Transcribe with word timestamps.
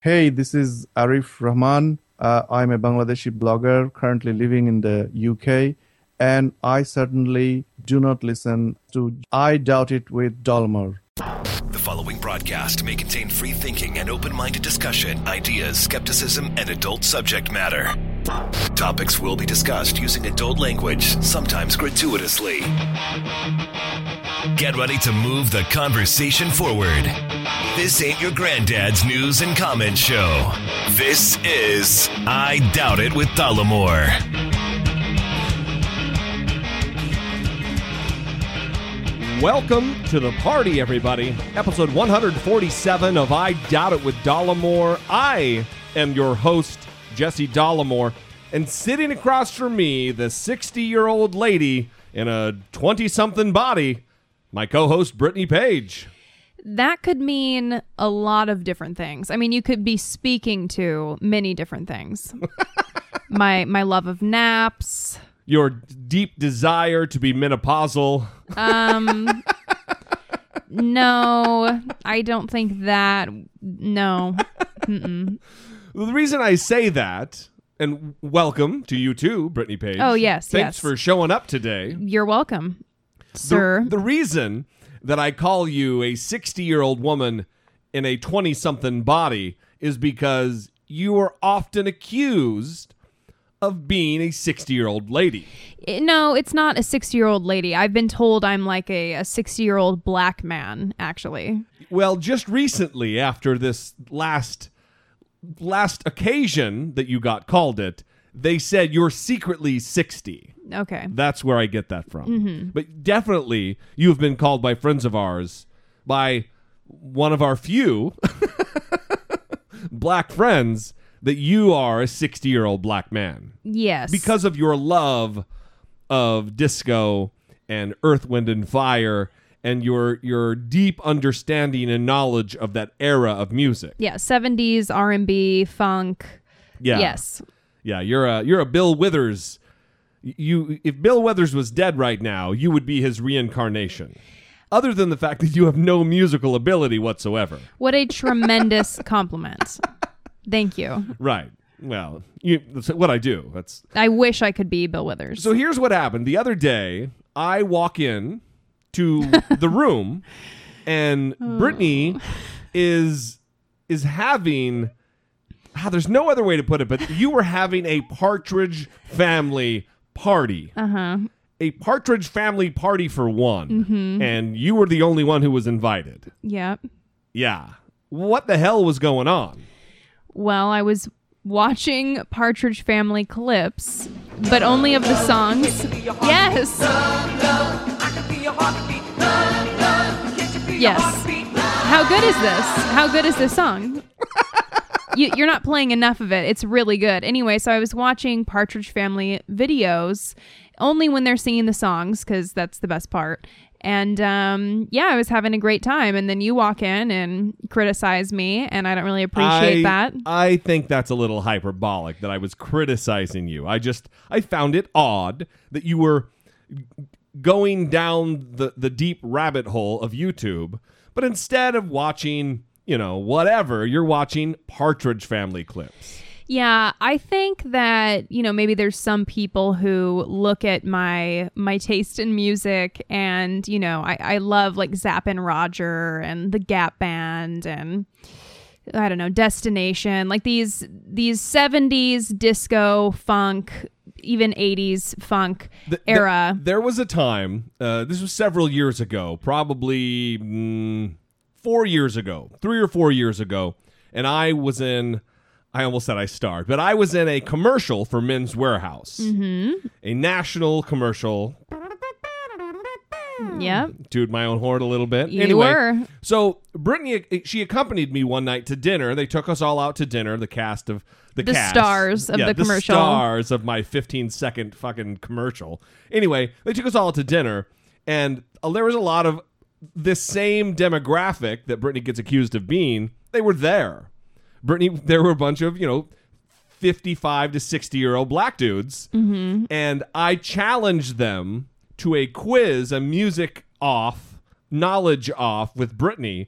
Hey, 0.00 0.30
this 0.30 0.54
is 0.54 0.86
Arif 0.96 1.40
Rahman. 1.40 1.98
Uh, 2.20 2.42
I'm 2.48 2.70
a 2.70 2.78
Bangladeshi 2.78 3.36
blogger 3.36 3.92
currently 3.92 4.32
living 4.32 4.68
in 4.68 4.80
the 4.80 5.10
UK, 5.10 5.74
and 6.20 6.52
I 6.62 6.84
certainly 6.84 7.64
do 7.84 7.98
not 7.98 8.22
listen 8.22 8.76
to 8.92 9.16
I 9.32 9.56
Doubt 9.56 9.90
It 9.90 10.08
with 10.08 10.44
Dollamore. 10.44 10.98
The 11.16 11.80
following 11.80 12.18
broadcast 12.18 12.84
may 12.84 12.94
contain 12.94 13.28
free 13.28 13.50
thinking 13.50 13.98
and 13.98 14.08
open 14.08 14.32
minded 14.32 14.62
discussion, 14.62 15.26
ideas, 15.26 15.80
skepticism, 15.80 16.52
and 16.56 16.70
adult 16.70 17.02
subject 17.02 17.50
matter. 17.50 17.92
Topics 18.76 19.18
will 19.18 19.34
be 19.34 19.46
discussed 19.46 19.98
using 19.98 20.26
adult 20.26 20.60
language, 20.60 21.20
sometimes 21.24 21.74
gratuitously. 21.74 22.60
Get 24.54 24.76
ready 24.76 24.98
to 24.98 25.10
move 25.10 25.50
the 25.50 25.66
conversation 25.70 26.50
forward. 26.50 27.10
This 27.78 28.02
ain't 28.02 28.20
your 28.20 28.32
granddad's 28.32 29.04
news 29.04 29.40
and 29.40 29.56
comment 29.56 29.96
show. 29.96 30.50
This 30.90 31.38
is 31.44 32.08
I 32.26 32.58
Doubt 32.74 32.98
It 32.98 33.14
with 33.14 33.28
Dollamore. 33.28 34.08
Welcome 39.40 39.94
to 40.06 40.18
the 40.18 40.32
party, 40.40 40.80
everybody. 40.80 41.36
Episode 41.54 41.92
147 41.92 43.16
of 43.16 43.30
I 43.30 43.52
Doubt 43.68 43.92
It 43.92 44.04
with 44.04 44.16
Dollamore. 44.16 44.98
I 45.08 45.64
am 45.94 46.14
your 46.14 46.34
host, 46.34 46.80
Jesse 47.14 47.46
Dollamore, 47.46 48.12
and 48.52 48.68
sitting 48.68 49.12
across 49.12 49.52
from 49.52 49.76
me, 49.76 50.10
the 50.10 50.30
60 50.30 50.82
year 50.82 51.06
old 51.06 51.36
lady 51.36 51.90
in 52.12 52.26
a 52.26 52.58
20 52.72 53.06
something 53.06 53.52
body, 53.52 54.04
my 54.50 54.66
co 54.66 54.88
host, 54.88 55.16
Brittany 55.16 55.46
Page. 55.46 56.08
That 56.64 57.02
could 57.02 57.18
mean 57.18 57.80
a 57.98 58.08
lot 58.08 58.48
of 58.48 58.64
different 58.64 58.96
things. 58.96 59.30
I 59.30 59.36
mean, 59.36 59.52
you 59.52 59.62
could 59.62 59.84
be 59.84 59.96
speaking 59.96 60.68
to 60.68 61.16
many 61.20 61.54
different 61.54 61.88
things. 61.88 62.34
my 63.28 63.64
my 63.64 63.82
love 63.82 64.06
of 64.06 64.22
naps. 64.22 65.18
Your 65.46 65.70
deep 65.70 66.38
desire 66.38 67.06
to 67.06 67.18
be 67.18 67.32
menopausal. 67.32 68.26
Um 68.56 69.42
No, 70.70 71.80
I 72.04 72.22
don't 72.22 72.50
think 72.50 72.80
that. 72.84 73.28
No. 73.62 74.36
Mm-mm. 74.82 75.38
The 75.94 76.12
reason 76.12 76.40
I 76.42 76.56
say 76.56 76.90
that, 76.90 77.48
and 77.80 78.14
welcome 78.20 78.82
to 78.84 78.96
you 78.96 79.14
too, 79.14 79.48
Brittany 79.50 79.76
Page. 79.78 79.96
Oh, 79.98 80.12
yes, 80.14 80.48
Thanks 80.48 80.76
yes. 80.76 80.78
for 80.78 80.96
showing 80.96 81.30
up 81.30 81.46
today. 81.46 81.96
You're 81.98 82.26
welcome, 82.26 82.84
The- 83.32 83.38
sir. 83.38 83.84
The, 83.88 83.98
reason 83.98 84.66
that 85.02 85.18
I 85.18 85.30
call 85.30 85.68
you 85.68 86.02
a 86.02 86.14
60 86.14 86.62
year 86.62 86.80
old 86.80 87.00
woman 87.00 87.46
in 87.92 88.04
a 88.04 88.16
20 88.16 88.54
something 88.54 89.02
body 89.02 89.56
is 89.80 89.98
because 89.98 90.70
you 90.86 91.18
are 91.18 91.34
often 91.42 91.86
accused 91.86 92.94
of 93.60 93.88
being 93.88 94.20
a 94.20 94.30
60 94.30 94.72
year 94.72 94.86
old 94.86 95.10
lady. 95.10 95.46
Eh, 95.86 96.00
no, 96.00 96.34
it's 96.34 96.54
not 96.54 96.78
a 96.78 96.82
60 96.82 97.16
year 97.16 97.26
old 97.26 97.44
lady. 97.44 97.74
I've 97.74 97.92
been 97.92 98.08
told 98.08 98.44
I'm 98.44 98.64
like 98.64 98.88
a, 98.90 99.14
a 99.14 99.24
60 99.24 99.62
year 99.62 99.76
old 99.76 100.04
black 100.04 100.44
man, 100.44 100.94
actually. 100.98 101.64
Well, 101.90 102.16
just 102.16 102.48
recently, 102.48 103.18
after 103.18 103.58
this 103.58 103.94
last 104.10 104.70
last 105.60 106.02
occasion 106.06 106.94
that 106.94 107.06
you 107.06 107.20
got 107.20 107.46
called 107.46 107.78
it, 107.78 108.02
they 108.40 108.58
said 108.58 108.92
you're 108.94 109.10
secretly 109.10 109.78
60. 109.78 110.54
Okay. 110.72 111.06
That's 111.10 111.42
where 111.42 111.58
I 111.58 111.66
get 111.66 111.88
that 111.88 112.10
from. 112.10 112.26
Mm-hmm. 112.28 112.68
But 112.70 113.02
definitely, 113.02 113.78
you 113.96 114.08
have 114.10 114.18
been 114.18 114.36
called 114.36 114.60
by 114.62 114.74
friends 114.74 115.04
of 115.04 115.14
ours, 115.14 115.66
by 116.06 116.44
one 116.86 117.32
of 117.32 117.40
our 117.42 117.56
few 117.56 118.12
black 119.90 120.30
friends, 120.30 120.94
that 121.22 121.34
you 121.36 121.72
are 121.72 122.00
a 122.02 122.06
60 122.06 122.48
year 122.48 122.64
old 122.64 122.80
black 122.82 123.10
man 123.10 123.54
Yes. 123.64 124.10
because 124.10 124.44
of 124.44 124.56
your 124.56 124.76
love 124.76 125.44
of 126.08 126.56
disco 126.56 127.32
and 127.68 127.94
Earth, 128.02 128.26
Wind, 128.28 128.48
and 128.48 128.68
Fire. 128.68 129.30
And 129.64 129.82
your 129.84 130.20
your 130.22 130.54
deep 130.54 131.00
understanding 131.04 131.90
and 131.90 132.06
knowledge 132.06 132.54
of 132.56 132.74
that 132.74 132.92
era 133.00 133.32
of 133.32 133.50
music. 133.50 133.94
yeah, 133.98 134.14
70s 134.14 134.88
R&B, 134.94 135.64
funk. 135.64 136.24
Yeah. 136.80 137.00
Yes. 137.00 137.42
Yeah, 137.88 138.00
you're 138.00 138.26
a 138.26 138.42
you're 138.42 138.60
a 138.60 138.66
Bill 138.66 138.94
Withers. 138.94 139.58
You 140.22 140.78
if 140.84 141.00
Bill 141.00 141.22
Withers 141.22 141.54
was 141.54 141.70
dead 141.70 141.96
right 141.96 142.20
now, 142.20 142.52
you 142.52 142.70
would 142.70 142.84
be 142.84 143.00
his 143.00 143.18
reincarnation. 143.18 144.14
Other 144.70 144.92
than 144.92 145.08
the 145.08 145.16
fact 145.16 145.40
that 145.40 145.56
you 145.56 145.64
have 145.64 145.78
no 145.78 146.04
musical 146.04 146.54
ability 146.54 146.98
whatsoever. 146.98 147.58
What 147.78 147.94
a 147.94 148.04
tremendous 148.04 149.00
compliment. 149.06 149.80
Thank 150.50 150.76
you. 150.76 151.16
Right. 151.18 151.50
Well, 151.80 152.22
you, 152.42 152.60
that's 152.74 152.90
what 152.90 153.10
I 153.10 153.16
do. 153.16 153.50
That's 153.54 153.82
I 153.94 154.08
wish 154.08 154.42
I 154.42 154.52
could 154.52 154.68
be 154.68 154.86
Bill 154.86 155.06
Withers. 155.06 155.42
so. 155.42 155.54
Here's 155.54 155.80
what 155.80 155.90
happened. 155.90 156.26
The 156.26 156.36
other 156.36 156.54
day, 156.54 157.08
I 157.34 157.62
walk 157.62 157.98
in 157.98 158.42
to 158.92 159.30
the 159.58 159.70
room, 159.70 160.22
and 160.84 161.34
oh. 161.40 161.58
Brittany 161.58 162.20
is 162.74 163.40
is 163.88 164.02
having. 164.02 164.90
Ah, 165.80 165.88
there's 165.90 166.08
no 166.08 166.28
other 166.30 166.42
way 166.42 166.56
to 166.56 166.62
put 166.62 166.80
it, 166.80 166.88
but 166.88 167.08
you 167.10 167.30
were 167.30 167.42
having 167.44 167.86
a 167.86 168.00
Partridge 168.02 168.88
family 169.04 169.86
party. 170.14 170.72
uh 170.76 170.86
huh. 170.86 171.18
a 171.60 171.70
Partridge 171.72 172.26
family 172.28 172.70
party 172.70 173.06
for 173.08 173.28
one, 173.30 173.68
Mm-hmm. 173.68 174.22
and 174.22 174.56
you 174.56 174.74
were 174.74 174.86
the 174.86 175.02
only 175.02 175.22
one 175.24 175.42
who 175.42 175.50
was 175.50 175.66
invited. 175.66 176.32
Yep. 176.42 176.80
Yeah. 177.32 177.70
What 178.08 178.46
the 178.46 178.56
hell 178.58 178.84
was 178.84 178.98
going 178.98 179.28
on? 179.28 179.62
Well, 180.32 180.68
I 180.70 180.82
was 180.82 181.08
watching 181.44 182.22
Partridge 182.30 182.82
Family 182.82 183.24
clips, 183.24 184.08
but 184.50 184.62
only 184.62 184.94
of 184.94 185.02
the 185.02 185.16
songs. 185.26 185.84
Yes. 186.22 186.78
Yes. 190.70 191.02
How 191.86 192.08
good 192.08 192.22
is 192.24 192.36
this? 192.40 192.64
How 192.94 193.08
good 193.10 193.24
is 193.24 193.36
this 193.36 193.54
song? 193.54 194.02
you, 195.16 195.30
you're 195.36 195.46
not 195.46 195.64
playing 195.64 195.90
enough 195.90 196.20
of 196.20 196.32
it. 196.32 196.48
It's 196.48 196.64
really 196.64 196.98
good. 196.98 197.24
Anyway, 197.24 197.58
so 197.58 197.72
I 197.72 197.78
was 197.78 197.94
watching 197.94 198.44
Partridge 198.44 198.90
Family 198.90 199.40
videos 199.50 200.34
only 200.78 201.08
when 201.08 201.24
they're 201.24 201.36
singing 201.36 201.66
the 201.66 201.72
songs 201.72 202.24
because 202.24 202.52
that's 202.52 202.78
the 202.78 202.88
best 202.88 203.10
part. 203.10 203.46
And 203.80 204.20
um, 204.20 204.88
yeah, 204.90 205.06
I 205.10 205.16
was 205.16 205.28
having 205.28 205.54
a 205.54 205.58
great 205.58 205.82
time. 205.82 206.16
And 206.16 206.28
then 206.28 206.40
you 206.40 206.54
walk 206.54 206.82
in 206.82 207.10
and 207.10 207.54
criticize 207.70 208.32
me, 208.32 208.66
and 208.68 208.88
I 208.88 208.94
don't 208.94 209.04
really 209.04 209.22
appreciate 209.22 209.80
I, 209.80 209.82
that. 209.82 210.14
I 210.26 210.56
think 210.56 210.88
that's 210.88 211.10
a 211.10 211.14
little 211.14 211.42
hyperbolic 211.42 212.20
that 212.20 212.30
I 212.30 212.38
was 212.38 212.54
criticizing 212.54 213.46
you. 213.48 213.66
I 213.66 213.78
just 213.78 214.08
I 214.30 214.40
found 214.40 214.74
it 214.74 214.88
odd 214.94 215.46
that 215.70 215.84
you 215.84 215.98
were 215.98 216.28
going 217.40 217.88
down 217.88 218.48
the 218.50 218.72
the 218.76 218.90
deep 218.90 219.20
rabbit 219.22 219.68
hole 219.68 220.00
of 220.00 220.12
YouTube, 220.12 220.80
but 221.14 221.22
instead 221.22 221.76
of 221.76 221.88
watching, 221.88 222.64
you 222.88 222.96
know, 222.96 223.18
whatever, 223.18 223.86
you're 223.86 224.02
watching 224.04 224.56
Partridge 224.66 225.26
family 225.26 225.62
clips. 225.62 226.22
Yeah, 226.46 226.92
I 227.02 227.18
think 227.18 227.62
that, 227.64 228.32
you 228.32 228.42
know, 228.42 228.54
maybe 228.54 228.72
there's 228.72 228.98
some 228.98 229.26
people 229.26 229.74
who 229.74 230.24
look 230.26 230.64
at 230.64 230.82
my 230.84 231.50
my 231.54 231.76
taste 231.76 232.18
in 232.18 232.34
music 232.34 233.04
and, 233.10 233.68
you 233.68 233.78
know, 233.78 234.00
I, 234.00 234.16
I 234.18 234.38
love 234.38 234.78
like 234.78 234.94
Zapp 234.96 235.26
and 235.26 235.44
Roger 235.44 236.20
and 236.20 236.50
the 236.50 236.58
Gap 236.58 236.98
Band 236.98 237.66
and 237.66 238.06
I 238.94 239.10
don't 239.10 239.18
know, 239.18 239.28
Destination, 239.28 240.30
like 240.30 240.44
these 240.44 240.88
these 241.06 241.42
70s 241.42 242.36
disco 242.38 243.10
funk, 243.10 243.70
even 244.20 244.52
80s 244.54 245.22
funk 245.22 245.68
Th- 245.90 246.02
th- 246.06 246.16
era. 246.16 246.58
there 246.58 246.80
was 246.80 246.98
a 246.98 247.04
time, 247.04 247.70
uh, 247.78 248.04
this 248.04 248.22
was 248.22 248.32
several 248.32 248.70
years 248.70 248.98
ago, 249.02 249.36
probably 249.42 250.38
mm, 250.38 251.16
four 251.68 251.84
years 251.84 252.16
ago, 252.16 252.50
three 252.62 252.80
or 252.80 252.88
four 252.88 253.12
years 253.12 253.40
ago, 253.40 253.74
and 254.10 254.26
I 254.26 254.54
was 254.54 254.80
in. 254.80 255.20
I 255.74 255.84
almost 255.84 256.06
said 256.06 256.16
I 256.16 256.24
starred, 256.24 256.66
but 256.66 256.80
I 256.80 256.94
was 256.94 257.14
in 257.14 257.28
a 257.28 257.42
commercial 257.42 258.06
for 258.06 258.22
Men's 258.22 258.54
Wearhouse, 258.54 259.20
mm-hmm. 259.20 259.86
a 260.02 260.14
national 260.14 260.82
commercial. 260.82 261.54
yeah. 263.58 263.88
Toot 264.08 264.30
my 264.30 264.46
own 264.46 264.60
horn 264.60 264.80
a 264.80 264.86
little 264.86 265.06
bit. 265.06 265.28
You 265.28 265.42
anyway, 265.42 265.66
were. 265.74 266.06
so 266.22 266.60
Brittany, 266.72 267.24
she 267.44 267.60
accompanied 267.60 268.14
me 268.14 268.24
one 268.24 268.46
night 268.46 268.64
to 268.66 268.76
dinner. 268.76 269.14
They 269.14 269.26
took 269.26 269.46
us 269.46 269.60
all 269.60 269.78
out 269.78 269.94
to 269.96 270.06
dinner. 270.06 270.38
The 270.38 270.46
cast 270.46 270.88
of 270.88 271.04
the, 271.34 271.42
The 271.42 271.52
cast. 271.52 271.68
stars 271.74 272.30
of 272.30 272.38
Yeah, 272.38 272.46
the 272.46 272.54
commercial. 272.54 272.94
stars 272.94 273.50
of 273.50 273.62
my 273.62 273.82
15 273.82 274.30
second 274.30 274.74
fucking 274.74 275.18
commercial. 275.18 275.82
Anyway, 276.10 276.52
they 276.64 276.72
took 276.72 276.86
us 276.86 276.94
all 276.94 277.08
out 277.08 277.14
to 277.16 277.24
dinner, 277.24 277.68
and 278.06 278.42
uh, 278.62 278.70
there 278.70 278.84
was 278.86 278.94
a 278.94 279.00
lot 279.00 279.26
of 279.26 279.42
this 279.94 280.22
same 280.22 280.74
demographic 280.74 281.66
that 281.66 281.78
Brittany 281.78 282.00
gets 282.00 282.18
accused 282.18 282.54
of 282.54 282.66
being. 282.66 283.10
They 283.32 283.40
were 283.40 283.54
there. 283.54 284.10
Brittany, 284.62 284.88
there 285.04 285.22
were 285.22 285.30
a 285.30 285.36
bunch 285.36 285.60
of 285.60 285.78
you 285.78 285.86
know. 285.86 286.08
55 286.70 287.52
to 287.52 287.60
60 287.60 287.98
year 287.98 288.14
old 288.14 288.28
black 288.28 288.56
dudes 288.56 289.08
Mm-hmm. 289.12 289.64
and 289.68 290.04
I 290.14 290.36
challenged 290.36 291.16
them 291.18 291.68
to 291.96 292.14
a 292.14 292.26
quiz, 292.28 292.92
a 292.92 293.00
music 293.00 293.64
off, 293.80 294.38
knowledge 294.70 295.28
off 295.36 295.74
with 295.74 295.98
Brittany. 295.98 296.46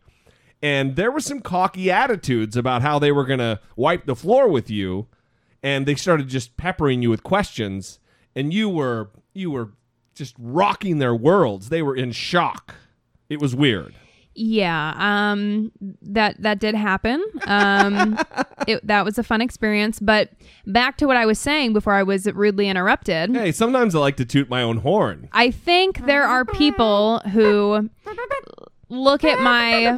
and 0.63 0.95
there 0.95 1.11
were 1.11 1.19
some 1.21 1.41
cocky 1.41 1.91
attitudes 1.91 2.57
about 2.57 2.81
how 2.83 3.01
they 3.01 3.11
were 3.11 3.25
going 3.25 3.41
to 3.41 3.59
wipe 3.75 4.07
the 4.07 4.15
floor 4.15 4.47
with 4.49 4.71
you, 4.71 5.09
and 5.65 5.85
they 5.85 5.97
started 5.97 6.29
just 6.29 6.57
peppering 6.57 7.03
you 7.03 7.11
with 7.11 7.25
questions, 7.25 7.99
and 8.37 8.55
you 8.55 8.69
were 8.69 9.11
you 9.35 9.51
were 9.51 9.71
just 10.15 10.37
rocking 10.39 10.99
their 10.99 11.15
worlds. 11.15 11.71
They 11.71 11.83
were 11.83 11.97
in 11.97 12.13
shock. 12.13 12.77
It 13.31 13.41
was 13.41 13.55
weird. 13.55 13.95
Yeah, 14.35 14.95
um, 14.97 15.73
that 16.03 16.41
that 16.43 16.61
did 16.61 16.75
happen. 16.75 17.23
Um, 17.47 18.19
it, 18.67 18.87
that 18.87 19.05
was 19.05 19.19
a 19.19 19.23
fun 19.23 19.41
experience. 19.41 19.99
But 19.99 20.31
back 20.67 20.97
to 20.99 21.07
what 21.07 21.17
I 21.17 21.27
was 21.27 21.39
saying 21.39 21.73
before 21.73 21.95
I 21.95 22.03
was 22.03 22.27
rudely 22.27 22.69
interrupted. 22.69 23.35
Hey, 23.35 23.53
sometimes 23.53 23.95
I 23.95 23.99
like 23.99 24.17
to 24.17 24.25
toot 24.25 24.49
my 24.49 24.63
own 24.63 24.79
horn. 24.79 25.29
I 25.33 25.51
think 25.51 26.07
there 26.07 26.25
are 26.25 26.45
people 26.45 27.21
who 27.33 27.91
look 28.91 29.25
at 29.25 29.41
my 29.41 29.97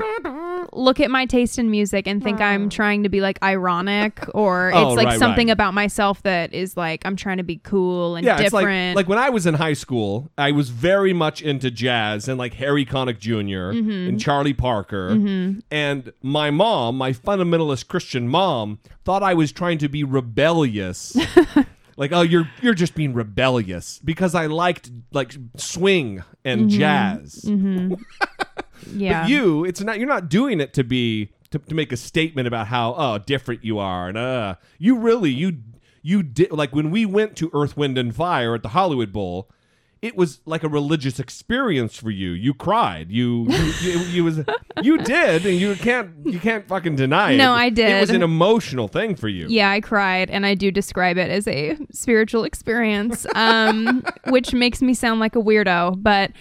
look 0.72 1.00
at 1.00 1.10
my 1.10 1.26
taste 1.26 1.58
in 1.58 1.70
music 1.70 2.06
and 2.06 2.22
think 2.22 2.40
I'm 2.40 2.68
trying 2.68 3.02
to 3.02 3.08
be 3.08 3.20
like 3.20 3.42
ironic 3.42 4.22
or 4.34 4.70
oh, 4.74 4.78
it's 4.78 4.92
Oh, 4.92 4.94
like 4.94 5.06
right, 5.06 5.18
something 5.18 5.48
right. 5.48 5.52
about 5.52 5.74
myself 5.74 6.22
that 6.22 6.52
is 6.54 6.76
like 6.76 7.04
I'm 7.04 7.16
trying 7.16 7.38
to 7.38 7.42
be 7.42 7.56
cool 7.56 8.16
and 8.16 8.24
Yeah, 8.24 8.34
it's 8.34 8.52
different. 8.52 8.94
like 8.96 9.06
like 9.06 9.08
when 9.08 9.18
I 9.18 9.30
was 9.30 9.46
in 9.46 9.54
high 9.54 9.72
school, 9.72 10.30
I 10.38 10.52
was 10.52 10.68
very 10.68 11.12
much 11.12 11.42
into 11.42 11.70
jazz 11.70 12.28
and 12.28 12.38
like 12.38 12.54
Harry 12.54 12.84
Connick 12.86 13.18
junior 13.18 13.72
Mm-hmm. 13.72 14.08
and 14.08 14.20
Charlie 14.20 14.52
Parker. 14.54 15.10
Mm-hmm. 15.10 15.60
And 15.70 16.12
my 16.22 16.50
mom, 16.50 16.96
my 16.98 17.12
fundamentalist 17.12 17.88
Christian 17.88 18.28
mom, 18.28 18.78
thought 19.04 19.22
I 19.22 19.34
was 19.34 19.52
trying 19.52 19.78
to 19.78 19.88
be 19.88 20.04
rebellious. 20.04 21.16
like, 21.96 22.12
oh, 22.12 22.22
you're 22.22 22.48
you're 22.60 22.74
just 22.74 22.94
being 22.94 23.14
rebellious 23.14 24.00
because 24.04 24.34
I 24.34 24.46
liked 24.46 24.90
like 25.12 25.34
swing 25.56 26.22
and 26.44 26.62
mm-hmm. 26.62 26.78
jazz. 26.78 27.42
Mm-hmm. 27.46 27.94
Yeah. 28.92 29.22
But 29.22 29.30
you, 29.30 29.64
it's 29.64 29.80
not 29.80 29.98
you're 29.98 30.08
not 30.08 30.28
doing 30.28 30.60
it 30.60 30.72
to 30.74 30.84
be 30.84 31.30
to, 31.50 31.58
to 31.58 31.74
make 31.74 31.92
a 31.92 31.96
statement 31.96 32.48
about 32.48 32.68
how 32.68 32.94
oh 32.96 33.18
different 33.18 33.64
you 33.64 33.78
are 33.78 34.08
and 34.08 34.16
uh 34.16 34.54
you 34.78 34.96
really 34.98 35.30
you 35.30 35.58
you 36.02 36.22
did 36.22 36.50
like 36.50 36.74
when 36.74 36.90
we 36.90 37.04
went 37.06 37.36
to 37.36 37.50
Earth 37.52 37.76
Wind 37.76 37.98
and 37.98 38.14
Fire 38.14 38.54
at 38.54 38.62
the 38.62 38.70
Hollywood 38.70 39.12
Bowl 39.12 39.50
it 40.00 40.16
was 40.16 40.40
like 40.46 40.64
a 40.64 40.68
religious 40.68 41.20
experience 41.20 41.96
for 41.96 42.10
you 42.10 42.30
you 42.30 42.52
cried 42.54 43.08
you 43.10 43.46
you, 43.48 43.72
you, 43.82 43.98
you 44.06 44.24
was 44.24 44.40
you 44.82 44.98
did 44.98 45.46
and 45.46 45.56
you 45.60 45.76
can't 45.76 46.10
you 46.24 46.40
can't 46.40 46.66
fucking 46.66 46.96
deny 46.96 47.32
it 47.32 47.36
No, 47.36 47.52
I 47.52 47.68
did. 47.68 47.88
it 47.88 48.00
was 48.00 48.10
an 48.10 48.22
emotional 48.22 48.88
thing 48.88 49.14
for 49.14 49.28
you 49.28 49.46
Yeah, 49.48 49.70
I 49.70 49.80
cried, 49.80 50.28
and 50.30 50.44
I 50.44 50.54
do 50.56 50.72
describe 50.72 51.18
it 51.18 51.30
as 51.30 51.46
a 51.46 51.76
spiritual 51.92 52.42
experience, 52.44 53.26
um, 53.36 54.02
which 54.28 54.52
makes 54.54 54.82
me 54.82 54.92
sound 54.94 55.20
like 55.20 55.36
a 55.36 55.40
weirdo. 55.40 56.02
But 56.02 56.32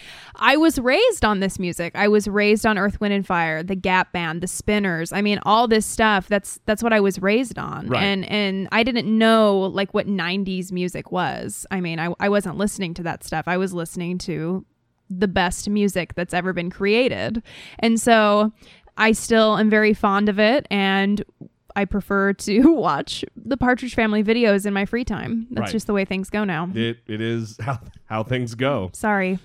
I 0.41 0.57
was 0.57 0.79
raised 0.79 1.23
on 1.23 1.39
this 1.39 1.59
music. 1.59 1.93
I 1.95 2.07
was 2.07 2.27
raised 2.27 2.65
on 2.65 2.77
Earth, 2.77 2.99
Wind, 2.99 3.13
and 3.13 3.25
Fire, 3.25 3.61
the 3.63 3.75
Gap 3.75 4.11
Band, 4.11 4.41
the 4.41 4.47
Spinners. 4.47 5.13
I 5.13 5.21
mean, 5.21 5.39
all 5.43 5.67
this 5.67 5.85
stuff. 5.85 6.27
That's 6.27 6.59
that's 6.65 6.81
what 6.83 6.91
I 6.93 6.99
was 6.99 7.21
raised 7.21 7.57
on, 7.59 7.87
Right. 7.87 8.03
and 8.03 8.25
and 8.25 8.67
I 8.71 8.83
didn't 8.83 9.07
know 9.07 9.59
like 9.59 9.93
what 9.93 10.07
'90s 10.07 10.71
music 10.71 11.11
was. 11.11 11.65
I 11.71 11.79
mean, 11.79 11.99
I 11.99 12.13
I 12.19 12.27
wasn't 12.29 12.57
listening 12.57 12.93
to 12.95 13.03
that 13.03 13.23
stuff. 13.23 13.47
I 13.47 13.57
was 13.57 13.71
listening 13.73 14.17
to 14.19 14.65
the 15.09 15.27
best 15.27 15.69
music 15.69 16.15
that's 16.15 16.33
ever 16.33 16.53
been 16.53 16.69
created. 16.69 17.43
And 17.79 17.99
so 17.99 18.51
I 18.97 19.11
still 19.11 19.57
am 19.57 19.69
very 19.69 19.93
fond 19.93 20.29
of 20.29 20.39
it 20.39 20.65
and 20.71 21.21
I 21.75 21.83
prefer 21.85 22.31
to 22.33 22.71
watch 22.73 23.23
the 23.35 23.57
Partridge 23.57 23.93
Family 23.93 24.23
videos 24.23 24.65
in 24.65 24.73
my 24.73 24.85
free 24.85 25.03
time. 25.03 25.47
That's 25.51 25.65
Right. 25.65 25.71
just 25.71 25.87
the 25.87 25.93
way 25.93 26.05
things 26.05 26.29
go 26.29 26.43
now. 26.45 26.69
it, 26.73 26.97
it 27.07 27.19
is 27.21 27.57
how, 27.61 27.79
how 28.05 28.23
things 28.23 28.55
go 28.55 28.89
Sorry. 28.93 29.37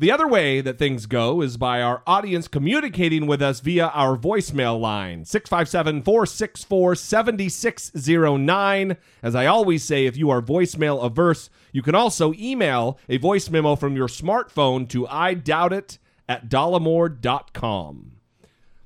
The 0.00 0.10
other 0.10 0.26
way 0.26 0.62
that 0.62 0.78
things 0.78 1.04
go 1.04 1.42
is 1.42 1.58
by 1.58 1.82
our 1.82 2.02
audience 2.06 2.48
communicating 2.48 3.26
with 3.26 3.42
us 3.42 3.60
via 3.60 3.88
our 3.88 4.16
voicemail 4.16 4.80
line, 4.80 5.26
657 5.26 6.00
464 6.00 6.94
7609. 6.94 8.96
As 9.22 9.34
I 9.34 9.44
always 9.44 9.84
say, 9.84 10.06
if 10.06 10.16
you 10.16 10.30
are 10.30 10.40
voicemail 10.40 11.04
averse, 11.04 11.50
you 11.70 11.82
can 11.82 11.94
also 11.94 12.32
email 12.32 12.98
a 13.10 13.18
voice 13.18 13.50
memo 13.50 13.76
from 13.76 13.94
your 13.94 14.08
smartphone 14.08 14.88
to 14.88 15.06
I 15.06 15.34
doubt 15.34 15.74
it 15.74 15.98
at 16.26 16.48
dollamore.com. 16.48 18.12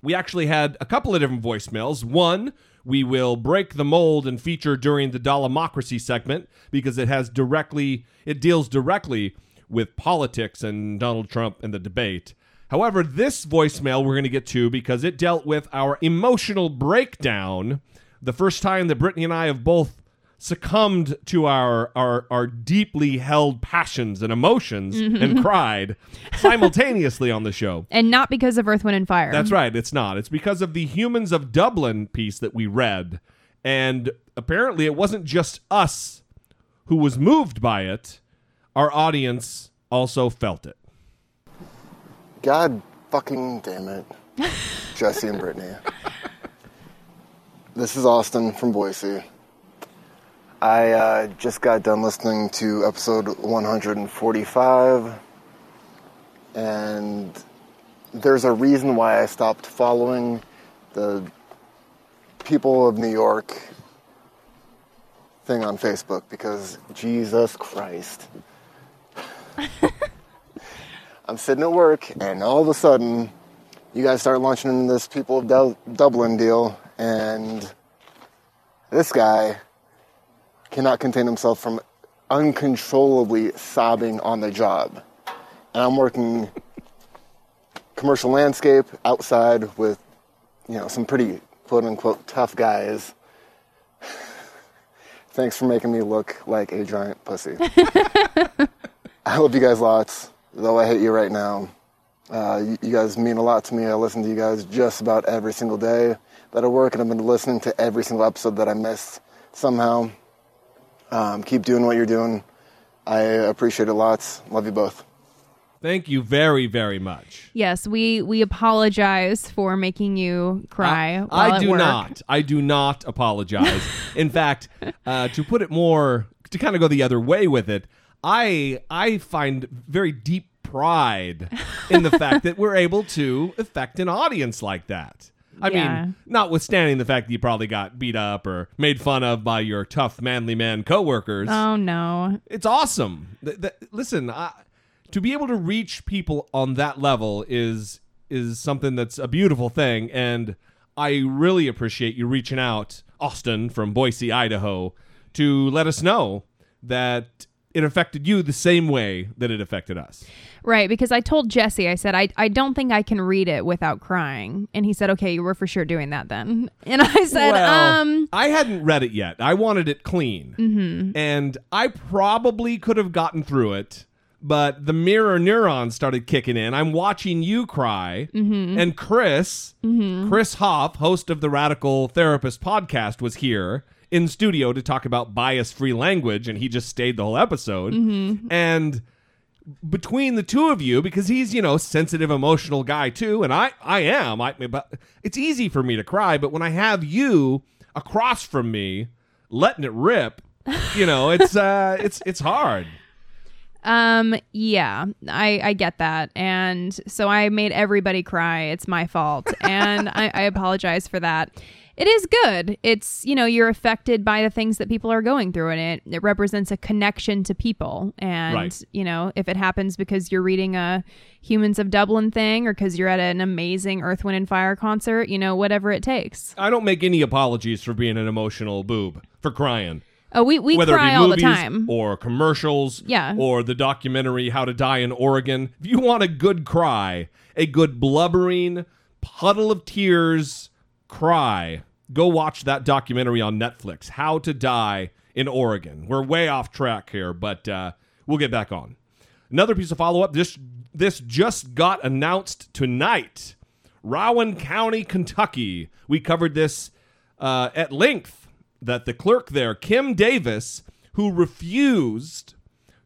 We 0.02 0.14
actually 0.16 0.46
had 0.46 0.76
a 0.80 0.84
couple 0.84 1.14
of 1.14 1.20
different 1.20 1.44
voicemails. 1.44 2.02
One, 2.02 2.52
we 2.84 3.04
will 3.04 3.36
break 3.36 3.74
the 3.74 3.84
mold 3.84 4.26
and 4.26 4.40
feature 4.40 4.76
during 4.76 5.12
the 5.12 5.20
Dollemocracy 5.20 6.00
segment 6.00 6.48
because 6.72 6.98
it 6.98 7.06
has 7.06 7.30
directly 7.30 8.04
it 8.26 8.40
deals 8.40 8.68
directly 8.68 9.36
with 9.74 9.96
politics 9.96 10.62
and 10.62 10.98
Donald 10.98 11.28
Trump 11.28 11.62
and 11.62 11.74
the 11.74 11.78
debate. 11.78 12.34
However, 12.68 13.02
this 13.02 13.44
voicemail 13.44 14.04
we're 14.04 14.14
going 14.14 14.24
to 14.24 14.30
get 14.30 14.46
to 14.46 14.70
because 14.70 15.04
it 15.04 15.18
dealt 15.18 15.44
with 15.44 15.68
our 15.72 15.98
emotional 16.00 16.68
breakdown 16.68 17.80
the 18.22 18.32
first 18.32 18.62
time 18.62 18.88
that 18.88 18.96
Brittany 18.96 19.24
and 19.24 19.34
I 19.34 19.46
have 19.46 19.62
both 19.62 20.00
succumbed 20.38 21.16
to 21.26 21.46
our 21.46 21.90
our, 21.96 22.26
our 22.30 22.46
deeply 22.46 23.18
held 23.18 23.62
passions 23.62 24.22
and 24.22 24.32
emotions 24.32 24.96
mm-hmm. 24.96 25.22
and 25.22 25.42
cried 25.42 25.96
simultaneously 26.36 27.30
on 27.30 27.44
the 27.44 27.52
show. 27.52 27.86
And 27.90 28.10
not 28.10 28.30
because 28.30 28.58
of 28.58 28.66
Earth, 28.66 28.84
Wind, 28.84 28.96
and 28.96 29.08
Fire. 29.08 29.32
That's 29.32 29.50
right. 29.50 29.74
It's 29.74 29.92
not. 29.92 30.18
It's 30.18 30.28
because 30.28 30.62
of 30.62 30.74
the 30.74 30.86
Humans 30.86 31.32
of 31.32 31.52
Dublin 31.52 32.08
piece 32.08 32.38
that 32.38 32.54
we 32.54 32.66
read. 32.66 33.20
And 33.62 34.10
apparently, 34.36 34.84
it 34.84 34.94
wasn't 34.94 35.24
just 35.24 35.60
us 35.70 36.22
who 36.86 36.96
was 36.96 37.18
moved 37.18 37.62
by 37.62 37.82
it, 37.82 38.20
our 38.76 38.92
audience 38.92 39.70
also 39.90 40.28
felt 40.28 40.66
it. 40.66 40.76
God 42.42 42.82
fucking 43.10 43.60
damn 43.60 43.88
it. 43.88 44.04
Jesse 44.96 45.28
and 45.28 45.38
Brittany. 45.38 45.74
This 47.76 47.96
is 47.96 48.04
Austin 48.04 48.52
from 48.52 48.72
Boise. 48.72 49.24
I 50.60 50.92
uh, 50.92 51.26
just 51.38 51.60
got 51.60 51.82
done 51.82 52.02
listening 52.02 52.48
to 52.50 52.86
episode 52.86 53.38
145, 53.38 55.18
and 56.54 57.44
there's 58.12 58.44
a 58.44 58.52
reason 58.52 58.96
why 58.96 59.22
I 59.22 59.26
stopped 59.26 59.66
following 59.66 60.42
the 60.94 61.30
people 62.44 62.88
of 62.88 62.96
New 62.96 63.10
York 63.10 63.60
thing 65.44 65.64
on 65.64 65.76
Facebook 65.76 66.22
because 66.30 66.78
Jesus 66.94 67.56
Christ. 67.56 68.28
I'm 71.26 71.36
sitting 71.36 71.62
at 71.62 71.72
work, 71.72 72.12
and 72.20 72.42
all 72.42 72.60
of 72.60 72.68
a 72.68 72.74
sudden, 72.74 73.30
you 73.94 74.02
guys 74.02 74.20
start 74.20 74.40
launching 74.40 74.86
this 74.86 75.06
people 75.08 75.38
of 75.38 75.46
Dub- 75.46 75.76
Dublin 75.92 76.36
deal, 76.36 76.78
and 76.98 77.72
this 78.90 79.12
guy 79.12 79.56
cannot 80.70 81.00
contain 81.00 81.26
himself 81.26 81.60
from 81.60 81.80
uncontrollably 82.30 83.52
sobbing 83.52 84.20
on 84.20 84.40
the 84.40 84.50
job. 84.50 85.02
And 85.72 85.82
I'm 85.82 85.96
working 85.96 86.50
commercial 87.96 88.30
landscape 88.30 88.86
outside 89.04 89.76
with, 89.78 89.98
you 90.68 90.76
know, 90.76 90.88
some 90.88 91.04
pretty 91.06 91.40
quote 91.64 91.84
unquote 91.84 92.26
tough 92.26 92.56
guys. 92.56 93.14
Thanks 95.30 95.56
for 95.56 95.66
making 95.66 95.92
me 95.92 96.02
look 96.02 96.46
like 96.46 96.72
a 96.72 96.84
giant 96.84 97.24
pussy. 97.24 97.56
I 99.26 99.38
love 99.38 99.54
you 99.54 99.60
guys 99.60 99.80
lots, 99.80 100.30
though 100.52 100.78
I 100.78 100.86
hate 100.86 101.00
you 101.00 101.10
right 101.10 101.32
now. 101.32 101.68
Uh, 102.30 102.62
you, 102.64 102.78
you 102.82 102.92
guys 102.92 103.16
mean 103.16 103.36
a 103.36 103.42
lot 103.42 103.64
to 103.64 103.74
me. 103.74 103.86
I 103.86 103.94
listen 103.94 104.22
to 104.22 104.28
you 104.28 104.36
guys 104.36 104.64
just 104.66 105.00
about 105.00 105.24
every 105.26 105.52
single 105.52 105.76
day 105.78 106.14
that 106.52 106.64
I 106.64 106.66
work, 106.66 106.94
and 106.94 107.02
I've 107.02 107.08
been 107.08 107.26
listening 107.26 107.60
to 107.60 107.80
every 107.80 108.04
single 108.04 108.24
episode 108.24 108.56
that 108.56 108.68
I 108.68 108.74
miss 108.74 109.20
somehow. 109.52 110.10
Um, 111.10 111.42
keep 111.42 111.62
doing 111.62 111.86
what 111.86 111.96
you're 111.96 112.06
doing. 112.06 112.44
I 113.06 113.20
appreciate 113.20 113.88
it 113.88 113.94
lots. 113.94 114.42
Love 114.50 114.66
you 114.66 114.72
both. 114.72 115.04
Thank 115.82 116.08
you 116.08 116.22
very, 116.22 116.66
very 116.66 116.98
much. 116.98 117.50
Yes, 117.52 117.86
we 117.86 118.22
we 118.22 118.40
apologize 118.40 119.50
for 119.50 119.76
making 119.76 120.16
you 120.16 120.66
cry. 120.70 121.16
I, 121.16 121.20
while 121.20 121.28
I 121.52 121.56
at 121.56 121.60
do 121.60 121.70
work. 121.70 121.78
not. 121.78 122.22
I 122.26 122.40
do 122.40 122.62
not 122.62 123.04
apologize. 123.06 123.82
In 124.16 124.30
fact, 124.30 124.68
uh, 125.04 125.28
to 125.28 125.44
put 125.44 125.60
it 125.60 125.70
more, 125.70 126.26
to 126.48 126.56
kind 126.58 126.74
of 126.74 126.80
go 126.80 126.88
the 126.88 127.02
other 127.02 127.20
way 127.20 127.46
with 127.46 127.68
it, 127.68 127.86
I 128.24 128.80
I 128.90 129.18
find 129.18 129.68
very 129.86 130.10
deep 130.12 130.48
pride 130.62 131.48
in 131.90 132.02
the 132.02 132.10
fact 132.10 132.42
that 132.44 132.58
we're 132.58 132.74
able 132.74 133.04
to 133.04 133.52
affect 133.58 134.00
an 134.00 134.08
audience 134.08 134.62
like 134.62 134.86
that. 134.88 135.30
I 135.62 135.70
Yeah. 135.70 136.04
mean, 136.06 136.14
notwithstanding 136.26 136.98
the 136.98 137.04
fact 137.04 137.28
that 137.28 137.32
you 137.32 137.38
probably 137.38 137.68
got 137.68 137.96
beat 137.98 138.16
up 138.16 138.44
or 138.46 138.68
made 138.76 139.00
fun 139.00 139.22
of 139.22 139.44
by 139.44 139.60
your 139.60 139.84
tough 139.84 140.20
manly 140.20 140.56
man 140.56 140.82
coworkers 140.82 141.48
Oh 141.50 141.76
no. 141.76 142.40
it's 142.46 142.66
awesome. 142.66 143.36
Th- 143.44 143.60
th- 143.60 143.74
listen, 143.92 144.30
I, 144.30 144.50
to 145.12 145.20
be 145.20 145.32
able 145.32 145.46
to 145.46 145.54
reach 145.54 146.06
people 146.06 146.48
on 146.52 146.74
that 146.74 147.00
level 147.00 147.44
is 147.48 148.00
is 148.30 148.58
something 148.58 148.96
that's 148.96 149.18
a 149.18 149.28
beautiful 149.28 149.68
thing, 149.68 150.10
and 150.10 150.56
I 150.96 151.22
really 151.24 151.68
appreciate 151.68 152.16
you 152.16 152.26
reaching 152.26 152.58
out, 152.58 153.02
Austin 153.20 153.68
from 153.68 153.92
Boise, 153.92 154.32
Idaho, 154.32 154.94
to 155.34 155.68
let 155.70 155.86
us 155.86 156.02
know 156.02 156.44
that 156.82 157.46
it 157.74 157.82
affected 157.82 158.26
you 158.26 158.40
the 158.42 158.52
same 158.52 158.88
way 158.88 159.28
that 159.36 159.50
it 159.50 159.60
affected 159.60 159.98
us. 159.98 160.24
Right, 160.62 160.88
because 160.88 161.12
I 161.12 161.20
told 161.20 161.50
Jesse, 161.50 161.88
I 161.88 161.96
said, 161.96 162.14
I, 162.14 162.28
I 162.36 162.48
don't 162.48 162.74
think 162.74 162.92
I 162.92 163.02
can 163.02 163.20
read 163.20 163.48
it 163.48 163.66
without 163.66 164.00
crying. 164.00 164.68
And 164.72 164.86
he 164.86 164.92
said, 164.92 165.10
okay, 165.10 165.34
you 165.34 165.42
were 165.42 165.54
for 165.54 165.66
sure 165.66 165.84
doing 165.84 166.10
that 166.10 166.28
then. 166.28 166.70
And 166.86 167.00
I 167.00 167.24
said, 167.24 167.52
Well, 167.52 168.00
um, 168.02 168.28
I 168.32 168.48
hadn't 168.48 168.84
read 168.84 169.02
it 169.02 169.12
yet. 169.12 169.36
I 169.40 169.54
wanted 169.54 169.88
it 169.88 170.02
clean. 170.02 170.54
Mm-hmm. 170.58 171.16
And 171.16 171.56
I 171.72 171.88
probably 171.88 172.78
could 172.78 172.98
have 172.98 173.10
gotten 173.10 173.42
through 173.42 173.72
it, 173.72 174.04
but 174.42 174.84
the 174.84 174.92
mirror 174.92 175.38
neurons 175.38 175.94
started 175.94 176.26
kicking 176.26 176.58
in. 176.58 176.74
I'm 176.74 176.92
watching 176.92 177.42
you 177.42 177.66
cry. 177.66 178.28
Mm-hmm. 178.34 178.78
And 178.78 178.96
Chris, 178.96 179.74
Chris 179.80 180.54
Hoff, 180.54 180.96
host 180.96 181.30
of 181.30 181.40
the 181.40 181.48
Radical 181.48 182.08
Therapist 182.08 182.60
podcast, 182.60 183.22
was 183.22 183.36
here 183.36 183.84
in 184.10 184.28
studio 184.28 184.72
to 184.72 184.82
talk 184.82 185.04
about 185.04 185.34
bias 185.34 185.72
free 185.72 185.92
language. 185.92 186.48
And 186.48 186.58
he 186.58 186.68
just 186.68 186.88
stayed 186.88 187.16
the 187.16 187.24
whole 187.24 187.38
episode. 187.38 187.94
Mm-hmm. 187.94 188.48
And 188.50 189.02
between 189.88 190.34
the 190.34 190.42
two 190.42 190.68
of 190.68 190.82
you 190.82 191.00
because 191.00 191.28
he's 191.28 191.54
you 191.54 191.62
know 191.62 191.78
sensitive 191.78 192.30
emotional 192.30 192.84
guy 192.84 193.08
too 193.08 193.42
and 193.42 193.50
i 193.50 193.72
i 193.80 194.00
am 194.00 194.38
i 194.38 194.52
but 194.52 194.92
it's 195.22 195.38
easy 195.38 195.70
for 195.70 195.82
me 195.82 195.96
to 195.96 196.04
cry 196.04 196.36
but 196.36 196.52
when 196.52 196.60
i 196.60 196.68
have 196.68 197.02
you 197.02 197.62
across 197.96 198.42
from 198.42 198.70
me 198.70 199.08
letting 199.48 199.82
it 199.82 199.92
rip 199.92 200.42
you 200.94 201.06
know 201.06 201.30
it's 201.30 201.56
uh 201.56 201.96
it's 201.98 202.20
it's 202.26 202.40
hard 202.40 202.86
um, 203.84 204.34
yeah, 204.52 205.04
I, 205.28 205.60
I 205.62 205.72
get 205.74 205.98
that. 205.98 206.30
And 206.34 206.98
so 207.06 207.28
I 207.28 207.50
made 207.50 207.70
everybody 207.72 208.22
cry. 208.22 208.62
It's 208.62 208.88
my 208.88 209.06
fault. 209.06 209.52
And 209.60 210.08
I, 210.08 210.30
I 210.32 210.42
apologize 210.42 211.06
for 211.06 211.20
that. 211.20 211.50
It 211.96 212.08
is 212.08 212.26
good. 212.42 212.76
It's, 212.82 213.24
you 213.24 213.34
know, 213.36 213.44
you're 213.44 213.68
affected 213.68 214.24
by 214.24 214.42
the 214.42 214.50
things 214.50 214.78
that 214.78 214.88
people 214.88 215.12
are 215.12 215.22
going 215.22 215.52
through, 215.52 215.70
and 215.70 215.80
it, 215.80 216.02
it 216.16 216.22
represents 216.24 216.72
a 216.72 216.76
connection 216.76 217.44
to 217.44 217.54
people. 217.54 218.12
And, 218.18 218.54
Right. 218.54 218.82
you 218.92 219.04
know, 219.04 219.30
if 219.36 219.48
it 219.48 219.56
happens 219.56 219.96
because 219.96 220.32
you're 220.32 220.42
reading 220.42 220.74
a 220.74 221.04
Humans 221.42 221.78
of 221.78 221.90
Dublin 221.90 222.30
thing 222.32 222.66
or 222.66 222.72
because 222.74 222.98
you're 222.98 223.06
at 223.08 223.20
an 223.20 223.40
amazing 223.40 224.02
Earth, 224.02 224.24
Wind, 224.24 224.36
and 224.36 224.48
Fire 224.48 224.74
concert, 224.74 225.28
you 225.28 225.38
know, 225.38 225.54
whatever 225.54 225.92
it 225.92 226.02
takes. 226.02 226.54
i 226.58 226.68
don't 226.70 226.84
make 226.84 227.02
any 227.04 227.20
apologies 227.22 227.82
for 227.82 227.92
being 227.94 228.16
an 228.16 228.26
emotional 228.26 228.82
boob 228.82 229.22
for 229.40 229.50
crying 229.50 230.02
Oh, 230.36 230.42
we, 230.42 230.58
we 230.58 230.76
whether 230.76 230.94
cry 230.94 231.10
it 231.10 231.12
be 231.12 231.16
all 231.16 231.28
the 231.28 231.36
time. 231.36 231.88
or 231.88 232.16
commercials 232.16 233.02
Yeah. 233.06 233.36
or 233.38 233.62
the 233.62 233.74
documentary 233.74 234.48
how 234.50 234.64
to 234.64 234.74
die 234.74 234.98
in 234.98 235.12
oregon 235.12 235.72
if 235.80 235.86
you 235.86 236.00
want 236.00 236.22
a 236.24 236.28
good 236.28 236.64
cry 236.64 237.28
a 237.56 237.66
good 237.66 238.00
blubbering 238.00 238.84
puddle 239.20 239.70
of 239.70 239.84
tears 239.84 240.70
cry. 241.08 241.82
Go 242.12 242.26
watch 242.26 242.64
that 242.64 242.84
documentary 242.84 243.40
on 243.40 243.58
netflix 243.58 244.10
how 244.10 244.38
to 244.38 244.54
die 244.54 245.10
in 245.34 245.48
oregon. 245.48 246.06
We're 246.06 246.22
way 246.22 246.48
off 246.48 246.70
track 246.70 247.10
here 247.10 247.32
but 247.32 247.68
uh, 247.68 247.92
we'll 248.26 248.38
get 248.38 248.50
back 248.50 248.72
on. 248.72 248.96
Another 249.50 249.74
piece 249.74 249.90
of 249.90 249.98
follow-up 249.98 250.32
this 250.32 250.58
this 250.94 251.18
just 251.18 251.74
got 251.74 252.04
announced 252.04 252.72
tonight. 252.72 253.56
Rowan 254.02 254.54
county 254.54 255.02
kentucky. 255.02 255.90
We 256.06 256.20
covered 256.20 256.54
this 256.54 256.90
uh, 257.38 257.70
at 257.74 257.90
length 257.90 258.46
that 258.80 259.06
the 259.06 259.14
clerk 259.14 259.50
there, 259.50 259.74
Kim 259.74 260.14
Davis, 260.14 260.82
who 261.14 261.32
refused 261.32 262.54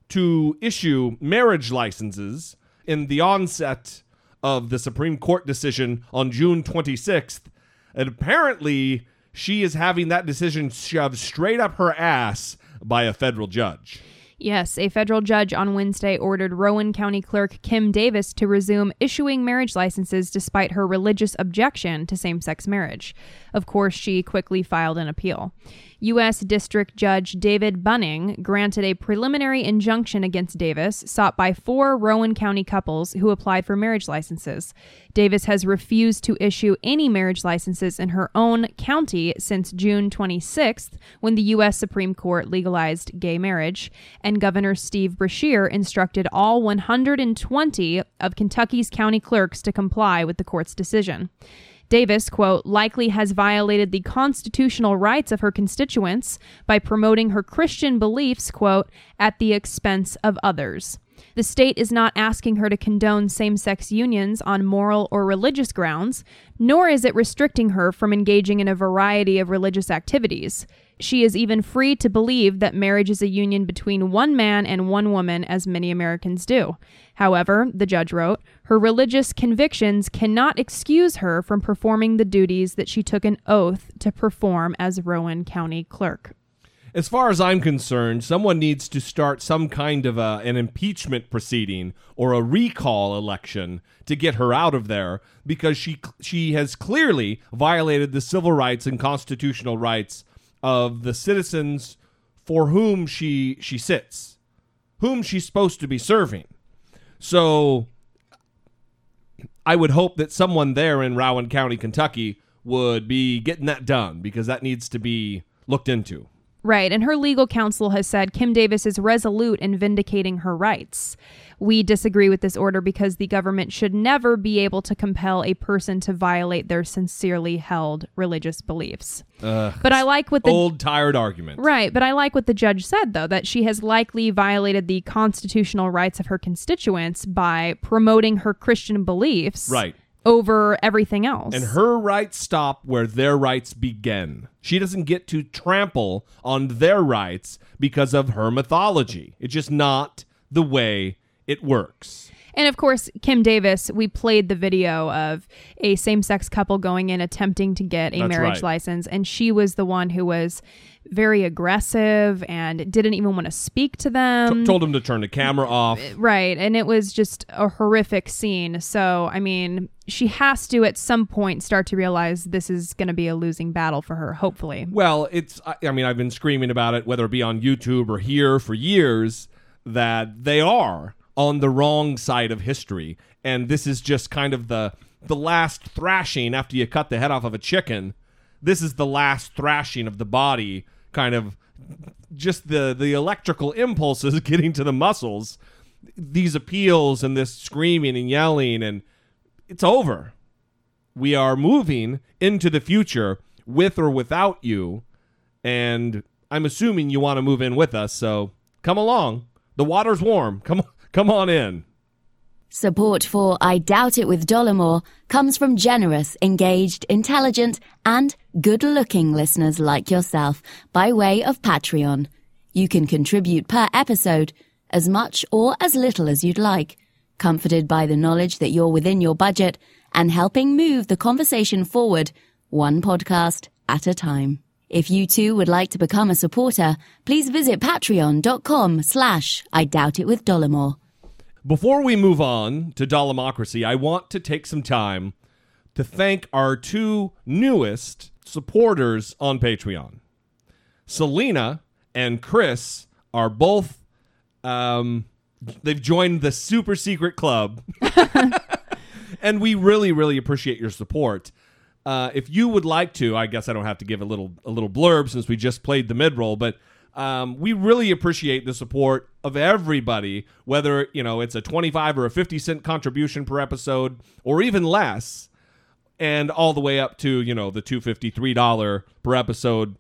to 0.09 0.57
issue 0.61 1.17
marriage 1.21 1.71
licenses 1.71 2.57
in 2.87 3.07
the 3.07 3.21
onset 3.21 4.03
of 4.43 4.71
the 4.71 4.79
Supreme 4.79 5.19
Court 5.19 5.47
decision 5.47 6.05
on 6.13 6.31
June 6.31 6.63
26th, 6.63 7.43
and 7.99 8.09
apparently 8.09 9.07
she 9.33 9.63
is 9.63 9.75
having 9.75 10.09
that 10.09 10.25
decision 10.25 10.71
shoved 10.71 11.19
straight 11.19 11.61
up 11.61 11.75
her 11.75 11.93
ass 11.99 12.57
by 12.83 13.03
a 13.03 13.13
federal 13.13 13.49
judge. 13.49 14.01
Yes, 14.41 14.79
a 14.79 14.89
federal 14.89 15.21
judge 15.21 15.53
on 15.53 15.75
Wednesday 15.75 16.17
ordered 16.17 16.55
Rowan 16.55 16.93
County 16.93 17.21
Clerk 17.21 17.61
Kim 17.63 17.91
Davis 17.91 18.33
to 18.35 18.47
resume 18.47 18.93
issuing 19.01 19.45
marriage 19.45 19.75
licenses 19.75 20.31
despite 20.31 20.73
her 20.73 20.87
religious 20.87 21.35
objection 21.41 22.07
to 22.07 22.17
same 22.17 22.41
sex 22.41 22.69
marriage. 22.69 23.17
Of 23.55 23.67
course, 23.67 23.95
she 23.95 24.23
quickly 24.23 24.63
filed 24.63 24.99
an 24.99 25.09
appeal. 25.09 25.53
U.S. 26.01 26.41
District 26.41 26.95
Judge 26.95 27.33
David 27.33 27.83
Bunning 27.83 28.39
granted 28.41 28.85
a 28.85 28.95
preliminary 28.95 29.65
injunction 29.65 30.23
against 30.23 30.57
Davis, 30.57 31.03
sought 31.07 31.37
by 31.37 31.53
four 31.53 31.97
Rowan 31.97 32.35
County 32.35 32.63
couples 32.63 33.15
who 33.15 33.31
applied 33.31 33.67
for 33.67 33.75
marriage 33.75 34.07
licenses. 34.07 34.73
Davis 35.13 35.47
has 35.47 35.67
refused 35.67 36.23
to 36.23 36.37
issue 36.41 36.77
any 36.85 37.09
marriage 37.09 37.45
licenses 37.45 37.99
in 37.99 38.11
her 38.11 38.31
own 38.37 38.69
county 38.77 39.35
since 39.39 39.73
June 39.73 40.09
26th, 40.09 40.91
when 41.19 41.35
the 41.35 41.43
U.S. 41.43 41.77
Supreme 41.77 42.15
Court 42.15 42.49
legalized 42.49 43.19
gay 43.19 43.37
marriage, 43.37 43.91
and 44.21 44.41
Governor 44.41 44.77
Steve 44.77 45.17
Beshear 45.19 45.69
instructed 45.69 46.29
all 46.33 46.63
120 46.63 48.03
of 48.21 48.37
Kentucky's 48.37 48.89
county 48.89 49.19
clerks 49.19 49.61
to 49.63 49.73
comply 49.73 50.25
with 50.25 50.37
the 50.37 50.45
court's 50.45 50.77
decision. 50.77 51.29
Davis, 51.89 52.29
quote, 52.29 52.67
likely 52.67 53.09
has 53.09 53.33
violated 53.33 53.93
the 53.93 54.01
constitutional 54.01 54.97
rights 54.97 55.33
of 55.33 55.41
her 55.41 55.51
constituents 55.51 56.39
by 56.67 56.79
promoting 56.79 57.31
her 57.31 57.43
Christian 57.43 57.99
beliefs, 57.99 58.51
quote, 58.51 58.91
at 59.19 59.39
the 59.39 59.53
expense 59.53 60.17
of 60.23 60.39
others. 60.43 60.99
The 61.35 61.43
state 61.43 61.79
is 61.79 61.91
not 61.91 62.13
asking 62.15 62.57
her 62.57 62.69
to 62.69 62.77
condone 62.77 63.29
same 63.29 63.57
sex 63.57 63.91
unions 63.91 64.43
on 64.43 64.65
moral 64.65 65.09
or 65.11 65.25
religious 65.25 65.73
grounds, 65.73 66.25
nor 66.59 66.89
is 66.89 67.05
it 67.05 67.15
restricting 67.15 67.71
her 67.71 67.91
from 67.91 68.13
engaging 68.13 68.61
in 68.61 68.69
a 68.69 68.75
variety 68.75 69.39
of 69.39 69.51
religious 69.51 69.91
activities. 69.91 70.67
She 71.01 71.23
is 71.23 71.37
even 71.37 71.63
free 71.63 71.95
to 71.97 72.11
believe 72.11 72.59
that 72.59 72.75
marriage 72.75 73.11
is 73.11 73.23
a 73.23 73.29
union 73.29 73.65
between 73.65 74.11
one 74.11 74.35
man 74.35 74.67
and 74.67 74.89
one 74.89 75.13
woman, 75.13 75.45
as 75.45 75.67
many 75.67 75.91
Americans 75.91 76.45
do. 76.45 76.77
However, 77.15 77.69
the 77.73 77.87
judge 77.87 78.13
wrote, 78.13 78.41
her 78.65 78.79
religious 78.79 79.33
convictions 79.33 80.09
cannot 80.09 80.59
excuse 80.59 81.17
her 81.17 81.43
from 81.43 81.61
performing 81.61 82.17
the 82.17 82.25
duties 82.25 82.75
that 82.75 82.89
she 82.89 83.03
took 83.03 83.25
an 83.25 83.39
oath 83.47 83.93
to 84.01 84.11
perform 84.11 84.75
as 84.79 85.05
Rowan 85.05 85.45
County 85.45 85.85
clerk. 85.85 86.35
As 86.95 87.09
far 87.09 87.29
as 87.29 87.41
I'm 87.41 87.61
concerned, 87.61 88.25
someone 88.25 88.59
needs 88.59 88.89
to 88.89 89.01
start 89.01 89.43
some 89.43 89.69
kind 89.69 90.07
of 90.07 90.17
a, 90.17 90.41
an 90.43 90.57
impeachment 90.57 91.31
proceeding 91.31 91.93
or 92.17 92.33
a 92.33 92.43
recall 92.43 93.17
election 93.17 93.83
to 94.07 94.17
get 94.17 94.37
her 94.37 94.55
out 94.55 94.75
of 94.75 94.89
there 94.89 95.21
because 95.47 95.77
she 95.77 96.01
she 96.21 96.55
has 96.55 96.75
clearly 96.75 97.41
violated 97.53 98.13
the 98.13 98.21
civil 98.21 98.53
rights 98.53 98.87
and 98.87 98.99
constitutional 98.99 99.77
rights 99.77 100.25
of 100.63 101.03
the 101.03 101.15
citizens 101.15 101.97
for 102.45 102.69
whom 102.69 103.07
she 103.07 103.59
she 103.61 103.79
sits, 103.79 104.39
whom 105.01 105.23
she's 105.23 105.47
supposed 105.47 105.81
to 105.81 105.89
be 105.89 105.99
serving. 105.99 106.47
So 107.19 107.89
I 109.67 109.77
would 109.77 109.91
hope 109.91 110.17
that 110.17 110.33
someone 110.33 110.75
there 110.75 111.03
in 111.03 111.15
Rowan 111.15 111.49
County, 111.49 111.77
Kentucky 111.77 112.41
would 112.65 113.07
be 113.07 113.41
getting 113.41 113.67
that 113.67 113.85
done 113.85 114.21
because 114.21 114.47
that 114.47 114.63
needs 114.63 114.89
to 114.89 114.99
be 114.99 115.43
looked 115.67 115.89
into. 115.89 116.29
Right, 116.63 116.91
and 116.93 117.05
her 117.05 117.17
legal 117.17 117.47
counsel 117.47 117.91
has 117.91 118.07
said 118.07 118.33
Kim 118.33 118.53
Davis 118.53 118.85
is 118.85 118.99
resolute 118.99 119.61
in 119.61 119.79
vindicating 119.79 120.39
her 120.39 120.57
rights. 120.57 121.17
We 121.61 121.83
disagree 121.83 122.29
with 122.29 122.41
this 122.41 122.57
order 122.57 122.81
because 122.81 123.17
the 123.17 123.27
government 123.27 123.73
should 123.73 123.95
never 123.95 124.37
be 124.37 124.59
able 124.61 124.83
to 124.83 124.95
compel 124.95 125.45
a 125.45 125.55
person 125.55 126.01
to 126.01 126.13
violate 126.13 126.69
their 126.69 126.85
sincerely 126.85 127.57
held 127.59 128.07
religious 128.17 128.61
beliefs. 128.61 129.25
but 129.41 129.93
I 129.93 130.03
like 130.03 130.31
what 130.31 130.45
the 130.45 130.51
Old 130.51 130.81
tired 130.81 131.17
argument. 131.17 131.61
Right, 131.61 131.93
but 131.93 132.03
I 132.03 132.13
like 132.13 132.35
what 132.35 132.47
the 132.47 132.55
judge 132.55 132.85
said, 132.85 133.13
though, 133.13 133.27
that 133.29 133.47
she 133.47 133.63
has 133.65 133.83
likely 133.83 134.31
violated 134.31 134.89
the 134.89 135.01
constitutional 135.03 135.91
rights 135.91 136.21
of 136.21 136.27
her 136.27 136.39
constituents 136.39 137.25
by 137.25 137.75
promoting 137.83 138.39
her 138.39 138.53
Christian 138.55 139.05
beliefs 139.05 139.69
Right. 139.71 139.95
Over 140.29 140.77
everything 140.83 141.25
else. 141.25 141.55
And 141.55 141.65
her 141.65 141.99
rights 141.99 142.37
stop 142.37 142.85
where 142.85 143.07
their 143.07 143.37
rights 143.37 143.73
begin. 143.73 144.49
She 144.61 144.79
doesn't 144.79 145.05
get 145.05 145.27
to 145.29 145.43
trample 145.43 146.27
on 146.45 146.69
their 146.69 147.01
rights 147.01 147.59
because 147.81 148.13
of 148.13 148.31
her 148.31 148.51
mythology. 148.51 149.35
It's 149.41 149.55
just 149.55 149.71
not 149.71 150.27
the 150.51 150.63
way 150.63 151.17
it 151.47 151.65
works. 151.65 152.31
And 152.59 152.67
of 152.67 152.77
course, 152.77 153.09
Kim 153.23 153.45
Davis, 153.45 153.89
we 153.95 154.09
played 154.09 154.49
the 154.49 154.57
video 154.57 155.13
of 155.13 155.47
a 155.77 155.95
same 155.95 156.25
sex 156.25 156.49
couple 156.49 156.77
going 156.77 157.09
in 157.11 157.21
attempting 157.21 157.77
to 157.77 157.85
get 157.85 158.13
a 158.13 158.19
That's 158.19 158.29
marriage 158.29 158.55
right. 158.55 158.75
license. 158.75 159.07
And 159.07 159.25
she 159.25 159.53
was 159.53 159.77
the 159.77 159.85
one 159.85 160.11
who 160.11 160.27
was 160.27 160.61
very 161.07 161.45
aggressive 161.45 162.43
and 162.49 162.91
didn't 162.91 163.15
even 163.15 163.35
want 163.37 163.45
to 163.45 163.53
speak 163.53 163.97
to 163.99 164.11
them. 164.11 164.63
T- 164.63 164.67
told 164.67 164.83
him 164.83 164.93
to 164.93 165.01
turn 165.01 165.21
the 165.21 165.29
camera 165.29 165.69
off. 165.69 166.01
Uh, 166.01 166.17
right. 166.17 166.59
And 166.59 166.77
it 166.77 166.85
was 166.85 167.13
just 167.13 167.47
a 167.51 167.69
horrific 167.69 168.29
scene. 168.29 168.81
So, 168.81 169.31
I 169.33 169.39
mean, 169.39 169.89
she 170.09 170.27
has 170.27 170.67
to 170.69 170.85
at 170.85 170.99
some 170.99 171.29
point 171.29 171.63
start 171.63 171.87
to 171.87 171.97
realize 171.97 172.43
this 172.43 172.71
is 172.71 172.93
going 172.93 173.07
to 173.07 173.15
be 173.15 173.29
a 173.29 173.37
losing 173.37 173.71
battle 173.71 174.03
for 174.03 174.17
her, 174.17 174.33
hopefully. 174.35 174.85
Well, 174.91 175.29
it's, 175.31 175.61
I 175.65 175.77
I 175.87 175.93
mean, 175.93 176.05
I've 176.05 176.17
been 176.17 176.33
screaming 176.33 176.73
about 176.73 176.95
it, 176.95 177.07
whether 177.07 177.25
it 177.25 177.31
be 177.31 177.41
on 177.41 177.61
YouTube 177.61 178.09
or 178.09 178.19
here 178.19 178.59
for 178.59 178.75
years, 178.75 179.47
that 179.87 180.43
they 180.43 180.61
are 180.61 181.15
on 181.39 181.61
the 181.61 181.71
wrong 181.71 182.17
side 182.17 182.51
of 182.51 182.63
history. 182.63 183.17
And 183.45 183.69
this 183.69 183.87
is 183.87 184.01
just 184.01 184.29
kind 184.29 184.53
of 184.53 184.67
the, 184.67 184.93
the 185.23 185.37
last 185.37 185.85
thrashing 185.85 186.53
after 186.53 186.77
you 186.77 186.85
cut 186.85 187.11
the 187.11 187.19
head 187.21 187.31
off 187.31 187.45
of 187.45 187.55
a 187.55 187.59
chicken. 187.59 188.15
This 188.61 188.83
is 188.83 188.95
the 188.95 189.07
last 189.07 189.55
thrashing 189.55 190.09
of 190.09 190.19
the 190.19 190.25
body, 190.25 190.85
kind 191.13 191.37
of 191.37 191.57
just 192.35 192.67
the 192.67 192.93
the 192.99 193.13
electrical 193.13 193.71
impulses 193.73 194.41
getting 194.45 194.73
to 194.73 194.83
the 194.83 194.93
muscles, 194.93 195.59
these 196.17 196.57
appeals 196.57 197.23
and 197.23 197.37
this 197.37 197.55
screaming 197.55 198.17
and 198.17 198.29
yelling 198.29 198.83
and 198.83 199.03
it's 199.69 199.85
over. 199.85 200.33
We 201.15 201.37
are 201.37 201.55
moving 201.55 202.19
into 202.41 202.69
the 202.69 202.81
future 202.81 203.39
with 203.65 203.97
or 203.97 204.11
without 204.11 204.59
you 204.61 205.05
and 205.63 206.25
I'm 206.51 206.67
assuming 206.67 207.11
you 207.11 207.21
want 207.21 207.39
to 207.39 207.43
move 207.43 207.63
in 207.63 207.77
with 207.77 207.95
us, 207.95 208.13
so 208.13 208.51
come 208.83 208.99
along. 208.99 209.47
The 209.77 209.85
water's 209.85 210.21
warm. 210.21 210.61
Come 210.65 210.83
come 211.13 211.31
on 211.31 211.49
in. 211.49 211.85
Support 212.71 213.25
for 213.25 213.57
I 213.63 213.79
Doubt 213.79 214.19
It 214.19 214.29
with 214.29 214.47
Dollamore 214.47 215.03
comes 215.29 215.57
from 215.57 215.77
generous, 215.77 216.37
engaged, 216.43 217.07
intelligent, 217.09 217.81
and 218.05 218.37
good 218.61 218.83
looking 218.83 219.33
listeners 219.33 219.79
like 219.81 220.11
yourself 220.11 220.63
by 220.93 221.13
way 221.13 221.43
of 221.43 221.63
Patreon. 221.63 222.27
You 222.75 222.87
can 222.87 223.07
contribute 223.07 223.69
per 223.69 223.89
episode 223.95 224.53
as 224.91 225.09
much 225.09 225.47
or 225.51 225.77
as 225.81 225.95
little 225.95 226.29
as 226.29 226.45
you'd 226.45 226.59
like, 226.59 226.99
comforted 227.39 227.89
by 227.89 228.07
the 228.07 228.17
knowledge 228.17 228.59
that 228.59 228.71
you're 228.71 228.89
within 228.89 229.23
your 229.23 229.35
budget 229.35 229.79
and 230.13 230.31
helping 230.31 230.77
move 230.77 231.07
the 231.07 231.17
conversation 231.17 231.85
forward 231.85 232.33
one 232.69 233.01
podcast 233.01 233.69
at 233.89 234.07
a 234.07 234.13
time. 234.13 234.63
If 234.89 235.11
you 235.11 235.27
too 235.27 235.55
would 235.57 235.69
like 235.69 235.91
to 235.91 235.99
become 235.99 236.31
a 236.31 236.35
supporter, 236.35 236.97
please 237.27 237.51
visit 237.51 237.79
patreon.com 237.79 239.03
slash 239.03 239.63
I 239.71 239.85
Doubt 239.85 240.19
It 240.19 240.27
with 240.27 240.47
Dollamore. 240.47 240.97
Before 241.67 242.03
we 242.03 242.17
move 242.17 242.41
on 242.41 242.93
to 242.93 243.07
Dollemocracy, 243.07 243.87
I 243.87 243.95
want 243.97 244.31
to 244.31 244.41
take 244.41 244.65
some 244.65 244.83
time 244.83 245.35
to 245.95 246.03
thank 246.03 246.49
our 246.55 246.75
two 246.75 247.33
newest 247.45 248.31
supporters 248.47 249.37
on 249.39 249.59
Patreon. 249.59 250.21
Selena 251.05 251.83
and 252.15 252.41
Chris 252.41 253.07
are 253.35 253.51
both 253.51 254.03
um 254.65 255.27
they've 255.83 256.01
joined 256.01 256.41
the 256.41 256.53
super 256.53 256.97
secret 256.97 257.37
club. 257.37 257.83
and 259.43 259.61
we 259.61 259.75
really 259.75 260.13
really 260.13 260.39
appreciate 260.39 260.79
your 260.79 260.91
support. 260.91 261.53
Uh, 262.09 262.31
if 262.33 262.49
you 262.49 262.69
would 262.69 262.87
like 262.87 263.13
to, 263.13 263.37
I 263.37 263.47
guess 263.47 263.69
I 263.69 263.75
don't 263.75 263.85
have 263.85 263.99
to 263.99 264.07
give 264.07 264.23
a 264.23 264.25
little 264.25 264.53
a 264.65 264.71
little 264.71 264.89
blurb 264.89 265.29
since 265.29 265.47
we 265.47 265.57
just 265.57 265.83
played 265.83 266.09
the 266.09 266.15
mid 266.15 266.39
roll, 266.39 266.57
but 266.57 266.79
um, 267.13 267.59
we 267.59 267.75
really 267.75 268.11
appreciate 268.11 268.65
the 268.65 268.73
support 268.73 269.29
of 269.45 269.59
everybody, 269.59 270.47
whether 270.65 271.09
you 271.13 271.23
know 271.23 271.43
it's 271.43 271.55
a 271.55 271.61
twenty-five 271.61 272.17
or 272.17 272.25
a 272.25 272.31
fifty 272.31 272.59
cent 272.59 272.83
contribution 272.83 273.45
per 273.45 273.61
episode, 273.61 274.21
or 274.43 274.63
even 274.63 274.85
less, 274.85 275.51
and 276.19 276.51
all 276.51 276.73
the 276.73 276.81
way 276.81 276.99
up 276.99 277.19
to 277.19 277.43
you 277.43 277.55
know 277.55 277.71
the 277.71 277.83
two 277.83 278.01
fifty 278.01 278.31
three 278.31 278.55
dollar 278.55 279.05
per 279.23 279.35
episode 279.35 279.97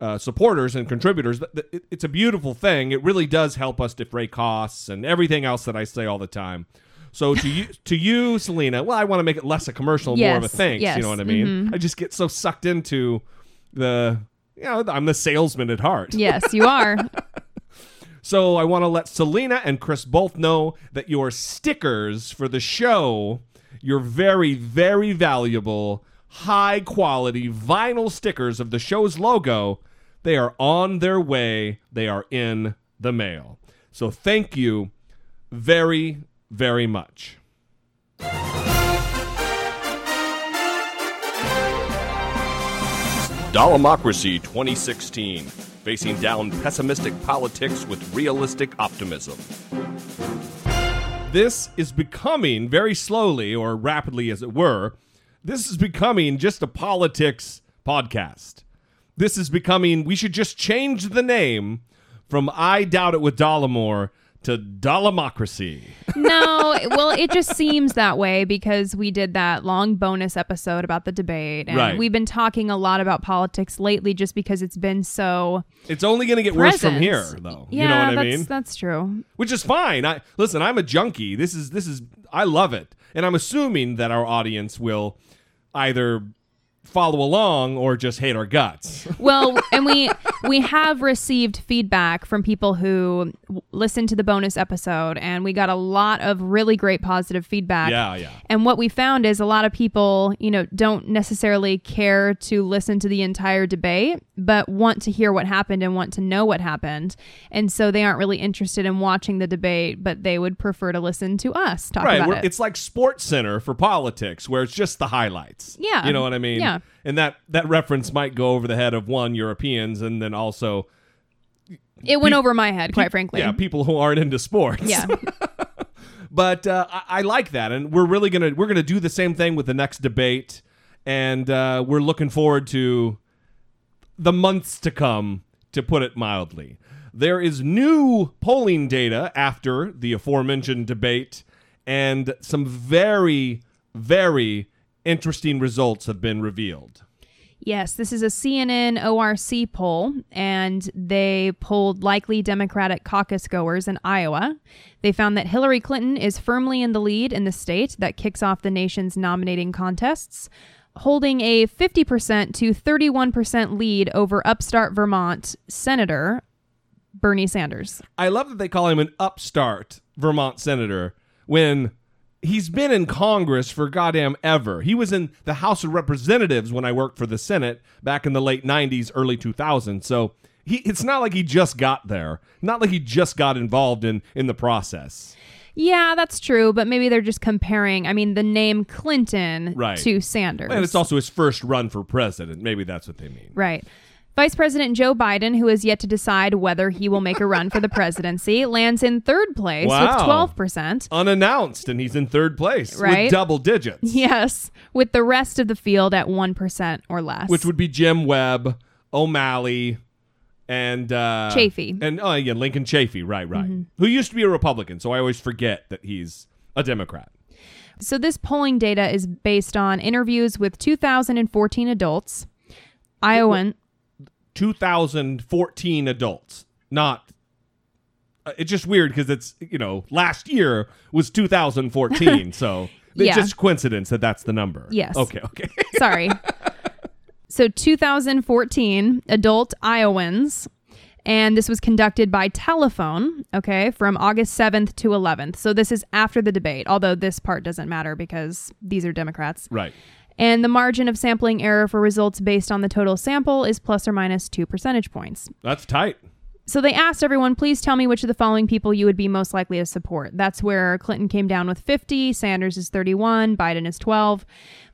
uh, 0.00 0.16
supporters 0.16 0.74
and 0.74 0.88
contributors. 0.88 1.42
It's 1.90 2.04
a 2.04 2.08
beautiful 2.08 2.54
thing. 2.54 2.90
It 2.90 3.02
really 3.02 3.26
does 3.26 3.56
help 3.56 3.82
us 3.82 3.92
defray 3.92 4.28
costs 4.28 4.88
and 4.88 5.04
everything 5.04 5.44
else 5.44 5.66
that 5.66 5.76
I 5.76 5.84
say 5.84 6.06
all 6.06 6.16
the 6.16 6.26
time. 6.26 6.64
So 7.12 7.34
to 7.34 7.48
you, 7.48 7.66
to 7.84 7.96
you, 7.96 8.38
Selena. 8.38 8.82
Well, 8.82 8.96
I 8.96 9.04
want 9.04 9.18
to 9.20 9.24
make 9.24 9.36
it 9.36 9.44
less 9.44 9.66
a 9.68 9.72
commercial, 9.72 10.16
more 10.16 10.36
of 10.36 10.42
a 10.42 10.44
Yes, 10.44 10.54
thanks. 10.54 10.82
yes, 10.82 10.96
You 10.96 11.02
know 11.02 11.08
what 11.10 11.20
I 11.20 11.24
mean? 11.24 11.46
Mm-hmm. 11.46 11.74
I 11.74 11.78
just 11.78 11.96
get 11.96 12.12
so 12.12 12.28
sucked 12.28 12.64
into 12.66 13.22
the. 13.72 14.20
You 14.56 14.64
know, 14.64 14.84
I'm 14.88 15.06
the 15.06 15.14
salesman 15.14 15.70
at 15.70 15.80
heart. 15.80 16.14
Yes, 16.14 16.52
you 16.52 16.66
are. 16.66 16.96
So 18.22 18.56
I 18.56 18.64
want 18.64 18.82
to 18.82 18.86
let 18.88 19.08
Selena 19.08 19.62
and 19.64 19.80
Chris 19.80 20.04
both 20.04 20.36
know 20.36 20.74
that 20.92 21.08
your 21.08 21.30
stickers 21.30 22.30
for 22.30 22.48
the 22.48 22.60
show, 22.60 23.40
your 23.80 23.98
very, 23.98 24.52
very 24.54 25.12
valuable, 25.12 26.04
high 26.28 26.80
quality 26.80 27.48
vinyl 27.48 28.10
stickers 28.10 28.60
of 28.60 28.70
the 28.70 28.78
show's 28.78 29.18
logo, 29.18 29.80
they 30.22 30.36
are 30.36 30.54
on 30.58 30.98
their 30.98 31.18
way. 31.18 31.80
They 31.90 32.08
are 32.08 32.26
in 32.30 32.74
the 33.00 33.10
mail. 33.12 33.58
So 33.90 34.10
thank 34.10 34.54
you 34.54 34.90
very, 35.50 36.18
very 36.50 36.86
much. 36.86 37.38
Dollemocracy 43.52 44.40
2016, 44.42 45.44
facing 45.44 46.16
down 46.20 46.50
pessimistic 46.62 47.12
politics 47.24 47.84
with 47.86 48.14
realistic 48.14 48.72
optimism. 48.78 49.36
This 51.32 51.70
is 51.76 51.90
becoming 51.90 52.68
very 52.68 52.94
slowly, 52.94 53.54
or 53.54 53.76
rapidly 53.76 54.30
as 54.30 54.42
it 54.42 54.52
were, 54.52 54.94
this 55.42 55.68
is 55.68 55.76
becoming 55.76 56.38
just 56.38 56.62
a 56.62 56.66
politics 56.66 57.62
podcast. 57.86 58.62
This 59.16 59.36
is 59.36 59.50
becoming, 59.50 60.04
we 60.04 60.14
should 60.14 60.32
just 60.32 60.56
change 60.56 61.08
the 61.08 61.22
name 61.22 61.80
from 62.28 62.50
I 62.52 62.84
Doubt 62.84 63.14
It 63.14 63.20
with 63.20 63.36
Dollamore 63.36 64.10
to 64.42 64.56
Dollemocracy. 64.56 65.82
no, 66.16 66.78
well, 66.90 67.10
it 67.10 67.30
just 67.30 67.54
seems 67.56 67.92
that 67.92 68.16
way 68.18 68.44
because 68.44 68.96
we 68.96 69.10
did 69.10 69.34
that 69.34 69.64
long 69.64 69.96
bonus 69.96 70.36
episode 70.36 70.84
about 70.84 71.04
the 71.04 71.12
debate. 71.12 71.68
And 71.68 71.76
Right. 71.76 71.98
we've 71.98 72.12
been 72.12 72.26
talking 72.26 72.70
a 72.70 72.76
lot 72.76 73.00
about 73.00 73.22
politics 73.22 73.78
lately 73.78 74.14
just 74.14 74.34
because 74.34 74.62
it's 74.62 74.76
been 74.76 75.02
so 75.04 75.64
It's 75.88 76.04
only 76.04 76.26
going 76.26 76.38
to 76.38 76.42
get 76.42 76.54
worse 76.56 76.80
from 76.80 76.96
here, 76.96 77.24
though. 77.40 77.68
Yeah, 77.70 77.82
you 77.82 77.88
know 77.88 78.08
what 78.16 78.26
I 78.26 78.30
mean? 78.30 78.44
That's 78.44 78.74
true. 78.74 79.24
which 79.36 79.52
is 79.52 79.62
fine. 79.62 80.04
I 80.06 80.20
listen. 80.36 80.62
I'm 80.62 80.78
a 80.78 80.82
junkie. 80.82 81.34
This 81.36 81.54
is 81.54 81.70
this 81.70 81.86
is. 81.86 82.02
I 82.32 82.44
love 82.44 82.72
it, 82.72 82.94
and 83.14 83.26
I'm 83.26 83.34
assuming 83.34 83.96
that 83.96 84.10
our 84.10 84.24
audience 84.24 84.78
will 84.80 85.18
either 85.74 86.22
follow 86.90 87.20
along 87.20 87.76
or 87.76 87.96
just 87.96 88.18
hate 88.20 88.36
our 88.36 88.46
guts. 88.46 89.06
Well, 89.20 89.58
and 89.72 89.84
we 89.84 90.10
we 90.48 90.60
have 90.60 91.02
received 91.02 91.58
feedback 91.58 92.24
from 92.24 92.42
people 92.42 92.74
who 92.74 93.32
w- 93.48 93.60
listened 93.72 94.08
to 94.08 94.16
the 94.16 94.24
bonus 94.24 94.56
episode, 94.56 95.18
and 95.18 95.44
we 95.44 95.52
got 95.52 95.68
a 95.68 95.74
lot 95.74 96.20
of 96.22 96.40
really 96.40 96.76
great 96.76 97.02
positive 97.02 97.44
feedback. 97.46 97.90
yeah, 97.90 98.14
yeah. 98.16 98.30
And 98.46 98.64
what 98.64 98.78
we 98.78 98.88
found 98.88 99.26
is 99.26 99.38
a 99.40 99.44
lot 99.44 99.64
of 99.64 99.72
people, 99.72 100.34
you 100.38 100.50
know, 100.50 100.66
don't 100.74 101.08
necessarily 101.08 101.78
care 101.78 102.34
to 102.34 102.62
listen 102.62 102.98
to 103.00 103.08
the 103.08 103.20
entire 103.22 103.66
debate, 103.66 104.22
but 104.38 104.68
want 104.68 105.02
to 105.02 105.10
hear 105.10 105.32
what 105.32 105.46
happened 105.46 105.82
and 105.82 105.94
want 105.94 106.12
to 106.14 106.20
know 106.22 106.44
what 106.44 106.60
happened. 106.60 107.14
And 107.50 107.70
so 107.70 107.90
they 107.90 108.02
aren't 108.02 108.18
really 108.18 108.38
interested 108.38 108.86
in 108.86 109.00
watching 109.00 109.38
the 109.38 109.46
debate, 109.46 110.02
but 110.02 110.22
they 110.22 110.38
would 110.38 110.58
prefer 110.58 110.92
to 110.92 111.00
listen 111.00 111.36
to 111.38 111.52
us 111.52 111.90
talk 111.90 112.04
Right. 112.04 112.20
about 112.22 112.38
it. 112.38 112.44
It's 112.44 112.58
like 112.58 112.76
Sports 112.76 113.24
Center 113.24 113.60
for 113.60 113.74
politics, 113.74 114.48
where 114.48 114.62
it's 114.62 114.72
just 114.74 114.98
the 114.98 115.08
highlights. 115.08 115.76
Yeah. 115.78 116.06
You 116.06 116.12
know 116.12 116.22
what 116.22 116.32
I 116.34 116.38
mean? 116.38 116.60
Yeah. 116.60 116.78
And 117.04 117.16
that 117.16 117.36
that 117.48 117.68
reference 117.68 118.12
might 118.12 118.34
go 118.34 118.50
over 118.50 118.66
the 118.68 118.76
head 118.76 118.94
of 118.94 119.08
one 119.08 119.34
Europeans, 119.34 120.02
and 120.02 120.20
then 120.20 120.34
also 120.34 120.86
it 122.04 122.20
went 122.20 122.32
pe- 122.32 122.38
over 122.38 122.54
my 122.54 122.72
head, 122.72 122.92
quite 122.92 123.04
pe- 123.04 123.10
frankly. 123.10 123.40
yeah, 123.40 123.52
people 123.52 123.84
who 123.84 123.96
aren't 123.96 124.18
into 124.18 124.38
sports. 124.38 124.82
Yeah. 124.82 125.06
but 126.30 126.66
uh, 126.66 126.86
I, 126.90 127.02
I 127.08 127.20
like 127.22 127.50
that, 127.52 127.72
and 127.72 127.92
we're 127.92 128.06
really 128.06 128.30
gonna 128.30 128.50
we're 128.54 128.66
gonna 128.66 128.82
do 128.82 129.00
the 129.00 129.08
same 129.08 129.34
thing 129.34 129.56
with 129.56 129.66
the 129.66 129.74
next 129.74 130.02
debate, 130.02 130.62
and 131.06 131.48
uh, 131.48 131.84
we're 131.86 132.00
looking 132.00 132.30
forward 132.30 132.66
to 132.68 133.18
the 134.18 134.32
months 134.32 134.78
to 134.80 134.90
come, 134.90 135.44
to 135.72 135.82
put 135.82 136.02
it 136.02 136.16
mildly. 136.16 136.78
There 137.12 137.40
is 137.40 137.62
new 137.62 138.32
polling 138.40 138.86
data 138.86 139.32
after 139.34 139.90
the 139.90 140.12
aforementioned 140.12 140.86
debate, 140.86 141.42
and 141.86 142.34
some 142.40 142.64
very, 142.66 143.62
very 143.94 144.69
interesting 145.04 145.58
results 145.58 146.06
have 146.06 146.20
been 146.20 146.42
revealed. 146.42 147.02
Yes, 147.62 147.92
this 147.92 148.10
is 148.10 148.22
a 148.22 148.26
CNN 148.26 149.02
ORC 149.04 149.70
poll, 149.72 150.14
and 150.32 150.90
they 150.94 151.52
polled 151.60 152.02
likely 152.02 152.40
Democratic 152.40 153.04
caucus 153.04 153.46
goers 153.46 153.86
in 153.86 153.98
Iowa. 154.02 154.56
They 155.02 155.12
found 155.12 155.36
that 155.36 155.46
Hillary 155.46 155.80
Clinton 155.80 156.16
is 156.16 156.38
firmly 156.38 156.80
in 156.80 156.92
the 156.92 157.00
lead 157.00 157.34
in 157.34 157.44
the 157.44 157.52
state 157.52 157.96
that 157.98 158.16
kicks 158.16 158.42
off 158.42 158.62
the 158.62 158.70
nation's 158.70 159.14
nominating 159.14 159.72
contests, 159.72 160.48
holding 160.96 161.42
a 161.42 161.66
50% 161.66 162.54
to 162.54 162.70
31% 162.70 163.78
lead 163.78 164.10
over 164.14 164.46
upstart 164.46 164.94
Vermont 164.94 165.54
Senator 165.68 166.42
Bernie 167.12 167.46
Sanders. 167.46 168.00
I 168.16 168.28
love 168.28 168.48
that 168.48 168.58
they 168.58 168.68
call 168.68 168.88
him 168.88 168.98
an 168.98 169.10
upstart 169.18 170.00
Vermont 170.16 170.60
senator 170.60 171.14
when 171.46 171.90
he's 172.42 172.68
been 172.68 172.90
in 172.90 173.06
Congress 173.06 173.70
for 173.70 173.88
goddamn 173.88 174.36
ever. 174.42 174.82
He 174.82 174.94
was 174.94 175.12
in 175.12 175.30
the 175.44 175.54
House 175.54 175.84
of 175.84 175.92
Representatives 175.92 176.72
when 176.72 176.84
I 176.84 176.92
worked 176.92 177.18
for 177.18 177.26
the 177.26 177.38
Senate 177.38 177.82
back 178.02 178.26
in 178.26 178.32
the 178.32 178.42
late 178.42 178.64
90s, 178.64 179.10
early 179.14 179.36
2000s. 179.36 180.04
So 180.04 180.32
he, 180.64 180.76
it's 180.78 181.02
not 181.02 181.20
like 181.20 181.34
he 181.34 181.42
just 181.42 181.76
got 181.76 182.08
there. 182.08 182.40
Not 182.62 182.80
like 182.80 182.90
he 182.90 182.98
just 182.98 183.36
got 183.36 183.56
involved 183.56 184.04
in 184.04 184.22
in 184.34 184.46
the 184.46 184.54
process. 184.54 185.36
Yeah, 185.74 186.14
that's 186.16 186.40
true, 186.40 186.72
but 186.72 186.86
maybe 186.88 187.08
they're 187.08 187.20
just 187.20 187.40
comparing, 187.40 188.06
I 188.06 188.12
mean, 188.12 188.34
the 188.34 188.42
name 188.42 188.84
Clinton 188.84 189.72
Right. 189.76 189.96
to 189.98 190.20
Sanders. 190.20 190.70
And 190.70 190.82
it's 190.84 190.94
also 190.96 191.16
his 191.16 191.28
first 191.28 191.62
run 191.62 191.88
for 191.88 192.02
president. 192.02 192.60
Maybe 192.60 192.84
that's 192.84 193.06
what 193.06 193.18
they 193.18 193.28
mean. 193.28 193.50
Right. 193.54 193.84
Vice 194.36 194.54
President 194.54 194.96
Joe 194.96 195.14
Biden, 195.14 195.58
who 195.58 195.66
has 195.66 195.84
yet 195.84 195.98
to 196.00 196.06
decide 196.06 196.54
whether 196.54 196.88
he 196.90 197.08
will 197.08 197.20
make 197.20 197.40
a 197.40 197.46
run 197.46 197.68
for 197.68 197.78
the 197.80 197.88
presidency, 198.00 198.64
lands 198.64 199.02
in 199.02 199.20
third 199.20 199.54
place 199.54 199.88
Wow. 199.88 200.46
with 200.56 200.56
12%. 200.56 201.08
Unannounced, 201.12 201.88
and 201.88 202.00
he's 202.00 202.16
in 202.16 202.26
third 202.26 202.56
place 202.56 202.98
Right. 202.98 203.24
with 203.24 203.32
double 203.32 203.58
digits. 203.58 203.98
Yes, 204.14 204.70
with 204.94 205.12
the 205.12 205.22
rest 205.22 205.58
of 205.58 205.68
the 205.68 205.76
field 205.76 206.14
at 206.14 206.26
1% 206.28 207.00
or 207.08 207.20
less. 207.20 207.50
which 207.50 207.64
would 207.66 207.76
be 207.76 207.88
Jim 207.88 208.24
Webb, 208.24 208.78
O'Malley, 209.12 209.98
and 210.68 211.12
uh, 211.12 211.50
Chafee. 211.52 211.98
and 212.00 212.20
oh 212.22 212.34
yeah, 212.34 212.52
Lincoln 212.52 212.84
Chafee, 212.84 213.26
right, 213.26 213.48
right, 213.48 213.68
who 213.98 214.06
used 214.06 214.30
to 214.30 214.36
be 214.36 214.42
a 214.42 214.48
Republican. 214.48 215.00
So 215.00 215.12
I 215.12 215.18
always 215.18 215.40
forget 215.40 215.88
that 215.90 216.04
he's 216.04 216.46
a 216.76 216.82
Democrat. 216.84 217.30
So 218.00 218.16
this 218.16 218.36
polling 218.38 218.78
data 218.78 219.12
is 219.12 219.26
based 219.26 219.76
on 219.76 219.98
interviews 220.00 220.58
with 220.58 220.78
2014 220.78 221.88
adults. 221.88 222.46
Iowan. 223.22 223.74
2014 224.54 226.08
adults, 226.08 226.64
not. 226.90 227.30
uh, 228.46 228.52
It's 228.58 228.70
just 228.70 228.86
weird 228.86 229.10
because 229.10 229.28
it's 229.30 229.54
you 229.60 229.78
know 229.78 230.04
last 230.10 230.48
year 230.48 230.88
was 231.12 231.30
2014, 231.30 232.52
so 232.62 232.88
it's 233.14 233.22
Yeah. 233.26 233.34
just 233.34 233.56
coincidence 233.56 234.08
that 234.10 234.20
that's 234.20 234.42
the 234.44 234.52
number. 234.52 234.86
Yes. 234.90 235.16
Okay. 235.16 235.40
Okay. 235.44 235.68
Sorry. 235.98 236.30
so 237.48 237.68
2014 237.68 239.22
adult 239.28 239.74
Iowans. 239.82 240.68
And 241.26 241.54
this 241.54 241.68
was 241.68 241.80
conducted 241.80 242.30
by 242.30 242.48
telephone, 242.48 243.44
okay, 243.52 243.90
from 243.90 244.16
August 244.16 244.58
7th 244.58 244.96
to 244.96 245.08
11th. 245.10 245.54
So 245.56 245.74
this 245.74 245.92
is 245.92 246.02
after 246.14 246.40
the 246.40 246.50
debate, 246.50 246.86
although 246.88 247.14
this 247.14 247.38
part 247.38 247.62
doesn't 247.62 247.90
matter 247.90 248.16
because 248.16 248.72
these 248.80 249.04
are 249.04 249.12
Democrats. 249.12 249.68
right. 249.70 249.92
And 250.40 250.64
the 250.64 250.68
margin 250.68 251.06
of 251.06 251.18
sampling 251.18 251.62
error 251.62 251.86
for 251.86 252.00
results 252.00 252.40
based 252.40 252.72
on 252.72 252.80
the 252.80 252.88
total 252.88 253.18
sample 253.18 253.66
is 253.66 253.78
plus 253.78 254.08
or 254.08 254.12
minus 254.12 254.48
two 254.48 254.64
percentage 254.64 255.10
points. 255.10 255.50
That's 255.62 255.84
tight. 255.84 256.16
So 256.64 256.80
they 256.80 256.94
asked 256.94 257.22
everyone, 257.22 257.54
please 257.54 257.82
tell 257.82 257.94
me 257.94 258.06
which 258.06 258.22
of 258.24 258.28
the 258.28 258.32
following 258.32 258.66
people 258.66 258.94
you 258.94 259.04
would 259.04 259.18
be 259.18 259.28
most 259.28 259.52
likely 259.52 259.76
to 259.76 259.84
support. 259.84 260.30
That's 260.32 260.62
where 260.62 260.96
Clinton 260.96 261.28
came 261.28 261.46
down 261.46 261.66
with 261.66 261.80
50, 261.80 262.32
Sanders 262.32 262.78
is 262.78 262.88
31, 262.88 263.58
Biden 263.58 263.86
is 263.86 263.98
12. 263.98 264.46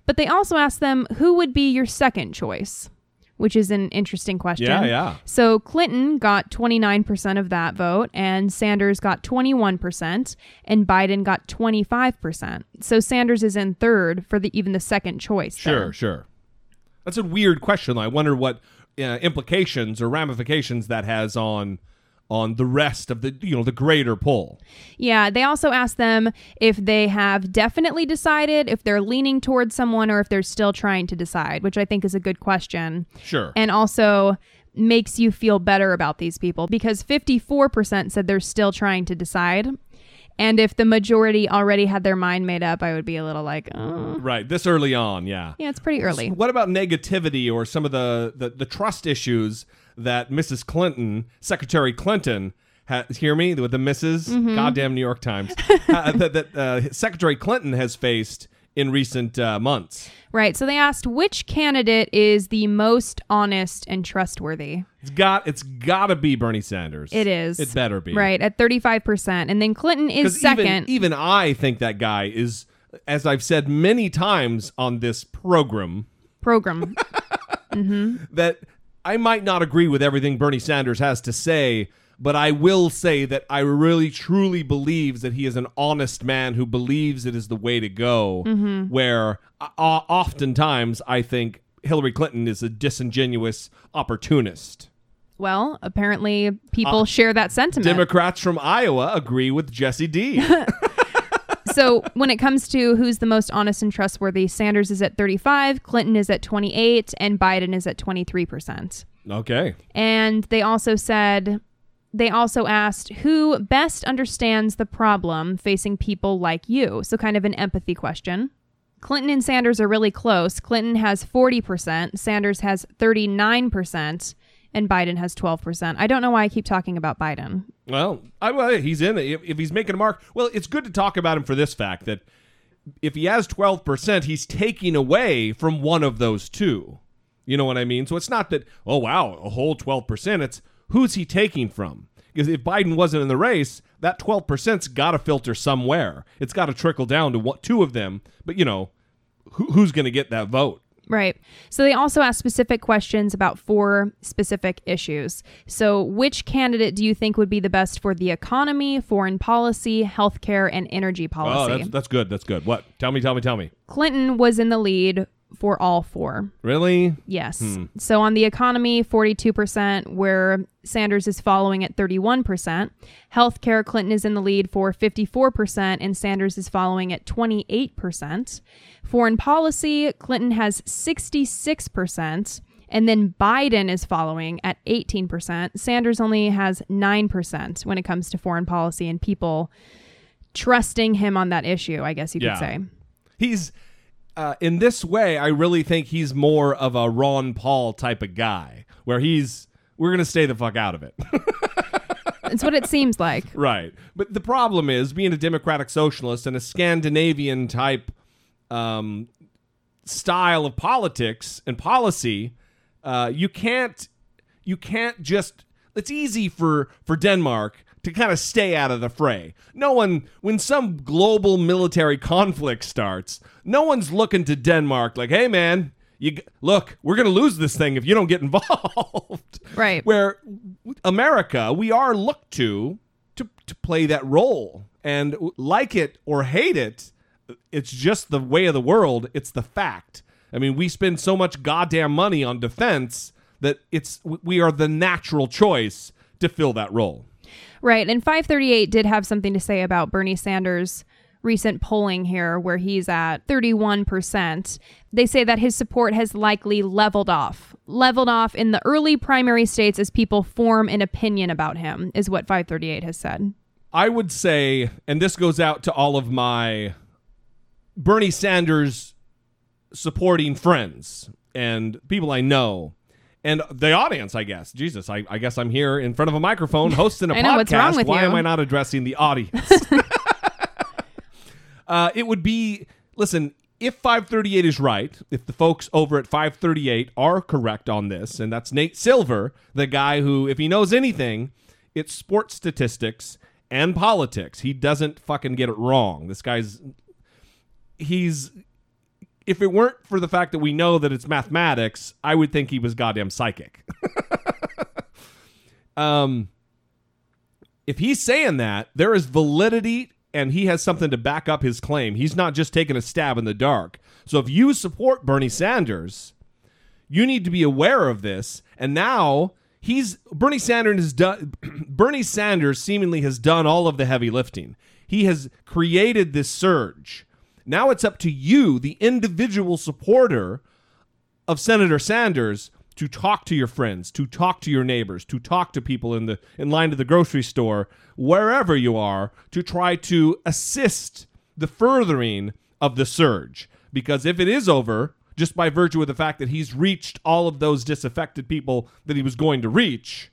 But 0.05 0.17
they 0.17 0.27
also 0.27 0.57
asked 0.57 0.81
them, 0.81 1.07
who 1.19 1.35
would 1.35 1.55
be 1.55 1.71
your 1.71 1.87
second 1.87 2.33
choice? 2.33 2.91
Which 3.37 3.55
is 3.55 3.71
an 3.71 3.91
interesting 3.91 4.39
question. 4.39 4.67
Yeah, 4.67 4.85
yeah. 4.85 5.17
So 5.27 5.59
Clinton 5.59 6.17
got 6.17 6.51
29% 6.51 7.39
of 7.39 7.51
that 7.51 7.75
vote, 7.75 8.09
and 8.15 8.51
Sanders 8.51 8.99
got 8.99 9.23
21%, 9.23 10.37
and 10.65 10.87
Biden 10.87 11.23
got 11.23 11.47
25%. 11.47 12.65
So 12.81 12.99
Sanders 12.99 13.43
is 13.43 13.55
in 13.55 13.75
third 13.75 14.25
for 14.27 14.39
the 14.39 14.57
even 14.59 14.73
the 14.73 14.81
second 14.81 15.19
choice. 15.19 15.57
Sure, 15.57 15.81
there. 15.81 15.93
sure. 15.93 16.27
That's 17.05 17.19
a 17.19 17.23
weird 17.23 17.61
question. 17.61 17.99
I 17.99 18.09
wonder 18.09 18.35
what 18.35 18.61
uh, 18.99 19.19
implications 19.21 20.01
or 20.01 20.09
ramifications 20.09 20.89
that 20.89 21.05
has 21.05 21.37
on 21.37 21.79
on 22.29 22.57
the 22.57 22.67
rest 22.67 23.11
of 23.11 23.21
the 23.23 23.37
you 23.41 23.55
know 23.57 23.63
the 23.63 23.73
greater 23.73 24.17
poll. 24.17 24.61
Yeah, 24.99 25.31
they 25.31 25.43
also 25.43 25.71
asked 25.71 25.97
them 25.97 26.33
if 26.61 26.77
they 26.77 27.09
have 27.09 27.53
definitely 27.53 28.07
decided, 28.07 28.69
if 28.69 28.83
they're 28.83 29.01
leaning 29.01 29.41
towards 29.41 29.75
someone, 29.75 30.11
or 30.11 30.21
if 30.21 30.29
they're 30.29 30.43
still 30.43 30.73
trying 30.73 31.07
to 31.09 31.17
decide, 31.17 31.63
which 31.63 31.79
I 31.79 31.85
think 31.85 32.05
is 32.05 32.15
a 32.15 32.21
good 32.21 32.41
question. 32.41 33.07
Sure. 33.23 33.53
And 33.55 33.71
also 33.71 34.37
makes 34.75 35.19
you 35.19 35.33
feel 35.33 35.59
better 35.59 35.93
about 35.93 36.19
these 36.19 36.37
people 36.37 36.67
because 36.67 37.03
54% 37.03 38.13
said 38.13 38.27
they're 38.27 38.41
still 38.41 38.73
trying 38.73 39.07
to 39.07 39.15
decide. 39.15 39.69
And 40.39 40.61
if 40.61 40.77
the 40.77 40.85
majority 40.85 41.49
already 41.49 41.87
had 41.87 42.05
their 42.05 42.17
mind 42.17 42.47
made 42.47 42.63
up, 42.63 42.83
I 42.83 42.93
would 42.93 43.07
be 43.07 43.17
a 43.17 43.25
little 43.25 43.43
like, 43.43 43.71
oh. 43.75 44.19
right. 44.19 44.47
This 44.47 44.67
early 44.67 44.95
on, 44.95 45.27
yeah. 45.27 45.55
yeah, 45.59 45.71
it's 45.71 45.79
pretty 45.79 46.03
early. 46.03 46.31
What 46.31 46.51
about 46.51 46.69
negativity 46.69 47.51
or 47.51 47.65
some 47.65 47.87
of 47.87 47.91
the 47.91 48.35
the, 48.37 48.51
the 48.51 48.67
trust 48.67 49.07
issues 49.07 49.65
that 49.97 50.31
Mrs. 50.31 50.65
Clinton, 50.65 51.27
Secretary 51.41 51.93
Clinton, 51.93 52.53
ha- 52.89 53.07
hear 53.11 53.35
me 53.35 53.55
with 53.55 53.71
the 53.71 53.79
Mrs. 53.79 54.29
Mm-hmm. 54.29 54.55
Goddamn 54.55 54.95
New 54.95 55.01
York 55.01 55.21
Times, 55.21 55.55
uh, 55.89 56.13
that, 56.13 56.33
that 56.33 56.57
uh, 56.57 56.93
Secretary 56.93 57.37
Clinton 57.37 57.73
has 57.73 57.97
faced 57.97 58.49
in 58.77 58.91
recent 58.91 59.39
uh, 59.39 59.59
months. 59.59 60.11
Right. 60.33 60.55
So 60.57 60.67
they 60.67 60.77
asked 60.77 61.07
which 61.07 61.47
candidate 61.47 62.11
is 62.13 62.49
the 62.49 62.67
most 62.67 63.23
honest 63.31 63.87
and 63.89 64.05
trustworthy. 64.05 64.85
It's 65.01 65.11
got 65.11 65.47
it's 65.49 65.63
got 65.63 66.09
to 66.09 66.17
be 66.17 66.37
Bernie 66.37 66.61
Sanders. 66.61 67.11
It 67.13 67.27
is. 67.27 67.59
It 67.59 67.73
better 67.73 68.03
be 68.03 68.13
Right, 68.13 68.41
at 68.41 68.59
35%. 68.59 69.51
And 69.51 69.63
then 69.63 69.73
Clinton 69.73 70.11
is 70.11 70.39
second. 70.39 70.67
Even, 70.67 70.91
even 70.91 71.13
I 71.15 71.55
think 71.55 71.79
that 71.79 71.99
guy 71.99 72.25
is, 72.25 72.67
as 73.09 73.25
I've 73.25 73.43
said 73.43 73.67
many 73.67 74.11
times 74.11 74.73
on 74.77 75.01
this 75.01 75.25
program, 75.25 76.07
program. 76.43 76.95
mm-hmm. 77.73 78.17
that 78.33 78.59
I 79.07 79.17
might 79.19 79.45
not 79.45 79.63
agree 79.63 79.87
with 79.87 80.03
everything 80.03 80.37
Bernie 80.37 80.59
Sanders 80.59 80.99
has 80.99 81.21
to 81.23 81.33
say, 81.33 81.91
but 82.19 82.35
I 82.35 82.51
will 82.51 82.91
say 82.91 83.25
that 83.25 83.45
I 83.49 83.61
really 83.61 84.11
truly 84.11 84.65
believes 84.65 85.23
that 85.23 85.35
he 85.35 85.47
is 85.47 85.55
an 85.55 85.69
honest 85.77 86.25
man 86.25 86.55
who 86.55 86.67
believes 86.67 87.25
it 87.25 87.37
is 87.37 87.47
the 87.47 87.55
way 87.55 87.79
to 87.79 87.89
go. 87.89 88.43
Where 88.89 89.39
uh, 89.61 89.69
oftentimes 89.79 91.01
I 91.07 91.23
think 91.23 91.63
Hillary 91.85 92.11
Clinton 92.11 92.49
is 92.49 92.65
a 92.65 92.69
disingenuous 92.69 93.71
opportunist. 93.95 94.89
Well, 95.39 95.79
apparently 95.83 96.59
people 96.73 97.05
share 97.05 97.33
that 97.33 97.53
sentiment. 97.53 97.85
Democrats 97.85 98.41
from 98.41 98.59
Iowa 98.61 99.13
agree 99.15 99.53
with 99.53 99.71
Jesse 99.71 100.09
D. 100.09 100.45
so 101.77 102.03
when 102.15 102.31
it 102.31 102.39
comes 102.39 102.69
to 102.69 102.97
who's 102.97 103.19
the 103.19 103.27
most 103.27 103.51
honest 103.51 103.83
and 103.83 103.93
trustworthy, 103.93 104.49
Sanders 104.49 104.91
is 104.91 105.03
at 105.03 105.19
35, 105.19 105.83
Clinton 105.83 106.17
is 106.17 106.31
at 106.31 106.41
28, 106.41 107.13
and 107.19 107.39
Biden 107.39 107.75
is 107.75 107.87
at 107.87 107.99
23%. 107.99 109.05
okay. 109.31 109.75
And 109.95 110.45
they 110.45 110.63
also 110.63 110.97
said 110.97 111.61
they 112.15 112.31
also 112.31 112.67
asked 112.67 113.13
who 113.13 113.59
best 113.59 114.05
understands 114.05 114.77
the 114.77 114.87
problem 114.87 115.59
facing 115.59 115.99
people 115.99 116.39
like 116.39 116.67
you. 116.67 117.03
So 117.03 117.19
kind 117.19 117.37
of 117.37 117.45
an 117.45 117.53
empathy 117.55 117.95
question. 117.95 118.51
Clinton 119.03 119.29
and 119.29 119.45
Sanders 119.45 119.79
are 119.79 119.87
really 119.87 120.11
close. 120.11 120.59
Clinton 120.59 120.97
has 120.97 121.23
40%, 121.23 122.19
Sanders 122.19 122.61
has 122.61 122.87
39%, 122.99 124.35
and 124.77 124.91
Biden 124.91 125.17
has 125.17 125.35
12%. 125.35 125.97
I 125.97 126.07
don't 126.07 126.21
know 126.21 126.31
why 126.31 126.43
I 126.43 126.49
keep 126.51 126.67
talking 126.67 126.99
about 126.99 127.19
Biden. 127.19 127.65
Well, 127.89 128.23
I, 128.43 128.51
well, 128.51 128.77
he's 128.77 129.01
in 129.01 129.17
it. 129.17 129.23
If, 129.23 129.43
if 129.43 129.59
he's 129.59 129.73
making 129.73 129.95
a 129.95 129.99
mark, 129.99 130.23
well, 130.35 130.51
it's 130.53 130.67
good 130.67 130.85
to 130.85 130.91
talk 130.91 131.17
about 131.17 131.39
him 131.39 131.45
for 131.45 131.55
this 131.55 131.73
fact 131.73 132.05
that 132.05 132.21
if 133.01 133.15
he 133.15 133.25
has 133.25 133.49
12%, 133.49 134.25
he's 134.25 134.45
taking 134.45 134.95
away 134.95 135.55
from 135.55 135.81
one 135.81 136.03
of 136.03 136.19
those 136.19 136.51
two. 136.51 136.99
You 137.47 137.57
know 137.57 137.65
what 137.65 137.79
I 137.79 137.87
mean? 137.87 138.07
So 138.07 138.17
it's 138.17 138.29
not 138.29 138.51
that, 138.51 138.65
oh, 138.87 138.99
wow, 138.99 139.41
a 139.43 139.49
whole 139.49 139.75
12%. 139.75 140.43
It's 140.43 140.61
who's 140.91 141.15
he 141.15 141.25
taking 141.25 141.71
from? 141.71 142.09
Because 142.35 142.47
if 142.47 142.63
Biden 142.63 142.97
wasn't 142.97 143.23
in 143.23 143.29
the 143.29 143.37
race, 143.39 143.81
that 144.01 144.19
12%'s 144.19 144.89
got 144.89 145.13
to 145.13 145.19
filter 145.19 145.55
somewhere. 145.55 146.27
It's 146.39 146.53
got 146.53 146.67
to 146.67 146.75
trickle 146.75 147.07
down 147.07 147.33
to 147.33 147.39
one, 147.39 147.61
two 147.63 147.83
of 147.83 147.95
them. 147.95 148.21
But, 148.45 148.59
you 148.59 148.67
know, 148.67 148.91
who, 149.53 149.73
who's 149.73 149.91
going 149.91 150.05
to 150.05 150.11
get 150.11 150.29
that 150.29 150.49
vote? 150.49 150.83
Right. 151.09 151.37
So 151.71 151.85
they 151.85 151.93
also 151.93 152.21
asked 152.21 152.39
specific 152.39 152.81
questions 152.81 153.33
about 153.33 153.59
four 153.59 154.13
specific 154.23 154.81
issues. 154.87 155.43
So, 155.69 156.03
which 156.03 156.45
candidate 156.47 156.97
do 156.97 157.05
you 157.05 157.15
think 157.15 157.37
would 157.37 157.49
be 157.49 157.61
the 157.61 157.71
best 157.71 158.01
for 158.01 158.15
the 158.15 158.31
economy, 158.33 159.01
foreign 159.01 159.39
policy, 159.39 160.03
healthcare, 160.05 160.69
and 160.73 160.89
energy 160.91 161.27
Oh, 161.27 161.29
policy? 161.29 161.79
that's, 161.79 161.91
that's 161.91 162.09
good. 162.09 162.29
That's 162.29 162.45
good. 162.45 162.67
What? 162.67 162.85
Tell 162.99 163.13
me, 163.13 163.21
tell 163.21 163.35
me, 163.35 163.41
tell 163.41 163.57
me. 163.57 163.71
Clinton 163.87 164.37
was 164.37 164.59
in 164.59 164.69
the 164.69 164.79
lead 164.79 165.27
for 165.55 165.81
all 165.81 166.03
four. 166.03 166.51
Really? 166.63 167.15
Yes. 167.27 167.61
Hmm. 167.61 167.85
So 167.99 168.21
on 168.21 168.35
the 168.35 168.45
economy, 168.45 169.03
42%, 169.03 170.09
where 170.09 170.65
Sanders 170.85 171.27
is 171.27 171.41
following 171.41 171.85
at 171.85 171.97
31%. 171.97 172.91
Healthcare, 173.35 173.85
Clinton 173.85 174.13
is 174.13 174.25
in 174.25 174.35
the 174.35 174.43
lead 174.43 174.71
for 174.71 174.93
54%, 174.93 175.99
and 176.01 176.17
Sanders 176.17 176.59
is 176.59 176.69
following 176.69 177.13
at 177.13 177.25
28%. 177.25 178.61
Foreign 179.05 179.37
policy, 179.37 180.13
Clinton 180.15 180.51
has 180.53 180.81
66%. 180.83 182.61
And 182.89 183.09
then 183.09 183.35
Biden 183.41 183.91
is 183.91 184.05
following 184.05 184.61
at 184.63 184.79
18%. 184.87 185.71
Sanders 185.77 186.21
only 186.21 186.51
has 186.51 186.83
9% 186.89 187.85
when 187.85 187.99
it 187.99 188.05
comes 188.05 188.31
to 188.31 188.39
foreign 188.39 188.67
policy 188.67 189.09
and 189.09 189.21
people 189.21 189.73
trusting 190.55 191.15
him 191.15 191.37
on 191.37 191.49
that 191.49 191.65
issue, 191.67 192.03
I 192.03 192.13
guess 192.15 192.35
you 192.35 192.41
could 192.41 192.59
say. 192.59 192.79
he's 193.39 193.73
uh, 194.37 194.55
in 194.61 194.79
this 194.79 195.05
way 195.05 195.39
i 195.39 195.47
really 195.47 195.83
think 195.83 196.07
he's 196.09 196.35
more 196.35 196.75
of 196.75 196.95
a 196.95 197.09
ron 197.09 197.55
paul 197.55 197.93
type 197.93 198.23
of 198.23 198.35
guy 198.35 198.85
where 199.05 199.21
he's 199.21 199.67
we're 199.97 200.11
gonna 200.11 200.25
stay 200.25 200.47
the 200.47 200.55
fuck 200.55 200.77
out 200.77 200.95
of 200.95 201.03
it 201.03 201.15
It's 202.49 202.63
what 202.63 202.75
it 202.75 202.87
seems 202.87 203.19
like. 203.19 203.45
right 203.55 203.93
but 204.15 204.33
the 204.33 204.41
problem 204.41 204.89
is 204.89 205.13
being 205.13 205.33
a 205.33 205.37
democratic 205.37 205.91
socialist 205.91 206.47
and 206.47 206.57
a 206.57 206.61
scandinavian 206.61 207.67
type 207.67 208.13
um, 208.71 209.29
style 210.05 210.65
of 210.65 210.77
politics 210.77 211.61
and 211.67 211.77
policy 211.77 212.55
uh, 213.03 213.31
you 213.35 213.49
can't 213.49 214.09
you 214.65 214.77
can't 214.77 215.23
just 215.23 215.65
it's 215.97 216.11
easy 216.11 216.49
for 216.49 216.89
for 217.03 217.17
denmark 217.17 217.85
to 218.07 218.13
kind 218.13 218.31
of 218.31 218.39
stay 218.39 218.77
out 218.77 218.93
of 218.93 219.01
the 219.01 219.09
fray 219.09 219.53
no 219.75 219.93
one 219.93 220.29
when 220.41 220.59
some 220.61 220.97
global 221.03 221.57
military 221.59 222.17
conflict 222.17 222.85
starts 222.85 223.41
no 223.65 223.83
one's 223.83 224.13
looking 224.13 224.45
to 224.45 224.55
denmark 224.55 225.17
like 225.19 225.29
hey 225.31 225.49
man 225.49 225.91
you 226.19 226.37
look 226.61 226.97
we're 227.03 227.17
going 227.17 227.27
to 227.27 227.41
lose 227.43 227.57
this 227.59 227.77
thing 227.77 227.97
if 227.97 228.07
you 228.07 228.15
don't 228.15 228.29
get 228.29 228.41
involved 228.49 229.59
Right. 229.75 230.07
where 230.07 230.39
america 231.05 231.73
we 231.73 231.91
are 231.91 232.15
looked 232.15 232.53
to 232.53 232.99
to 233.35 233.49
to 233.67 233.75
play 233.75 234.07
that 234.07 234.25
role 234.25 234.85
and 235.03 235.37
like 235.57 235.97
it 235.97 236.19
or 236.25 236.45
hate 236.45 236.77
it 236.77 237.11
it's 237.73 237.91
just 237.91 238.31
the 238.31 238.41
way 238.41 238.67
of 238.67 238.75
the 238.75 238.81
world 238.81 239.29
it's 239.35 239.51
the 239.51 239.63
fact 239.63 240.23
i 240.53 240.59
mean 240.61 240.77
we 240.77 240.89
spend 240.89 241.19
so 241.19 241.37
much 241.37 241.63
goddamn 241.63 242.13
money 242.13 242.45
on 242.45 242.61
defense 242.61 243.33
that 243.61 243.79
it's 243.91 244.21
we 244.25 244.61
are 244.61 244.71
the 244.71 244.89
natural 244.89 245.49
choice 245.49 246.13
to 246.39 246.47
fill 246.51 246.75
that 246.75 246.93
role. 246.93 247.25
Right. 247.83 248.09
And 248.09 248.23
538 248.23 248.91
did 248.91 249.07
have 249.07 249.27
something 249.27 249.53
to 249.53 249.61
say 249.61 249.83
about 249.83 250.11
Bernie 250.11 250.37
Sanders' 250.37 251.05
recent 251.43 251.81
polling 251.81 252.25
here, 252.25 252.59
where 252.59 252.77
he's 252.77 253.09
at 253.09 253.47
31%. 253.47 254.79
They 255.13 255.27
say 255.27 255.45
that 255.45 255.59
his 255.59 255.77
support 255.77 256.13
has 256.13 256.35
likely 256.35 256.83
leveled 256.83 257.31
off. 257.31 257.75
Leveled 257.87 258.29
off 258.29 258.55
in 258.55 258.73
the 258.73 258.81
early 258.85 259.17
primary 259.17 259.65
states 259.65 259.99
as 259.99 260.11
people 260.11 260.43
form 260.43 260.89
an 260.89 261.03
opinion 261.03 261.51
about 261.51 261.77
him, 261.77 262.11
is 262.15 262.29
what 262.29 262.49
538 262.49 263.05
has 263.05 263.17
said. 263.17 263.55
I 263.93 264.09
would 264.09 264.33
say, 264.33 264.91
and 265.07 265.23
this 265.23 265.37
goes 265.37 265.61
out 265.61 265.83
to 265.85 265.93
all 265.93 266.17
of 266.17 266.31
my 266.31 266.95
Bernie 267.97 268.31
Sanders 268.31 269.15
supporting 269.93 270.55
friends 270.55 271.31
and 271.55 271.99
people 272.09 272.31
I 272.31 272.43
know 272.43 272.95
and 273.47 273.63
the 273.71 273.93
audience, 273.93 274.35
I 274.35 274.43
guess. 274.43 274.73
Jesus, 274.73 275.09
I, 275.09 275.25
I 275.31 275.39
guess 275.39 275.57
I'm 275.57 275.71
here 275.71 276.01
in 276.01 276.15
front 276.15 276.29
of 276.29 276.35
a 276.35 276.41
microphone 276.41 276.91
hosting 277.03 277.31
a 277.31 277.35
I 277.35 277.43
know, 277.43 277.51
podcast. 277.51 277.57
what's 277.57 277.73
wrong 277.73 277.97
with 277.97 278.07
Why 278.09 278.23
you? 278.23 278.29
am 278.29 278.35
I 278.35 278.43
not 278.43 278.59
addressing 278.59 279.05
the 279.05 279.15
audience? 279.15 279.71
uh, 281.89 282.11
it 282.15 282.27
would 282.27 282.43
be 282.43 282.87
listen. 283.17 283.55
If 283.79 283.97
538 283.97 284.65
is 284.65 284.81
right, 284.81 285.19
if 285.31 285.45
the 285.45 285.53
folks 285.53 285.91
over 285.93 286.19
at 286.19 286.27
538 286.27 287.11
are 287.15 287.43
correct 287.43 287.91
on 287.91 288.09
this, 288.09 288.41
and 288.41 288.51
that's 288.51 288.73
Nate 288.73 288.97
Silver, 288.97 289.53
the 289.75 289.87
guy 289.87 290.23
who, 290.23 290.49
if 290.49 290.57
he 290.57 290.67
knows 290.67 290.95
anything, 290.95 291.53
it's 291.95 292.15
sports 292.15 292.55
statistics 292.55 293.37
and 293.71 293.95
politics. 293.95 294.61
He 294.61 294.73
doesn't 294.73 295.21
fucking 295.21 295.57
get 295.57 295.69
it 295.69 295.77
wrong. 295.77 296.29
This 296.29 296.41
guy's 296.41 296.81
he's 297.99 298.51
if 299.47 299.63
it 299.63 299.73
weren't 299.73 299.97
for 300.05 300.19
the 300.19 300.29
fact 300.29 300.53
that 300.53 300.59
we 300.59 300.73
know 300.73 300.99
that 300.99 301.13
it's 301.13 301.29
mathematics, 301.29 302.15
I 302.25 302.35
would 302.35 302.53
think 302.53 302.71
he 302.71 302.79
was 302.79 302.95
goddamn 302.95 303.31
psychic. 303.31 303.85
um, 305.97 306.49
if 307.87 307.99
he's 307.99 308.23
saying 308.23 308.57
that, 308.57 308.89
there 308.95 309.15
is 309.15 309.27
validity 309.27 310.13
and 310.35 310.53
he 310.53 310.67
has 310.67 310.83
something 310.83 311.11
to 311.11 311.17
back 311.17 311.49
up 311.49 311.63
his 311.63 311.81
claim. 311.81 312.17
He's 312.17 312.37
not 312.37 312.55
just 312.55 312.75
taking 312.75 312.97
a 312.97 313.03
stab 313.03 313.39
in 313.39 313.45
the 313.45 313.55
dark. 313.55 313.99
So 314.27 314.39
if 314.39 314.49
you 314.49 314.75
support 314.75 315.25
Bernie 315.25 315.49
Sanders, 315.49 316.33
you 317.09 317.25
need 317.27 317.45
to 317.45 317.51
be 317.51 317.63
aware 317.63 318.09
of 318.09 318.23
this. 318.23 318.63
And 318.77 318.93
now 318.93 319.53
he's 319.81 320.17
Bernie 320.33 320.59
Sanders 320.59 320.97
has 320.97 321.13
done 321.13 321.55
Bernie 321.89 322.25
Sanders 322.25 322.83
seemingly 322.83 323.21
has 323.23 323.39
done 323.39 323.67
all 323.67 323.87
of 323.87 323.97
the 323.97 324.07
heavy 324.07 324.31
lifting. 324.31 324.77
He 325.07 325.25
has 325.25 325.49
created 325.65 326.33
this 326.33 326.51
surge. 326.51 327.27
Now 327.67 327.91
it's 327.91 328.05
up 328.05 328.19
to 328.19 328.31
you, 328.31 328.79
the 328.79 328.97
individual 329.01 329.77
supporter 329.77 330.63
of 331.49 331.59
Senator 331.59 331.99
Sanders, 331.99 332.71
to 332.95 333.09
talk 333.09 333.45
to 333.47 333.55
your 333.55 333.67
friends, 333.67 334.11
to 334.13 334.27
talk 334.27 334.61
to 334.63 334.71
your 334.71 334.85
neighbors, 334.85 335.25
to 335.27 335.39
talk 335.39 335.73
to 335.73 335.83
people 335.83 336.15
in 336.15 336.27
the 336.27 336.39
in 336.57 336.71
line 336.71 336.91
to 336.91 336.97
the 336.97 337.05
grocery 337.05 337.43
store, 337.43 337.89
wherever 338.17 338.75
you 338.75 338.97
are, 338.97 339.33
to 339.51 339.63
try 339.63 339.97
to 339.97 340.37
assist 340.47 341.27
the 341.57 341.67
furthering 341.67 342.53
of 342.81 342.97
the 342.97 343.05
surge. 343.05 343.69
Because 343.93 344.25
if 344.25 344.39
it 344.41 344.49
is 344.49 344.69
over, 344.69 345.15
just 345.37 345.57
by 345.57 345.69
virtue 345.69 346.01
of 346.01 346.07
the 346.07 346.15
fact 346.15 346.39
that 346.39 346.49
he's 346.49 346.75
reached 346.75 347.21
all 347.25 347.49
of 347.49 347.59
those 347.59 347.85
disaffected 347.85 348.49
people 348.49 348.89
that 349.05 349.17
he 349.17 349.23
was 349.23 349.37
going 349.37 349.61
to 349.61 349.69
reach, 349.69 350.31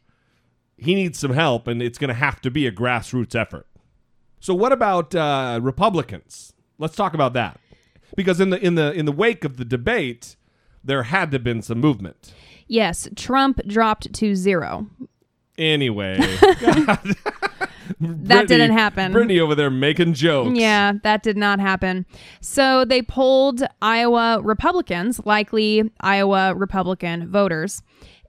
he 0.77 0.95
needs 0.95 1.19
some 1.19 1.33
help, 1.33 1.67
and 1.67 1.81
it's 1.81 1.97
going 1.97 2.09
to 2.09 2.13
have 2.13 2.41
to 2.41 2.51
be 2.51 2.65
a 2.67 2.71
grassroots 2.71 3.35
effort. 3.35 3.67
So, 4.39 4.53
what 4.53 4.71
about 4.71 5.13
uh, 5.15 5.59
Republicans? 5.61 6.53
Let's 6.83 6.97
talk 6.97 7.13
about 7.13 7.31
that, 7.31 7.61
because 8.17 8.41
in 8.41 8.49
the 8.49 8.59
in 8.59 8.75
the 8.75 8.91
in 8.91 9.05
the 9.05 9.13
wake 9.13 9.45
of 9.45 9.55
the 9.55 9.63
debate, 9.63 10.35
there 10.83 11.03
had 11.03 11.31
to 11.31 11.35
have 11.35 11.43
been 11.43 11.61
some 11.61 11.79
movement. 11.79 12.33
Yes, 12.67 13.07
Trump 13.15 13.61
dropped 13.65 14.11
to 14.11 14.35
zero. 14.35 14.87
Anyway, 15.57 16.17
That 17.99 18.47
didn't 18.47 18.71
happen. 18.71 19.11
Brittany 19.11 19.39
over 19.39 19.55
there 19.55 19.69
making 19.69 20.13
jokes. 20.13 20.59
Yeah, 20.59 20.93
that 21.03 21.23
did 21.23 21.37
not 21.37 21.59
happen. 21.59 22.05
So 22.41 22.85
they 22.85 23.01
polled 23.01 23.63
Iowa 23.81 24.41
Republicans, 24.41 25.21
likely 25.25 25.89
Iowa 26.01 26.53
Republican 26.53 27.29
voters. 27.29 27.81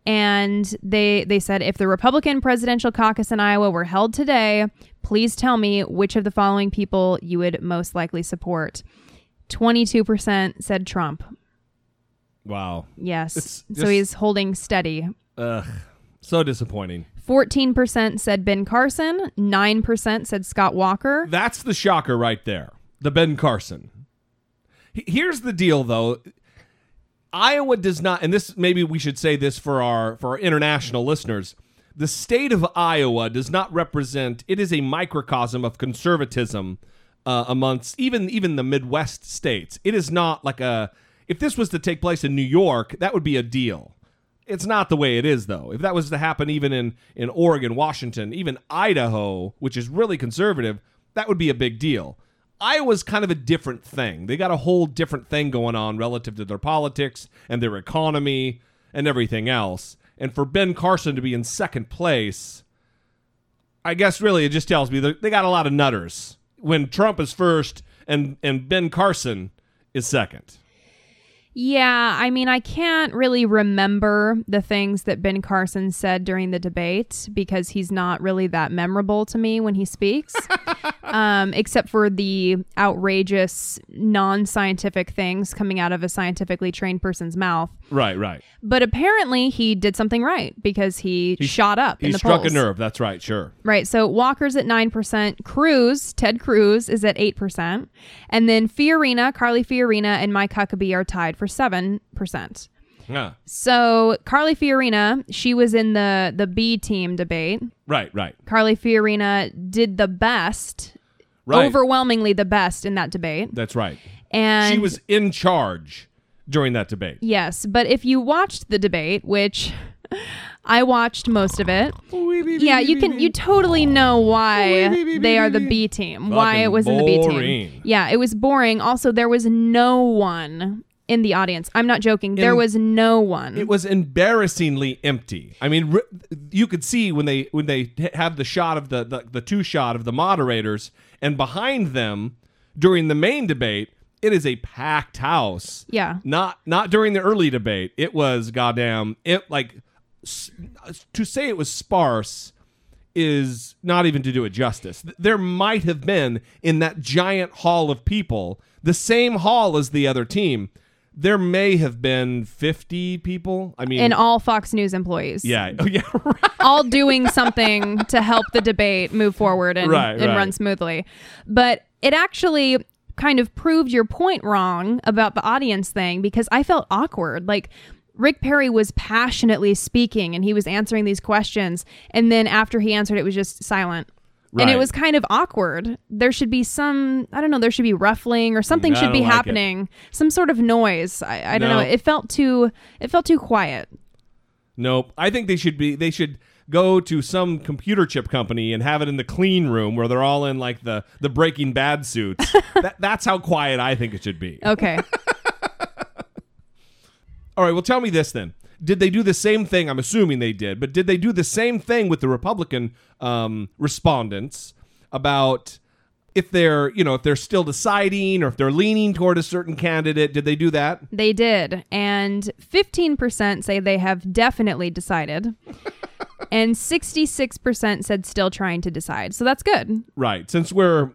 And 0.06 0.76
they 0.82 1.24
they 1.24 1.40
said 1.40 1.62
if 1.62 1.78
the 1.78 1.88
Republican 1.88 2.40
presidential 2.42 2.92
caucus 2.92 3.32
in 3.32 3.40
Iowa 3.40 3.70
were 3.70 3.84
held 3.84 4.12
today, 4.12 4.66
please 5.02 5.34
tell 5.34 5.56
me 5.56 5.82
which 5.82 6.14
of 6.16 6.24
the 6.24 6.30
following 6.30 6.70
people 6.70 7.18
you 7.22 7.38
would 7.38 7.62
most 7.62 7.94
likely 7.94 8.22
support. 8.22 8.82
22% 9.48 10.62
said 10.62 10.86
Trump. 10.86 11.22
Wow. 12.44 12.86
Yes. 12.96 13.36
It's 13.36 13.64
so 13.72 13.74
just- 13.74 13.90
he's 13.90 14.12
holding 14.14 14.54
steady. 14.54 15.08
Ugh. 15.38 15.64
So 16.20 16.42
disappointing. 16.42 17.06
14% 17.26 18.20
said 18.20 18.44
Ben 18.44 18.64
Carson, 18.66 19.30
9% 19.38 20.26
said 20.26 20.44
Scott 20.44 20.74
Walker. 20.74 21.26
That's 21.30 21.62
the 21.62 21.72
shocker 21.74 22.16
right 22.18 22.44
there. 22.44 22.72
The 23.00 23.10
Ben 23.10 23.36
Carson. 23.36 23.90
He- 24.92 25.04
Here's 25.06 25.40
the 25.40 25.52
deal 25.52 25.84
though. 25.84 26.20
Iowa 27.34 27.76
does 27.76 28.00
not 28.00 28.22
and 28.22 28.32
this 28.32 28.56
maybe 28.56 28.84
we 28.84 29.00
should 29.00 29.18
say 29.18 29.34
this 29.34 29.58
for 29.58 29.82
our 29.82 30.16
for 30.16 30.30
our 30.30 30.38
international 30.38 31.04
listeners. 31.04 31.56
The 31.96 32.06
state 32.06 32.52
of 32.52 32.66
Iowa 32.76 33.28
does 33.28 33.50
not 33.50 33.72
represent 33.72 34.44
it 34.46 34.60
is 34.60 34.72
a 34.72 34.80
microcosm 34.80 35.64
of 35.64 35.76
conservatism 35.76 36.78
uh, 37.26 37.44
amongst 37.48 37.98
even 37.98 38.30
even 38.30 38.54
the 38.54 38.62
Midwest 38.62 39.28
states. 39.28 39.80
It 39.82 39.94
is 39.94 40.10
not 40.10 40.44
like 40.44 40.60
a 40.60 40.92
if 41.26 41.40
this 41.40 41.58
was 41.58 41.70
to 41.70 41.78
take 41.80 42.00
place 42.00 42.22
in 42.22 42.36
New 42.36 42.42
York, 42.42 42.94
that 43.00 43.12
would 43.12 43.24
be 43.24 43.36
a 43.36 43.42
deal. 43.42 43.96
It's 44.46 44.66
not 44.66 44.88
the 44.88 44.96
way 44.96 45.18
it 45.18 45.24
is 45.24 45.46
though. 45.46 45.72
If 45.72 45.80
that 45.80 45.94
was 45.94 46.10
to 46.10 46.18
happen 46.18 46.48
even 46.50 46.72
in 46.72 46.94
in 47.16 47.30
Oregon, 47.30 47.74
Washington, 47.74 48.32
even 48.32 48.58
Idaho, 48.70 49.54
which 49.58 49.76
is 49.76 49.88
really 49.88 50.16
conservative, 50.16 50.78
that 51.14 51.26
would 51.26 51.38
be 51.38 51.50
a 51.50 51.54
big 51.54 51.80
deal. 51.80 52.16
Iowa's 52.60 53.02
kind 53.02 53.24
of 53.24 53.30
a 53.30 53.34
different 53.34 53.84
thing. 53.84 54.26
They 54.26 54.36
got 54.36 54.50
a 54.50 54.58
whole 54.58 54.86
different 54.86 55.28
thing 55.28 55.50
going 55.50 55.74
on 55.74 55.98
relative 55.98 56.36
to 56.36 56.44
their 56.44 56.58
politics 56.58 57.28
and 57.48 57.62
their 57.62 57.76
economy 57.76 58.60
and 58.92 59.06
everything 59.06 59.48
else. 59.48 59.96
And 60.16 60.34
for 60.34 60.44
Ben 60.44 60.74
Carson 60.74 61.16
to 61.16 61.22
be 61.22 61.34
in 61.34 61.44
second 61.44 61.90
place, 61.90 62.62
I 63.84 63.94
guess 63.94 64.20
really 64.20 64.44
it 64.44 64.50
just 64.50 64.68
tells 64.68 64.90
me 64.90 65.00
that 65.00 65.20
they 65.20 65.30
got 65.30 65.44
a 65.44 65.50
lot 65.50 65.66
of 65.66 65.72
nutters 65.72 66.36
when 66.56 66.88
Trump 66.88 67.20
is 67.20 67.32
first 67.32 67.82
and 68.06 68.36
and 68.42 68.68
Ben 68.68 68.90
Carson 68.90 69.50
is 69.92 70.06
second. 70.06 70.58
Yeah, 71.56 72.16
I 72.20 72.30
mean, 72.30 72.48
I 72.48 72.58
can't 72.58 73.14
really 73.14 73.46
remember 73.46 74.36
the 74.48 74.60
things 74.60 75.04
that 75.04 75.22
Ben 75.22 75.40
Carson 75.40 75.92
said 75.92 76.24
during 76.24 76.50
the 76.50 76.58
debate 76.58 77.28
because 77.32 77.68
he's 77.68 77.92
not 77.92 78.20
really 78.20 78.48
that 78.48 78.72
memorable 78.72 79.24
to 79.26 79.38
me 79.38 79.60
when 79.60 79.76
he 79.76 79.84
speaks, 79.84 80.34
um, 81.04 81.54
except 81.54 81.88
for 81.88 82.10
the 82.10 82.56
outrageous, 82.76 83.78
non 83.88 84.46
scientific 84.46 85.10
things 85.10 85.54
coming 85.54 85.78
out 85.78 85.92
of 85.92 86.02
a 86.02 86.08
scientifically 86.08 86.72
trained 86.72 87.00
person's 87.00 87.36
mouth. 87.36 87.70
Right, 87.90 88.18
right. 88.18 88.42
But 88.62 88.82
apparently, 88.82 89.48
he 89.50 89.74
did 89.76 89.94
something 89.94 90.22
right 90.22 90.60
because 90.62 90.98
he, 90.98 91.36
shot 91.40 91.78
up 91.78 92.00
He 92.00 92.06
in 92.06 92.12
the 92.12 92.18
struck 92.18 92.40
polls. 92.40 92.52
a 92.52 92.54
nerve. 92.54 92.78
That's 92.78 92.98
right. 92.98 93.20
Sure. 93.22 93.52
Right. 93.62 93.86
So 93.86 94.06
Walker's 94.08 94.56
at 94.56 94.64
9%. 94.64 95.44
Cruz, 95.44 96.12
Ted 96.14 96.40
Cruz, 96.40 96.88
is 96.88 97.04
at 97.04 97.16
8%. 97.16 97.86
And 98.30 98.48
then 98.48 98.68
Fiorina, 98.68 99.32
Carly 99.34 99.62
Fiorina, 99.62 100.16
and 100.16 100.32
Mike 100.32 100.52
Huckabee 100.54 100.94
are 100.96 101.04
tied 101.04 101.36
for 101.36 101.43
7%. 101.46 102.68
Yeah. 103.08 103.32
So 103.44 104.16
Carly 104.24 104.54
Fiorina, 104.54 105.24
she 105.30 105.54
was 105.54 105.74
in 105.74 105.92
the, 105.92 106.32
the 106.34 106.46
B 106.46 106.78
team 106.78 107.16
debate. 107.16 107.62
Right, 107.86 108.10
right, 108.14 108.34
Carly 108.46 108.76
Fiorina 108.76 109.52
did 109.70 109.98
the 109.98 110.08
best, 110.08 110.96
right. 111.46 111.66
overwhelmingly 111.66 112.32
the 112.32 112.44
best 112.44 112.86
in 112.86 112.94
that 112.94 113.10
debate. 113.10 113.54
That's 113.54 113.76
right. 113.76 113.98
And 114.30 114.72
she 114.72 114.78
was 114.78 115.00
in 115.06 115.30
charge 115.30 116.08
during 116.48 116.72
that 116.72 116.88
debate. 116.88 117.18
Yes, 117.20 117.66
but 117.66 117.86
if 117.86 118.04
you 118.04 118.20
watched 118.20 118.70
the 118.70 118.78
debate, 118.78 119.24
which 119.24 119.72
I 120.64 120.82
watched 120.82 121.28
most 121.28 121.60
of 121.60 121.68
it, 121.68 121.94
yeah, 122.10 122.78
you 122.78 122.98
can 122.98 123.18
you 123.18 123.30
totally 123.30 123.84
know 123.86 124.18
why 124.18 125.18
they 125.18 125.38
are 125.38 125.50
the 125.50 125.60
B 125.60 125.88
team, 125.88 126.30
why 126.30 126.56
it 126.56 126.68
was 126.68 126.86
in 126.86 126.96
the 126.96 127.04
B 127.04 127.20
team. 127.22 127.82
Yeah, 127.84 128.08
it 128.08 128.16
was 128.16 128.34
boring. 128.34 128.80
Also, 128.80 129.12
there 129.12 129.28
was 129.28 129.44
no 129.44 130.00
one 130.02 130.84
in 131.08 131.22
the 131.22 131.34
audience. 131.34 131.70
I'm 131.74 131.86
not 131.86 132.00
joking. 132.00 132.34
There 132.34 132.56
was 132.56 132.74
no 132.74 133.20
one. 133.20 133.56
It 133.58 133.68
was 133.68 133.84
embarrassingly 133.84 135.00
empty. 135.04 135.56
I 135.60 135.68
mean, 135.68 135.98
you 136.50 136.66
could 136.66 136.82
see 136.84 137.12
when 137.12 137.26
they 137.26 137.48
when 137.52 137.66
they 137.66 137.92
h- 137.98 138.14
have 138.14 138.36
the 138.36 138.44
shot 138.44 138.76
of 138.78 138.88
the, 138.88 139.04
the 139.04 139.24
the 139.30 139.40
two 139.40 139.62
shot 139.62 139.96
of 139.96 140.04
the 140.04 140.12
moderators, 140.12 140.90
and 141.20 141.36
behind 141.36 141.88
them 141.88 142.36
during 142.78 143.08
the 143.08 143.14
main 143.14 143.46
debate, 143.46 143.90
it 144.22 144.32
is 144.32 144.46
a 144.46 144.56
packed 144.56 145.18
house. 145.18 145.84
Yeah. 145.90 146.18
Not 146.24 146.58
not 146.64 146.90
during 146.90 147.12
the 147.12 147.20
early 147.20 147.50
debate. 147.50 147.92
It 147.96 148.14
was 148.14 148.50
goddamn 148.50 149.16
it 149.24 149.50
like 149.50 149.76
s- 150.24 150.50
to 151.12 151.24
say 151.24 151.48
it 151.48 151.56
was 151.56 151.70
sparse 151.70 152.52
is 153.14 153.74
not 153.82 154.06
even 154.06 154.22
to 154.22 154.32
do 154.32 154.44
it 154.44 154.50
justice. 154.50 155.04
There 155.18 155.38
might 155.38 155.84
have 155.84 156.00
been 156.00 156.40
in 156.62 156.80
that 156.80 157.00
giant 157.00 157.52
hall 157.52 157.90
of 157.90 158.04
people, 158.04 158.60
the 158.82 158.94
same 158.94 159.36
hall 159.36 159.76
as 159.76 159.90
the 159.90 160.06
other 160.06 160.24
team. 160.24 160.70
There 161.16 161.38
may 161.38 161.76
have 161.76 162.02
been 162.02 162.44
50 162.44 163.18
people. 163.18 163.74
I 163.78 163.84
mean, 163.86 164.00
And 164.00 164.12
all 164.12 164.38
Fox 164.40 164.72
News 164.72 164.92
employees. 164.94 165.44
yeah, 165.44 165.72
oh, 165.78 165.86
yeah, 165.86 166.02
right. 166.24 166.50
all 166.60 166.82
doing 166.82 167.28
something 167.28 167.98
to 168.06 168.20
help 168.20 168.46
the 168.52 168.60
debate 168.60 169.12
move 169.12 169.36
forward 169.36 169.76
and, 169.78 169.90
Right, 169.90 170.12
and 170.12 170.22
right. 170.26 170.36
run 170.36 170.50
smoothly. 170.52 171.06
But 171.46 171.86
it 172.02 172.14
actually 172.14 172.84
kind 173.16 173.38
of 173.38 173.54
proved 173.54 173.90
your 173.90 174.04
point 174.04 174.42
wrong 174.42 175.00
about 175.04 175.34
the 175.36 175.42
audience 175.42 175.90
thing 175.90 176.20
because 176.20 176.48
I 176.50 176.64
felt 176.64 176.86
awkward. 176.90 177.46
Like 177.46 177.68
Rick 178.16 178.40
Perry 178.40 178.68
was 178.68 178.90
passionately 178.92 179.74
speaking 179.74 180.34
and 180.34 180.42
he 180.44 180.52
was 180.52 180.66
answering 180.66 181.04
these 181.04 181.20
questions. 181.20 181.84
And 182.10 182.30
then 182.32 182.46
after 182.48 182.80
he 182.80 182.92
answered, 182.92 183.18
it 183.18 183.22
was 183.24 183.34
just 183.34 183.62
silent. 183.62 184.08
And 184.62 184.70
it 184.70 184.76
was 184.78 184.92
kind 184.92 185.16
of 185.16 185.24
awkward. 185.30 185.98
There 186.10 186.30
should 186.32 186.50
be 186.50 186.62
some, 186.62 187.26
I 187.32 187.40
don't 187.40 187.50
know, 187.50 187.58
there 187.58 187.70
should 187.70 187.82
be 187.82 187.92
ruffling 187.92 188.56
or 188.56 188.62
something 188.62 188.92
mm, 188.92 188.96
I 188.96 189.00
should 189.00 189.12
be 189.12 189.20
like 189.20 189.28
it. 189.28 189.32
happening. 189.32 189.88
Some 190.12 190.30
sort 190.30 190.48
of 190.50 190.58
noise. 190.58 191.22
I, 191.22 191.54
I 191.54 191.58
don't 191.58 191.68
No. 191.70 191.80
know. 191.80 191.86
It 191.86 192.00
felt 192.00 192.28
too, 192.28 192.70
it 193.00 193.10
felt 193.10 193.26
too 193.26 193.38
quiet. 193.38 193.88
Nope. 194.76 195.12
I 195.18 195.30
think 195.30 195.48
they 195.48 195.56
should 195.56 195.76
be. 195.78 195.94
They 195.96 196.10
should 196.10 196.38
go 196.70 196.98
to 196.98 197.20
some 197.22 197.58
computer 197.58 198.06
chip 198.06 198.28
company 198.28 198.72
and 198.72 198.82
have 198.82 199.02
it 199.02 199.08
in 199.08 199.16
the 199.18 199.24
clean 199.24 199.68
room 199.68 199.96
where 199.96 200.08
they're 200.08 200.22
all 200.22 200.44
in 200.46 200.58
like 200.58 200.82
the 200.82 201.04
the 201.20 201.28
Breaking 201.28 201.72
Bad 201.72 202.04
suits. 202.06 202.52
that, 202.74 202.96
that's 202.98 203.24
how 203.24 203.38
quiet 203.38 203.78
I 203.80 203.94
think 203.94 204.14
it 204.14 204.24
should 204.24 204.38
be. 204.40 204.58
Okay. 204.64 204.98
All 207.56 207.64
right. 207.64 207.72
Well, 207.72 207.82
tell 207.82 208.00
me 208.00 208.10
this 208.10 208.32
then. 208.32 208.54
Did 208.84 209.00
they 209.00 209.10
do 209.10 209.22
the 209.22 209.34
same 209.34 209.64
thing? 209.64 209.88
I'm 209.88 209.98
assuming 209.98 210.38
they 210.38 210.52
did, 210.52 210.78
but 210.78 210.92
did 210.92 211.06
they 211.06 211.16
do 211.16 211.32
the 211.32 211.44
same 211.44 211.78
thing 211.78 212.08
with 212.08 212.20
the 212.20 212.28
Republican 212.28 212.94
um, 213.20 213.70
respondents 213.78 214.74
about 215.10 215.78
if 216.34 216.50
they're, 216.50 216.90
you 216.90 217.04
know, 217.04 217.14
if 217.14 217.22
they're 217.22 217.36
still 217.36 217.64
deciding 217.64 218.42
or 218.42 218.48
if 218.48 218.56
they're 218.56 218.72
leaning 218.72 219.14
toward 219.14 219.38
a 219.38 219.42
certain 219.42 219.76
candidate? 219.76 220.32
Did 220.32 220.44
they 220.44 220.56
do 220.56 220.70
that? 220.70 221.00
They 221.12 221.32
did. 221.32 221.84
And 221.90 222.50
15% 222.60 223.64
say 223.64 223.80
they 223.80 223.98
have 223.98 224.32
definitely 224.32 224.90
decided. 224.90 225.54
and 226.52 226.74
66% 226.74 228.04
said 228.04 228.26
still 228.26 228.50
trying 228.50 228.80
to 228.80 228.90
decide. 228.90 229.34
So 229.34 229.44
that's 229.44 229.62
good. 229.62 230.02
Right. 230.16 230.50
Since 230.50 230.72
we're 230.72 231.12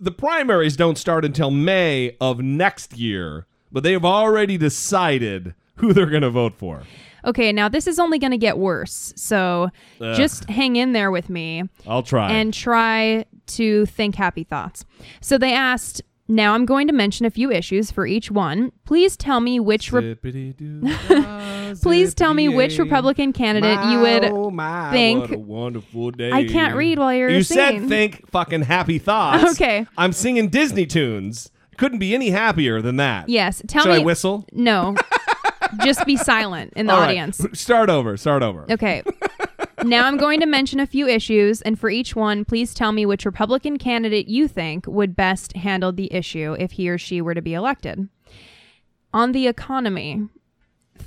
the 0.00 0.12
primaries 0.12 0.76
don't 0.76 0.98
start 0.98 1.24
until 1.24 1.50
May 1.50 2.16
of 2.20 2.40
next 2.40 2.96
year, 2.96 3.46
but 3.70 3.82
they 3.82 3.92
have 3.92 4.04
already 4.04 4.56
decided 4.58 5.54
who 5.76 5.92
they're 5.92 6.06
going 6.10 6.22
to 6.22 6.30
vote 6.30 6.54
for. 6.56 6.82
Okay, 7.24 7.52
now 7.52 7.68
this 7.68 7.86
is 7.86 7.98
only 7.98 8.18
going 8.18 8.30
to 8.30 8.38
get 8.38 8.56
worse. 8.58 9.12
So 9.16 9.70
just 9.98 10.48
hang 10.48 10.76
in 10.76 10.92
there 10.92 11.10
with 11.10 11.28
me 11.28 11.64
I'll 11.86 12.02
try. 12.04 12.30
and 12.30 12.54
try 12.54 13.24
to 13.46 13.86
think 13.86 14.14
happy 14.14 14.44
thoughts. 14.44 14.84
So 15.20 15.36
they 15.36 15.52
asked, 15.52 16.02
now 16.28 16.54
I'm 16.54 16.64
going 16.66 16.86
to 16.86 16.92
mention 16.92 17.26
a 17.26 17.30
few 17.30 17.50
issues 17.50 17.90
for 17.90 18.06
each 18.06 18.30
one. 18.30 18.70
Please 18.84 19.16
tell 19.16 19.40
me 19.40 19.58
which 19.60 19.92
re- 19.92 20.14
Please 21.82 22.14
tell 22.14 22.34
me 22.34 22.48
which 22.48 22.78
Republican 22.78 23.32
candidate 23.32 23.78
you 23.90 24.00
would 24.00 24.24
oh 24.26 24.50
my, 24.50 24.90
think- 24.92 25.22
what 25.30 25.32
a 25.32 25.38
wonderful 25.38 26.10
day. 26.12 26.30
I 26.32 26.44
can't 26.46 26.74
read 26.76 26.98
while 26.98 27.12
you're 27.12 27.28
You 27.30 27.42
singing. 27.42 27.80
said 27.82 27.88
think 27.88 28.30
fucking 28.30 28.62
happy 28.62 28.98
thoughts. 28.98 29.44
Okay. 29.56 29.86
I'm 29.96 30.12
singing 30.12 30.48
Disney 30.48 30.86
tunes. 30.86 31.50
Couldn't 31.76 31.98
be 31.98 32.14
any 32.14 32.30
happier 32.30 32.80
than 32.82 32.96
that. 32.96 33.28
Yes, 33.28 33.62
tell 33.68 33.84
Should 33.84 33.90
me 33.94 33.96
I 34.00 34.04
whistle? 34.04 34.46
No. 34.52 34.94
just 35.84 36.04
be 36.06 36.16
silent 36.16 36.72
in 36.76 36.86
the 36.86 36.92
All 36.92 37.00
right. 37.00 37.08
audience. 37.08 37.44
Start 37.52 37.90
over. 37.90 38.16
Start 38.16 38.42
over. 38.42 38.66
Okay. 38.70 39.02
now 39.84 40.06
I'm 40.06 40.16
going 40.16 40.40
to 40.40 40.46
mention 40.46 40.80
a 40.80 40.86
few 40.86 41.06
issues, 41.06 41.62
and 41.62 41.78
for 41.78 41.90
each 41.90 42.16
one, 42.16 42.44
please 42.44 42.74
tell 42.74 42.92
me 42.92 43.06
which 43.06 43.24
Republican 43.24 43.78
candidate 43.78 44.28
you 44.28 44.48
think 44.48 44.86
would 44.86 45.16
best 45.16 45.56
handle 45.56 45.92
the 45.92 46.12
issue 46.12 46.56
if 46.58 46.72
he 46.72 46.88
or 46.88 46.98
she 46.98 47.20
were 47.20 47.34
to 47.34 47.42
be 47.42 47.54
elected. 47.54 48.08
On 49.12 49.32
the 49.32 49.46
economy, 49.46 50.28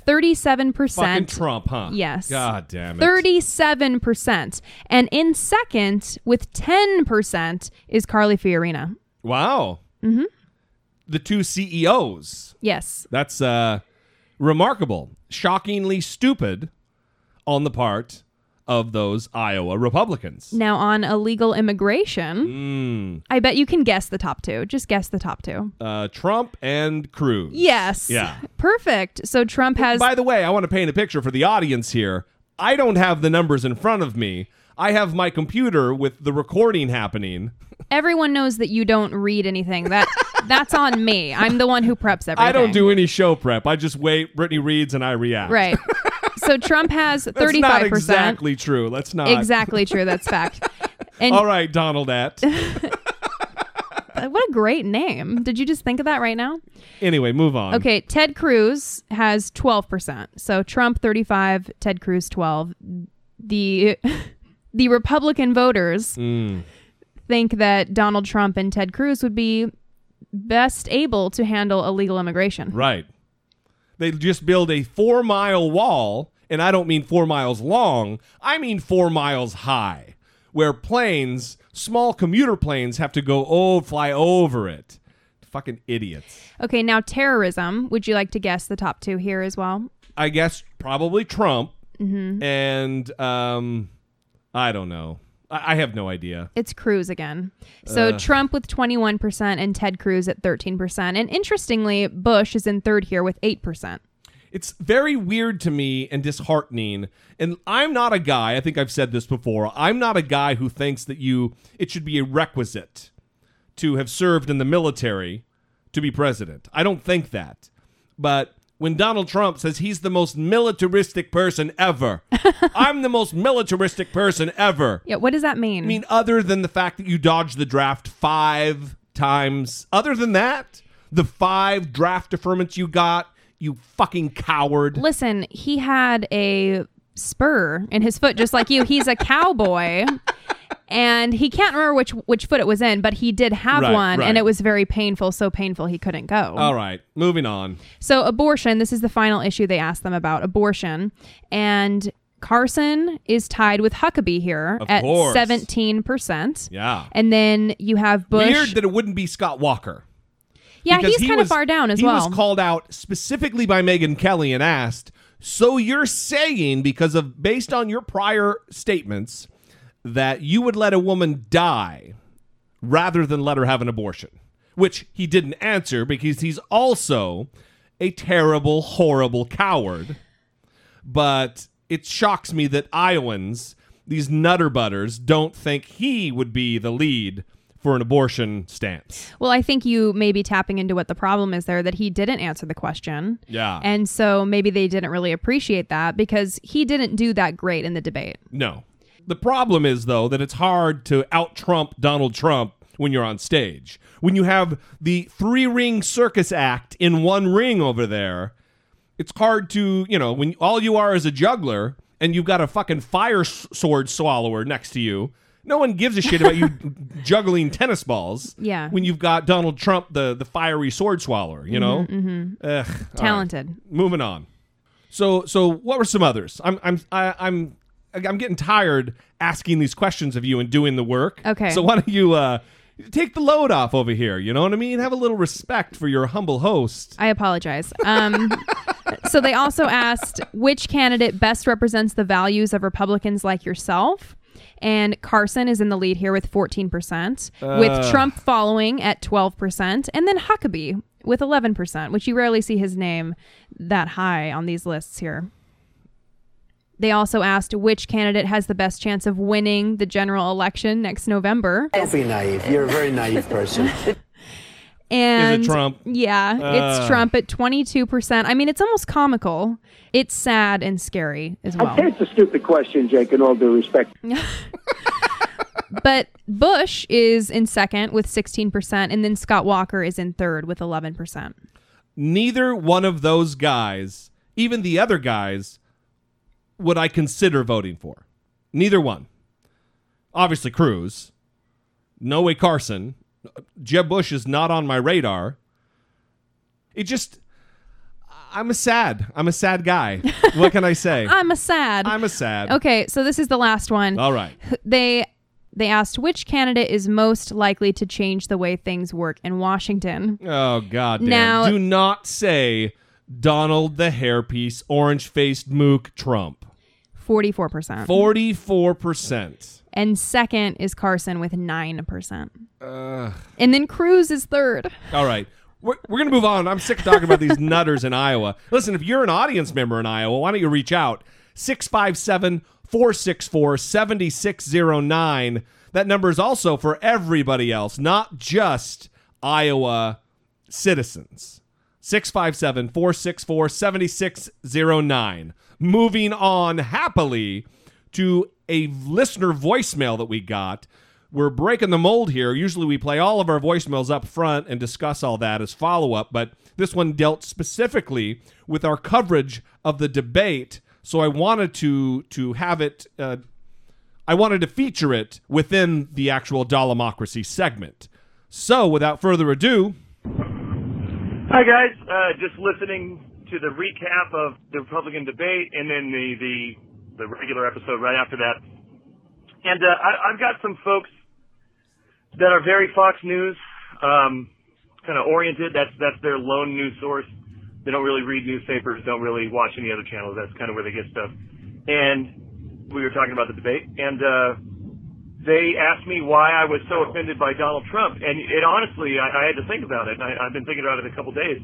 37%. 0.06 0.94
Fucking 0.94 1.26
Trump, 1.26 1.68
huh? 1.68 1.90
Yes. 1.92 2.28
God 2.28 2.68
damn 2.68 3.00
it. 3.00 3.04
37%. 3.04 4.60
And 4.86 5.08
in 5.12 5.34
second, 5.34 6.18
with 6.24 6.52
10%, 6.52 7.70
is 7.88 8.06
Carly 8.06 8.36
Fiorina. 8.36 8.96
Wow. 9.22 9.80
Mm-hmm. 10.02 10.24
The 11.08 11.18
two 11.18 11.42
CEOs. 11.42 12.54
Yes. 12.60 13.06
That's 13.10 13.40
uh, 13.40 13.80
remarkable. 14.40 15.10
Shockingly 15.28 16.00
stupid 16.00 16.70
on 17.46 17.62
the 17.62 17.70
part 17.70 18.24
of 18.66 18.92
those 18.92 19.28
Iowa 19.34 19.76
Republicans. 19.78 20.52
Now, 20.52 20.76
on 20.76 21.02
illegal 21.04 21.54
immigration, 21.54 22.46
Mm, 22.46 23.22
I 23.28 23.40
bet 23.40 23.56
you 23.56 23.66
can 23.66 23.82
guess 23.84 24.08
the 24.08 24.18
top 24.18 24.42
two. 24.42 24.64
Just 24.66 24.86
guess 24.88 25.08
the 25.08 25.18
top 25.18 25.42
two. 25.42 25.72
uh, 25.80 26.08
Trump 26.08 26.56
and 26.62 27.10
Cruz. 27.12 27.52
Yes. 27.52 28.08
Yeah. 28.10 28.36
Perfect. 28.58 29.26
So 29.26 29.44
Trump 29.44 29.76
has. 29.78 29.98
By 30.00 30.14
the 30.14 30.22
way, 30.22 30.44
I 30.44 30.50
want 30.50 30.64
to 30.64 30.68
paint 30.68 30.88
a 30.90 30.92
picture 30.92 31.20
for 31.22 31.30
the 31.30 31.44
audience 31.44 31.90
here. 31.92 32.26
I 32.58 32.76
don't 32.76 32.96
have 32.96 33.22
the 33.22 33.30
numbers 33.30 33.64
in 33.64 33.74
front 33.74 34.02
of 34.02 34.16
me. 34.16 34.48
I 34.78 34.92
have 34.92 35.14
my 35.14 35.30
computer 35.30 35.92
with 35.92 36.22
the 36.22 36.32
recording 36.32 36.88
happening. 36.90 37.50
Everyone 37.90 38.32
knows 38.32 38.58
that 38.58 38.68
you 38.68 38.84
don't 38.84 39.14
read 39.14 39.46
anything. 39.46 39.84
That 39.84 40.08
that's 40.46 40.74
on 40.74 41.04
me. 41.04 41.34
I'm 41.34 41.58
the 41.58 41.66
one 41.66 41.82
who 41.82 41.94
preps 41.96 42.28
everything. 42.28 42.38
I 42.38 42.52
don't 42.52 42.72
do 42.72 42.90
any 42.90 43.06
show 43.06 43.34
prep. 43.34 43.66
I 43.66 43.76
just 43.76 43.96
wait. 43.96 44.34
Brittany 44.36 44.58
reads 44.58 44.94
and 44.94 45.04
I 45.04 45.12
react. 45.12 45.52
Right. 45.52 45.78
So 46.36 46.56
Trump 46.56 46.90
has 46.90 47.26
35%. 47.26 47.60
not 47.60 47.82
exactly 47.82 48.56
true. 48.56 48.88
Let's 48.88 49.12
not. 49.12 49.28
Exactly 49.28 49.84
true. 49.84 50.06
That's 50.06 50.26
fact. 50.26 50.66
And 51.20 51.34
All 51.34 51.44
right, 51.44 51.70
Donald 51.70 52.08
at. 52.08 52.40
what 54.14 54.48
a 54.48 54.52
great 54.52 54.86
name. 54.86 55.42
Did 55.42 55.58
you 55.58 55.66
just 55.66 55.84
think 55.84 56.00
of 56.00 56.06
that 56.06 56.20
right 56.20 56.36
now? 56.36 56.58
anyway, 57.02 57.32
move 57.32 57.56
on. 57.56 57.74
Okay, 57.74 58.00
Ted 58.00 58.34
Cruz 58.34 59.02
has 59.10 59.50
12%. 59.50 60.28
So 60.36 60.62
Trump 60.62 61.00
35, 61.02 61.70
Ted 61.78 62.00
Cruz 62.00 62.28
12. 62.30 62.74
The 63.38 63.98
the 64.72 64.88
Republican 64.88 65.52
voters 65.52 66.16
Mm. 66.16 66.62
Think 67.30 67.58
that 67.58 67.94
Donald 67.94 68.24
Trump 68.24 68.56
and 68.56 68.72
Ted 68.72 68.92
Cruz 68.92 69.22
would 69.22 69.36
be 69.36 69.70
best 70.32 70.88
able 70.90 71.30
to 71.30 71.44
handle 71.44 71.86
illegal 71.86 72.18
immigration. 72.18 72.70
Right. 72.72 73.06
They 73.98 74.10
just 74.10 74.44
build 74.44 74.68
a 74.68 74.82
four 74.82 75.22
mile 75.22 75.70
wall, 75.70 76.32
and 76.50 76.60
I 76.60 76.72
don't 76.72 76.88
mean 76.88 77.04
four 77.04 77.26
miles 77.26 77.60
long, 77.60 78.18
I 78.42 78.58
mean 78.58 78.80
four 78.80 79.10
miles 79.10 79.52
high, 79.52 80.16
where 80.50 80.72
planes, 80.72 81.56
small 81.72 82.12
commuter 82.14 82.56
planes, 82.56 82.98
have 82.98 83.12
to 83.12 83.22
go 83.22 83.46
oh 83.48 83.80
fly 83.80 84.10
over 84.10 84.68
it. 84.68 84.98
Fucking 85.52 85.80
idiots. 85.86 86.40
Okay, 86.60 86.82
now 86.82 87.00
terrorism. 87.00 87.88
Would 87.90 88.08
you 88.08 88.14
like 88.14 88.32
to 88.32 88.40
guess 88.40 88.66
the 88.66 88.76
top 88.76 89.00
two 89.00 89.18
here 89.18 89.40
as 89.42 89.56
well? 89.56 89.88
I 90.16 90.30
guess 90.30 90.64
probably 90.78 91.24
Trump 91.24 91.70
Mm-hmm. 92.00 92.42
and 92.42 93.20
um 93.20 93.90
I 94.54 94.72
don't 94.72 94.88
know. 94.88 95.20
I, 95.50 95.72
I 95.72 95.74
have 95.76 95.94
no 95.94 96.08
idea. 96.08 96.50
It's 96.54 96.72
Cruz 96.72 97.10
again. 97.10 97.50
So 97.86 98.16
Trump 98.16 98.52
with 98.52 98.66
21% 98.66 99.40
and 99.58 99.74
Ted 99.74 99.98
Cruz 99.98 100.28
at 100.28 100.42
13%. 100.42 100.98
And 100.98 101.28
interestingly, 101.30 102.06
Bush 102.06 102.54
is 102.54 102.66
in 102.66 102.80
third 102.80 103.04
here 103.04 103.22
with 103.22 103.40
8%. 103.40 103.98
It's 104.52 104.72
very 104.80 105.14
weird 105.14 105.60
to 105.60 105.70
me 105.70 106.08
and 106.08 106.22
disheartening. 106.22 107.08
And 107.38 107.56
I'm 107.66 107.92
not 107.92 108.12
a 108.12 108.18
guy, 108.18 108.56
I 108.56 108.60
think 108.60 108.76
I've 108.76 108.90
said 108.90 109.12
this 109.12 109.26
before. 109.26 109.72
I'm 109.76 109.98
not 109.98 110.16
a 110.16 110.22
guy 110.22 110.56
who 110.56 110.68
thinks 110.68 111.04
that 111.04 111.18
you 111.18 111.54
it 111.78 111.90
should 111.90 112.04
be 112.04 112.18
a 112.18 112.24
requisite 112.24 113.10
to 113.76 113.96
have 113.96 114.10
served 114.10 114.50
in 114.50 114.58
the 114.58 114.64
military 114.64 115.44
to 115.92 116.00
be 116.00 116.10
president. 116.10 116.68
I 116.72 116.82
don't 116.82 117.02
think 117.02 117.30
that. 117.30 117.70
But 118.18 118.54
when 118.80 118.96
Donald 118.96 119.28
Trump 119.28 119.58
says 119.58 119.76
he's 119.76 120.00
the 120.00 120.08
most 120.08 120.38
militaristic 120.38 121.30
person 121.30 121.70
ever, 121.78 122.22
I'm 122.74 123.02
the 123.02 123.10
most 123.10 123.34
militaristic 123.34 124.10
person 124.10 124.50
ever. 124.56 125.02
Yeah, 125.04 125.16
what 125.16 125.34
does 125.34 125.42
that 125.42 125.58
mean? 125.58 125.84
I 125.84 125.86
mean, 125.86 126.04
other 126.08 126.42
than 126.42 126.62
the 126.62 126.68
fact 126.68 126.96
that 126.96 127.04
you 127.04 127.18
dodged 127.18 127.58
the 127.58 127.66
draft 127.66 128.08
five 128.08 128.96
times, 129.12 129.86
other 129.92 130.16
than 130.16 130.32
that, 130.32 130.80
the 131.12 131.24
five 131.24 131.92
draft 131.92 132.32
deferments 132.32 132.78
you 132.78 132.88
got, 132.88 133.26
you 133.58 133.74
fucking 133.98 134.30
coward. 134.30 134.96
Listen, 134.96 135.44
he 135.50 135.76
had 135.76 136.26
a 136.32 136.86
spur 137.20 137.86
in 137.90 138.02
his 138.02 138.18
foot 138.18 138.36
just 138.36 138.52
like 138.52 138.70
you. 138.70 138.84
He's 138.84 139.06
a 139.06 139.16
cowboy. 139.16 140.04
And 140.88 141.32
he 141.32 141.50
can't 141.50 141.72
remember 141.74 141.94
which 141.94 142.10
which 142.10 142.46
foot 142.46 142.58
it 142.58 142.66
was 142.66 142.82
in, 142.82 143.00
but 143.00 143.14
he 143.14 143.30
did 143.30 143.52
have 143.52 143.82
Right, 143.82 143.92
one 143.92 144.18
right. 144.18 144.28
and 144.28 144.36
it 144.36 144.44
was 144.44 144.60
very 144.60 144.84
painful, 144.84 145.30
so 145.30 145.48
painful 145.48 145.86
he 145.86 145.98
couldn't 145.98 146.26
go. 146.26 146.54
All 146.56 146.74
right, 146.74 147.00
moving 147.14 147.46
on. 147.46 147.76
So 148.00 148.22
abortion, 148.24 148.78
this 148.78 148.92
is 148.92 149.00
the 149.00 149.08
final 149.08 149.40
issue 149.40 149.68
they 149.68 149.78
asked 149.78 150.02
them 150.02 150.12
about 150.12 150.42
abortion. 150.42 151.12
And 151.52 152.10
Carson 152.40 153.20
is 153.26 153.46
tied 153.46 153.82
with 153.82 153.92
Huckabee 153.94 154.42
here 154.42 154.78
Of 154.80 154.90
at 154.90 155.02
course. 155.02 155.36
17%. 155.36 156.68
Yeah. 156.72 157.04
And 157.12 157.32
then 157.32 157.74
you 157.78 157.94
have 157.96 158.28
Bush. 158.28 158.50
Weird 158.50 158.70
that 158.70 158.82
it 158.84 158.90
wouldn't 158.90 159.14
be 159.14 159.26
Scott 159.28 159.60
Walker. 159.60 160.04
yeah, 160.82 160.96
because 160.96 161.12
he's 161.12 161.20
he 161.22 161.28
kind 161.28 161.38
was- 161.38 161.46
of 161.46 161.54
far 161.54 161.66
down 161.66 161.90
as 161.92 162.02
well. 162.02 162.14
he 162.14 162.18
well. 162.20 162.28
was 162.30 162.34
called 162.34 162.58
out 162.58 162.92
specifically 162.92 163.66
by 163.66 163.80
Megyn 163.82 164.18
Kelly 164.18 164.52
and 164.52 164.62
asked, 164.62 165.12
"So 165.40 165.76
you're 165.76 166.06
saying 166.06 166.82
because 166.82 167.14
of 167.14 167.42
based 167.42 167.72
on 167.72 167.88
your 167.88 168.02
prior 168.02 168.56
statements 168.70 169.48
that 170.04 170.42
you 170.42 170.62
would 170.62 170.76
let 170.76 170.92
a 170.92 170.98
woman 170.98 171.46
die 171.50 172.14
rather 172.82 173.26
than 173.26 173.40
let 173.40 173.56
her 173.56 173.64
have 173.64 173.82
an 173.82 173.88
abortion?" 173.88 174.30
Which 174.74 175.06
he 175.12 175.26
didn't 175.26 175.54
answer 175.54 176.04
because 176.04 176.40
he's 176.40 176.58
also 176.70 177.48
a 178.00 178.10
terrible, 178.10 178.82
horrible 178.82 179.46
coward. 179.46 180.16
But 181.04 181.68
it 181.88 182.06
shocks 182.06 182.52
me 182.52 182.66
that 182.68 182.88
Iowans, 182.92 183.74
these 184.06 184.30
nutter 184.30 184.70
butters, 184.70 185.18
don't 185.18 185.54
think 185.54 185.84
he 185.86 186.30
would 186.32 186.52
be 186.52 186.78
the 186.78 186.92
lead 186.92 187.44
for 187.80 187.96
an 187.96 188.02
abortion 188.02 188.68
stance. 188.68 189.32
Well, 189.38 189.50
I 189.50 189.62
think 189.62 189.84
you 189.84 190.12
may 190.12 190.32
be 190.32 190.42
tapping 190.42 190.78
into 190.78 190.94
what 190.94 191.08
the 191.08 191.14
problem 191.14 191.54
is 191.54 191.64
there 191.64 191.82
that 191.82 191.94
he 191.94 192.10
didn't 192.10 192.40
answer 192.40 192.66
the 192.66 192.74
question. 192.74 193.38
Yeah. 193.48 193.80
And 193.82 194.08
so 194.08 194.44
maybe 194.44 194.70
they 194.70 194.86
didn't 194.86 195.10
really 195.10 195.32
appreciate 195.32 195.88
that 195.88 196.16
because 196.16 196.60
he 196.62 196.84
didn't 196.84 197.16
do 197.16 197.32
that 197.32 197.56
great 197.56 197.84
in 197.84 197.94
the 197.94 198.00
debate. 198.00 198.36
No. 198.50 198.84
The 199.26 199.36
problem 199.36 199.86
is, 199.86 200.06
though, 200.06 200.28
that 200.28 200.40
it's 200.40 200.54
hard 200.54 201.04
to 201.06 201.24
out 201.32 201.56
Trump 201.56 201.94
Donald 201.98 202.34
Trump 202.34 202.74
when 202.96 203.12
you're 203.12 203.24
on 203.24 203.38
stage. 203.38 203.98
When 204.20 204.36
you 204.36 204.44
have 204.44 204.78
the 205.00 205.28
three 205.32 205.66
ring 205.66 206.02
circus 206.02 206.52
act 206.52 206.96
in 207.00 207.22
one 207.22 207.48
ring 207.48 207.80
over 207.80 208.06
there, 208.06 208.52
it's 209.16 209.32
hard 209.36 209.70
to, 209.70 210.04
you 210.08 210.18
know, 210.18 210.32
when 210.32 210.54
all 210.60 210.82
you 210.82 210.96
are 210.96 211.14
is 211.14 211.24
a 211.24 211.30
juggler 211.30 211.96
and 212.20 212.34
you've 212.34 212.44
got 212.44 212.60
a 212.60 212.66
fucking 212.66 213.00
fire 213.00 213.44
sword 213.44 214.10
swallower 214.10 214.64
next 214.64 214.90
to 214.90 215.00
you. 215.00 215.32
No 215.70 215.78
one 215.78 215.92
gives 215.92 216.18
a 216.18 216.20
shit 216.20 216.40
about 216.40 216.56
you 216.56 216.68
juggling 217.22 217.70
tennis 217.70 218.02
balls. 218.02 218.56
Yeah. 218.58 218.88
When 218.90 219.04
you've 219.04 219.20
got 219.20 219.46
Donald 219.46 219.78
Trump, 219.78 220.08
the 220.10 220.34
the 220.34 220.44
fiery 220.44 220.90
sword 220.90 221.22
swallower, 221.22 221.64
you 221.64 221.78
know. 221.78 222.00
Ugh, 222.00 222.08
right. 222.10 222.16
Mm-hmm, 222.18 223.16
Talented. 223.16 223.76
Moving 223.88 224.20
on. 224.20 224.48
So 225.10 225.44
so 225.44 225.70
what 225.70 225.96
were 225.96 226.04
some 226.04 226.24
others? 226.24 226.60
I'm 226.64 226.80
I'm 226.82 227.00
I, 227.12 227.34
I'm 227.38 227.76
I'm 228.12 228.36
getting 228.36 228.56
tired 228.56 229.14
asking 229.40 229.78
these 229.78 229.94
questions 229.94 230.34
of 230.34 230.44
you 230.44 230.58
and 230.58 230.68
doing 230.68 230.96
the 230.96 231.04
work. 231.04 231.40
Okay. 231.46 231.70
So 231.70 231.82
why 231.82 231.94
don't 231.94 232.08
you 232.08 232.32
uh 232.32 232.58
take 233.12 233.34
the 233.34 233.40
load 233.40 233.70
off 233.70 233.94
over 233.94 234.10
here? 234.10 234.38
You 234.38 234.52
know 234.52 234.62
what 234.62 234.72
I 234.72 234.76
mean? 234.76 234.98
Have 234.98 235.12
a 235.12 235.16
little 235.16 235.36
respect 235.36 235.94
for 235.94 236.08
your 236.08 236.26
humble 236.26 236.58
host. 236.58 237.14
I 237.16 237.28
apologize. 237.28 237.92
Um, 238.04 238.50
so 239.28 239.40
they 239.40 239.54
also 239.54 239.84
asked 239.84 240.40
which 240.52 240.88
candidate 240.88 241.38
best 241.38 241.68
represents 241.68 242.14
the 242.14 242.24
values 242.24 242.72
of 242.72 242.82
Republicans 242.82 243.44
like 243.44 243.64
yourself. 243.64 244.34
And 244.78 245.20
Carson 245.20 245.68
is 245.68 245.80
in 245.80 245.88
the 245.88 245.96
lead 245.96 246.16
here 246.16 246.32
with 246.32 246.50
14%, 246.50 247.50
with 247.78 247.90
uh. 247.90 248.10
Trump 248.10 248.34
following 248.34 249.02
at 249.02 249.22
12%, 249.22 250.08
and 250.12 250.28
then 250.28 250.38
Huckabee 250.38 251.02
with 251.24 251.40
11%, 251.40 252.12
which 252.12 252.26
you 252.26 252.34
rarely 252.34 252.60
see 252.60 252.78
his 252.78 252.96
name 252.96 253.34
that 253.78 254.08
high 254.08 254.50
on 254.50 254.66
these 254.66 254.86
lists 254.86 255.18
here. 255.18 255.50
They 256.98 257.12
also 257.12 257.40
asked 257.40 257.74
which 257.74 258.08
candidate 258.08 258.44
has 258.44 258.66
the 258.66 258.74
best 258.74 259.00
chance 259.00 259.26
of 259.26 259.38
winning 259.38 259.96
the 259.96 260.04
general 260.04 260.50
election 260.50 261.00
next 261.00 261.26
November. 261.26 261.88
Don't 261.94 262.12
be 262.12 262.24
naive. 262.24 262.68
You're 262.68 262.82
a 262.82 262.88
very 262.88 263.10
naive 263.10 263.48
person. 263.48 263.90
And 265.10 265.64
Trump? 265.64 265.98
Yeah, 266.04 266.58
Uh. 266.62 266.98
it's 266.98 267.06
Trump 267.08 267.34
at 267.34 267.48
22%. 267.48 268.44
I 268.46 268.54
mean, 268.54 268.68
it's 268.68 268.80
almost 268.80 269.06
comical. 269.08 269.78
It's 270.12 270.34
sad 270.34 270.82
and 270.82 271.00
scary 271.00 271.56
as 271.64 271.76
well. 271.76 271.92
Okay, 271.94 272.08
it's 272.08 272.20
a 272.20 272.26
stupid 272.32 272.62
question, 272.62 273.08
Jake, 273.08 273.32
in 273.32 273.42
all 273.42 273.54
due 273.54 273.74
respect. 273.74 274.12
But 276.04 276.28
Bush 276.46 277.04
is 277.08 277.50
in 277.50 277.66
second 277.66 278.12
with 278.12 278.28
16%, 278.28 279.12
and 279.12 279.24
then 279.24 279.34
Scott 279.34 279.64
Walker 279.64 280.04
is 280.04 280.20
in 280.20 280.34
third 280.34 280.64
with 280.66 280.78
11%. 280.78 281.52
Neither 282.14 282.76
one 282.76 283.04
of 283.04 283.22
those 283.22 283.56
guys, 283.56 284.30
even 284.54 284.82
the 284.82 285.00
other 285.00 285.18
guys, 285.18 285.80
would 286.78 286.96
I 286.96 287.08
consider 287.08 287.64
voting 287.64 287.96
for. 287.96 288.24
Neither 288.72 289.00
one. 289.00 289.26
Obviously 290.32 290.70
Cruz. 290.70 291.32
No 292.20 292.40
way 292.42 292.54
Carson. 292.54 293.16
Jeb 293.82 294.08
Bush 294.08 294.32
is 294.32 294.46
not 294.46 294.70
on 294.70 294.86
my 294.86 294.96
radar. 294.96 295.56
It 296.94 297.04
just 297.04 297.40
I'm 298.52 298.70
a 298.70 298.74
sad. 298.74 299.26
I'm 299.36 299.48
a 299.48 299.52
sad 299.52 299.84
guy. 299.84 300.18
What 300.56 300.72
can 300.72 300.84
I 300.84 300.92
say? 300.92 301.26
I'm 301.30 301.50
a 301.50 301.56
sad. 301.56 302.06
I'm 302.06 302.24
a 302.24 302.28
sad. 302.28 302.70
okay, 302.72 303.06
so 303.08 303.22
this 303.22 303.38
is 303.38 303.48
the 303.48 303.56
last 303.56 303.90
one. 303.90 304.18
All 304.18 304.32
right. 304.32 304.52
They 304.84 305.24
they 305.74 305.86
asked 305.88 306.18
which 306.18 306.46
candidate 306.46 306.90
is 306.90 307.08
most 307.08 307.52
likely 307.52 307.92
to 307.94 308.04
change 308.06 308.48
the 308.48 308.58
way 308.58 308.74
things 308.76 309.14
work 309.14 309.38
in 309.44 309.58
Washington. 309.58 310.38
Oh 310.44 310.80
god 310.80 311.20
damn. 311.20 311.28
Now- 311.28 311.68
Do 311.70 311.78
not 311.78 312.26
say 312.26 312.92
Donald 313.38 313.96
the 313.96 314.10
hairpiece, 314.10 314.82
orange-faced 314.88 315.68
mook 315.70 316.12
Trump. 316.16 316.66
44%. 317.28 318.06
44%. 318.06 319.79
And 319.92 320.18
second 320.18 320.76
is 320.76 320.94
Carson 320.94 321.40
with 321.40 321.52
9%. 321.52 322.50
and 323.58 323.74
then 323.74 323.86
Cruz 323.86 324.30
is 324.30 324.44
third. 324.46 324.90
All 325.12 325.24
right. 325.26 325.46
We're, 325.82 325.96
we're 326.08 326.18
going 326.18 326.28
to 326.28 326.34
move 326.34 326.44
on. 326.44 326.68
I'm 326.68 326.78
sick 326.78 326.98
of 326.98 327.04
talking 327.04 327.24
about 327.24 327.40
these 327.40 327.58
nutters 327.58 328.04
in 328.04 328.12
Iowa. 328.12 328.56
Listen, 328.70 328.94
if 328.94 329.02
you're 329.02 329.22
an 329.22 329.30
audience 329.30 329.74
member 329.74 329.98
in 329.98 330.06
Iowa, 330.06 330.38
why 330.38 330.50
don't 330.50 330.60
you 330.60 330.68
reach 330.68 330.92
out? 330.92 331.24
657 331.54 332.62
464 332.86 333.78
7609. 333.78 335.62
That 335.92 336.06
number 336.06 336.30
is 336.30 336.38
also 336.38 336.76
for 336.76 336.98
everybody 337.02 337.72
else, 337.72 337.98
not 337.98 338.38
just 338.38 339.08
Iowa 339.42 340.20
citizens. 340.68 341.60
657 342.00 342.88
464 342.90 343.68
7609. 343.68 345.54
Moving 345.78 346.32
on 346.32 346.78
happily 346.78 347.64
to 348.12 348.50
a 348.70 348.86
listener 348.86 349.52
voicemail 349.52 350.16
that 350.16 350.26
we 350.26 350.40
got. 350.40 350.86
We're 351.32 351.50
breaking 351.50 351.90
the 351.90 351.98
mold 351.98 352.30
here. 352.30 352.52
Usually 352.52 352.86
we 352.86 352.98
play 352.98 353.18
all 353.18 353.40
of 353.40 353.48
our 353.48 353.60
voicemails 353.60 354.10
up 354.10 354.26
front 354.26 354.66
and 354.68 354.80
discuss 354.80 355.22
all 355.22 355.36
that 355.38 355.60
as 355.60 355.74
follow 355.74 356.14
up, 356.14 356.28
but 356.32 356.52
this 356.76 356.94
one 356.94 357.12
dealt 357.12 357.44
specifically 357.44 358.40
with 358.66 358.84
our 358.84 358.96
coverage 358.96 359.62
of 359.84 359.98
the 359.98 360.08
debate. 360.08 360.80
So 361.02 361.20
I 361.20 361.28
wanted 361.28 361.74
to 361.74 362.22
to 362.22 362.54
have 362.54 362.80
it. 362.80 363.06
Uh, 363.18 363.38
I 364.26 364.34
wanted 364.34 364.60
to 364.62 364.66
feature 364.66 365.12
it 365.12 365.40
within 365.48 366.08
the 366.12 366.30
actual 366.30 366.64
Dollemocracy 366.64 367.44
segment. 367.44 368.08
So 368.48 368.86
without 368.86 369.20
further 369.20 369.50
ado, 369.50 369.94
Hi 371.50 371.64
guys, 371.64 371.96
uh, 372.06 372.38
just 372.38 372.56
listening 372.60 373.24
to 373.50 373.58
the 373.58 373.74
recap 373.74 374.32
of 374.32 374.56
the 374.70 374.78
Republican 374.78 375.24
debate 375.24 375.70
and 375.72 375.90
then 375.90 376.12
the 376.12 376.34
the, 376.38 376.74
the 377.20 377.28
regular 377.28 377.68
episode 377.68 378.00
right 378.00 378.16
after 378.16 378.40
that. 378.40 378.56
And 379.62 379.80
uh, 379.84 379.92
I, 379.92 380.32
I've 380.32 380.40
got 380.40 380.56
some 380.64 380.80
folks 380.80 381.12
that 382.40 382.48
are 382.48 382.64
very 382.64 382.88
Fox 382.96 383.20
News 383.22 383.56
um, 384.00 384.48
kind 385.04 385.20
of 385.20 385.28
oriented. 385.28 385.76
That's 385.76 385.92
that's 386.00 386.16
their 386.24 386.40
lone 386.40 386.72
news 386.72 386.96
source. 387.00 387.28
They 387.84 387.90
don't 387.92 388.04
really 388.04 388.24
read 388.24 388.44
newspapers, 388.44 389.00
don't 389.08 389.24
really 389.24 389.48
watch 389.48 389.72
any 389.80 389.88
other 389.88 390.04
channels. 390.04 390.36
That's 390.36 390.52
kind 390.60 390.68
of 390.68 390.76
where 390.76 390.84
they 390.84 390.92
get 390.92 391.08
stuff. 391.12 391.32
And 391.88 392.88
we 392.92 393.00
were 393.00 393.12
talking 393.12 393.32
about 393.32 393.48
the 393.48 393.56
debate, 393.56 393.88
and 393.88 394.20
uh, 394.20 394.50
they 395.48 395.72
asked 395.80 396.04
me 396.04 396.20
why 396.20 396.52
I 396.52 396.68
was 396.68 396.84
so 396.92 397.08
offended 397.08 397.40
by 397.40 397.56
Donald 397.56 397.88
Trump, 397.88 398.20
and 398.20 398.36
it 398.36 398.60
honestly, 398.60 399.16
I, 399.16 399.28
I 399.32 399.42
had 399.48 399.56
to 399.56 399.64
think 399.64 399.80
about 399.80 400.12
it. 400.12 400.20
I, 400.20 400.36
I've 400.36 400.52
been 400.52 400.68
thinking 400.68 400.84
about 400.84 401.00
it 401.00 401.08
a 401.08 401.14
couple 401.16 401.32
days, 401.32 401.56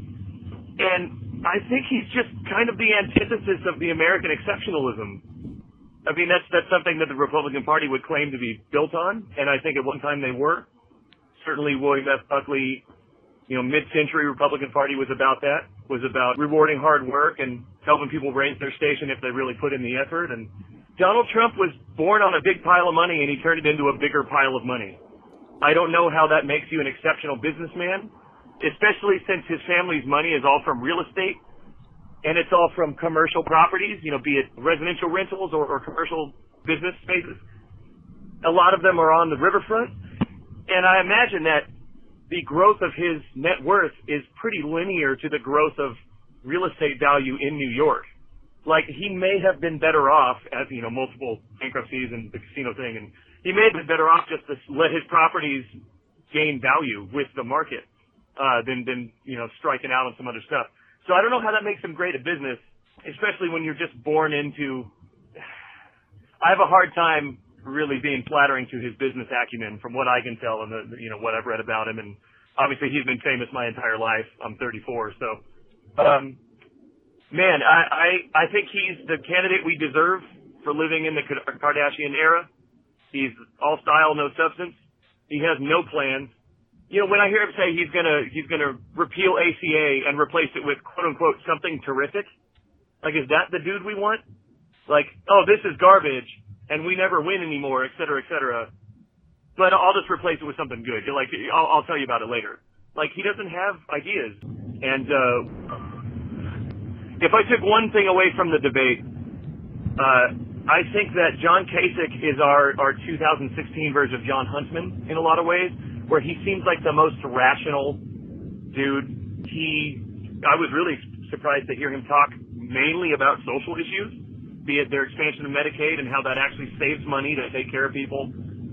and 0.80 1.44
I 1.44 1.60
think 1.68 1.84
he's 1.92 2.08
just 2.16 2.32
kind 2.48 2.72
of 2.72 2.80
the 2.80 2.88
antithesis 2.96 3.60
of 3.68 3.76
the 3.76 3.92
American 3.92 4.32
exceptionalism. 4.32 5.20
I 6.06 6.14
mean, 6.14 6.30
that's 6.30 6.46
that's 6.54 6.70
something 6.70 7.02
that 7.02 7.10
the 7.10 7.18
Republican 7.18 7.66
Party 7.66 7.90
would 7.90 8.06
claim 8.06 8.30
to 8.30 8.38
be 8.38 8.62
built 8.70 8.94
on, 8.94 9.26
and 9.36 9.50
I 9.50 9.58
think 9.58 9.76
at 9.76 9.84
one 9.84 9.98
time 9.98 10.22
they 10.22 10.30
were. 10.30 10.66
Certainly, 11.44 11.76
William 11.82 12.06
F. 12.06 12.22
Buckley, 12.30 12.86
you 13.46 13.54
know, 13.58 13.62
mid-century 13.62 14.26
Republican 14.26 14.70
Party 14.70 14.94
was 14.94 15.10
about 15.10 15.42
that. 15.42 15.66
Was 15.90 16.02
about 16.02 16.38
rewarding 16.38 16.78
hard 16.78 17.06
work 17.06 17.38
and 17.38 17.62
helping 17.86 18.10
people 18.10 18.34
raise 18.34 18.58
their 18.58 18.74
station 18.74 19.10
if 19.10 19.22
they 19.22 19.30
really 19.30 19.54
put 19.58 19.70
in 19.70 19.82
the 19.82 19.94
effort. 19.98 20.34
And 20.34 20.50
Donald 20.98 21.26
Trump 21.30 21.54
was 21.54 21.70
born 21.94 22.22
on 22.22 22.34
a 22.34 22.42
big 22.42 22.62
pile 22.62 22.90
of 22.90 22.94
money, 22.94 23.22
and 23.22 23.30
he 23.30 23.38
turned 23.42 23.62
it 23.62 23.66
into 23.66 23.90
a 23.90 23.94
bigger 23.98 24.26
pile 24.26 24.54
of 24.58 24.66
money. 24.66 24.98
I 25.62 25.74
don't 25.74 25.90
know 25.90 26.10
how 26.10 26.26
that 26.30 26.46
makes 26.46 26.66
you 26.70 26.82
an 26.82 26.90
exceptional 26.90 27.38
businessman, 27.38 28.10
especially 28.62 29.22
since 29.26 29.46
his 29.46 29.62
family's 29.66 30.04
money 30.06 30.34
is 30.34 30.42
all 30.42 30.62
from 30.66 30.82
real 30.82 30.98
estate 31.02 31.38
and 32.26 32.34
it's 32.36 32.50
all 32.50 32.70
from 32.74 32.98
commercial 32.98 33.46
properties, 33.46 34.02
you 34.02 34.10
know, 34.10 34.18
be 34.18 34.34
it 34.34 34.50
residential 34.58 35.08
rentals 35.08 35.54
or, 35.54 35.62
or 35.62 35.78
commercial 35.78 36.34
business 36.66 36.98
spaces. 37.06 37.38
A 38.42 38.50
lot 38.50 38.74
of 38.74 38.82
them 38.82 38.98
are 38.98 39.14
on 39.14 39.30
the 39.30 39.38
riverfront, 39.38 39.94
and 40.66 40.82
I 40.82 40.98
imagine 40.98 41.46
that 41.46 41.70
the 42.28 42.42
growth 42.42 42.82
of 42.82 42.90
his 42.98 43.22
net 43.38 43.62
worth 43.62 43.94
is 44.10 44.26
pretty 44.42 44.58
linear 44.66 45.14
to 45.14 45.28
the 45.30 45.38
growth 45.38 45.78
of 45.78 45.94
real 46.42 46.66
estate 46.66 46.98
value 46.98 47.38
in 47.38 47.54
New 47.54 47.70
York. 47.70 48.02
Like 48.66 48.82
he 48.90 49.06
may 49.14 49.38
have 49.38 49.62
been 49.62 49.78
better 49.78 50.10
off 50.10 50.42
as 50.50 50.66
you 50.74 50.82
know 50.82 50.90
multiple 50.90 51.38
bankruptcies 51.62 52.10
and 52.10 52.34
the 52.34 52.42
casino 52.42 52.74
thing, 52.74 52.98
and 52.98 53.14
he 53.46 53.54
may 53.54 53.70
have 53.70 53.78
been 53.78 53.86
better 53.86 54.10
off 54.10 54.26
just 54.26 54.42
to 54.50 54.58
let 54.74 54.90
his 54.90 55.06
properties 55.06 55.62
gain 56.34 56.58
value 56.58 57.06
with 57.14 57.30
the 57.38 57.46
market 57.46 57.86
uh, 58.34 58.66
than 58.66 58.82
than 58.82 59.14
you 59.22 59.38
know 59.38 59.46
striking 59.62 59.94
out 59.94 60.10
on 60.10 60.18
some 60.18 60.26
other 60.26 60.42
stuff. 60.50 60.66
So 61.06 61.14
I 61.14 61.22
don't 61.22 61.30
know 61.30 61.40
how 61.42 61.54
that 61.54 61.62
makes 61.62 61.82
him 61.82 61.94
great 61.94 62.14
at 62.14 62.24
business, 62.26 62.58
especially 63.06 63.48
when 63.48 63.62
you're 63.62 63.78
just 63.78 63.94
born 64.02 64.32
into. 64.34 64.86
I 66.42 66.50
have 66.50 66.60
a 66.60 66.68
hard 66.68 66.90
time 66.94 67.38
really 67.62 67.98
being 68.02 68.22
flattering 68.28 68.66
to 68.70 68.78
his 68.78 68.94
business 68.98 69.26
acumen, 69.30 69.78
from 69.82 69.94
what 69.94 70.06
I 70.06 70.22
can 70.22 70.38
tell, 70.38 70.62
and 70.62 70.70
the 70.70 70.98
you 70.98 71.10
know 71.10 71.18
what 71.18 71.34
I've 71.34 71.46
read 71.46 71.60
about 71.60 71.88
him, 71.88 71.98
and 71.98 72.16
obviously 72.58 72.90
he's 72.90 73.06
been 73.06 73.20
famous 73.22 73.48
my 73.52 73.66
entire 73.66 73.98
life. 73.98 74.26
I'm 74.44 74.56
34, 74.58 75.14
so 75.18 75.28
Um, 75.98 76.36
man, 77.32 77.62
I, 77.64 77.80
I 77.90 78.08
I 78.34 78.52
think 78.52 78.68
he's 78.70 79.06
the 79.06 79.18
candidate 79.24 79.64
we 79.64 79.78
deserve 79.78 80.22
for 80.62 80.74
living 80.74 81.06
in 81.06 81.14
the 81.14 81.22
Kardashian 81.26 82.14
era. 82.18 82.48
He's 83.12 83.32
all 83.62 83.78
style, 83.82 84.14
no 84.14 84.28
substance. 84.36 84.74
He 85.28 85.38
has 85.40 85.58
no 85.60 85.82
plans. 85.90 86.28
You 86.88 87.02
know, 87.02 87.10
when 87.10 87.18
I 87.18 87.28
hear 87.28 87.42
him 87.42 87.50
say 87.58 87.74
he's 87.74 87.90
gonna 87.90 88.30
he's 88.30 88.46
gonna 88.46 88.78
repeal 88.94 89.34
ACA 89.34 90.06
and 90.06 90.18
replace 90.18 90.50
it 90.54 90.62
with 90.62 90.78
quote 90.86 91.06
unquote 91.06 91.36
something 91.42 91.80
terrific, 91.84 92.26
like 93.02 93.14
is 93.18 93.26
that 93.28 93.50
the 93.50 93.58
dude 93.58 93.82
we 93.82 93.94
want? 93.94 94.22
Like, 94.86 95.06
oh, 95.28 95.42
this 95.46 95.58
is 95.66 95.74
garbage 95.82 96.30
and 96.68 96.84
we 96.84 96.96
never 96.96 97.20
win 97.20 97.42
anymore, 97.42 97.84
et 97.84 97.90
cetera, 97.98 98.22
et 98.22 98.28
cetera. 98.28 98.70
But 99.56 99.72
I'll 99.72 99.94
just 99.94 100.10
replace 100.10 100.38
it 100.40 100.44
with 100.44 100.56
something 100.56 100.82
good. 100.82 101.06
Like, 101.10 101.28
I'll, 101.54 101.66
I'll 101.78 101.86
tell 101.86 101.96
you 101.96 102.04
about 102.04 102.22
it 102.22 102.28
later. 102.28 102.60
Like, 102.94 103.10
he 103.14 103.22
doesn't 103.22 103.48
have 103.48 103.80
ideas. 103.88 104.36
And 104.82 105.06
uh, 105.08 105.38
if 107.24 107.32
I 107.32 107.42
took 107.48 107.62
one 107.64 107.90
thing 107.92 108.08
away 108.08 108.34
from 108.36 108.50
the 108.50 108.58
debate, 108.60 109.00
uh, 109.96 110.36
I 110.68 110.82
think 110.92 111.14
that 111.14 111.40
John 111.40 111.64
Kasich 111.70 112.20
is 112.20 112.36
our, 112.42 112.74
our 112.76 112.92
2016 112.92 113.56
version 113.94 114.20
of 114.20 114.26
Jon 114.26 114.44
Huntsman 114.44 115.06
in 115.08 115.16
a 115.16 115.20
lot 115.20 115.38
of 115.38 115.46
ways, 115.46 115.70
where 116.08 116.20
he 116.20 116.38
seems 116.44 116.62
like 116.66 116.82
the 116.84 116.92
most 116.92 117.16
rational 117.24 117.98
dude. 118.74 119.46
He, 119.46 120.02
I 120.42 120.54
was 120.58 120.70
really 120.74 120.98
surprised 121.30 121.66
to 121.68 121.74
hear 121.74 121.92
him 121.92 122.04
talk 122.06 122.30
mainly 122.54 123.14
about 123.14 123.38
social 123.46 123.78
issues, 123.78 124.18
be 124.66 124.82
it 124.82 124.90
their 124.90 125.06
expansion 125.06 125.46
of 125.46 125.52
Medicaid 125.52 125.98
and 125.98 126.08
how 126.08 126.22
that 126.22 126.38
actually 126.38 126.70
saves 126.78 127.02
money 127.06 127.34
to 127.34 127.46
take 127.54 127.70
care 127.70 127.86
of 127.86 127.92
people, 127.94 128.32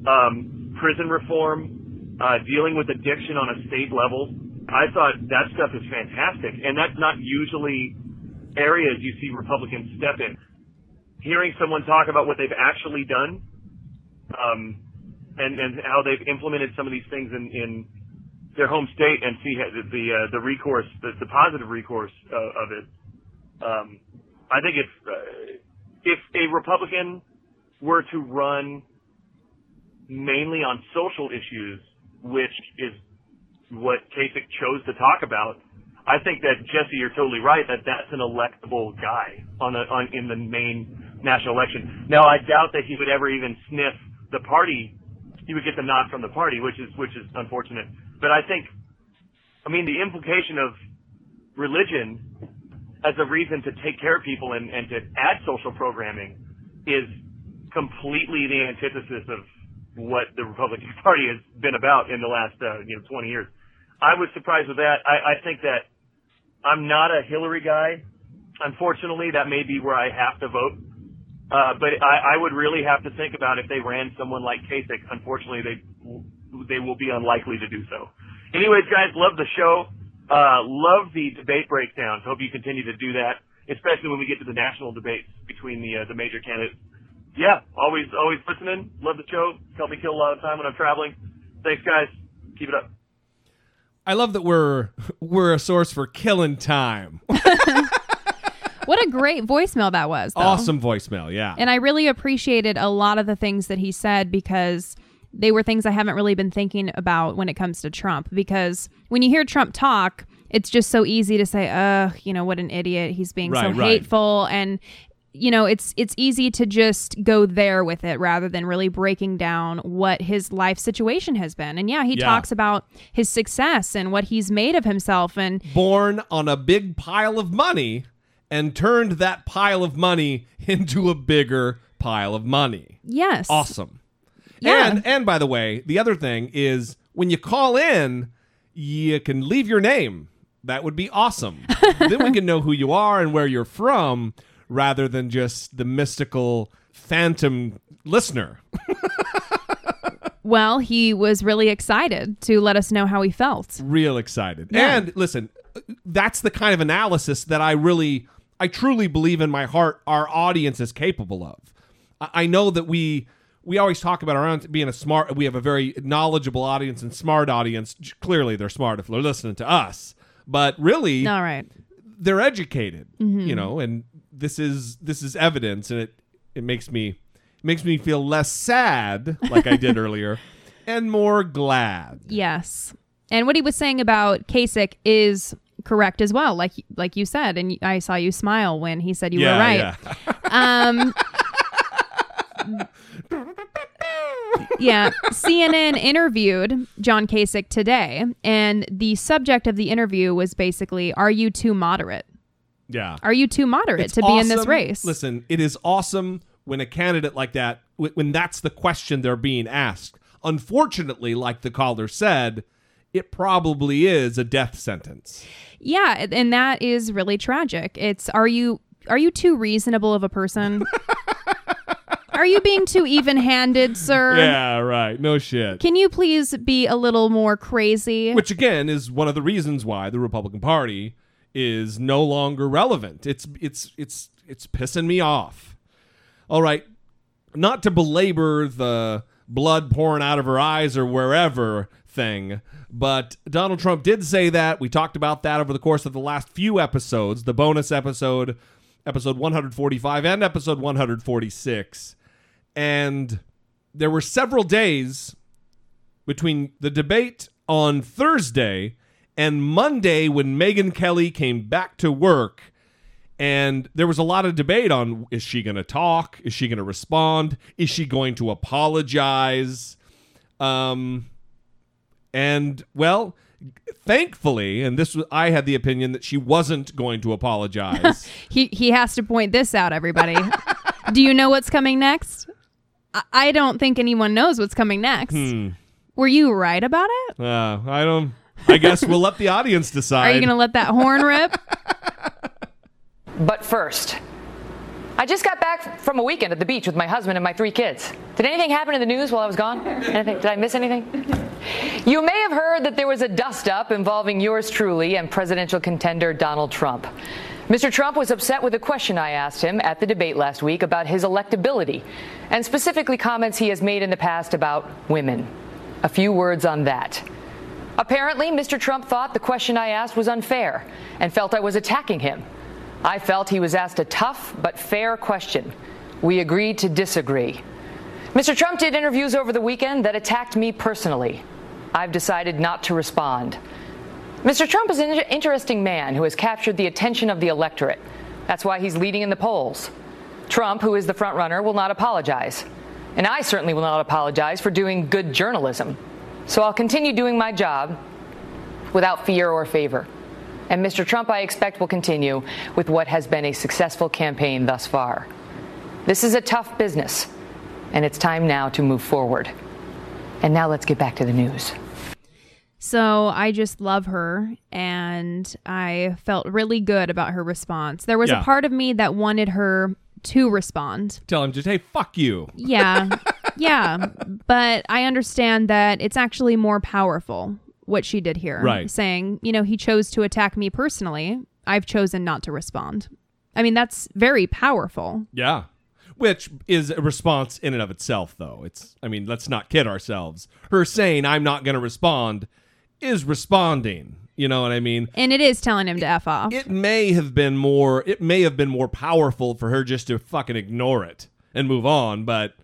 um, 0.10 0.74
prison 0.82 1.10
reform, 1.10 2.18
uh, 2.22 2.42
dealing 2.50 2.74
with 2.74 2.90
addiction 2.90 3.38
on 3.38 3.54
a 3.54 3.58
state 3.70 3.94
level. 3.94 4.34
I 4.70 4.90
thought 4.94 5.22
that 5.30 5.46
stuff 5.54 5.70
is 5.78 5.86
fantastic, 5.90 6.58
and 6.64 6.74
that's 6.74 6.98
not 6.98 7.22
usually 7.22 7.96
areas 8.58 8.98
you 9.02 9.14
see 9.22 9.30
Republicans 9.34 9.98
step 9.98 10.18
in 10.22 10.38
hearing 11.24 11.56
someone 11.60 11.84
talk 11.88 12.08
about 12.10 12.28
what 12.28 12.38
they've 12.38 12.52
actually 12.52 13.08
done, 13.08 13.42
um, 14.36 14.83
and 15.38 15.60
and 15.60 15.82
how 15.84 16.02
they've 16.04 16.28
implemented 16.28 16.72
some 16.78 16.86
of 16.86 16.92
these 16.92 17.08
things 17.10 17.32
in 17.32 17.50
in 17.54 17.86
their 18.56 18.68
home 18.68 18.88
state 18.94 19.24
and 19.24 19.38
see 19.44 19.56
the 19.58 19.84
the, 19.90 20.06
uh, 20.14 20.32
the 20.32 20.40
recourse, 20.40 20.86
the, 21.02 21.12
the 21.20 21.26
positive 21.26 21.70
recourse 21.70 22.12
uh, 22.32 22.64
of 22.64 22.68
it. 22.72 22.86
Um, 23.64 24.00
I 24.52 24.62
think 24.62 24.78
if 24.78 24.90
uh, 25.08 25.14
if 26.04 26.20
a 26.36 26.54
Republican 26.54 27.22
were 27.82 28.04
to 28.12 28.20
run 28.20 28.84
mainly 30.08 30.60
on 30.60 30.84
social 30.94 31.30
issues, 31.30 31.80
which 32.22 32.54
is 32.78 32.94
what 33.72 34.00
Kasich 34.14 34.46
chose 34.62 34.86
to 34.86 34.94
talk 34.94 35.24
about, 35.24 35.58
I 36.06 36.20
think 36.24 36.42
that 36.42 36.60
Jesse, 36.68 37.00
you're 37.00 37.16
totally 37.16 37.40
right 37.40 37.64
that 37.68 37.82
that's 37.86 38.12
an 38.12 38.20
electable 38.20 38.94
guy 39.00 39.44
on 39.62 39.74
the 39.74 39.88
on 39.88 40.10
in 40.12 40.28
the 40.28 40.36
main 40.36 41.20
national 41.24 41.56
election. 41.56 42.06
Now, 42.10 42.28
I 42.28 42.38
doubt 42.38 42.74
that 42.74 42.84
he 42.86 42.96
would 43.00 43.08
ever 43.08 43.30
even 43.30 43.56
sniff 43.70 43.96
the 44.32 44.40
party. 44.44 45.00
He 45.46 45.54
would 45.54 45.64
get 45.64 45.76
the 45.76 45.84
nod 45.84 46.10
from 46.10 46.22
the 46.22 46.32
party, 46.32 46.60
which 46.60 46.80
is 46.80 46.90
which 46.96 47.12
is 47.12 47.28
unfortunate. 47.36 47.88
But 48.22 48.32
I 48.32 48.42
think, 48.48 48.66
I 49.66 49.70
mean, 49.70 49.86
the 49.86 50.00
implication 50.00 50.58
of 50.58 50.72
religion 51.56 52.24
as 53.04 53.14
a 53.20 53.28
reason 53.28 53.62
to 53.64 53.72
take 53.84 54.00
care 54.00 54.16
of 54.16 54.24
people 54.24 54.54
and, 54.54 54.72
and 54.72 54.88
to 54.90 54.98
add 55.20 55.44
social 55.46 55.76
programming 55.76 56.40
is 56.88 57.04
completely 57.76 58.48
the 58.48 58.64
antithesis 58.72 59.28
of 59.28 59.44
what 60.00 60.32
the 60.36 60.46
Republican 60.46 60.88
Party 61.04 61.28
has 61.28 61.40
been 61.60 61.76
about 61.76 62.10
in 62.10 62.22
the 62.22 62.32
last 62.32 62.56
uh, 62.64 62.80
you 62.88 62.96
know 62.98 63.04
20 63.10 63.28
years. 63.28 63.48
I 64.02 64.16
was 64.20 64.30
surprised 64.34 64.68
with 64.68 64.78
that. 64.78 65.04
I, 65.04 65.36
I 65.36 65.44
think 65.44 65.62
that 65.62 65.88
I'm 66.64 66.88
not 66.88 67.12
a 67.12 67.22
Hillary 67.28 67.62
guy. 67.62 68.04
Unfortunately, 68.64 69.32
that 69.34 69.48
may 69.48 69.64
be 69.68 69.80
where 69.80 69.96
I 69.96 70.08
have 70.08 70.40
to 70.40 70.48
vote 70.48 70.80
uh, 71.54 71.78
but 71.78 71.94
I, 72.02 72.34
I 72.34 72.42
would 72.42 72.52
really 72.52 72.82
have 72.82 73.06
to 73.06 73.14
think 73.14 73.38
about 73.38 73.60
if 73.62 73.70
they 73.70 73.78
ran 73.78 74.10
someone 74.18 74.42
like 74.42 74.66
Kasich. 74.66 75.06
Unfortunately, 75.12 75.62
they 75.62 75.78
they 76.66 76.80
will 76.82 76.98
be 76.98 77.14
unlikely 77.14 77.62
to 77.62 77.70
do 77.70 77.86
so. 77.94 78.10
Anyways, 78.58 78.90
guys, 78.90 79.14
love 79.14 79.38
the 79.38 79.46
show. 79.54 79.86
Uh, 80.34 80.66
love 80.66 81.14
the 81.14 81.30
debate 81.38 81.70
breakdowns. 81.70 82.24
Hope 82.26 82.42
you 82.42 82.50
continue 82.50 82.82
to 82.86 82.98
do 82.98 83.14
that, 83.14 83.46
especially 83.70 84.10
when 84.10 84.18
we 84.18 84.26
get 84.26 84.42
to 84.42 84.46
the 84.50 84.58
national 84.58 84.94
debates 84.94 85.30
between 85.46 85.82
the 85.82 86.02
uh, 86.02 86.06
the 86.10 86.18
major 86.18 86.42
candidates. 86.42 86.74
Yeah, 87.38 87.62
always 87.78 88.10
always 88.18 88.40
listening. 88.50 88.90
Love 89.02 89.18
the 89.18 89.30
show. 89.30 89.54
Help 89.78 89.92
me 89.94 89.98
kill 90.02 90.14
a 90.14 90.18
lot 90.18 90.34
of 90.34 90.42
time 90.42 90.58
when 90.58 90.66
I'm 90.66 90.74
traveling. 90.74 91.14
Thanks, 91.62 91.84
guys. 91.86 92.10
Keep 92.58 92.70
it 92.70 92.76
up. 92.76 92.90
I 94.06 94.14
love 94.14 94.34
that 94.34 94.42
we're 94.42 94.90
we're 95.20 95.54
a 95.54 95.60
source 95.60 95.94
for 95.94 96.08
killing 96.08 96.58
time. 96.58 97.22
what 98.88 99.04
a 99.06 99.10
great 99.10 99.46
voicemail 99.46 99.92
that 99.92 100.10
was. 100.10 100.34
Though. 100.34 100.42
Awesome 100.42 100.80
voicemail, 100.80 101.34
yeah. 101.34 101.56
And 101.58 101.70
I 101.70 101.76
really 101.76 102.08
appreciated 102.08 102.78
a 102.78 102.90
lot 102.90 103.18
of 103.18 103.26
the 103.26 103.36
things 103.36 103.68
that 103.68 103.78
he 103.78 103.92
said 103.92 104.32
because 104.32 104.96
they 105.34 105.52
were 105.52 105.64
things 105.64 105.86
I 105.86 105.92
haven't 105.92 106.16
really 106.16 106.36
been 106.36 106.52
thinking 106.52 106.92
about 106.96 107.36
when 107.36 107.50
it 107.50 107.56
comes 107.56 107.82
to 107.82 107.90
Trump. 107.90 108.30
Because 108.32 108.90
when 109.10 109.22
you 109.22 109.30
hear 109.30 109.44
Trump 109.44 109.74
talk, 109.74 110.26
it's 110.50 110.70
just 110.70 110.92
so 110.92 111.06
easy 111.06 111.38
to 111.38 111.46
say, 111.46 111.70
"Ugh, 111.70 112.16
you 112.24 112.34
know 112.34 112.46
what 112.46 112.60
an 112.60 112.70
idiot! 112.70 113.12
He's 113.12 113.34
being 113.34 113.52
right, 113.52 113.74
so 113.74 113.80
right. 113.80 113.88
hateful." 113.88 114.48
And 114.52 114.80
you 115.34 115.50
know, 115.50 115.66
it's 115.66 115.94
it's 115.98 116.14
easy 116.16 116.52
to 116.52 116.66
just 116.66 117.16
go 117.24 117.46
there 117.46 117.84
with 117.84 118.04
it 118.04 118.20
rather 118.20 118.48
than 118.48 118.66
really 118.66 118.88
breaking 118.88 119.38
down 119.38 119.80
what 119.80 120.22
his 120.22 120.52
life 120.52 120.78
situation 120.78 121.36
has 121.36 121.56
been. 121.56 121.78
And 121.78 121.90
yeah, 121.90 122.04
he 122.04 122.18
yeah. 122.18 122.26
talks 122.26 122.52
about 122.52 122.86
his 123.12 123.30
success 123.30 123.96
and 123.96 124.12
what 124.12 124.26
he's 124.26 124.52
made 124.52 124.76
of 124.76 124.86
himself 124.86 125.38
and 125.38 125.64
born 125.74 126.22
on 126.30 126.48
a 126.48 126.56
big 126.56 126.96
pile 126.96 127.40
of 127.40 127.52
money 127.52 128.06
and 128.54 128.76
turned 128.76 129.14
that 129.14 129.48
pile 129.48 129.84
of 129.84 129.98
money 129.98 130.46
into 130.60 131.10
a 131.10 131.16
bigger 131.16 131.80
pile 131.98 132.36
of 132.36 132.46
money. 132.46 133.00
Yes. 133.04 133.48
Awesome. 133.50 134.00
Yeah. 134.60 134.88
And 134.88 135.06
and 135.06 135.26
by 135.26 135.40
the 135.40 135.48
way, 135.48 135.82
the 135.88 135.98
other 135.98 136.16
thing 136.16 136.52
is 136.54 136.96
when 137.14 137.32
you 137.32 137.38
call 137.38 137.76
in, 137.76 138.32
you 138.74 139.20
can 139.20 139.48
leave 139.48 139.68
your 139.68 139.82
name. 139.82 140.30
That 140.64 140.84
would 140.84 140.96
be 140.96 141.10
awesome. 141.10 141.66
then 142.00 142.24
we 142.24 142.32
can 142.32 142.46
know 142.46 142.62
who 142.62 142.72
you 142.72 142.92
are 142.92 143.22
and 143.22 143.34
where 143.34 143.48
you're 143.48 143.66
from 143.66 144.36
rather 144.70 145.08
than 145.08 145.32
just 145.32 145.76
the 145.76 145.84
mystical 145.84 146.72
phantom 146.92 147.80
listener. 148.06 148.60
well, 150.44 150.78
he 150.78 151.14
was 151.14 151.44
really 151.44 151.70
excited 151.70 152.40
to 152.42 152.62
let 152.62 152.78
us 152.78 152.92
know 152.92 153.08
how 153.08 153.24
he 153.24 153.32
felt. 153.32 153.82
Real 153.84 154.18
excited. 154.18 154.70
Yeah. 154.72 154.96
And 154.96 155.16
listen, 155.16 155.50
that's 156.06 156.42
the 156.42 156.52
kind 156.52 156.74
of 156.74 156.82
analysis 156.82 157.46
that 157.46 157.60
I 157.60 157.72
really 157.72 158.28
I 158.64 158.68
truly 158.68 159.08
believe 159.08 159.42
in 159.42 159.50
my 159.50 159.66
heart 159.66 160.02
our 160.08 160.26
audience 160.30 160.80
is 160.80 160.94
capable 160.94 161.44
of. 161.44 161.60
I 162.22 162.48
know 162.48 162.72
that 162.72 162.88
we 162.88 163.28
we 163.62 163.78
always 163.78 164.00
talk 164.00 164.24
about 164.24 164.38
our 164.38 164.48
own 164.48 164.60
being 164.72 164.88
a 164.88 164.94
smart 164.94 165.36
we 165.36 165.44
have 165.44 165.54
a 165.54 165.60
very 165.60 165.94
knowledgeable 166.02 166.64
audience 166.64 167.02
and 167.02 167.14
smart 167.14 167.50
audience. 167.50 167.94
Clearly 168.22 168.56
they're 168.56 168.70
smart 168.70 169.02
if 169.02 169.08
they're 169.08 169.22
listening 169.22 169.56
to 169.56 169.70
us. 169.70 170.16
But 170.48 170.80
really 170.80 171.28
All 171.28 171.42
right. 171.42 171.66
they're 172.18 172.40
educated, 172.40 173.10
mm-hmm. 173.20 173.42
you 173.42 173.54
know, 173.54 173.82
and 173.82 174.06
this 174.32 174.58
is 174.60 174.96
this 175.02 175.22
is 175.22 175.36
evidence 175.36 175.92
and 175.92 176.00
it 176.00 176.18
it 176.56 176.64
makes 176.64 176.90
me 176.90 177.10
it 177.10 177.64
makes 177.64 177.84
me 177.84 177.98
feel 177.98 178.26
less 178.26 178.50
sad 178.50 179.38
like 179.50 179.68
I 179.68 179.76
did 179.76 179.98
earlier 179.98 180.40
and 180.88 181.12
more 181.12 181.44
glad. 181.44 182.22
Yes. 182.30 182.94
And 183.30 183.46
what 183.46 183.58
he 183.58 183.62
was 183.62 183.76
saying 183.76 184.00
about 184.00 184.48
Kasich 184.48 184.94
is 185.04 185.54
correct 185.84 186.22
as 186.22 186.32
well 186.34 186.56
like 186.56 186.74
like 186.96 187.16
you 187.16 187.26
said 187.26 187.58
and 187.58 187.78
i 187.82 188.00
saw 188.00 188.16
you 188.16 188.32
smile 188.32 188.80
when 188.80 189.00
he 189.00 189.14
said 189.14 189.34
you 189.34 189.40
yeah, 189.40 189.54
were 189.54 189.60
right. 189.60 189.96
yeah. 190.26 190.34
um 190.90 191.14
yeah 194.80 195.12
cnn 195.32 195.98
interviewed 195.98 196.88
john 197.02 197.28
kasich 197.28 197.68
today 197.70 198.26
and 198.44 198.86
the 198.92 199.16
subject 199.16 199.68
of 199.68 199.76
the 199.76 199.90
interview 199.90 200.34
was 200.34 200.54
basically 200.54 201.14
are 201.14 201.32
you 201.32 201.50
too 201.50 201.74
moderate? 201.74 202.26
Yeah. 202.90 203.18
Are 203.24 203.34
you 203.34 203.48
too 203.48 203.66
moderate 203.66 204.02
it's 204.02 204.14
to 204.16 204.22
awesome. 204.22 204.36
be 204.36 204.40
in 204.42 204.48
this 204.48 204.68
race? 204.68 205.04
Listen 205.04 205.46
it 205.50 205.60
is 205.60 205.78
awesome 205.84 206.42
when 206.66 206.80
a 206.80 206.86
candidate 206.86 207.36
like 207.36 207.54
that 207.54 207.82
when 207.98 208.32
that's 208.32 208.60
the 208.60 208.70
question 208.70 209.22
they're 209.22 209.36
being 209.36 209.68
asked. 209.68 210.18
Unfortunately 210.44 211.36
like 211.36 211.62
the 211.62 211.72
caller 211.72 212.08
said 212.08 212.64
it 213.14 213.32
probably 213.32 214.08
is 214.08 214.38
a 214.38 214.44
death 214.44 214.78
sentence. 214.78 215.46
Yeah, 215.80 216.28
and 216.32 216.52
that 216.52 216.82
is 216.82 217.12
really 217.12 217.38
tragic. 217.38 217.98
It's 217.98 218.30
are 218.30 218.48
you 218.48 218.82
are 219.08 219.18
you 219.18 219.32
too 219.32 219.56
reasonable 219.56 220.14
of 220.14 220.24
a 220.24 220.30
person? 220.30 220.86
are 222.30 222.46
you 222.46 222.62
being 222.62 222.86
too 222.86 223.06
even-handed, 223.06 223.98
sir? 223.98 224.38
Yeah, 224.38 224.78
right. 224.78 225.20
No 225.20 225.38
shit. 225.38 225.80
Can 225.80 225.96
you 225.96 226.10
please 226.10 226.58
be 226.58 226.88
a 226.88 226.96
little 226.96 227.30
more 227.30 227.58
crazy? 227.58 228.34
Which 228.34 228.52
again 228.52 228.90
is 228.90 229.12
one 229.12 229.28
of 229.28 229.36
the 229.36 229.42
reasons 229.42 229.86
why 229.86 230.10
the 230.10 230.20
Republican 230.20 230.60
Party 230.60 231.16
is 231.54 232.00
no 232.00 232.24
longer 232.24 232.68
relevant. 232.68 233.28
It's 233.28 233.48
it's 233.60 233.92
it's 233.98 234.30
it's 234.48 234.68
pissing 234.68 235.06
me 235.06 235.20
off. 235.20 235.76
All 236.50 236.62
right, 236.62 236.86
not 237.56 237.84
to 237.84 237.92
belabor 237.92 238.68
the 238.68 239.24
blood 239.48 239.92
pouring 239.92 240.24
out 240.24 240.40
of 240.40 240.46
her 240.46 240.60
eyes 240.60 240.98
or 240.98 241.06
wherever 241.06 241.90
thing. 242.08 242.62
But 242.96 243.38
Donald 243.50 243.80
Trump 243.80 244.04
did 244.04 244.24
say 244.24 244.50
that. 244.50 244.80
We 244.80 244.88
talked 244.88 245.16
about 245.16 245.42
that 245.42 245.60
over 245.60 245.74
the 245.74 245.80
course 245.80 246.06
of 246.06 246.14
the 246.14 246.20
last 246.20 246.48
few 246.50 246.80
episodes 246.80 247.44
the 247.44 247.54
bonus 247.54 247.92
episode, 247.92 248.56
episode 249.04 249.36
145, 249.38 250.26
and 250.26 250.44
episode 250.44 250.80
146. 250.80 252.16
And 252.76 253.40
there 253.96 254.12
were 254.12 254.22
several 254.22 254.64
days 254.64 255.36
between 256.28 256.74
the 256.80 256.92
debate 256.92 257.50
on 257.68 258.04
Thursday 258.04 258.96
and 259.36 259.64
Monday 259.64 260.28
when 260.28 260.60
Megyn 260.60 260.94
Kelly 260.94 261.32
came 261.32 261.68
back 261.68 261.98
to 261.98 262.12
work. 262.12 262.62
And 263.40 263.90
there 263.96 264.06
was 264.06 264.20
a 264.20 264.24
lot 264.24 264.46
of 264.46 264.54
debate 264.54 264.92
on 264.92 265.26
is 265.32 265.42
she 265.42 265.64
going 265.64 265.78
to 265.78 265.84
talk? 265.84 266.40
Is 266.44 266.54
she 266.54 266.68
going 266.68 266.78
to 266.78 266.84
respond? 266.84 267.58
Is 267.76 267.90
she 267.90 268.06
going 268.06 268.36
to 268.36 268.52
apologize? 268.52 269.98
Um, 270.60 271.26
and 272.34 272.84
well, 272.94 273.36
thankfully, 274.06 274.84
and 274.84 274.98
this 274.98 275.16
was 275.16 275.26
I 275.32 275.50
had 275.50 275.66
the 275.66 275.76
opinion 275.76 276.12
that 276.14 276.24
she 276.24 276.38
wasn't 276.38 276.96
going 276.96 277.22
to 277.22 277.34
apologize. 277.34 278.28
he 278.50 278.68
he 278.68 278.92
has 278.92 279.16
to 279.16 279.24
point 279.24 279.52
this 279.52 279.74
out, 279.76 279.94
everybody. 279.94 280.38
Do 281.12 281.22
you 281.22 281.34
know 281.34 281.50
what's 281.50 281.70
coming 281.70 282.00
next? 282.00 282.50
I, 283.14 283.24
I 283.32 283.52
don't 283.52 283.80
think 283.80 284.00
anyone 284.00 284.34
knows 284.34 284.60
what's 284.60 284.74
coming 284.74 285.02
next. 285.02 285.34
Hmm. 285.34 285.70
Were 286.16 286.28
you 286.28 286.52
right 286.52 286.84
about 286.84 287.10
it? 287.12 287.40
Uh, 287.40 287.80
I 287.88 288.04
don't. 288.04 288.34
I 288.68 288.78
guess 288.78 289.04
we'll 289.04 289.20
let 289.20 289.38
the 289.38 289.50
audience 289.50 289.92
decide. 289.92 290.30
Are 290.30 290.34
you 290.34 290.40
going 290.40 290.50
to 290.50 290.56
let 290.56 290.74
that 290.74 290.90
horn 290.90 291.22
rip? 291.22 291.58
But 293.40 293.66
first, 293.66 294.20
I 295.18 295.26
just 295.26 295.44
got 295.44 295.60
back 295.60 296.00
from 296.00 296.18
a 296.18 296.24
weekend 296.24 296.54
at 296.54 296.60
the 296.60 296.66
beach 296.66 296.88
with 296.88 296.96
my 296.96 297.06
husband 297.06 297.38
and 297.38 297.44
my 297.44 297.54
three 297.54 297.72
kids. 297.72 298.12
Did 298.36 298.48
anything 298.48 298.72
happen 298.72 298.96
in 298.96 299.00
the 299.00 299.06
news 299.06 299.32
while 299.32 299.44
I 299.44 299.48
was 299.48 299.56
gone? 299.56 299.86
Anything? 299.86 300.36
Did 300.38 300.46
I 300.48 300.56
miss 300.56 300.74
anything? 300.74 301.06
You 302.06 302.26
may 302.26 302.40
have 302.42 302.52
heard 302.52 302.84
that 302.84 302.96
there 302.96 303.08
was 303.08 303.22
a 303.22 303.28
dust 303.28 303.70
up 303.70 303.92
involving 303.92 304.42
yours 304.42 304.70
truly 304.70 305.18
and 305.18 305.30
presidential 305.30 305.80
contender 305.80 306.34
Donald 306.34 306.72
Trump. 306.72 307.06
Mr. 307.70 307.92
Trump 307.92 308.18
was 308.18 308.32
upset 308.32 308.62
with 308.62 308.74
a 308.74 308.80
question 308.80 309.18
I 309.18 309.32
asked 309.32 309.62
him 309.62 309.80
at 309.82 310.00
the 310.00 310.06
debate 310.06 310.36
last 310.36 310.64
week 310.64 310.84
about 310.84 311.08
his 311.08 311.24
electability, 311.24 312.04
and 312.50 312.66
specifically 312.66 313.18
comments 313.18 313.58
he 313.58 313.70
has 313.70 313.82
made 313.82 314.04
in 314.04 314.10
the 314.10 314.18
past 314.18 314.54
about 314.54 314.90
women. 315.10 315.48
A 316.02 316.10
few 316.10 316.34
words 316.34 316.66
on 316.66 316.84
that. 316.84 317.24
Apparently, 317.98 318.52
Mr. 318.52 318.80
Trump 318.80 319.06
thought 319.06 319.34
the 319.34 319.40
question 319.40 319.78
I 319.78 319.90
asked 319.90 320.18
was 320.18 320.28
unfair 320.28 320.86
and 321.20 321.32
felt 321.32 321.54
I 321.54 321.62
was 321.62 321.76
attacking 321.76 322.20
him. 322.20 322.44
I 323.04 323.20
felt 323.20 323.50
he 323.50 323.60
was 323.60 323.76
asked 323.76 324.00
a 324.00 324.06
tough 324.06 324.56
but 324.62 324.80
fair 324.80 325.18
question. 325.18 325.74
We 326.22 326.40
agreed 326.40 326.78
to 326.80 326.90
disagree. 326.90 327.62
Mr. 328.34 328.56
Trump 328.56 328.80
did 328.80 328.96
interviews 328.96 329.36
over 329.36 329.52
the 329.52 329.62
weekend 329.62 330.06
that 330.06 330.16
attacked 330.16 330.56
me 330.56 330.72
personally. 330.72 331.44
I've 331.94 332.12
decided 332.12 332.60
not 332.60 332.84
to 332.84 332.96
respond. 332.96 333.58
Mr. 334.44 334.68
Trump 334.68 334.90
is 334.90 335.00
an 335.00 335.12
interesting 335.30 335.84
man 335.84 336.16
who 336.16 336.24
has 336.24 336.36
captured 336.36 336.78
the 336.78 336.88
attention 336.88 337.30
of 337.30 337.40
the 337.40 337.50
electorate. 337.50 338.00
That's 338.48 338.66
why 338.66 338.80
he's 338.80 338.98
leading 338.98 339.22
in 339.22 339.30
the 339.30 339.36
polls. 339.36 339.92
Trump, 340.50 340.82
who 340.82 340.96
is 340.96 341.06
the 341.06 341.14
frontrunner, 341.14 341.64
will 341.64 341.74
not 341.74 341.92
apologize. 341.92 342.66
And 343.16 343.28
I 343.28 343.42
certainly 343.42 343.74
will 343.74 343.82
not 343.82 344.02
apologize 344.02 344.60
for 344.60 344.72
doing 344.72 345.08
good 345.08 345.34
journalism. 345.34 345.98
So 346.46 346.62
I'll 346.62 346.74
continue 346.74 347.14
doing 347.14 347.38
my 347.38 347.52
job 347.52 347.98
without 348.92 349.26
fear 349.26 349.50
or 349.50 349.66
favor. 349.66 350.08
And 350.74 350.84
Mr. 350.84 351.06
Trump, 351.06 351.30
I 351.30 351.42
expect, 351.42 351.80
will 351.80 351.88
continue 351.88 352.42
with 352.76 352.90
what 352.90 353.08
has 353.08 353.28
been 353.28 353.46
a 353.46 353.52
successful 353.52 354.10
campaign 354.10 354.66
thus 354.66 354.88
far. 354.88 355.28
This 356.08 356.24
is 356.24 356.34
a 356.34 356.42
tough 356.42 356.80
business, 356.80 357.28
and 357.92 358.04
it's 358.04 358.18
time 358.18 358.48
now 358.48 358.70
to 358.70 358.82
move 358.82 359.04
forward. 359.04 359.52
And 360.42 360.52
now 360.52 360.68
let's 360.68 360.84
get 360.84 360.98
back 360.98 361.16
to 361.18 361.26
the 361.26 361.32
news. 361.32 361.74
So 362.80 363.28
I 363.28 363.52
just 363.52 363.82
love 363.82 364.08
her 364.08 364.52
and 364.72 365.56
I 365.64 366.16
felt 366.26 366.48
really 366.48 366.80
good 366.82 367.12
about 367.12 367.34
her 367.34 367.44
response. 367.44 368.06
There 368.06 368.18
was 368.18 368.32
Yeah. 368.32 368.42
a 368.42 368.44
part 368.44 368.66
of 368.66 368.72
me 368.72 368.94
that 368.94 369.14
wanted 369.14 369.50
her 369.50 369.96
to 370.24 370.50
respond. 370.50 371.20
Tell 371.28 371.44
him 371.44 371.52
just, 371.52 371.68
hey, 371.68 371.78
fuck 371.94 372.18
you. 372.18 372.50
Yeah. 372.56 373.10
yeah. 373.58 374.08
But 374.48 374.86
I 374.90 375.04
understand 375.04 375.70
that 375.70 376.02
it's 376.02 376.18
actually 376.18 376.56
more 376.56 376.80
powerful 376.82 377.58
what 377.86 378.06
she 378.06 378.22
did 378.22 378.38
here. 378.38 378.62
Right. 378.62 378.90
Saying, 378.90 379.40
you 379.42 379.52
know, 379.52 379.64
he 379.64 379.78
chose 379.78 380.10
to 380.12 380.24
attack 380.24 380.58
me 380.58 380.70
personally. 380.70 381.40
I've 381.66 381.86
chosen 381.86 382.24
not 382.24 382.44
to 382.44 382.52
respond. 382.52 383.08
I 383.56 383.64
mean, 383.64 383.74
that's 383.74 384.08
very 384.16 384.48
powerful. 384.48 385.26
Yeah. 385.34 385.64
Which 386.16 386.50
is 386.68 386.92
a 386.92 387.02
response 387.02 387.58
in 387.60 387.74
and 387.74 387.82
of 387.82 387.92
itself, 387.92 388.36
though. 388.38 388.64
It's, 388.66 388.96
I 389.02 389.08
mean, 389.08 389.26
let's 389.26 389.50
not 389.50 389.70
kid 389.70 389.88
ourselves. 389.88 390.48
Her 390.72 390.86
saying, 390.86 391.26
I'm 391.26 391.44
not 391.44 391.64
going 391.64 391.76
to 391.76 391.82
respond, 391.82 392.48
is 393.00 393.26
responding. 393.26 394.16
You 394.36 394.48
know 394.48 394.64
what 394.64 394.72
I 394.72 394.80
mean? 394.80 395.10
And 395.14 395.32
it 395.32 395.42
is 395.42 395.62
telling 395.62 395.88
him 395.88 396.00
to 396.00 396.06
F 396.06 396.28
off. 396.28 396.52
It 396.52 396.70
may 396.70 397.14
have 397.14 397.36
been 397.36 397.56
more, 397.56 398.04
it 398.08 398.22
may 398.22 398.42
have 398.42 398.58
been 398.58 398.70
more 398.70 398.88
powerful 398.88 399.54
for 399.56 399.70
her 399.70 399.84
just 399.84 400.08
to 400.08 400.18
fucking 400.18 400.56
ignore 400.56 401.04
it 401.04 401.28
and 401.54 401.68
move 401.68 401.86
on, 401.86 402.26
but 402.26 402.56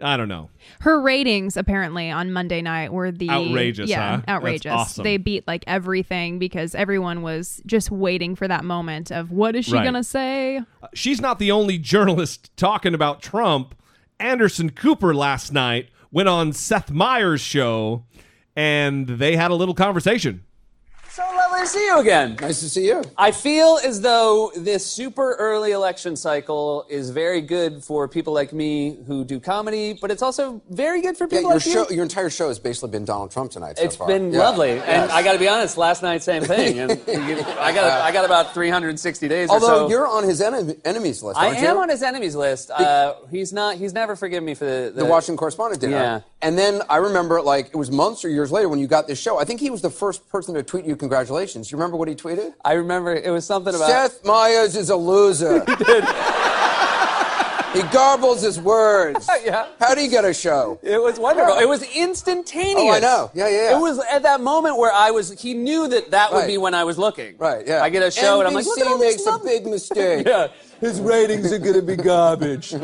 I 0.00 0.16
don't 0.18 0.28
know. 0.28 0.50
Her 0.80 1.00
ratings 1.00 1.56
apparently 1.56 2.10
on 2.10 2.30
Monday 2.30 2.60
night 2.60 2.92
were 2.92 3.10
the 3.10 3.30
Outrageous, 3.30 3.88
Yeah, 3.88 4.16
huh? 4.16 4.22
Outrageous. 4.28 4.70
awesome. 4.72 5.04
They 5.04 5.16
beat 5.16 5.46
like 5.46 5.64
everything 5.66 6.38
because 6.38 6.74
everyone 6.74 7.22
was 7.22 7.62
just 7.64 7.90
waiting 7.90 8.36
for 8.36 8.46
that 8.46 8.62
moment 8.64 9.10
of 9.10 9.30
what 9.30 9.56
is 9.56 9.64
she 9.64 9.72
Right. 9.72 9.84
gonna 9.84 10.04
say? 10.04 10.58
Uh, 10.82 10.88
she's 10.92 11.20
not 11.20 11.38
the 11.38 11.50
only 11.50 11.78
journalist 11.78 12.50
talking 12.56 12.92
about 12.94 13.22
Trump. 13.22 13.74
Anderson 14.20 14.70
Cooper 14.70 15.14
last 15.14 15.52
night 15.52 15.88
went 16.10 16.28
on 16.28 16.52
Seth 16.52 16.90
Meyers' 16.90 17.40
show 17.40 18.04
and 18.54 19.06
they 19.06 19.36
had 19.36 19.50
a 19.50 19.54
little 19.54 19.74
conversation. 19.74 20.42
Lovely 21.56 21.66
to 21.66 21.72
see 21.78 21.86
you 21.86 21.98
again. 21.98 22.36
Nice 22.40 22.60
to 22.60 22.68
see 22.68 22.86
you. 22.86 23.02
I 23.16 23.30
feel 23.30 23.78
as 23.82 24.00
though 24.02 24.52
this 24.56 24.84
super 24.86 25.34
early 25.38 25.72
election 25.72 26.14
cycle 26.16 26.84
is 26.90 27.10
very 27.10 27.40
good 27.40 27.82
for 27.82 28.06
people 28.08 28.32
like 28.34 28.52
me 28.52 28.98
who 29.06 29.24
do 29.24 29.40
comedy, 29.40 29.94
but 29.98 30.10
it's 30.10 30.22
also 30.22 30.60
very 30.68 31.00
good 31.00 31.16
for 31.16 31.24
Yeah, 31.24 31.38
people 31.38 31.42
your 31.50 31.54
like 31.54 31.62
show, 31.62 31.88
you. 31.88 31.96
your 31.96 32.02
entire 32.02 32.28
show 32.30 32.48
has 32.48 32.58
basically 32.58 32.90
been 32.90 33.04
Donald 33.06 33.30
Trump 33.30 33.50
tonight. 33.52 33.78
So 33.78 33.84
It's 33.84 33.96
far. 33.96 34.06
been 34.06 34.32
Yeah. 34.32 34.40
lovely, 34.40 34.72
and 34.72 34.80
Yes. 34.80 35.10
I 35.10 35.22
got 35.22 35.32
to 35.32 35.38
be 35.38 35.48
honest. 35.48 35.78
Last 35.78 36.02
night, 36.02 36.22
same 36.22 36.42
thing. 36.42 36.78
And 36.78 36.92
I 37.58 37.72
got 37.72 38.02
I 38.02 38.12
got 38.12 38.24
about 38.26 38.52
360 38.52 39.26
days 39.28 39.48
or 39.48 39.54
Although 39.54 39.66
so. 39.66 39.88
you're 39.88 40.06
on 40.06 40.24
his 40.24 40.40
enemy, 40.42 40.76
enemies 40.84 41.22
list, 41.22 41.38
I 41.38 41.46
aren't 41.48 41.60
you? 41.60 41.66
am 41.68 41.78
on 41.78 41.88
his 41.88 42.02
enemies 42.02 42.34
list. 42.36 42.70
Uh, 42.70 43.14
he's 43.30 43.52
not. 43.52 43.76
He's 43.76 43.92
never 43.94 44.14
forgiven 44.14 44.44
me 44.44 44.54
for 44.54 44.64
the 44.66 44.92
the 44.94 45.04
Washington 45.06 45.36
correspondent 45.38 45.80
dinner. 45.80 45.96
Yeah. 45.96 46.20
And 46.42 46.56
then 46.58 46.82
I 46.90 46.98
remember, 46.98 47.40
like, 47.40 47.68
it 47.68 47.76
was 47.76 47.90
months 47.90 48.22
or 48.24 48.28
years 48.28 48.52
later 48.52 48.68
when 48.68 48.78
you 48.78 48.86
got 48.86 49.06
this 49.08 49.18
show. 49.18 49.38
I 49.38 49.44
think 49.44 49.58
he 49.58 49.70
was 49.70 49.80
the 49.80 49.90
first 49.90 50.28
person 50.28 50.54
to 50.54 50.62
tweet 50.62 50.84
you 50.84 50.94
congratulations. 50.94 51.45
You 51.54 51.76
remember 51.76 51.96
what 51.96 52.08
he 52.08 52.14
tweeted? 52.14 52.54
I 52.64 52.72
remember 52.74 53.14
it 53.14 53.30
was 53.30 53.44
something 53.44 53.74
about 53.74 53.88
Seth 53.88 54.24
Meyers 54.24 54.74
is 54.76 54.90
a 54.90 54.96
loser. 54.96 55.60
he 55.66 55.76
did. 55.76 56.04
he 57.72 57.82
garbles 57.92 58.42
his 58.42 58.58
words. 58.60 59.28
Yeah. 59.44 59.66
How 59.78 59.94
do 59.94 60.02
you 60.02 60.10
get 60.10 60.24
a 60.24 60.34
show? 60.34 60.80
It 60.82 61.00
was 61.00 61.20
wonderful. 61.20 61.56
It 61.58 61.68
was 61.68 61.82
instantaneous. 61.94 62.78
Oh, 62.78 62.90
I 62.90 62.98
know. 62.98 63.30
Yeah, 63.32 63.46
yeah, 63.48 63.70
yeah. 63.70 63.76
It 63.76 63.80
was 63.80 64.00
at 64.10 64.24
that 64.24 64.40
moment 64.40 64.76
where 64.76 64.92
I 64.92 65.12
was. 65.12 65.40
He 65.40 65.54
knew 65.54 65.86
that 65.88 66.10
that 66.10 66.32
would 66.32 66.38
Right. 66.40 66.46
be 66.48 66.58
when 66.58 66.74
I 66.74 66.82
was 66.82 66.98
looking. 66.98 67.36
Right, 67.38 67.64
yeah. 67.64 67.82
I 67.82 67.90
get 67.90 68.02
a 68.02 68.10
show 68.10 68.40
and 68.40 68.48
I'm 68.48 68.54
like, 68.54 68.66
look 68.66 68.80
at 68.80 68.86
all 68.88 68.96
NBC 68.96 69.00
this 69.00 69.14
makes 69.18 69.26
a 69.26 69.30
love- 69.30 69.44
big 69.44 69.66
mistake. 69.76 70.26
Yeah, 70.26 70.48
his 70.80 71.00
ratings 71.00 71.52
are 71.52 71.58
gonna 71.58 71.82
be 71.82 71.94
garbage. 71.94 72.74
um, 72.74 72.80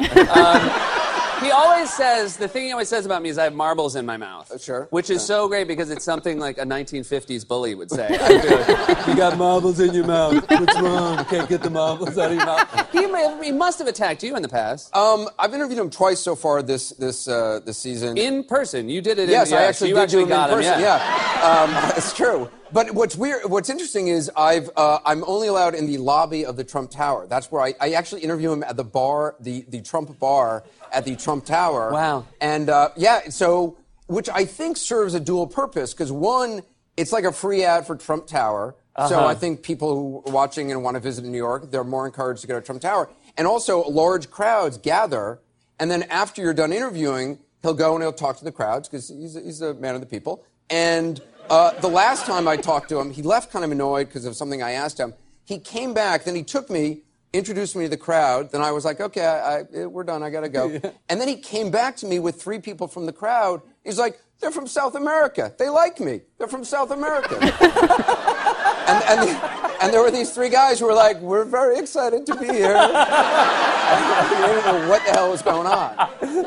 he 1.42 1.50
always 1.50 1.92
says 1.92 2.36
the 2.36 2.48
thing 2.48 2.66
he 2.66 2.72
always 2.72 2.88
says 2.88 3.06
about 3.06 3.22
me 3.22 3.28
is 3.28 3.38
I 3.38 3.44
have 3.44 3.54
marbles 3.54 3.96
in 3.96 4.06
my 4.06 4.16
mouth. 4.16 4.50
Uh, 4.50 4.58
sure. 4.58 4.86
Which 4.90 5.10
is 5.10 5.24
so 5.24 5.48
great 5.48 5.68
because 5.68 5.90
it's 5.90 6.04
something 6.04 6.38
like 6.38 6.58
a 6.58 6.64
1950s 6.64 7.46
bully 7.46 7.74
would 7.74 7.90
say. 7.90 8.18
Like, 8.32 9.06
you 9.06 9.16
got 9.16 9.36
marbles 9.36 9.80
in 9.80 9.94
your 9.94 10.06
mouth. 10.06 10.34
What's 10.48 10.80
wrong? 10.80 11.18
You 11.18 11.24
can't 11.24 11.48
get 11.48 11.62
the 11.62 11.70
marbles 11.70 12.16
out 12.18 12.30
of 12.30 12.36
your 12.36 12.46
mouth. 12.46 12.92
He, 12.92 13.06
may 13.06 13.38
he 13.42 13.52
must 13.52 13.78
have 13.78 13.88
attacked 13.88 14.22
you 14.22 14.36
in 14.36 14.42
the 14.42 14.48
past. 14.48 14.94
Um, 14.96 15.28
I've 15.38 15.52
interviewed 15.54 15.78
him 15.78 15.90
twice 15.90 16.20
so 16.20 16.34
far 16.34 16.62
this 16.62 16.90
this 16.90 17.28
uh, 17.28 17.60
this 17.64 17.78
season. 17.78 18.16
in 18.16 18.44
person. 18.44 18.88
You 18.88 19.00
did 19.00 19.18
it. 19.18 19.28
yes, 19.28 19.50
in, 19.50 19.56
I 19.56 19.62
yeah, 19.62 19.66
actually 19.68 19.88
you 19.90 19.94
did 19.94 20.02
actually 20.02 20.24
do 20.24 20.24
him 20.24 20.28
got 20.28 20.50
in 20.50 20.58
him. 20.58 20.64
person. 20.64 20.80
yeah. 20.80 21.84
um, 21.84 21.92
it's 21.96 22.14
true. 22.14 22.48
But 22.72 22.94
what's 22.94 23.16
weird, 23.16 23.44
what's 23.50 23.68
interesting 23.68 24.08
is 24.08 24.30
I've 24.34 24.70
uh, 24.76 24.98
I'm 25.04 25.24
only 25.24 25.48
allowed 25.48 25.74
in 25.74 25.86
the 25.86 25.98
lobby 25.98 26.46
of 26.46 26.56
the 26.56 26.64
Trump 26.64 26.90
Tower. 26.90 27.26
That's 27.26 27.52
where 27.52 27.60
I, 27.60 27.74
I 27.80 27.92
actually 27.92 28.22
interview 28.22 28.50
him 28.50 28.62
at 28.62 28.76
the 28.76 28.84
bar, 28.84 29.36
the 29.40 29.66
the 29.68 29.82
Trump 29.82 30.18
bar 30.18 30.64
at 30.92 31.04
the 31.04 31.16
Trump 31.16 31.44
Tower. 31.44 31.90
Wow. 31.92 32.26
And 32.40 32.68
uh, 32.68 32.90
yeah, 32.96 33.28
so 33.28 33.78
which 34.06 34.28
I 34.28 34.44
think 34.44 34.76
serves 34.76 35.14
a 35.14 35.20
dual 35.20 35.46
purpose 35.46 35.94
because 35.94 36.12
one, 36.12 36.62
it's 36.96 37.12
like 37.12 37.24
a 37.24 37.32
free 37.32 37.64
ad 37.64 37.86
for 37.86 37.96
Trump 37.96 38.26
Tower. 38.26 38.74
So 39.08 39.16
Uh-huh. 39.18 39.26
I 39.26 39.34
think 39.34 39.62
people 39.62 39.94
who 39.94 40.22
are 40.26 40.32
watching 40.32 40.70
and 40.70 40.82
want 40.82 40.96
to 40.96 41.00
visit 41.00 41.24
New 41.24 41.38
York, 41.38 41.70
they're 41.70 41.82
more 41.82 42.04
encouraged 42.04 42.42
to 42.42 42.46
go 42.46 42.60
to 42.60 42.64
Trump 42.64 42.82
Tower. 42.82 43.08
And 43.38 43.46
also, 43.46 43.82
large 43.88 44.30
crowds 44.30 44.76
gather, 44.76 45.40
and 45.78 45.90
then 45.90 46.02
after 46.10 46.42
you're 46.42 46.52
done 46.52 46.72
interviewing, 46.74 47.38
he'll 47.62 47.72
go 47.72 47.94
and 47.94 48.02
he'll 48.02 48.12
talk 48.12 48.36
to 48.38 48.44
the 48.44 48.52
crowds 48.52 48.88
because 48.90 49.08
he's, 49.08 49.34
he's 49.42 49.62
a 49.62 49.72
man 49.74 49.94
of 49.94 50.02
the 50.02 50.06
people. 50.06 50.44
And 50.68 51.18
uh, 51.48 51.70
the 51.80 51.88
last 51.88 52.26
time 52.26 52.46
I 52.46 52.58
talked 52.58 52.90
to 52.90 52.98
him, 53.00 53.10
he 53.10 53.22
left 53.22 53.50
kind 53.50 53.64
of 53.64 53.72
annoyed 53.72 54.08
because 54.08 54.26
of 54.26 54.36
something 54.36 54.62
I 54.62 54.72
asked 54.72 54.98
him. 55.00 55.14
He 55.46 55.58
came 55.58 55.94
back, 55.94 56.24
then 56.24 56.34
he 56.34 56.42
took 56.42 56.68
me 56.68 57.00
introduced 57.32 57.76
me 57.76 57.84
to 57.84 57.88
the 57.90 57.96
crowd. 57.96 58.50
Then 58.52 58.60
I 58.60 58.70
was 58.72 58.84
like, 58.84 59.00
okay, 59.00 59.24
I, 59.24 59.58
I, 59.58 59.62
eh, 59.74 59.84
we're 59.86 60.04
done. 60.04 60.22
I 60.22 60.30
got 60.30 60.40
to 60.42 60.48
go. 60.48 60.80
And 61.08 61.20
then 61.20 61.28
he 61.28 61.36
came 61.36 61.70
back 61.70 61.96
to 61.96 62.06
me 62.06 62.18
with 62.18 62.40
three 62.40 62.58
people 62.58 62.86
from 62.88 63.06
the 63.06 63.12
crowd. 63.12 63.60
He's 63.84 63.98
like, 63.98 64.20
they're 64.40 64.50
from 64.50 64.66
South 64.66 64.94
America. 64.94 65.52
They 65.58 65.68
like 65.68 66.00
me. 66.00 66.22
They're 66.38 66.48
from 66.48 66.64
South 66.64 66.90
America. 66.90 67.36
and, 67.40 69.04
and, 69.04 69.28
the- 69.28 69.72
and 69.82 69.92
there 69.92 70.00
were 70.02 70.10
these 70.10 70.32
three 70.32 70.48
guys 70.48 70.80
who 70.80 70.86
were 70.86 70.94
like, 70.94 71.18
we're 71.20 71.44
very 71.44 71.78
excited 71.78 72.24
to 72.26 72.34
be 72.36 72.46
here. 72.46 72.76
I 72.78 74.46
didn't 74.46 74.64
know 74.82 74.88
what 74.88 75.04
the 75.04 75.12
hell 75.12 75.30
was 75.30 75.42
going 75.42 75.66
on. 75.66 75.96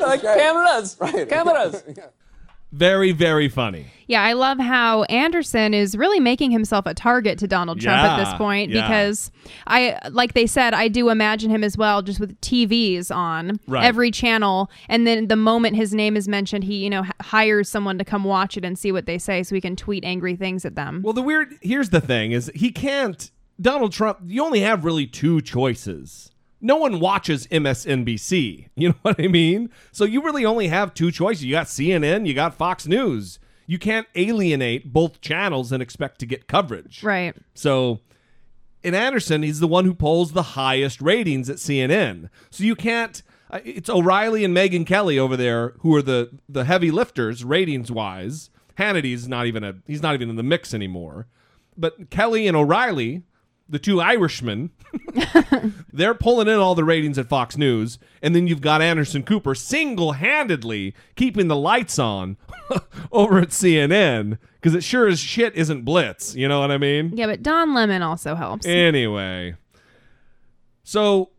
like 0.00 0.22
cameras, 0.22 0.96
Right. 1.00 1.28
cameras. 1.28 1.82
Very, 2.76 3.12
very 3.12 3.48
funny. 3.48 3.86
Yeah, 4.06 4.22
I 4.22 4.34
love 4.34 4.58
how 4.58 5.02
Anderson 5.04 5.74
is 5.74 5.96
really 5.96 6.20
making 6.20 6.50
himself 6.50 6.86
a 6.86 6.94
target 6.94 7.38
to 7.40 7.48
Donald 7.48 7.80
Trump 7.80 7.98
at 7.98 8.18
this 8.24 8.32
point 8.34 8.70
yeah. 8.70 8.82
because 8.86 9.32
I 9.66 9.98
like 10.10 10.34
they 10.34 10.46
said 10.46 10.74
I 10.74 10.86
do 10.88 11.08
imagine 11.08 11.50
him 11.50 11.64
as 11.64 11.76
well 11.76 12.02
just 12.02 12.20
with 12.20 12.40
TVs 12.40 13.14
on 13.14 13.58
Right. 13.66 13.84
every 13.84 14.10
channel 14.12 14.70
and 14.88 15.06
then 15.06 15.26
the 15.26 15.36
moment 15.36 15.74
his 15.74 15.92
name 15.92 16.16
is 16.16 16.28
mentioned 16.28 16.64
he 16.64 16.76
you 16.84 16.90
know 16.90 17.02
h- 17.04 17.10
hires 17.20 17.68
someone 17.68 17.98
to 17.98 18.04
come 18.04 18.22
watch 18.22 18.56
it 18.56 18.64
and 18.64 18.78
see 18.78 18.92
what 18.92 19.06
they 19.06 19.18
say 19.18 19.42
so 19.42 19.54
he 19.56 19.60
can 19.60 19.74
tweet 19.74 20.04
angry 20.04 20.36
things 20.36 20.64
at 20.64 20.76
them. 20.76 21.00
Well, 21.02 21.12
the 21.14 21.22
weird 21.22 21.56
here's 21.62 21.88
the 21.90 22.00
thing 22.00 22.30
is 22.30 22.50
he 22.54 22.70
can't 22.70 23.30
Donald 23.60 23.92
Trump, 23.92 24.18
you 24.24 24.44
only 24.44 24.60
have 24.60 24.84
really 24.84 25.06
two 25.06 25.40
choices. 25.40 26.30
No 26.60 26.76
one 26.76 27.00
watches 27.00 27.46
MSNBC. 27.48 28.68
You 28.76 28.88
know 28.90 28.94
what 29.02 29.20
I 29.20 29.28
mean? 29.28 29.70
So 29.92 30.04
you 30.04 30.22
really 30.22 30.44
only 30.44 30.68
have 30.68 30.94
two 30.94 31.10
choices. 31.10 31.44
You 31.44 31.52
got 31.52 31.66
CNN, 31.66 32.26
you 32.26 32.34
got 32.34 32.54
Fox 32.54 32.86
News. 32.86 33.38
You 33.66 33.78
can't 33.78 34.06
alienate 34.14 34.92
both 34.92 35.20
channels 35.20 35.72
and 35.72 35.82
expect 35.82 36.20
to 36.20 36.26
get 36.26 36.46
coverage. 36.46 37.02
Right. 37.02 37.34
So 37.54 38.00
in 38.82 38.94
Anderson, 38.94 39.42
he's 39.42 39.58
the 39.60 39.66
one 39.66 39.84
who 39.84 39.94
polls 39.94 40.32
the 40.32 40.42
highest 40.54 41.00
ratings 41.00 41.50
at 41.50 41.56
CNN. 41.56 42.28
So 42.50 42.62
you 42.64 42.76
can't. 42.76 43.22
uh, 43.50 43.58
It's 43.64 43.90
O'Reilly 43.90 44.44
and 44.44 44.56
Megyn 44.56 44.86
Kelly 44.86 45.18
over 45.18 45.36
there 45.36 45.74
who 45.80 45.94
are 45.96 46.02
the 46.02 46.30
the 46.48 46.64
heavy 46.64 46.90
lifters 46.92 47.44
ratings 47.44 47.90
wise. 47.90 48.50
Hannity's 48.76 49.26
not 49.26 49.46
even 49.46 49.64
a 49.64 49.74
he's 49.86 50.02
not 50.02 50.14
even 50.14 50.30
in 50.30 50.36
the 50.36 50.42
mix 50.44 50.72
anymore. 50.74 51.26
But 51.76 52.08
Kelly 52.10 52.46
and 52.46 52.56
O'Reilly, 52.56 53.22
the 53.68 53.78
two 53.78 54.00
Irishmen, 54.00 54.70
they're 55.92 56.14
pulling 56.14 56.48
in 56.48 56.54
all 56.54 56.74
the 56.74 56.84
ratings 56.84 57.18
at 57.18 57.28
Fox 57.28 57.56
News, 57.56 57.98
and 58.22 58.34
then 58.34 58.46
you've 58.46 58.60
got 58.60 58.80
Anderson 58.80 59.22
Cooper 59.22 59.54
single 59.54 60.12
handedly 60.12 60.94
keeping 61.16 61.48
the 61.48 61.56
lights 61.56 61.98
on 61.98 62.36
over 63.12 63.38
at 63.38 63.48
CNN 63.48 64.38
because 64.54 64.74
it 64.74 64.84
sure 64.84 65.08
as 65.08 65.18
shit 65.18 65.54
isn't 65.54 65.84
Blitz. 65.84 66.34
You 66.34 66.48
know 66.48 66.60
what 66.60 66.70
I 66.70 66.78
mean? 66.78 67.12
Yeah, 67.16 67.26
but 67.26 67.42
Don 67.42 67.74
Lemon 67.74 68.02
also 68.02 68.34
helps. 68.34 68.66
Anyway, 68.66 69.56
so 70.84 71.30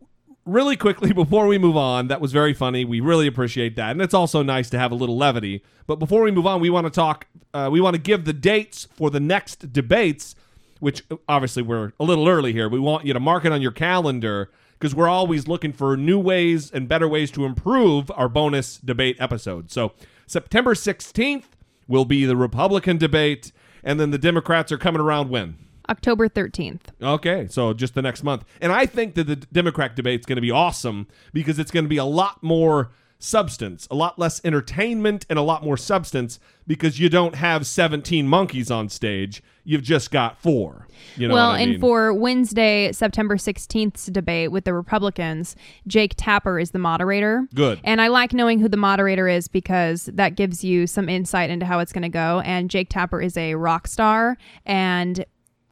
really 0.48 0.76
quickly 0.76 1.12
before 1.14 1.46
we 1.46 1.58
move 1.58 1.76
on, 1.76 2.08
that 2.08 2.20
was 2.20 2.32
very 2.32 2.54
funny. 2.54 2.84
We 2.84 3.00
really 3.00 3.26
appreciate 3.26 3.76
that, 3.76 3.92
and 3.92 4.02
it's 4.02 4.14
also 4.14 4.42
nice 4.42 4.70
to 4.70 4.78
have 4.78 4.92
a 4.92 4.94
little 4.94 5.16
levity. 5.16 5.62
But 5.86 5.96
before 5.96 6.22
we 6.22 6.30
move 6.30 6.46
on, 6.46 6.60
we 6.60 6.70
want 6.70 6.86
to 6.86 6.90
talk. 6.90 7.26
Uh, 7.54 7.68
we 7.72 7.80
want 7.80 7.94
to 7.94 8.02
give 8.02 8.24
the 8.24 8.32
dates 8.32 8.86
for 8.94 9.10
the 9.10 9.20
next 9.20 9.72
debates, 9.72 10.34
which 10.80 11.04
obviously 11.28 11.62
we're 11.62 11.92
a 11.98 12.04
little 12.04 12.28
early 12.28 12.52
here. 12.52 12.68
We 12.68 12.78
want 12.78 13.06
you 13.06 13.12
to 13.12 13.20
mark 13.20 13.44
it 13.44 13.52
on 13.52 13.62
your 13.62 13.72
calendar 13.72 14.50
because 14.78 14.94
we're 14.94 15.08
always 15.08 15.48
looking 15.48 15.72
for 15.72 15.96
new 15.96 16.18
ways 16.18 16.70
and 16.70 16.88
better 16.88 17.08
ways 17.08 17.30
to 17.32 17.44
improve 17.44 18.10
our 18.12 18.28
bonus 18.28 18.78
debate 18.78 19.16
episode. 19.18 19.70
So 19.70 19.92
September 20.26 20.74
sixteenth 20.74 21.56
will 21.86 22.04
be 22.04 22.24
the 22.24 22.36
Republican 22.36 22.98
debate, 22.98 23.50
and 23.82 23.98
then 23.98 24.10
the 24.10 24.18
Democrats 24.18 24.70
are 24.70 24.78
coming 24.78 25.00
around 25.00 25.30
when. 25.30 25.56
October 25.88 26.28
13th. 26.28 26.82
Okay, 27.00 27.46
so 27.48 27.72
just 27.72 27.94
the 27.94 28.02
next 28.02 28.22
month. 28.22 28.44
And 28.60 28.72
I 28.72 28.84
think 28.84 29.14
that 29.14 29.24
the 29.24 29.36
Democrat 29.36 29.96
debate's 29.96 30.26
going 30.26 30.36
to 30.36 30.42
be 30.42 30.50
awesome 30.50 31.06
because 31.32 31.58
it's 31.58 31.70
going 31.70 31.86
to 31.86 31.88
be 31.88 31.96
a 31.96 32.04
lot 32.04 32.42
more 32.42 32.90
substance, 33.18 33.88
a 33.90 33.94
lot 33.94 34.18
less 34.18 34.40
entertainment, 34.44 35.26
and 35.28 35.38
a 35.38 35.42
lot 35.42 35.64
more 35.64 35.76
substance 35.76 36.38
because 36.66 37.00
you 37.00 37.08
don't 37.08 37.34
have 37.34 37.66
17 37.66 38.28
monkeys 38.28 38.70
on 38.70 38.88
stage. 38.88 39.42
You've 39.64 39.82
just 39.82 40.10
got 40.10 40.40
four. 40.40 40.86
You 41.16 41.28
know 41.28 41.34
well, 41.34 41.50
what 41.50 41.58
I 41.58 41.62
and 41.62 41.70
mean? 41.72 41.80
for 41.80 42.14
Wednesday, 42.14 42.92
September 42.92 43.36
16th's 43.36 44.06
debate 44.06 44.52
with 44.52 44.64
the 44.64 44.72
Republicans, 44.72 45.56
Jake 45.86 46.14
Tapper 46.16 46.58
is 46.58 46.70
the 46.70 46.78
moderator. 46.78 47.46
Good. 47.54 47.80
And 47.84 48.00
I 48.00 48.08
like 48.08 48.32
knowing 48.32 48.60
who 48.60 48.68
the 48.68 48.76
moderator 48.76 49.28
is 49.28 49.48
because 49.48 50.08
that 50.12 50.36
gives 50.36 50.62
you 50.62 50.86
some 50.86 51.08
insight 51.08 51.50
into 51.50 51.66
how 51.66 51.80
it's 51.80 51.92
going 51.92 52.02
to 52.02 52.08
go. 52.08 52.40
And 52.44 52.70
Jake 52.70 52.88
Tapper 52.88 53.20
is 53.20 53.36
a 53.36 53.56
rock 53.56 53.86
star 53.88 54.38
and 54.64 55.24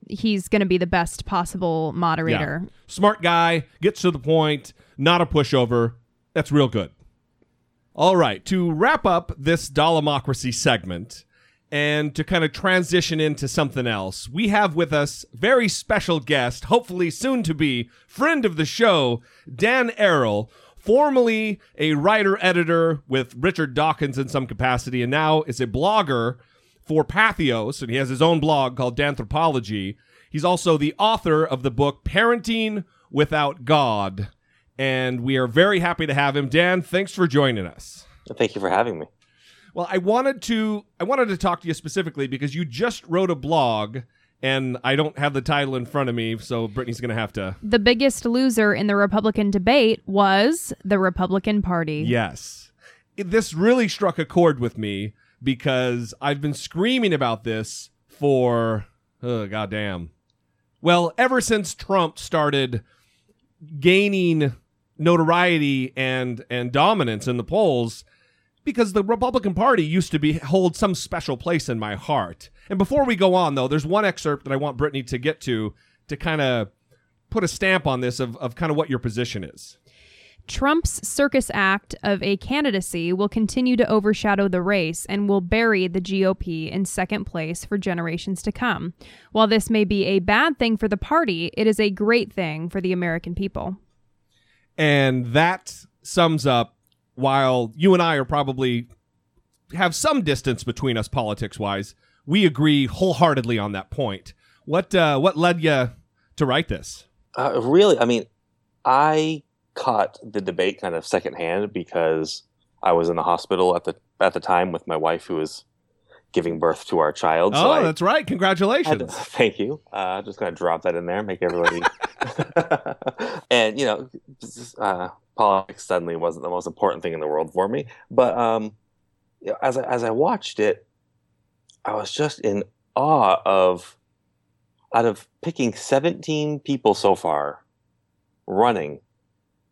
he's 0.08 0.48
going 0.48 0.60
to 0.60 0.66
be 0.66 0.78
the 0.78 0.86
best 0.86 1.24
possible 1.24 1.92
moderator. 1.92 2.62
Yeah. 2.62 2.70
Smart 2.86 3.22
guy, 3.22 3.66
gets 3.80 4.00
to 4.02 4.10
the 4.10 4.18
point, 4.18 4.72
not 4.98 5.20
a 5.20 5.26
pushover. 5.26 5.94
That's 6.32 6.52
real 6.52 6.68
good. 6.68 6.90
All 7.98 8.14
right, 8.14 8.44
to 8.44 8.70
wrap 8.70 9.06
up 9.06 9.32
this 9.38 9.70
Dollemocracy 9.70 10.52
segment 10.52 11.24
and 11.72 12.14
to 12.14 12.24
kind 12.24 12.44
of 12.44 12.52
transition 12.52 13.20
into 13.20 13.48
something 13.48 13.86
else, 13.86 14.28
we 14.28 14.48
have 14.48 14.76
with 14.76 14.92
us 14.92 15.24
very 15.32 15.66
special 15.66 16.20
guest, 16.20 16.66
hopefully 16.66 17.10
soon 17.10 17.42
to 17.44 17.54
be 17.54 17.88
friend 18.06 18.44
of 18.44 18.56
the 18.56 18.66
show, 18.66 19.22
Dan 19.52 19.88
Arel, 19.98 20.50
formerly 20.76 21.58
a 21.78 21.94
writer 21.94 22.38
editor 22.42 23.00
with 23.08 23.34
Richard 23.34 23.72
Dawkins 23.72 24.18
in 24.18 24.28
some 24.28 24.46
capacity, 24.46 25.00
and 25.00 25.10
now 25.10 25.40
is 25.44 25.58
a 25.58 25.66
blogger 25.66 26.36
for 26.82 27.02
Patheos, 27.02 27.80
and 27.80 27.90
he 27.90 27.96
has 27.96 28.10
his 28.10 28.20
own 28.20 28.40
blog 28.40 28.76
called 28.76 28.98
Danthropology. 28.98 29.96
He's 30.28 30.44
also 30.44 30.76
the 30.76 30.94
author 30.98 31.46
of 31.46 31.62
the 31.62 31.70
book 31.70 32.04
Parenting 32.04 32.84
Without 33.10 33.64
God, 33.64 34.28
and 34.78 35.20
we 35.20 35.36
are 35.36 35.46
very 35.46 35.80
happy 35.80 36.06
to 36.06 36.14
have 36.14 36.36
him. 36.36 36.48
Dan, 36.48 36.82
thanks 36.82 37.12
for 37.12 37.26
joining 37.26 37.66
us. 37.66 38.06
Thank 38.36 38.54
you 38.54 38.60
for 38.60 38.68
having 38.70 38.98
me. 38.98 39.06
Well, 39.74 39.86
I 39.90 39.98
wanted 39.98 40.42
to 40.42 40.84
I 40.98 41.04
wanted 41.04 41.28
to 41.28 41.36
talk 41.36 41.60
to 41.60 41.68
you 41.68 41.74
specifically 41.74 42.26
because 42.26 42.54
you 42.54 42.64
just 42.64 43.04
wrote 43.06 43.30
a 43.30 43.34
blog 43.34 43.98
and 44.42 44.76
I 44.84 44.96
don't 44.96 45.18
have 45.18 45.32
the 45.32 45.40
title 45.42 45.76
in 45.76 45.86
front 45.86 46.08
of 46.08 46.14
me, 46.14 46.36
so 46.38 46.68
Brittany's 46.68 47.00
going 47.00 47.08
to 47.08 47.14
have 47.14 47.32
to 47.34 47.56
The 47.62 47.78
biggest 47.78 48.24
loser 48.24 48.74
in 48.74 48.86
the 48.86 48.96
Republican 48.96 49.50
debate 49.50 50.02
was 50.06 50.72
the 50.84 50.98
Republican 50.98 51.62
Party. 51.62 52.04
Yes. 52.06 52.70
It- 53.16 53.30
this 53.30 53.54
really 53.54 53.88
struck 53.88 54.18
a 54.18 54.24
chord 54.24 54.60
with 54.60 54.76
me 54.76 55.14
because 55.42 56.12
I've 56.20 56.40
been 56.40 56.54
screaming 56.54 57.12
about 57.12 57.44
this 57.44 57.90
for 58.08 58.86
oh 59.22 59.46
goddamn. 59.46 60.10
Well, 60.80 61.12
ever 61.18 61.40
since 61.40 61.74
Trump 61.74 62.18
started 62.18 62.82
gaining 63.80 64.54
notoriety 64.98 65.92
and 65.96 66.44
and 66.50 66.72
dominance 66.72 67.28
in 67.28 67.36
the 67.36 67.44
polls 67.44 68.04
because 68.64 68.92
the 68.92 69.04
Republican 69.04 69.54
Party 69.54 69.84
used 69.84 70.10
to 70.12 70.18
be 70.18 70.34
hold 70.34 70.76
some 70.76 70.94
special 70.94 71.36
place 71.36 71.68
in 71.68 71.78
my 71.78 71.94
heart. 71.94 72.50
And 72.68 72.78
before 72.78 73.04
we 73.04 73.16
go 73.16 73.34
on 73.34 73.54
though, 73.54 73.68
there's 73.68 73.86
one 73.86 74.04
excerpt 74.04 74.44
that 74.44 74.52
I 74.52 74.56
want 74.56 74.76
Brittany 74.76 75.02
to 75.04 75.18
get 75.18 75.40
to 75.42 75.74
to 76.08 76.16
kind 76.16 76.40
of 76.40 76.70
put 77.30 77.44
a 77.44 77.48
stamp 77.48 77.86
on 77.86 78.00
this 78.00 78.20
of, 78.20 78.36
of 78.36 78.54
kind 78.54 78.70
of 78.70 78.76
what 78.76 78.90
your 78.90 78.98
position 78.98 79.44
is. 79.44 79.78
Trump's 80.46 81.06
circus 81.06 81.50
act 81.52 81.96
of 82.04 82.22
a 82.22 82.36
candidacy 82.36 83.12
will 83.12 83.28
continue 83.28 83.76
to 83.76 83.88
overshadow 83.90 84.46
the 84.46 84.62
race 84.62 85.04
and 85.06 85.28
will 85.28 85.40
bury 85.40 85.88
the 85.88 86.00
GOP 86.00 86.70
in 86.70 86.84
second 86.84 87.24
place 87.24 87.64
for 87.64 87.76
generations 87.76 88.42
to 88.42 88.52
come. 88.52 88.94
While 89.32 89.48
this 89.48 89.70
may 89.70 89.84
be 89.84 90.04
a 90.04 90.20
bad 90.20 90.58
thing 90.58 90.76
for 90.76 90.86
the 90.86 90.96
party, 90.96 91.50
it 91.56 91.66
is 91.66 91.80
a 91.80 91.90
great 91.90 92.32
thing 92.32 92.68
for 92.68 92.80
the 92.80 92.92
American 92.92 93.34
people. 93.34 93.76
And 94.78 95.32
that 95.32 95.86
sums 96.02 96.46
up 96.46 96.76
while 97.14 97.72
you 97.74 97.94
and 97.94 98.02
I 98.02 98.16
are 98.16 98.24
probably 98.24 98.88
have 99.74 99.94
some 99.94 100.22
distance 100.22 100.62
between 100.64 100.96
us 100.96 101.08
politics 101.08 101.58
wise, 101.58 101.94
we 102.24 102.46
agree 102.46 102.86
wholeheartedly 102.86 103.58
on 103.58 103.72
that 103.72 103.90
point. 103.90 104.34
What 104.64 104.94
uh, 104.94 105.18
what 105.18 105.36
led 105.36 105.62
you 105.62 105.90
to 106.36 106.46
write 106.46 106.68
this? 106.68 107.06
Uh, 107.36 107.60
really, 107.62 107.98
I 107.98 108.04
mean, 108.04 108.24
I 108.84 109.42
caught 109.74 110.18
the 110.22 110.40
debate 110.40 110.80
kind 110.80 110.94
of 110.94 111.06
secondhand 111.06 111.72
because 111.72 112.42
I 112.82 112.92
was 112.92 113.08
in 113.08 113.16
the 113.16 113.22
hospital 113.22 113.76
at 113.76 113.84
the 113.84 113.96
at 114.20 114.32
the 114.32 114.40
time 114.40 114.72
with 114.72 114.86
my 114.86 114.96
wife 114.96 115.26
who 115.26 115.36
was 115.36 115.64
giving 116.36 116.58
birth 116.58 116.86
to 116.86 116.98
our 116.98 117.12
child. 117.12 117.54
oh, 117.56 117.70
I 117.70 117.82
that's 117.82 118.02
right. 118.02 118.18
had 118.18 118.26
to- 118.26 118.30
Congratulations. 118.30 119.14
thank 119.16 119.58
you. 119.58 119.80
Uh, 119.90 120.20
just 120.20 120.38
gonna 120.38 120.52
drop 120.52 120.82
that 120.82 120.94
in 120.94 121.06
there, 121.06 121.22
make 121.22 121.42
everybody. 121.42 121.80
and 123.50 123.80
you 123.80 123.86
know, 123.86 124.10
uh, 124.76 125.08
politics 125.34 125.82
suddenly 125.86 126.14
wasn't 126.14 126.42
the 126.42 126.50
most 126.50 126.66
important 126.66 127.02
thing 127.02 127.14
in 127.14 127.20
the 127.20 127.26
world 127.26 127.54
for 127.54 127.66
me. 127.66 127.86
But 128.10 128.36
um, 128.36 128.72
as 129.62 129.78
I, 129.78 129.82
as 129.90 130.04
I 130.04 130.10
watched 130.10 130.60
it, 130.60 130.86
I 131.86 131.94
was 131.94 132.12
just 132.12 132.40
in 132.40 132.64
awe 132.94 133.40
of 133.46 133.96
out 134.94 135.06
of 135.06 135.26
picking 135.40 135.72
17 135.72 136.60
people 136.60 136.92
so 136.92 137.14
far 137.14 137.64
running, 138.46 139.00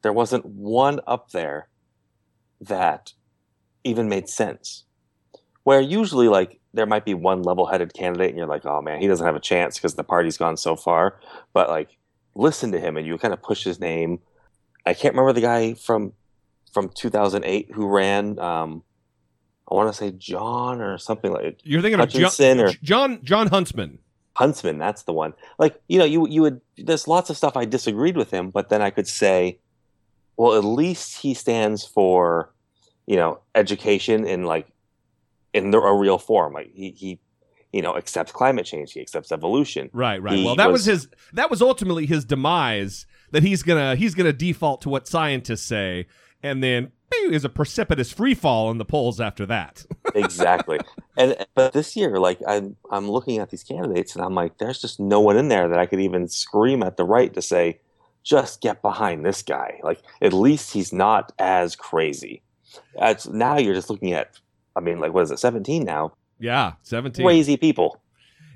there 0.00 0.14
wasn't 0.14 0.46
one 0.46 1.00
up 1.06 1.30
there 1.32 1.68
that 2.62 3.12
even 3.84 4.08
made 4.08 4.30
sense. 4.30 4.83
Where 5.64 5.80
usually, 5.80 6.28
like, 6.28 6.60
there 6.72 6.86
might 6.86 7.04
be 7.04 7.14
one 7.14 7.42
level 7.42 7.66
headed 7.66 7.94
candidate, 7.94 8.28
and 8.28 8.38
you're 8.38 8.46
like, 8.46 8.64
oh 8.66 8.82
man, 8.82 9.00
he 9.00 9.06
doesn't 9.06 9.24
have 9.24 9.36
a 9.36 9.40
chance 9.40 9.78
because 9.78 9.94
the 9.94 10.04
party's 10.04 10.36
gone 10.36 10.56
so 10.56 10.76
far. 10.76 11.18
But, 11.52 11.68
like, 11.68 11.96
listen 12.34 12.72
to 12.72 12.80
him 12.80 12.96
and 12.96 13.06
you 13.06 13.16
kind 13.18 13.34
of 13.34 13.42
push 13.42 13.64
his 13.64 13.80
name. 13.80 14.20
I 14.86 14.94
can't 14.94 15.14
remember 15.14 15.32
the 15.32 15.40
guy 15.40 15.74
from 15.74 16.12
from 16.72 16.90
2008 16.90 17.70
who 17.72 17.86
ran. 17.86 18.38
Um, 18.38 18.82
I 19.70 19.74
want 19.74 19.90
to 19.90 19.96
say 19.96 20.10
John 20.10 20.80
or 20.80 20.98
something 20.98 21.32
like. 21.32 21.60
You're 21.62 21.80
thinking 21.80 22.00
of 22.00 22.08
John, 22.10 22.22
Hutchinson 22.22 22.60
or 22.60 22.72
John 22.82 23.20
Jon 23.24 23.46
Huntsman. 23.48 23.98
Huntsman, 24.36 24.78
that's 24.78 25.04
the 25.04 25.12
one. 25.12 25.32
Like 25.58 25.80
you 25.88 25.98
know, 25.98 26.04
you 26.04 26.28
you 26.28 26.42
would. 26.42 26.60
There's 26.76 27.08
lots 27.08 27.30
of 27.30 27.36
stuff 27.36 27.56
I 27.56 27.64
disagreed 27.64 28.16
with 28.16 28.30
him, 28.30 28.50
but 28.50 28.68
then 28.68 28.82
I 28.82 28.90
could 28.90 29.08
say, 29.08 29.58
well, 30.36 30.54
at 30.54 30.64
least 30.64 31.18
he 31.18 31.32
stands 31.32 31.86
for, 31.86 32.52
you 33.06 33.16
know, 33.16 33.40
education 33.54 34.26
and 34.26 34.44
like, 34.44 34.66
in 35.54 35.70
the, 35.70 35.78
a 35.78 35.96
real 35.96 36.18
form. 36.18 36.52
Like 36.52 36.70
he 36.74 36.90
he, 36.90 37.20
you 37.72 37.80
know, 37.80 37.96
accepts 37.96 38.32
climate 38.32 38.66
change. 38.66 38.92
He 38.92 39.00
accepts 39.00 39.32
evolution. 39.32 39.88
Right, 39.92 40.22
right. 40.22 40.36
He 40.36 40.44
well, 40.44 40.56
that 40.56 40.70
was, 40.70 40.84
his. 40.84 41.08
That 41.32 41.48
was 41.48 41.62
ultimately 41.62 42.04
his 42.04 42.24
demise. 42.24 43.06
That 43.30 43.42
he's 43.42 43.62
gonna 43.62 43.96
he's 43.96 44.14
gonna 44.14 44.32
default 44.32 44.82
to 44.82 44.88
what 44.88 45.08
scientists 45.08 45.64
say, 45.64 46.06
and 46.42 46.62
then 46.62 46.92
is 47.30 47.44
a 47.44 47.48
precipitous 47.48 48.12
free 48.12 48.34
fall 48.34 48.70
in 48.70 48.78
the 48.78 48.84
polls 48.84 49.20
after 49.20 49.46
that. 49.46 49.86
exactly. 50.14 50.78
And 51.16 51.36
but 51.54 51.72
this 51.72 51.96
year, 51.96 52.18
like 52.18 52.38
I'm 52.46 52.76
I'm 52.90 53.10
looking 53.10 53.38
at 53.38 53.50
these 53.50 53.62
candidates 53.62 54.14
and 54.14 54.24
I'm 54.24 54.34
like, 54.34 54.58
there's 54.58 54.80
just 54.80 55.00
no 55.00 55.20
one 55.20 55.36
in 55.36 55.48
there 55.48 55.68
that 55.68 55.78
I 55.78 55.86
could 55.86 56.00
even 56.00 56.28
scream 56.28 56.82
at 56.82 56.96
the 56.96 57.04
right 57.04 57.32
to 57.34 57.42
say, 57.42 57.80
just 58.22 58.60
get 58.60 58.82
behind 58.82 59.24
this 59.24 59.42
guy. 59.42 59.80
Like 59.82 60.00
at 60.20 60.32
least 60.32 60.72
he's 60.72 60.92
not 60.92 61.32
as 61.38 61.76
crazy. 61.76 62.42
As 62.98 63.28
now 63.28 63.58
you're 63.58 63.74
just 63.74 63.90
looking 63.90 64.12
at 64.12 64.40
I 64.76 64.80
mean, 64.80 64.98
like 64.98 65.12
what 65.12 65.22
is 65.22 65.30
it, 65.30 65.38
seventeen 65.38 65.84
now? 65.84 66.12
Yeah, 66.38 66.72
seventeen. 66.82 67.24
Crazy 67.24 67.56
people. 67.56 68.00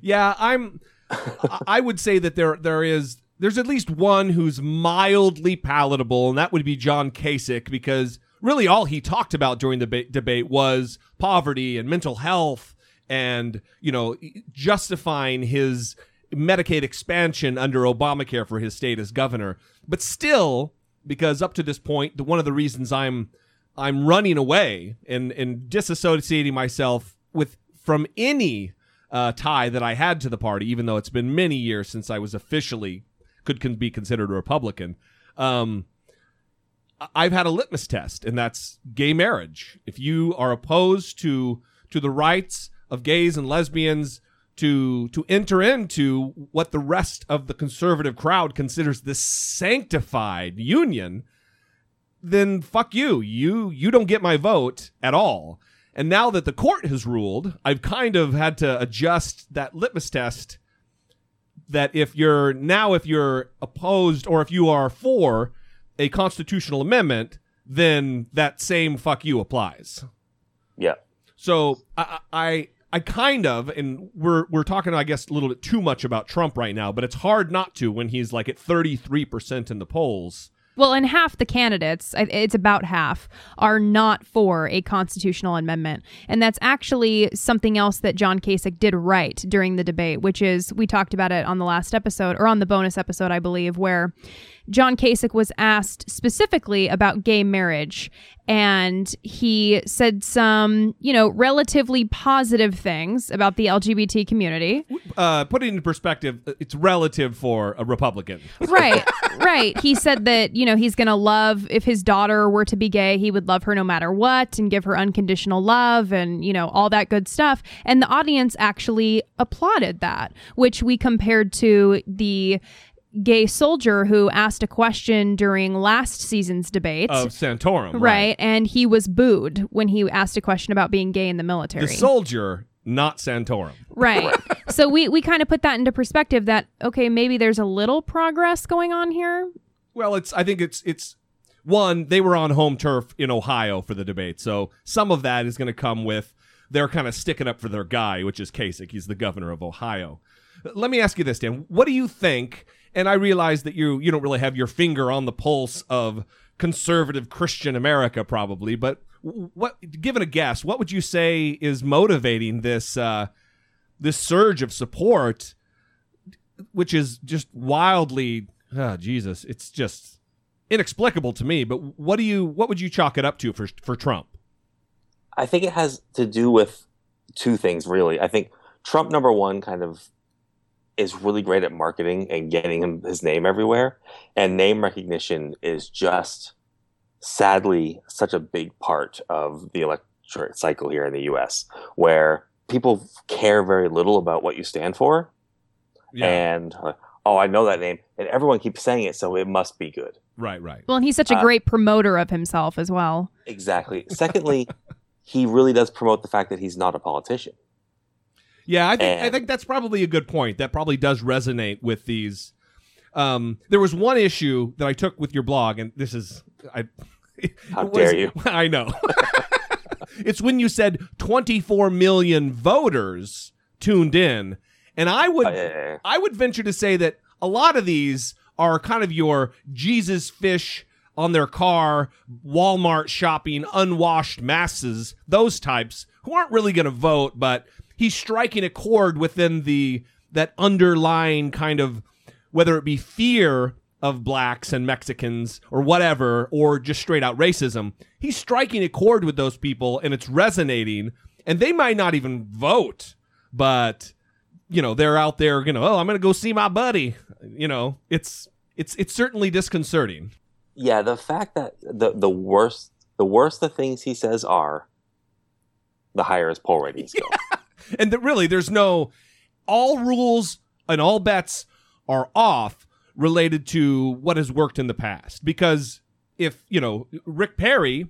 Yeah, 0.01 0.35
I'm 0.39 0.81
I 1.67 1.81
would 1.81 2.01
say 2.01 2.19
that 2.19 2.37
there 2.37 2.57
there 2.57 2.83
is 2.83 3.19
there's 3.39 3.59
at 3.59 3.67
least 3.67 3.91
one 3.91 4.31
who's 4.31 4.61
mildly 4.61 5.57
palatable, 5.57 6.29
and 6.29 6.39
that 6.39 6.53
would 6.53 6.65
be 6.65 6.77
John 6.77 7.11
Kasich, 7.11 7.71
because 7.71 8.19
really 8.43 8.67
all 8.67 8.85
he 8.85 9.01
talked 9.01 9.35
about 9.35 9.59
during 9.59 9.79
the 9.79 9.87
ba- 9.87 10.05
debate 10.05 10.49
was 10.49 10.99
poverty 11.19 11.79
and 11.79 11.89
mental 11.89 12.17
health 12.17 12.75
and, 13.09 13.63
you 13.81 13.91
know, 13.91 14.17
justifying 14.53 15.45
his 15.45 15.97
Medicaid 16.33 16.83
expansion 16.83 17.57
under 17.57 17.81
Obamacare 17.83 18.47
for 18.47 18.61
his 18.61 18.75
state 18.75 18.99
as 18.99 19.13
governor. 19.13 19.59
But 19.87 20.03
still, 20.03 20.75
because 21.07 21.41
up 21.41 21.55
to 21.55 21.63
this 21.63 21.79
point, 21.79 22.17
the, 22.17 22.23
point, 22.23 22.29
one 22.29 22.39
of 22.39 22.45
the 22.45 22.53
reasons 22.53 22.93
I'm 22.93 23.31
I'm 23.79 24.07
running 24.07 24.37
away 24.37 24.97
and, 25.07 25.33
and 25.33 25.71
disassociating 25.71 26.53
myself 26.53 27.17
with 27.33 27.57
from 27.83 28.07
any 28.17 28.73
uh, 29.11 29.33
tie 29.33 29.69
that 29.69 29.83
I 29.83 29.95
had 29.95 30.21
to 30.23 30.29
the 30.29 30.37
party, 30.37 30.71
even 30.71 30.87
though 30.87 30.97
it's 30.97 31.09
been 31.09 31.35
many 31.35 31.57
years 31.57 31.89
since 31.89 32.11
I 32.11 32.19
was 32.19 32.35
officially 32.35 33.05
could 33.45 33.61
can 33.61 33.77
be 33.77 33.91
considered 33.91 34.31
a 34.31 34.35
Republican. 34.35 34.97
Um, 35.37 35.87
I've 37.15 37.33
had 37.33 37.47
a 37.47 37.51
litmus 37.51 37.87
test, 37.87 38.25
and 38.25 38.37
that's 38.37 38.79
gay 38.95 39.15
marriage. 39.15 39.79
If 39.87 39.99
you 39.99 40.35
are 40.37 40.53
opposed 40.53 41.19
to 41.21 41.63
to 41.91 42.01
the 42.01 42.11
rights 42.11 42.71
of 42.91 43.03
gays 43.03 43.37
and 43.37 43.49
lesbians 43.49 44.21
to 44.57 45.09
to 45.09 45.25
enter 45.29 45.63
into 45.63 46.49
what 46.51 46.73
the 46.73 46.79
rest 46.79 47.25
of 47.29 47.47
the 47.47 47.55
conservative 47.55 48.17
crowd 48.17 48.55
considers 48.55 49.03
this 49.03 49.21
sanctified 49.21 50.59
union, 50.59 51.23
then 52.23 52.61
fuck 52.63 52.95
you. 52.95 53.21
You 53.21 53.71
you 53.71 53.91
don't 53.91 54.07
get 54.07 54.23
my 54.23 54.37
vote 54.37 54.91
at 55.03 55.15
all. 55.15 55.61
And 55.95 56.09
now 56.09 56.31
that 56.31 56.45
the 56.45 56.53
court 56.53 56.87
has 56.87 57.07
ruled, 57.07 57.59
I've 57.65 57.83
kind 57.83 58.15
of 58.15 58.33
had 58.33 58.57
to 58.59 58.81
adjust 58.81 59.53
that 59.53 59.75
litmus 59.75 60.11
test 60.11 60.59
that 61.69 61.95
if 61.95 62.17
you're 62.17 62.53
now 62.53 62.95
if 62.95 63.07
you're 63.07 63.51
opposed 63.61 64.27
or 64.27 64.41
if 64.41 64.51
you 64.51 64.69
are 64.69 64.89
for 64.89 65.53
a 65.99 66.09
constitutional 66.09 66.81
amendment, 66.81 67.39
then 67.67 68.27
that 68.33 68.61
same 68.61 68.97
fuck 68.97 69.25
you 69.25 69.41
applies. 69.41 70.05
Yeah. 70.77 70.95
So 71.37 71.83
I, 71.97 72.19
I 72.33 72.69
I 72.93 73.01
kind 73.01 73.45
of, 73.45 73.69
and 73.69 74.09
we're 74.15 74.47
we're 74.51 74.63
talking, 74.63 74.95
I 74.95 75.05
guess, 75.05 75.29
a 75.29 75.35
little 75.35 75.49
bit 75.51 75.61
too 75.61 75.83
much 75.83 76.05
about 76.05 76.27
Trump 76.27 76.57
right 76.57 76.75
now, 76.75 76.91
but 76.91 77.05
it's 77.05 77.17
hard 77.17 77.53
not 77.53 77.75
to 77.77 77.93
when 77.93 78.09
he's 78.09 78.33
like 78.33 78.49
at 78.49 78.59
thirty 78.59 78.97
three 78.97 79.25
percent 79.25 79.71
in 79.71 79.79
the 79.79 79.87
polls. 79.87 80.51
Well, 80.79 80.95
and 80.95 81.05
half 81.05 81.37
the 81.37 81.45
candidates, 81.45 82.15
it's 82.17 82.55
about 82.55 82.85
half, 82.85 83.29
are 83.59 83.81
not 83.81 84.25
for 84.25 84.69
a 84.69 84.81
constitutional 84.81 85.57
amendment. 85.57 86.05
And 86.29 86.41
that's 86.41 86.57
actually 86.63 87.31
something 87.35 87.77
else 87.77 87.99
that 87.99 88.15
John 88.15 88.39
Kasich 88.39 88.79
did 88.79 88.95
right 88.95 89.45
during 89.49 89.75
the 89.75 89.83
debate, 89.83 90.23
which 90.23 90.41
is 90.41 90.73
we 90.73 90.87
talked 90.87 91.13
about 91.13 91.33
it 91.33 91.45
on 91.47 91.59
the 91.59 91.65
last 91.65 91.97
episode, 91.97 92.37
or 92.39 92.47
on 92.47 92.61
the 92.61 92.67
bonus 92.67 92.97
episode, 92.97 93.33
I 93.33 93.41
believe, 93.41 93.77
where 93.77 94.15
John 94.71 94.97
Kasich 94.97 95.35
was 95.35 95.53
asked 95.59 96.11
specifically 96.11 96.89
about 96.89 97.25
gay 97.25 97.45
marriage, 97.45 98.11
and 98.49 99.15
he 99.23 99.83
said 99.85 100.25
some, 100.25 100.95
you 101.01 101.13
know, 101.13 101.29
relatively 101.29 102.07
positive 102.07 102.75
things 102.75 103.31
about 103.31 103.57
the 103.57 103.67
LGBT 103.67 104.27
community. 104.27 104.87
Uh, 105.19 105.45
put 105.45 105.63
it 105.63 105.69
in 105.69 105.83
perspective, 105.83 106.41
it's 106.59 106.75
relative 106.75 107.37
for 107.37 107.75
a 107.79 107.85
Republican. 107.85 108.41
Right, 108.61 109.07
right. 109.39 109.79
He 109.81 109.95
said 109.95 110.25
that, 110.25 110.57
you 110.57 110.65
know, 110.65 110.77
he's 110.77 110.95
going 110.95 111.09
to 111.09 111.15
love, 111.15 111.67
if 111.71 111.85
his 111.85 112.03
daughter 112.03 112.49
were 112.49 112.65
to 112.65 112.77
be 112.77 112.89
gay, 112.89 113.19
he 113.19 113.31
would 113.31 113.49
love 113.49 113.65
her 113.65 113.75
no 113.75 113.85
matter 113.85 114.11
what 114.11 114.59
and 114.59 114.71
give 114.71 114.85
her 114.85 114.97
unconditional 114.97 115.63
love 115.63 116.11
and, 116.11 116.43
you 116.43 116.55
know, 116.55 116.69
all 116.69 116.89
that 116.89 117.11
good 117.11 117.29
stuff. 117.29 117.63
And 117.85 118.01
the 118.01 118.07
audience 118.07 118.57
actually 118.59 119.23
applauded 119.39 120.01
that, 120.01 120.33
which 120.55 120.83
we 120.83 120.97
compared 120.97 121.53
to 121.55 122.03
the 122.07 122.61
gay 123.23 123.47
soldier 123.47 124.05
who 124.05 124.31
asked 124.31 124.63
a 124.63 124.67
question 124.67 125.37
during 125.37 125.75
last 125.75 126.21
season's 126.21 126.71
debate 126.71 127.11
of 127.11 127.29
Santorum, 127.29 127.95
right. 127.95 128.01
right? 128.01 128.37
And 128.39 128.67
he 128.67 128.87
was 128.87 129.09
booed 129.09 129.67
when 129.71 129.89
he 129.89 130.09
asked 130.11 130.37
a 130.37 130.41
question 130.41 130.73
about 130.73 130.91
being 130.91 131.13
gay 131.13 131.29
in 131.29 131.37
the 131.37 131.43
military. 131.43 131.87
The 131.87 131.93
soldier, 131.93 132.67
not 132.85 133.19
Santorum. 133.19 133.73
Right. 133.91 134.35
so 134.69 134.89
we 134.89 135.09
we 135.09 135.21
kind 135.21 135.43
of 135.43 135.49
put 135.49 135.63
that 135.63 135.79
into 135.79 135.93
perspective 135.93 136.47
that 136.47 136.67
okay, 136.83 137.09
maybe 137.09 137.39
there's 137.39 137.59
a 137.59 137.65
little 137.65 138.03
progress 138.03 138.67
going 138.67 138.93
on 138.93 139.11
here. 139.11 139.51
Well, 139.95 140.15
it's 140.15 140.33
I 140.33 140.45
think 140.45 140.61
it's 140.61 140.83
it's 140.85 141.17
one 141.65 142.07
they 142.07 142.21
were 142.21 142.37
on 142.37 142.51
home 142.51 142.77
turf 142.77 143.15
in 143.19 143.31
Ohio 143.31 143.83
for 143.83 143.95
the 143.95 144.05
debate. 144.05 144.41
So 144.41 144.71
some 144.85 145.11
of 145.11 145.23
that 145.23 145.47
is 145.47 145.59
going 145.59 145.67
to 145.67 145.73
come 145.73 146.05
with 146.05 146.33
they're 146.71 146.89
kind 146.89 147.09
of 147.09 147.15
sticking 147.15 147.49
up 147.49 147.61
for 147.61 147.69
their 147.69 147.85
guy, 147.85 148.23
which 148.23 148.41
is 148.41 148.51
Kasich. 148.51 148.93
He's 148.93 149.07
the 149.07 149.15
governor 149.15 149.51
of 149.51 149.63
Ohio. 149.63 150.21
Let 150.75 150.91
me 150.91 151.01
ask 151.01 151.19
you 151.19 151.25
this, 151.25 151.39
Dan. 151.39 151.65
What 151.69 151.87
do 151.87 151.93
you 151.93 152.09
think 152.09 152.67
and 152.95 153.09
I 153.09 153.15
realize 153.15 153.63
that 153.63 153.75
you 153.75 154.01
you 154.01 154.11
don't 154.11 154.23
really 154.23 154.39
have 154.39 154.57
your 154.57 154.67
finger 154.67 155.11
on 155.11 155.25
the 155.25 155.33
pulse 155.33 155.83
of 155.83 156.25
conservative 156.59 157.29
Christian 157.29 157.77
America, 157.77 158.25
probably. 158.25 158.75
But 158.75 159.03
what, 159.23 159.77
given 160.01 160.23
a 160.23 160.27
guess, 160.27 160.65
what 160.65 160.79
would 160.79 160.91
you 160.91 161.01
say 161.01 161.59
is 161.61 161.83
motivating 161.85 162.63
this 162.63 162.97
uh, 162.97 163.29
this 164.01 164.17
surge 164.17 164.63
of 164.63 164.73
support, 164.73 165.55
which 166.73 166.95
is 166.95 167.19
just 167.19 167.49
wildly, 167.53 168.49
oh, 168.77 168.97
Jesus, 168.97 169.45
it's 169.45 169.71
just 169.71 170.19
inexplicable 170.71 171.33
to 171.35 171.45
me. 171.45 171.65
But 171.65 171.99
what 171.99 172.17
do 172.17 172.23
you 172.23 172.45
what 172.45 172.69
would 172.69 172.81
you 172.81 172.89
chalk 172.89 173.19
it 173.19 173.25
up 173.25 173.39
to 173.39 173.53
for 173.53 173.69
for 173.83 173.97
Trump? 173.97 174.27
I 175.39 175.47
think 175.47 175.63
it 175.65 175.73
has 175.73 176.03
to 176.15 176.27
do 176.27 176.51
with 176.51 176.85
two 177.35 177.57
things, 177.57 177.87
really. 177.87 178.21
I 178.21 178.27
think 178.27 178.51
Trump, 178.83 179.11
number 179.11 179.33
one, 179.33 179.61
kind 179.61 179.83
of 179.83 180.09
is 180.97 181.15
really 181.15 181.43
great 181.43 181.63
at 181.63 181.73
marketing 181.73 182.31
and 182.31 182.51
getting 182.51 182.83
him 182.83 183.03
his 183.03 183.23
name 183.23 183.47
everywhere. 183.47 183.99
And 184.35 184.57
name 184.57 184.83
recognition 184.83 185.55
is 185.63 185.89
just 185.89 186.55
sadly 187.21 188.01
such 188.09 188.35
a 188.35 188.41
big 188.41 188.77
part 188.81 189.21
of 189.29 189.71
the 189.73 189.83
electorate 189.83 190.59
cycle 190.59 190.89
here 190.89 191.05
in 191.05 191.13
the 191.13 191.23
US, 191.23 191.67
where 191.95 192.47
people 192.69 193.09
care 193.29 193.63
very 193.63 193.89
little 193.89 194.19
about 194.19 194.43
what 194.43 194.57
you 194.57 194.65
stand 194.65 194.97
for. 194.97 195.31
Yeah. 196.13 196.27
And 196.27 196.75
uh, 196.83 196.95
oh, 197.25 197.39
I 197.39 197.47
know 197.47 197.65
that 197.67 197.79
name, 197.79 198.01
and 198.19 198.27
everyone 198.29 198.59
keeps 198.59 198.83
saying 198.83 199.05
it, 199.05 199.15
so 199.15 199.37
it 199.37 199.47
must 199.47 199.79
be 199.79 199.91
good. 199.91 200.19
Right, 200.37 200.61
right. 200.61 200.83
Well, 200.89 200.97
and 200.97 201.05
he's 201.05 201.17
such 201.17 201.31
a 201.31 201.37
uh, 201.37 201.43
great 201.43 201.65
promoter 201.65 202.17
of 202.17 202.31
himself 202.31 202.79
as 202.79 202.91
well. 202.91 203.31
Exactly. 203.47 204.07
Secondly, 204.09 204.67
he 205.29 205.45
really 205.45 205.75
does 205.75 205.91
promote 205.91 206.23
the 206.23 206.29
fact 206.29 206.49
that 206.49 206.59
he's 206.59 206.79
not 206.79 206.95
a 206.95 206.99
politician. 206.99 207.53
Yeah, 208.65 208.89
I 208.89 208.97
think 208.97 209.03
and, 209.03 209.27
I 209.27 209.31
think 209.31 209.47
that's 209.47 209.63
probably 209.63 210.03
a 210.03 210.07
good 210.07 210.27
point. 210.27 210.57
That 210.57 210.73
probably 210.73 210.97
does 210.97 211.21
resonate 211.21 211.83
with 211.83 212.07
these. 212.07 212.55
Um, 213.13 213.59
there 213.69 213.79
was 213.79 213.95
one 213.95 214.17
issue 214.17 214.73
that 214.79 214.89
I 214.89 214.95
took 214.95 215.21
with 215.21 215.35
your 215.35 215.43
blog, 215.43 215.79
and 215.79 215.93
this 215.97 216.15
is 216.15 216.43
I. 216.75 216.85
How 217.73 217.85
was, 217.85 217.93
dare 217.93 218.17
you? 218.17 218.33
I 218.47 218.69
know. 218.69 218.91
it's 220.19 220.41
when 220.41 220.61
you 220.61 220.69
said 220.71 220.99
24 221.19 221.91
million 221.91 222.51
voters 222.51 223.53
tuned 223.81 224.15
in, 224.15 224.57
and 224.97 225.11
I 225.11 225.29
would 225.29 225.47
uh, 225.47 225.99
I 226.07 226.17
would 226.17 226.35
venture 226.35 226.63
to 226.63 226.73
say 226.73 226.97
that 226.97 227.19
a 227.43 227.47
lot 227.47 227.77
of 227.77 227.85
these 227.85 228.35
are 228.59 228.79
kind 228.79 229.05
of 229.05 229.13
your 229.13 229.53
Jesus 229.75 230.31
fish 230.31 230.87
on 231.19 231.33
their 231.33 231.49
car, 231.49 232.11
Walmart 232.47 233.09
shopping, 233.09 233.65
unwashed 233.75 234.41
masses, 234.41 235.17
those 235.27 235.59
types 235.59 236.07
who 236.23 236.33
aren't 236.33 236.53
really 236.53 236.73
going 236.73 236.85
to 236.85 236.93
vote, 236.93 237.33
but 237.35 237.67
he's 237.97 238.15
striking 238.15 238.63
a 238.63 238.71
chord 238.71 239.19
within 239.19 239.65
the 239.65 240.05
that 240.31 240.55
underlying 240.57 241.51
kind 241.51 241.81
of 241.81 242.03
whether 242.53 242.79
it 242.79 242.85
be 242.85 242.97
fear 242.97 243.75
of 244.01 244.23
blacks 244.23 244.73
and 244.73 244.87
Mexicans 244.87 245.61
or 245.73 245.83
whatever, 245.83 246.49
or 246.53 246.79
just 246.79 247.01
straight 247.01 247.25
out 247.25 247.37
racism, 247.37 247.95
he's 248.21 248.37
striking 248.37 248.85
a 248.85 248.89
chord 248.89 249.25
with 249.25 249.35
those 249.35 249.57
people 249.57 249.99
and 249.99 250.15
it's 250.15 250.29
resonating. 250.29 251.11
And 251.45 251.59
they 251.59 251.73
might 251.73 251.97
not 251.97 252.15
even 252.15 252.47
vote, 252.53 253.17
but 253.53 254.13
you 254.71 254.83
know 254.83 254.95
they're 254.95 255.19
out 255.19 255.39
there. 255.39 255.67
You 255.67 255.73
know, 255.73 255.83
oh, 255.83 255.97
I'm 255.97 256.07
going 256.07 256.15
to 256.15 256.23
go 256.23 256.33
see 256.33 256.53
my 256.53 256.69
buddy. 256.69 257.17
You 257.43 257.67
know, 257.67 257.99
it's 258.09 258.47
it's 258.77 258.95
it's 258.95 259.13
certainly 259.13 259.51
disconcerting. 259.51 260.31
Yeah, 260.81 261.03
the 261.03 261.17
fact 261.17 261.57
that 261.57 261.75
the 261.83 262.13
the 262.15 262.31
worst 262.31 262.93
the 263.17 263.25
worse 263.25 263.59
the 263.59 263.69
things 263.69 264.03
he 264.03 264.15
says 264.15 264.45
are, 264.45 264.89
the 266.15 266.23
higher 266.23 266.49
his 266.49 266.61
poll 266.61 266.81
ratings 266.81 267.13
go. 267.13 267.27
and 267.99 268.13
that 268.13 268.21
really 268.21 268.47
there's 268.47 268.71
no 268.71 269.11
all 269.67 269.99
rules 269.99 270.59
and 270.89 271.01
all 271.01 271.19
bets 271.19 271.67
are 272.09 272.31
off 272.33 272.87
related 273.17 273.67
to 273.67 274.11
what 274.21 274.37
has 274.37 274.53
worked 274.53 274.79
in 274.79 274.87
the 274.87 274.95
past 274.95 275.45
because 275.45 276.01
if 276.39 276.65
you 276.69 276.81
know 276.81 277.09
rick 277.27 277.57
perry 277.57 278.07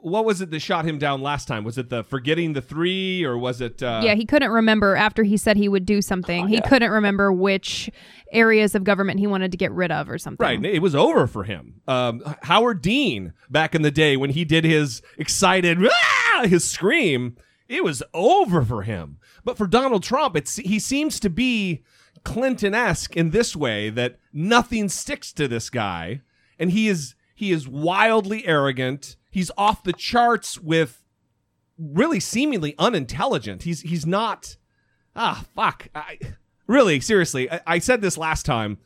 what 0.00 0.24
was 0.24 0.40
it 0.40 0.50
that 0.50 0.60
shot 0.60 0.84
him 0.84 0.98
down 0.98 1.20
last 1.20 1.46
time 1.46 1.64
was 1.64 1.76
it 1.76 1.90
the 1.90 2.02
forgetting 2.04 2.52
the 2.54 2.62
three 2.62 3.24
or 3.24 3.36
was 3.36 3.60
it 3.60 3.82
uh, 3.82 4.00
yeah, 4.02 4.14
he 4.14 4.24
couldn't 4.24 4.50
remember 4.50 4.96
after 4.96 5.22
he 5.22 5.36
said 5.36 5.56
he 5.56 5.68
would 5.68 5.84
do 5.84 6.00
something. 6.00 6.48
he 6.48 6.54
yeah. 6.54 6.60
couldn't 6.60 6.90
remember 6.90 7.32
which 7.32 7.90
areas 8.32 8.74
of 8.74 8.84
government 8.84 9.20
he 9.20 9.26
wanted 9.26 9.50
to 9.50 9.58
get 9.58 9.70
rid 9.72 9.92
of 9.92 10.08
or 10.08 10.18
something. 10.18 10.44
Right, 10.44 10.64
it 10.64 10.80
was 10.80 10.94
over 10.94 11.26
for 11.26 11.44
him. 11.44 11.80
Um, 11.86 12.22
Howard 12.42 12.80
Dean, 12.82 13.34
back 13.50 13.74
in 13.74 13.82
the 13.82 13.90
day 13.90 14.16
when 14.16 14.30
he 14.30 14.44
did 14.44 14.64
his 14.64 15.02
excited, 15.18 15.78
"Ah!" 15.86 16.44
his 16.46 16.68
scream, 16.68 17.36
it 17.68 17.84
was 17.84 18.02
over 18.14 18.64
for 18.64 18.82
him. 18.82 19.18
But 19.44 19.58
for 19.58 19.66
Donald 19.66 20.02
Trump, 20.02 20.36
it's 20.36 20.56
he 20.56 20.78
seems 20.78 21.20
to 21.20 21.30
be 21.30 21.82
Clinton-esque 22.24 23.16
in 23.16 23.30
this 23.30 23.56
way 23.56 23.90
that 23.90 24.18
nothing 24.32 24.88
sticks 24.88 25.32
to 25.34 25.48
this 25.48 25.70
guy, 25.70 26.22
and 26.58 26.70
he 26.70 26.88
is 26.88 27.14
he 27.34 27.50
is 27.50 27.68
wildly 27.68 28.46
arrogant. 28.46 29.16
He's 29.32 29.50
off 29.56 29.82
the 29.82 29.94
charts 29.94 30.60
with 30.60 31.02
really 31.78 32.20
seemingly 32.20 32.74
unintelligent. 32.78 33.62
He's 33.62 33.80
he's 33.80 34.06
not. 34.06 34.56
Ah, 35.16 35.44
fuck. 35.54 35.88
I, 35.94 36.18
really, 36.66 37.00
seriously, 37.00 37.50
I, 37.50 37.60
I 37.66 37.78
said 37.78 38.02
this 38.02 38.16
last 38.18 38.46
time 38.46 38.78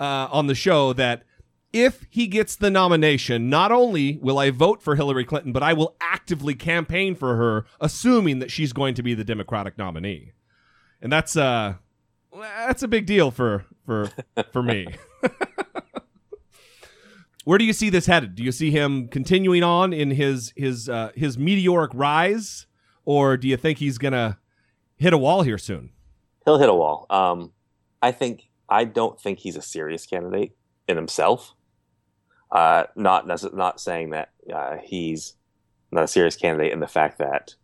uh, 0.00 0.28
on 0.30 0.46
the 0.46 0.54
show 0.54 0.92
that 0.94 1.24
if 1.72 2.06
he 2.08 2.28
gets 2.28 2.56
the 2.56 2.70
nomination, 2.70 3.50
not 3.50 3.72
only 3.72 4.18
will 4.22 4.38
I 4.38 4.50
vote 4.50 4.82
for 4.82 4.94
Hillary 4.94 5.24
Clinton, 5.24 5.52
but 5.52 5.62
I 5.62 5.72
will 5.72 5.96
actively 6.00 6.54
campaign 6.54 7.14
for 7.14 7.36
her, 7.36 7.66
assuming 7.80 8.38
that 8.38 8.50
she's 8.50 8.72
going 8.72 8.94
to 8.94 9.02
be 9.02 9.14
the 9.14 9.24
Democratic 9.24 9.76
nominee. 9.76 10.32
And 11.02 11.12
that's 11.12 11.36
uh 11.36 11.74
that's 12.32 12.84
a 12.84 12.88
big 12.88 13.06
deal 13.06 13.30
for 13.32 13.66
for 13.84 14.10
for 14.52 14.62
me. 14.62 14.86
Where 17.48 17.56
do 17.56 17.64
you 17.64 17.72
see 17.72 17.88
this 17.88 18.04
headed? 18.04 18.34
Do 18.34 18.42
you 18.42 18.52
see 18.52 18.70
him 18.70 19.08
continuing 19.08 19.62
on 19.62 19.94
in 19.94 20.10
his 20.10 20.52
his 20.54 20.86
uh, 20.86 21.12
his 21.14 21.38
meteoric 21.38 21.90
rise, 21.94 22.66
or 23.06 23.38
do 23.38 23.48
you 23.48 23.56
think 23.56 23.78
he's 23.78 23.96
gonna 23.96 24.38
hit 24.98 25.14
a 25.14 25.16
wall 25.16 25.40
here 25.40 25.56
soon? 25.56 25.88
He'll 26.44 26.58
hit 26.58 26.68
a 26.68 26.74
wall. 26.74 27.06
Um, 27.08 27.52
I 28.02 28.12
think 28.12 28.50
I 28.68 28.84
don't 28.84 29.18
think 29.18 29.38
he's 29.38 29.56
a 29.56 29.62
serious 29.62 30.04
candidate 30.04 30.58
in 30.88 30.96
himself. 30.96 31.54
Uh, 32.52 32.84
not 32.96 33.26
not 33.54 33.80
saying 33.80 34.10
that 34.10 34.28
uh, 34.54 34.76
he's 34.84 35.32
not 35.90 36.04
a 36.04 36.08
serious 36.08 36.36
candidate 36.36 36.74
in 36.74 36.80
the 36.80 36.86
fact 36.86 37.16
that 37.16 37.54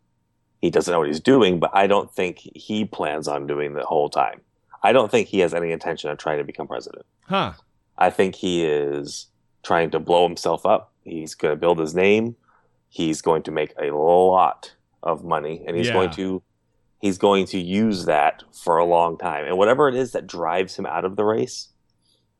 he 0.62 0.70
doesn't 0.70 0.92
know 0.92 1.00
what 1.00 1.08
he's 1.08 1.20
doing, 1.20 1.60
but 1.60 1.72
I 1.74 1.88
don't 1.88 2.10
think 2.10 2.38
he 2.38 2.86
plans 2.86 3.28
on 3.28 3.46
doing 3.46 3.74
the 3.74 3.84
whole 3.84 4.08
time. 4.08 4.40
I 4.82 4.92
don't 4.92 5.10
think 5.10 5.28
he 5.28 5.40
has 5.40 5.52
any 5.52 5.72
intention 5.72 6.08
of 6.08 6.16
trying 6.16 6.38
to 6.38 6.44
become 6.44 6.68
president. 6.68 7.04
Huh. 7.26 7.52
I 7.98 8.08
think 8.08 8.34
he 8.34 8.64
is 8.64 9.26
trying 9.64 9.90
to 9.90 9.98
blow 9.98 10.26
himself 10.26 10.64
up. 10.66 10.92
He's 11.02 11.34
going 11.34 11.52
to 11.52 11.56
build 11.60 11.78
his 11.78 11.94
name. 11.94 12.36
He's 12.88 13.20
going 13.22 13.42
to 13.44 13.50
make 13.50 13.74
a 13.80 13.90
lot 13.90 14.74
of 15.02 15.24
money, 15.24 15.64
and 15.66 15.76
he's 15.76 15.88
Yeah. 15.88 15.94
going 15.94 16.10
to 16.12 16.42
he's 17.00 17.18
going 17.18 17.44
to 17.44 17.58
use 17.58 18.06
that 18.06 18.42
for 18.62 18.78
a 18.78 18.84
long 18.84 19.18
time. 19.18 19.44
And 19.44 19.58
whatever 19.58 19.88
it 19.88 19.94
is 19.94 20.12
that 20.12 20.26
drives 20.26 20.76
him 20.76 20.86
out 20.86 21.04
of 21.04 21.16
the 21.16 21.24
race, 21.24 21.68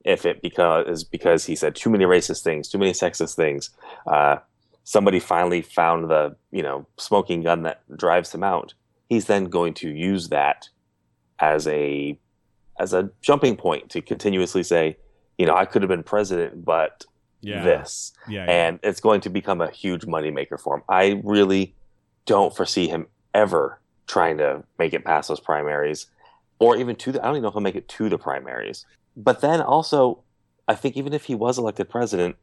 if 0.05 0.25
it 0.25 0.41
because 0.41 0.87
is 0.87 1.05
because 1.05 1.45
he 1.47 1.57
said 1.57 1.75
too 1.75 1.91
many 1.91 2.05
racist 2.05 2.43
things, 2.43 2.69
too 2.69 2.79
many 2.79 2.93
sexist 2.93 3.35
things, 3.35 3.71
uh, 4.07 4.37
somebody 4.85 5.19
finally 5.19 5.61
found 5.61 6.09
the 6.09 6.37
you 6.51 6.63
know 6.63 6.87
smoking 6.99 7.43
gun 7.43 7.63
that 7.63 7.83
drives 7.97 8.33
him 8.35 8.43
out. 8.45 8.75
He's 9.09 9.27
then 9.27 9.47
going 9.47 9.75
to 9.75 9.91
use 9.91 10.29
that 10.29 10.69
as 11.41 11.67
a 11.67 12.19
as 12.79 12.93
a 12.95 13.11
jumping 13.21 13.57
point 13.57 13.91
to 13.91 14.01
continuously 14.01 14.63
say, 14.63 14.97
you 15.37 15.47
know, 15.47 15.55
I 15.55 15.65
could 15.67 15.83
have 15.83 15.89
been 15.91 16.03
president, 16.03 16.65
but 16.65 17.05
Yeah. 17.45 17.63
this. 17.63 18.13
Yeah, 18.29 18.45
yeah. 18.45 18.51
And 18.51 18.81
it's 18.83 19.01
going 19.01 19.21
to 19.23 19.31
become 19.31 19.61
a 19.61 19.71
huge 19.71 20.03
moneymaker 20.03 20.59
for 20.59 20.77
him. 20.77 20.83
I 20.89 21.21
really 21.25 21.75
don't 22.27 22.55
foresee 22.55 22.89
him 22.89 23.07
ever 23.33 23.81
trying 24.07 24.39
to 24.39 24.65
make 24.79 24.93
it 24.95 25.05
past 25.05 25.29
those 25.29 25.41
primaries 25.41 26.07
or 26.59 26.77
even 26.77 26.97
to 26.97 27.13
the, 27.13 27.21
I 27.23 27.27
don't 27.27 27.35
even 27.35 27.43
know 27.43 27.49
if 27.49 27.55
he'll 27.55 27.61
make 27.61 27.75
it 27.75 27.89
to 27.89 28.09
the 28.09 28.19
primaries. 28.19 28.87
But 29.17 29.41
then 29.41 29.61
also, 29.61 30.23
I 30.69 30.75
think 30.75 30.97
even 30.97 31.13
if 31.13 31.25
he 31.25 31.35
was 31.35 31.59
elected 31.59 31.89
president, 31.89 32.37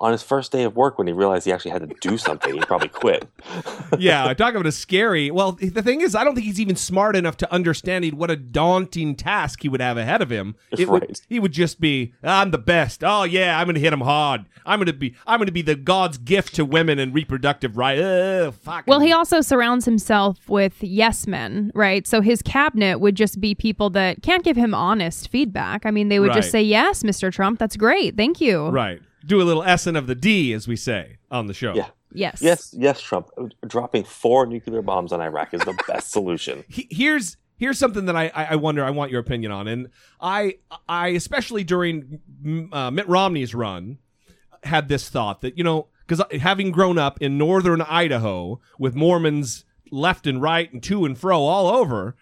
on 0.00 0.12
his 0.12 0.22
first 0.22 0.50
day 0.52 0.64
of 0.64 0.74
work 0.76 0.98
when 0.98 1.06
he 1.06 1.12
realized 1.12 1.46
he 1.46 1.52
actually 1.52 1.70
had 1.70 1.88
to 1.88 1.94
do 2.00 2.18
something, 2.18 2.52
he 2.54 2.60
probably 2.60 2.88
quit. 2.88 3.28
yeah, 3.98 4.32
talk 4.34 4.54
about 4.54 4.66
a 4.66 4.72
scary. 4.72 5.30
Well, 5.30 5.52
the 5.52 5.82
thing 5.82 6.00
is, 6.00 6.14
I 6.14 6.24
don't 6.24 6.34
think 6.34 6.46
he's 6.46 6.60
even 6.60 6.76
smart 6.76 7.14
enough 7.16 7.36
to 7.38 7.52
understanding 7.52 8.16
what 8.16 8.30
a 8.30 8.36
daunting 8.36 9.14
task 9.14 9.62
he 9.62 9.68
would 9.68 9.80
have 9.80 9.96
ahead 9.96 10.20
of 10.20 10.30
him. 10.30 10.56
It 10.72 10.88
would, 10.88 11.20
he 11.28 11.38
would 11.38 11.52
just 11.52 11.80
be, 11.80 12.12
"I'm 12.22 12.50
the 12.50 12.58
best. 12.58 13.02
Oh 13.04 13.22
yeah, 13.22 13.58
I'm 13.58 13.66
going 13.66 13.76
to 13.76 13.80
hit 13.80 13.92
him 13.92 14.00
hard. 14.00 14.46
I'm 14.66 14.78
going 14.78 14.86
to 14.86 14.92
be, 14.92 15.14
I'm 15.26 15.38
going 15.38 15.46
to 15.46 15.52
be 15.52 15.62
the 15.62 15.76
God's 15.76 16.18
gift 16.18 16.54
to 16.56 16.64
women 16.64 16.98
and 16.98 17.14
reproductive 17.14 17.76
right. 17.76 17.98
Uh, 17.98 18.50
fuck. 18.50 18.86
Well, 18.86 19.00
he 19.00 19.12
also 19.12 19.40
surrounds 19.42 19.84
himself 19.84 20.48
with 20.48 20.82
yes 20.82 21.26
men, 21.26 21.70
right? 21.74 22.06
So 22.06 22.20
his 22.20 22.42
cabinet 22.42 22.98
would 22.98 23.14
just 23.14 23.40
be 23.40 23.54
people 23.54 23.90
that 23.90 24.22
can't 24.22 24.42
give 24.42 24.56
him 24.56 24.74
honest 24.74 25.28
feedback. 25.28 25.86
I 25.86 25.90
mean, 25.90 26.08
they 26.08 26.18
would 26.18 26.30
Right. 26.30 26.36
just 26.36 26.50
say, 26.50 26.62
"Yes, 26.62 27.02
Mr. 27.02 27.32
Trump, 27.32 27.58
that's 27.58 27.76
great. 27.76 28.16
Thank 28.16 28.40
you." 28.40 28.68
right. 28.68 29.00
Do 29.24 29.40
a 29.40 29.44
little 29.44 29.62
S 29.62 29.86
and 29.86 29.96
of 29.96 30.06
the 30.06 30.14
D, 30.14 30.52
as 30.52 30.68
we 30.68 30.76
say 30.76 31.16
on 31.30 31.46
the 31.46 31.54
show. 31.54 31.74
Yeah. 31.74 31.88
Yes. 32.12 32.40
Yes, 32.42 32.74
yes, 32.76 33.00
Trump. 33.00 33.28
Dropping 33.66 34.04
four 34.04 34.46
nuclear 34.46 34.82
bombs 34.82 35.12
on 35.12 35.20
Iraq 35.20 35.52
is 35.54 35.62
the 35.62 35.76
best 35.88 36.12
solution. 36.12 36.62
he- 36.68 36.86
here's 36.90 37.36
here's 37.56 37.78
something 37.78 38.04
that 38.06 38.14
I, 38.16 38.30
I 38.34 38.44
I 38.44 38.54
wonder 38.56 38.84
I 38.84 38.90
want 38.90 39.10
your 39.10 39.20
opinion 39.20 39.50
on, 39.50 39.66
and 39.66 39.88
I 40.20 40.58
I 40.88 41.08
especially 41.08 41.64
during 41.64 42.20
mm, 42.44 42.72
uh, 42.72 42.90
Mitt 42.92 43.08
Romney's 43.08 43.54
run 43.54 43.98
had 44.62 44.88
this 44.88 45.08
thought 45.08 45.40
that 45.40 45.58
you 45.58 45.64
know 45.64 45.88
because 46.06 46.22
having 46.40 46.70
grown 46.70 46.98
up 46.98 47.20
in 47.20 47.36
northern 47.36 47.82
Idaho 47.82 48.60
with 48.78 48.94
Mormons 48.94 49.64
left 49.90 50.26
and 50.26 50.40
right 50.40 50.72
and 50.72 50.82
to 50.84 51.04
and 51.04 51.18
fro 51.18 51.40
all 51.42 51.66
over, 51.66 52.14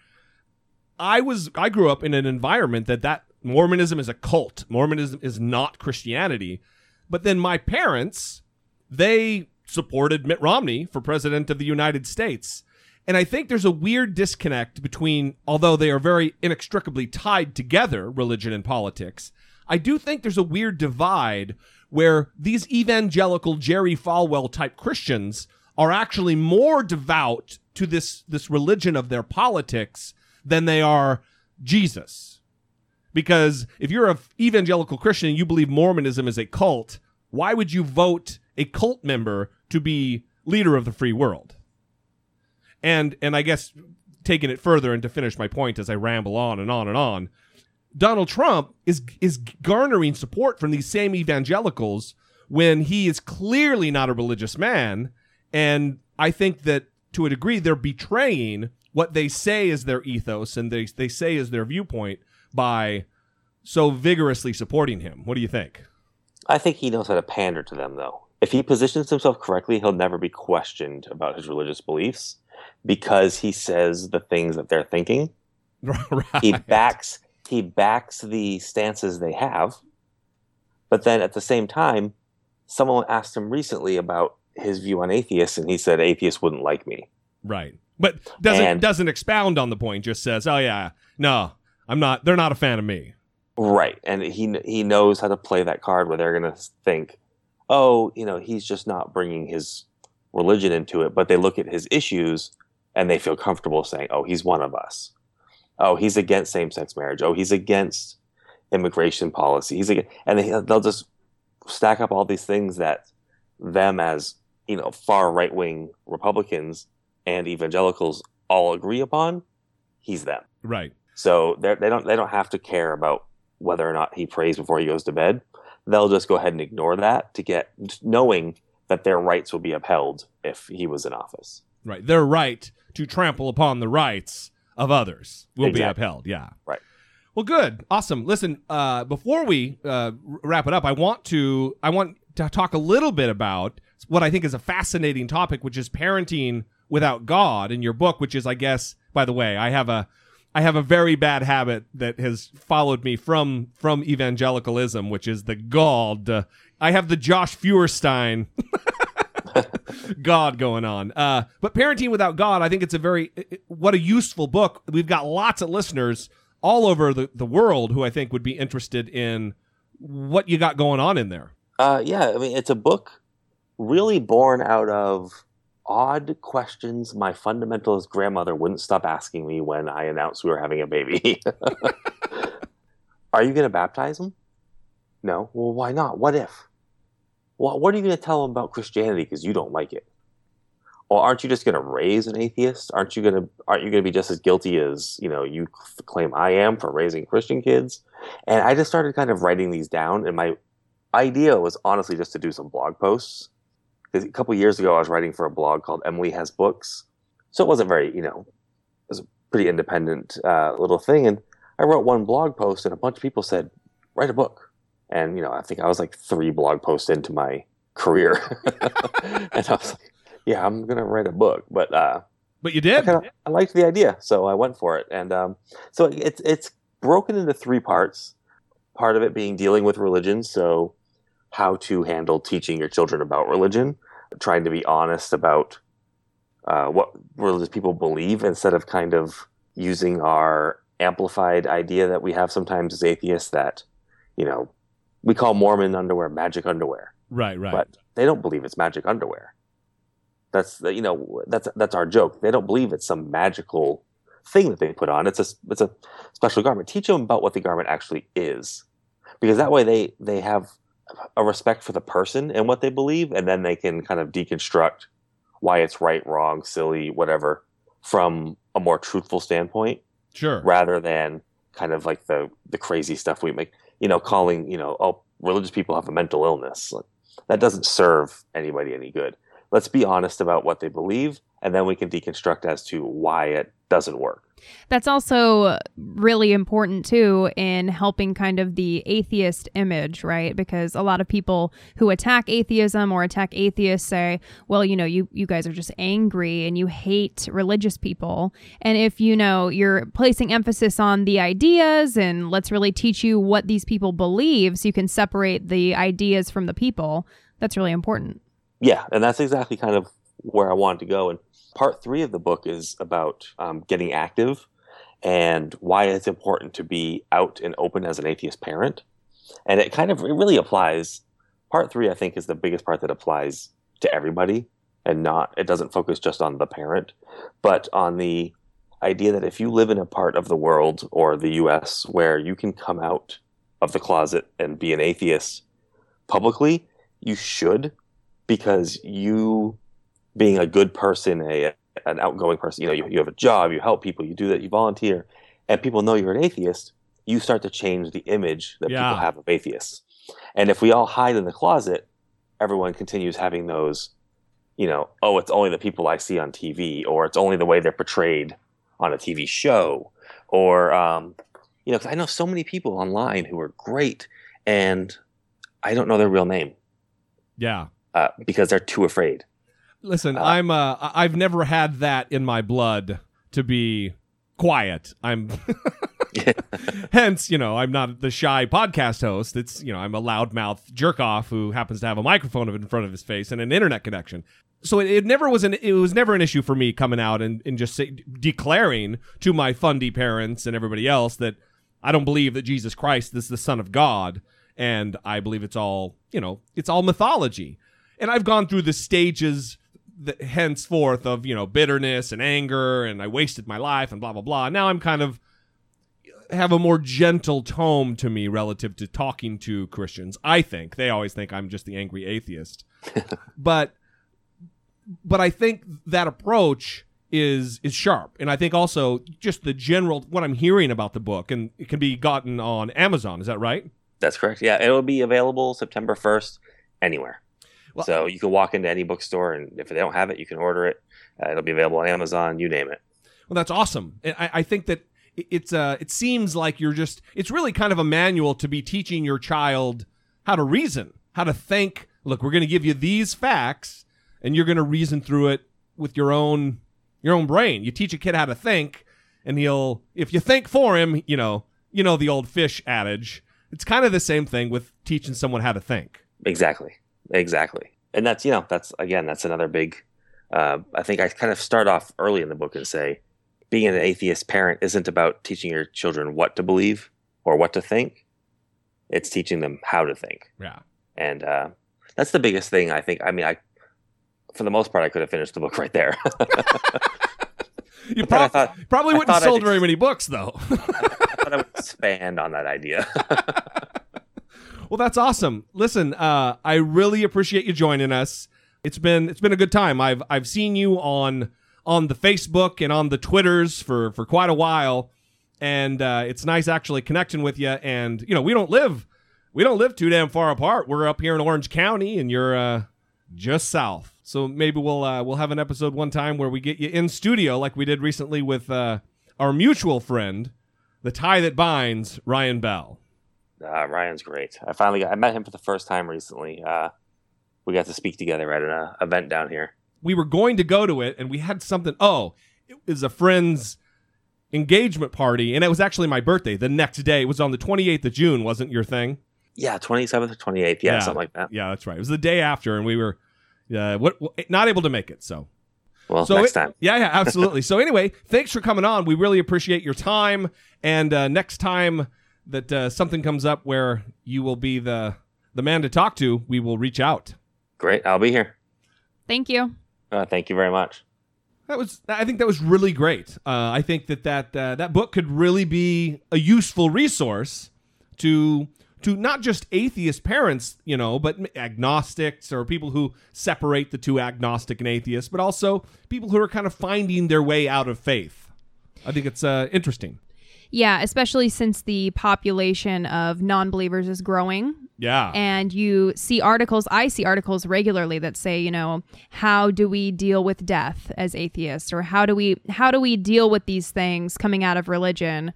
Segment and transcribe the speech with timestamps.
[0.99, 4.65] I was I grew up in an environment that that Mormonism is a cult.
[4.69, 6.61] Mormonism is not Christianity.
[7.09, 8.41] But then my parents,
[8.89, 12.63] they supported Mitt Romney for president of the United States.
[13.07, 18.09] And I think there's a weird disconnect between, although they are very inextricably tied together,
[18.09, 19.31] religion and politics,
[19.67, 21.55] I do think there's a weird divide
[21.89, 25.47] where these evangelical Jerry Falwell type Christians
[25.77, 30.13] are actually more devout to this, this religion of their politics
[30.45, 31.21] than they are
[31.63, 32.32] Jesus.
[33.13, 36.99] Because if you're a evangelical Christian and you believe Mormonism is a cult,
[37.29, 41.55] why would you vote a cult member to be leader of the free world?
[42.81, 43.71] And and I guess
[44.23, 46.97] taking it further and to finish my point as I ramble on and on and
[46.97, 47.29] on,
[47.95, 52.15] Donald Trump is is garnering support from these same evangelicals
[52.49, 55.11] when he is clearly not a religious man
[55.51, 60.57] and I think that to a degree they're betraying what they say is their ethos
[60.57, 62.19] and they they say is their viewpoint
[62.53, 63.05] by
[63.63, 65.23] so vigorously supporting him.
[65.25, 65.83] What do you think?
[66.47, 68.21] I think he knows how to pander to them, though.
[68.41, 72.37] If he positions himself correctly, he'll never be questioned about his religious beliefs
[72.85, 75.29] because he says the things that they're thinking.
[76.41, 79.75] He backs he backs the stances they have.
[80.89, 82.13] But then at the same time,
[82.67, 86.85] someone asked him recently about his view on atheists, and he said atheists wouldn't like
[86.87, 87.09] me.
[87.43, 87.75] Right.
[87.99, 90.05] But doesn't And- doesn't expound on the point.
[90.05, 91.53] Just says, "Oh yeah, no,
[91.87, 92.25] I'm not.
[92.25, 93.13] They're not a fan of me."
[93.57, 97.19] Right, and he he knows how to play that card where they're going to think,
[97.69, 99.85] oh, you know, he's just not bringing his
[100.33, 102.51] religion into it, but they look at his issues
[102.95, 105.11] and they feel comfortable saying, oh, he's one of us.
[105.79, 107.21] Oh, he's against same-sex marriage.
[107.21, 108.17] Oh, he's against
[108.71, 109.77] immigration policy.
[109.77, 111.05] He's against, and they, they'll just
[111.67, 113.05] stack up all these things that
[113.59, 114.35] them as
[114.67, 116.87] you know far right-wing Republicans
[117.25, 119.43] and evangelicals all agree upon.
[120.01, 120.41] He's them.
[120.63, 120.93] Right.
[121.15, 123.25] So they they don't they don't have to care about
[123.59, 125.41] whether or not he prays before he goes to bed.
[125.85, 128.55] They'll just go ahead and ignore that to get knowing
[128.87, 131.61] that their rights will be upheld if he was in office.
[131.83, 132.05] Right.
[132.05, 136.25] Their right to trample upon the rights of others will be upheld.
[136.25, 136.49] Yeah.
[136.65, 136.79] Right.
[137.35, 138.25] Well, good, awesome.
[138.25, 142.73] Listen, uh, before we uh, wrap it up, I want to I want to talk
[142.73, 147.25] a little bit about what I think is a fascinating topic, which is parenting without
[147.25, 148.19] God in your book.
[148.19, 150.07] Which is, I guess, by the way, I have a
[150.55, 155.43] I have a very bad habit that has followed me from from evangelicalism, which is
[155.43, 156.29] the God.
[156.29, 156.43] Uh,
[156.79, 158.47] I have the Josh Feuerstein
[160.21, 161.11] God going on.
[161.13, 163.31] Uh, but parenting without God, I think it's a very
[163.67, 164.83] what a useful book.
[164.91, 166.29] We've got lots of listeners
[166.61, 169.53] all over the, the world who I think would be interested in
[169.99, 171.51] what you got going on in there.
[171.79, 173.21] Uh, yeah, I mean it's a book
[173.77, 175.45] really born out of
[175.85, 180.81] odd questions my fundamentalist grandmother wouldn't stop asking me when I announced we were having
[180.81, 181.41] a baby.
[183.33, 184.33] Are you going to baptize him?
[185.23, 185.49] No.
[185.53, 186.19] Well, why not?
[186.19, 186.67] What if?
[187.57, 190.05] Well, what are you going to tell him about Christianity because you don't like it?
[191.09, 192.91] Well, aren't you just going to raise an atheist?
[192.93, 195.43] Aren't you going to aren't you going to be just as guilty as you know
[195.43, 195.67] you
[196.05, 198.01] claim I am for raising Christian kids?
[198.47, 200.57] And I just started kind of writing these down, and my
[201.13, 203.49] idea was honestly just to do some blog posts.
[204.13, 207.05] A couple years ago, I was writing for a blog called Emily Has Books,
[207.51, 211.25] so it wasn't very you know it was a pretty independent uh, little thing.
[211.25, 211.39] And
[211.79, 213.71] I wrote one blog post, and a bunch of people said,
[214.15, 214.71] "Write a book."
[215.09, 217.63] And you know, I think I was like three blog posts into my
[217.95, 218.39] career,
[219.23, 220.11] and I was like,
[220.45, 222.21] "Yeah, I'm gonna write a book." But uh,
[222.61, 223.09] but you did.
[223.09, 225.07] I, kinda, I liked the idea, so I went for it.
[225.11, 225.55] And um,
[225.91, 228.35] so it's it's broken into three parts.
[228.95, 230.93] Part of it being dealing with religion, so
[231.53, 233.95] how to handle teaching your children about religion,
[234.39, 235.79] trying to be honest about
[236.67, 239.45] uh, what religious people believe instead of kind of
[239.75, 243.83] using our amplified idea that we have sometimes as atheists that
[244.37, 244.71] you know
[245.21, 247.71] we call Mormon underwear magic underwear, Right, right.
[247.71, 249.53] but they don't believe it's magic underwear.
[250.51, 252.41] That's you know that's that's our joke.
[252.41, 254.03] They don't believe it's some magical
[254.47, 255.27] thing that they put on.
[255.27, 255.91] It's a it's a
[256.33, 256.87] special garment.
[256.87, 258.83] Teach them about what the garment actually is,
[259.39, 260.69] because that way they they have
[261.37, 264.31] a respect for the person and what they believe, and then they can kind of
[264.31, 265.05] deconstruct
[265.59, 267.63] why it's right, wrong, silly, whatever,
[268.01, 270.01] from a more truthful standpoint
[270.33, 270.61] Sure.
[270.63, 271.41] rather than
[271.73, 275.21] kind of like the the crazy stuff we make you know calling you know oh
[275.41, 276.91] religious people have a mental illness.
[276.91, 277.05] Like,
[277.47, 279.35] that doesn't serve anybody any good.
[279.71, 283.45] Let's be honest about what they believe and then we can deconstruct as to why
[283.47, 284.42] it doesn't work
[284.89, 290.55] That's also really important too in helping kind of the atheist image, right?
[290.55, 295.05] Because a lot of people who attack atheism or attack atheists say, well, you know,
[295.05, 298.53] you, you guys are just angry and you hate religious people.
[298.81, 303.39] And if, you know, you're placing emphasis on the ideas and let's really teach you
[303.39, 307.27] what these people believe so you can separate the ideas from the people,
[307.59, 308.41] that's really important.
[308.81, 310.07] yeah and that's exactly kind of
[310.37, 311.39] where i wanted to go and
[311.75, 314.67] part three of the book is about um, getting active
[315.21, 319.03] and why it's important to be out and open as an atheist parent.
[319.65, 321.21] And it kind of it really applies
[321.73, 323.69] part three i think is the biggest part that applies
[323.99, 324.67] to everybody
[325.07, 327.13] and not it doesn't focus just on the parent
[327.63, 328.53] but on the
[329.01, 332.37] idea that if you live in a part of the world or the us where
[332.37, 333.39] you can come out
[333.81, 335.63] of the closet and be an atheist
[336.27, 336.87] publicly
[337.21, 337.91] you should
[338.45, 339.75] because you
[340.35, 341.73] being a good person a
[342.05, 344.47] an outgoing person you know you, you have a job you help people you do
[344.49, 345.25] that you volunteer
[345.67, 346.91] and people know you're an atheist
[347.25, 348.99] you start to change the image that Yeah.
[348.99, 350.01] people have of atheists
[350.55, 352.07] and if we all hide in the closet
[352.59, 354.09] everyone continues having those
[354.77, 357.65] you know oh it's only the people i see on tv or it's only the
[357.65, 358.55] way they're portrayed
[358.99, 360.11] on a tv show
[360.49, 361.35] or um,
[361.85, 364.27] you know, because i know so many people online who are great
[364.65, 365.17] and
[365.83, 366.73] i don't know their real name
[367.57, 367.87] Yeah.
[368.13, 369.45] uh, because they're too afraid
[370.03, 373.19] Listen, I'm uh I've never had that in my blood
[373.53, 374.13] to be
[374.57, 375.13] quiet.
[375.23, 375.49] I'm
[377.13, 379.55] hence, you know, I'm not the shy podcast host.
[379.55, 382.85] It's, you know, I'm a loudmouth jerk off who happens to have a microphone in
[382.87, 384.43] front of his face and an internet connection.
[384.83, 387.41] So it, it never was an it was never an issue for me coming out
[387.41, 391.55] and, and just say, declaring to my fundy parents and everybody else that
[392.03, 394.41] I don't believe that Jesus Christ is the Son of God,
[394.75, 397.79] and I believe it's all you know, it's all mythology.
[398.19, 399.77] And I've gone through the stages
[400.25, 404.33] that henceforth of you know bitterness and anger, and I wasted my life and blah
[404.33, 404.69] blah blah.
[404.69, 405.39] Now I'm kind of
[406.49, 410.37] have a more gentle tone to me relative to talking to Christians.
[410.43, 412.85] I think they always think I'm just the angry atheist,
[413.57, 413.93] but
[415.23, 420.21] but I think that approach is is sharp, and I think also just the general
[420.29, 423.41] what I'm hearing about the book, and it can be gotten on Amazon.
[423.41, 423.89] Is that right?
[424.19, 424.61] That's correct.
[424.61, 426.59] Yeah, it'll be available September 1st
[427.01, 427.41] anywhere.
[427.93, 430.45] Well- so you can walk into any bookstore, and if they don't have it, you
[430.45, 431.01] can order it.
[431.41, 432.59] Uh, it'll be available on Amazon.
[432.59, 433.01] You name it.
[433.49, 434.19] Well, that's awesome.
[434.23, 435.05] I, I think that
[435.35, 438.81] it's uh, it seems like you're just it's really kind of a manual to be
[438.81, 440.05] teaching your child
[440.43, 442.07] how to reason, how to think.
[442.23, 444.05] Look, we're going to give you these facts,
[444.41, 445.61] and you're going to reason through it
[445.97, 446.79] with your own
[447.21, 447.83] your own brain.
[447.83, 449.05] You teach a kid how to think,
[449.45, 453.43] and he'll if you think for him, you know, you know the old fish adage.
[453.71, 456.23] It's kind of the same thing with teaching someone how to think.
[456.45, 456.93] Exactly.
[457.31, 457.91] Exactly.
[458.13, 459.95] And that's, you know, that's, again, that's another big,
[460.51, 463.21] uh, I think I kind of start off early in the book and say,
[463.69, 467.09] being an atheist parent isn't about teaching your children what to believe
[467.43, 468.25] or what to think.
[469.09, 470.51] It's teaching them how to think.
[470.59, 470.79] Yeah.
[471.17, 471.69] And uh,
[472.15, 473.21] that's the biggest thing I think.
[473.23, 473.57] I mean, I,
[474.53, 476.15] for the most part, I could have finished the book right there.
[478.09, 480.51] You prob- thought- probably wouldn't have I'd sold very many books though.
[480.69, 483.07] I thought I would expand on that idea.
[484.93, 485.65] Well, that's awesome.
[485.73, 488.47] Listen, uh, I really appreciate you joining us.
[488.83, 489.99] It's been it's been a good time.
[489.99, 491.49] I've I've seen you on
[491.83, 495.09] on the Facebook and on the Twitters for for quite a while,
[495.59, 497.69] and uh, it's nice actually connecting with you.
[497.69, 499.07] And you know, we don't live
[499.51, 500.87] we don't live too damn far apart.
[500.87, 502.83] We're up here in Orange County, and you're uh,
[503.33, 504.13] just south.
[504.21, 507.09] So maybe we'll uh, we'll have an episode one time where we get you in
[507.09, 508.99] studio like we did recently with uh,
[509.39, 510.51] our mutual friend,
[511.01, 512.99] the tie that binds, Ryan Bell.
[513.63, 514.59] Uh, Ryan's great.
[514.67, 516.63] I finally got, I met him for the first time recently.
[516.63, 516.89] Uh,
[517.65, 519.75] we got to speak together at an uh, event down here.
[520.01, 522.33] we were going to go to it and we had something oh
[522.67, 523.77] it was a friend's
[524.51, 527.57] engagement party and it was actually my birthday the next day it was on the
[527.57, 529.17] 28th of june wasn't your thing
[529.55, 530.83] Yeah, 27th or 28th.
[530.83, 531.49] Yeah, something like that.
[531.51, 533.17] yeah that's right it was the day after and we were
[533.75, 534.17] uh, what,
[534.49, 535.47] not able to make it so
[536.09, 536.73] Well, so next it- time.
[536.81, 540.51] yeah yeah absolutely so anyway thanks for coming on we really appreciate your time
[540.83, 542.07] and uh, next time
[542.45, 545.15] that uh, something comes up where you will be the
[545.55, 547.35] the man to talk to we will reach out
[547.83, 548.05] Great.
[548.05, 548.55] I'll be here.
[549.27, 549.75] Thank you.
[550.09, 551.03] Uh, thank you very much.
[551.67, 553.37] That was, I think that was really great.
[553.45, 557.71] Uh, I think that that uh, that book could really be a useful resource
[558.19, 558.69] to
[559.01, 564.17] to not just atheist parents, you know, but agnostics or people who separate the two
[564.17, 567.99] agnostic and atheist, but also people who are kind of finding their way out of
[567.99, 568.47] faith.
[569.05, 570.19] I think it's uh, interesting.
[570.73, 574.73] Yeah, especially since the population of non believers is growing.
[574.97, 575.31] Yeah.
[575.35, 580.09] And you see articles, I see articles regularly that say, you know, how do we
[580.09, 583.91] deal with death as atheists or how do we how do we deal with these
[583.91, 585.53] things coming out of religion?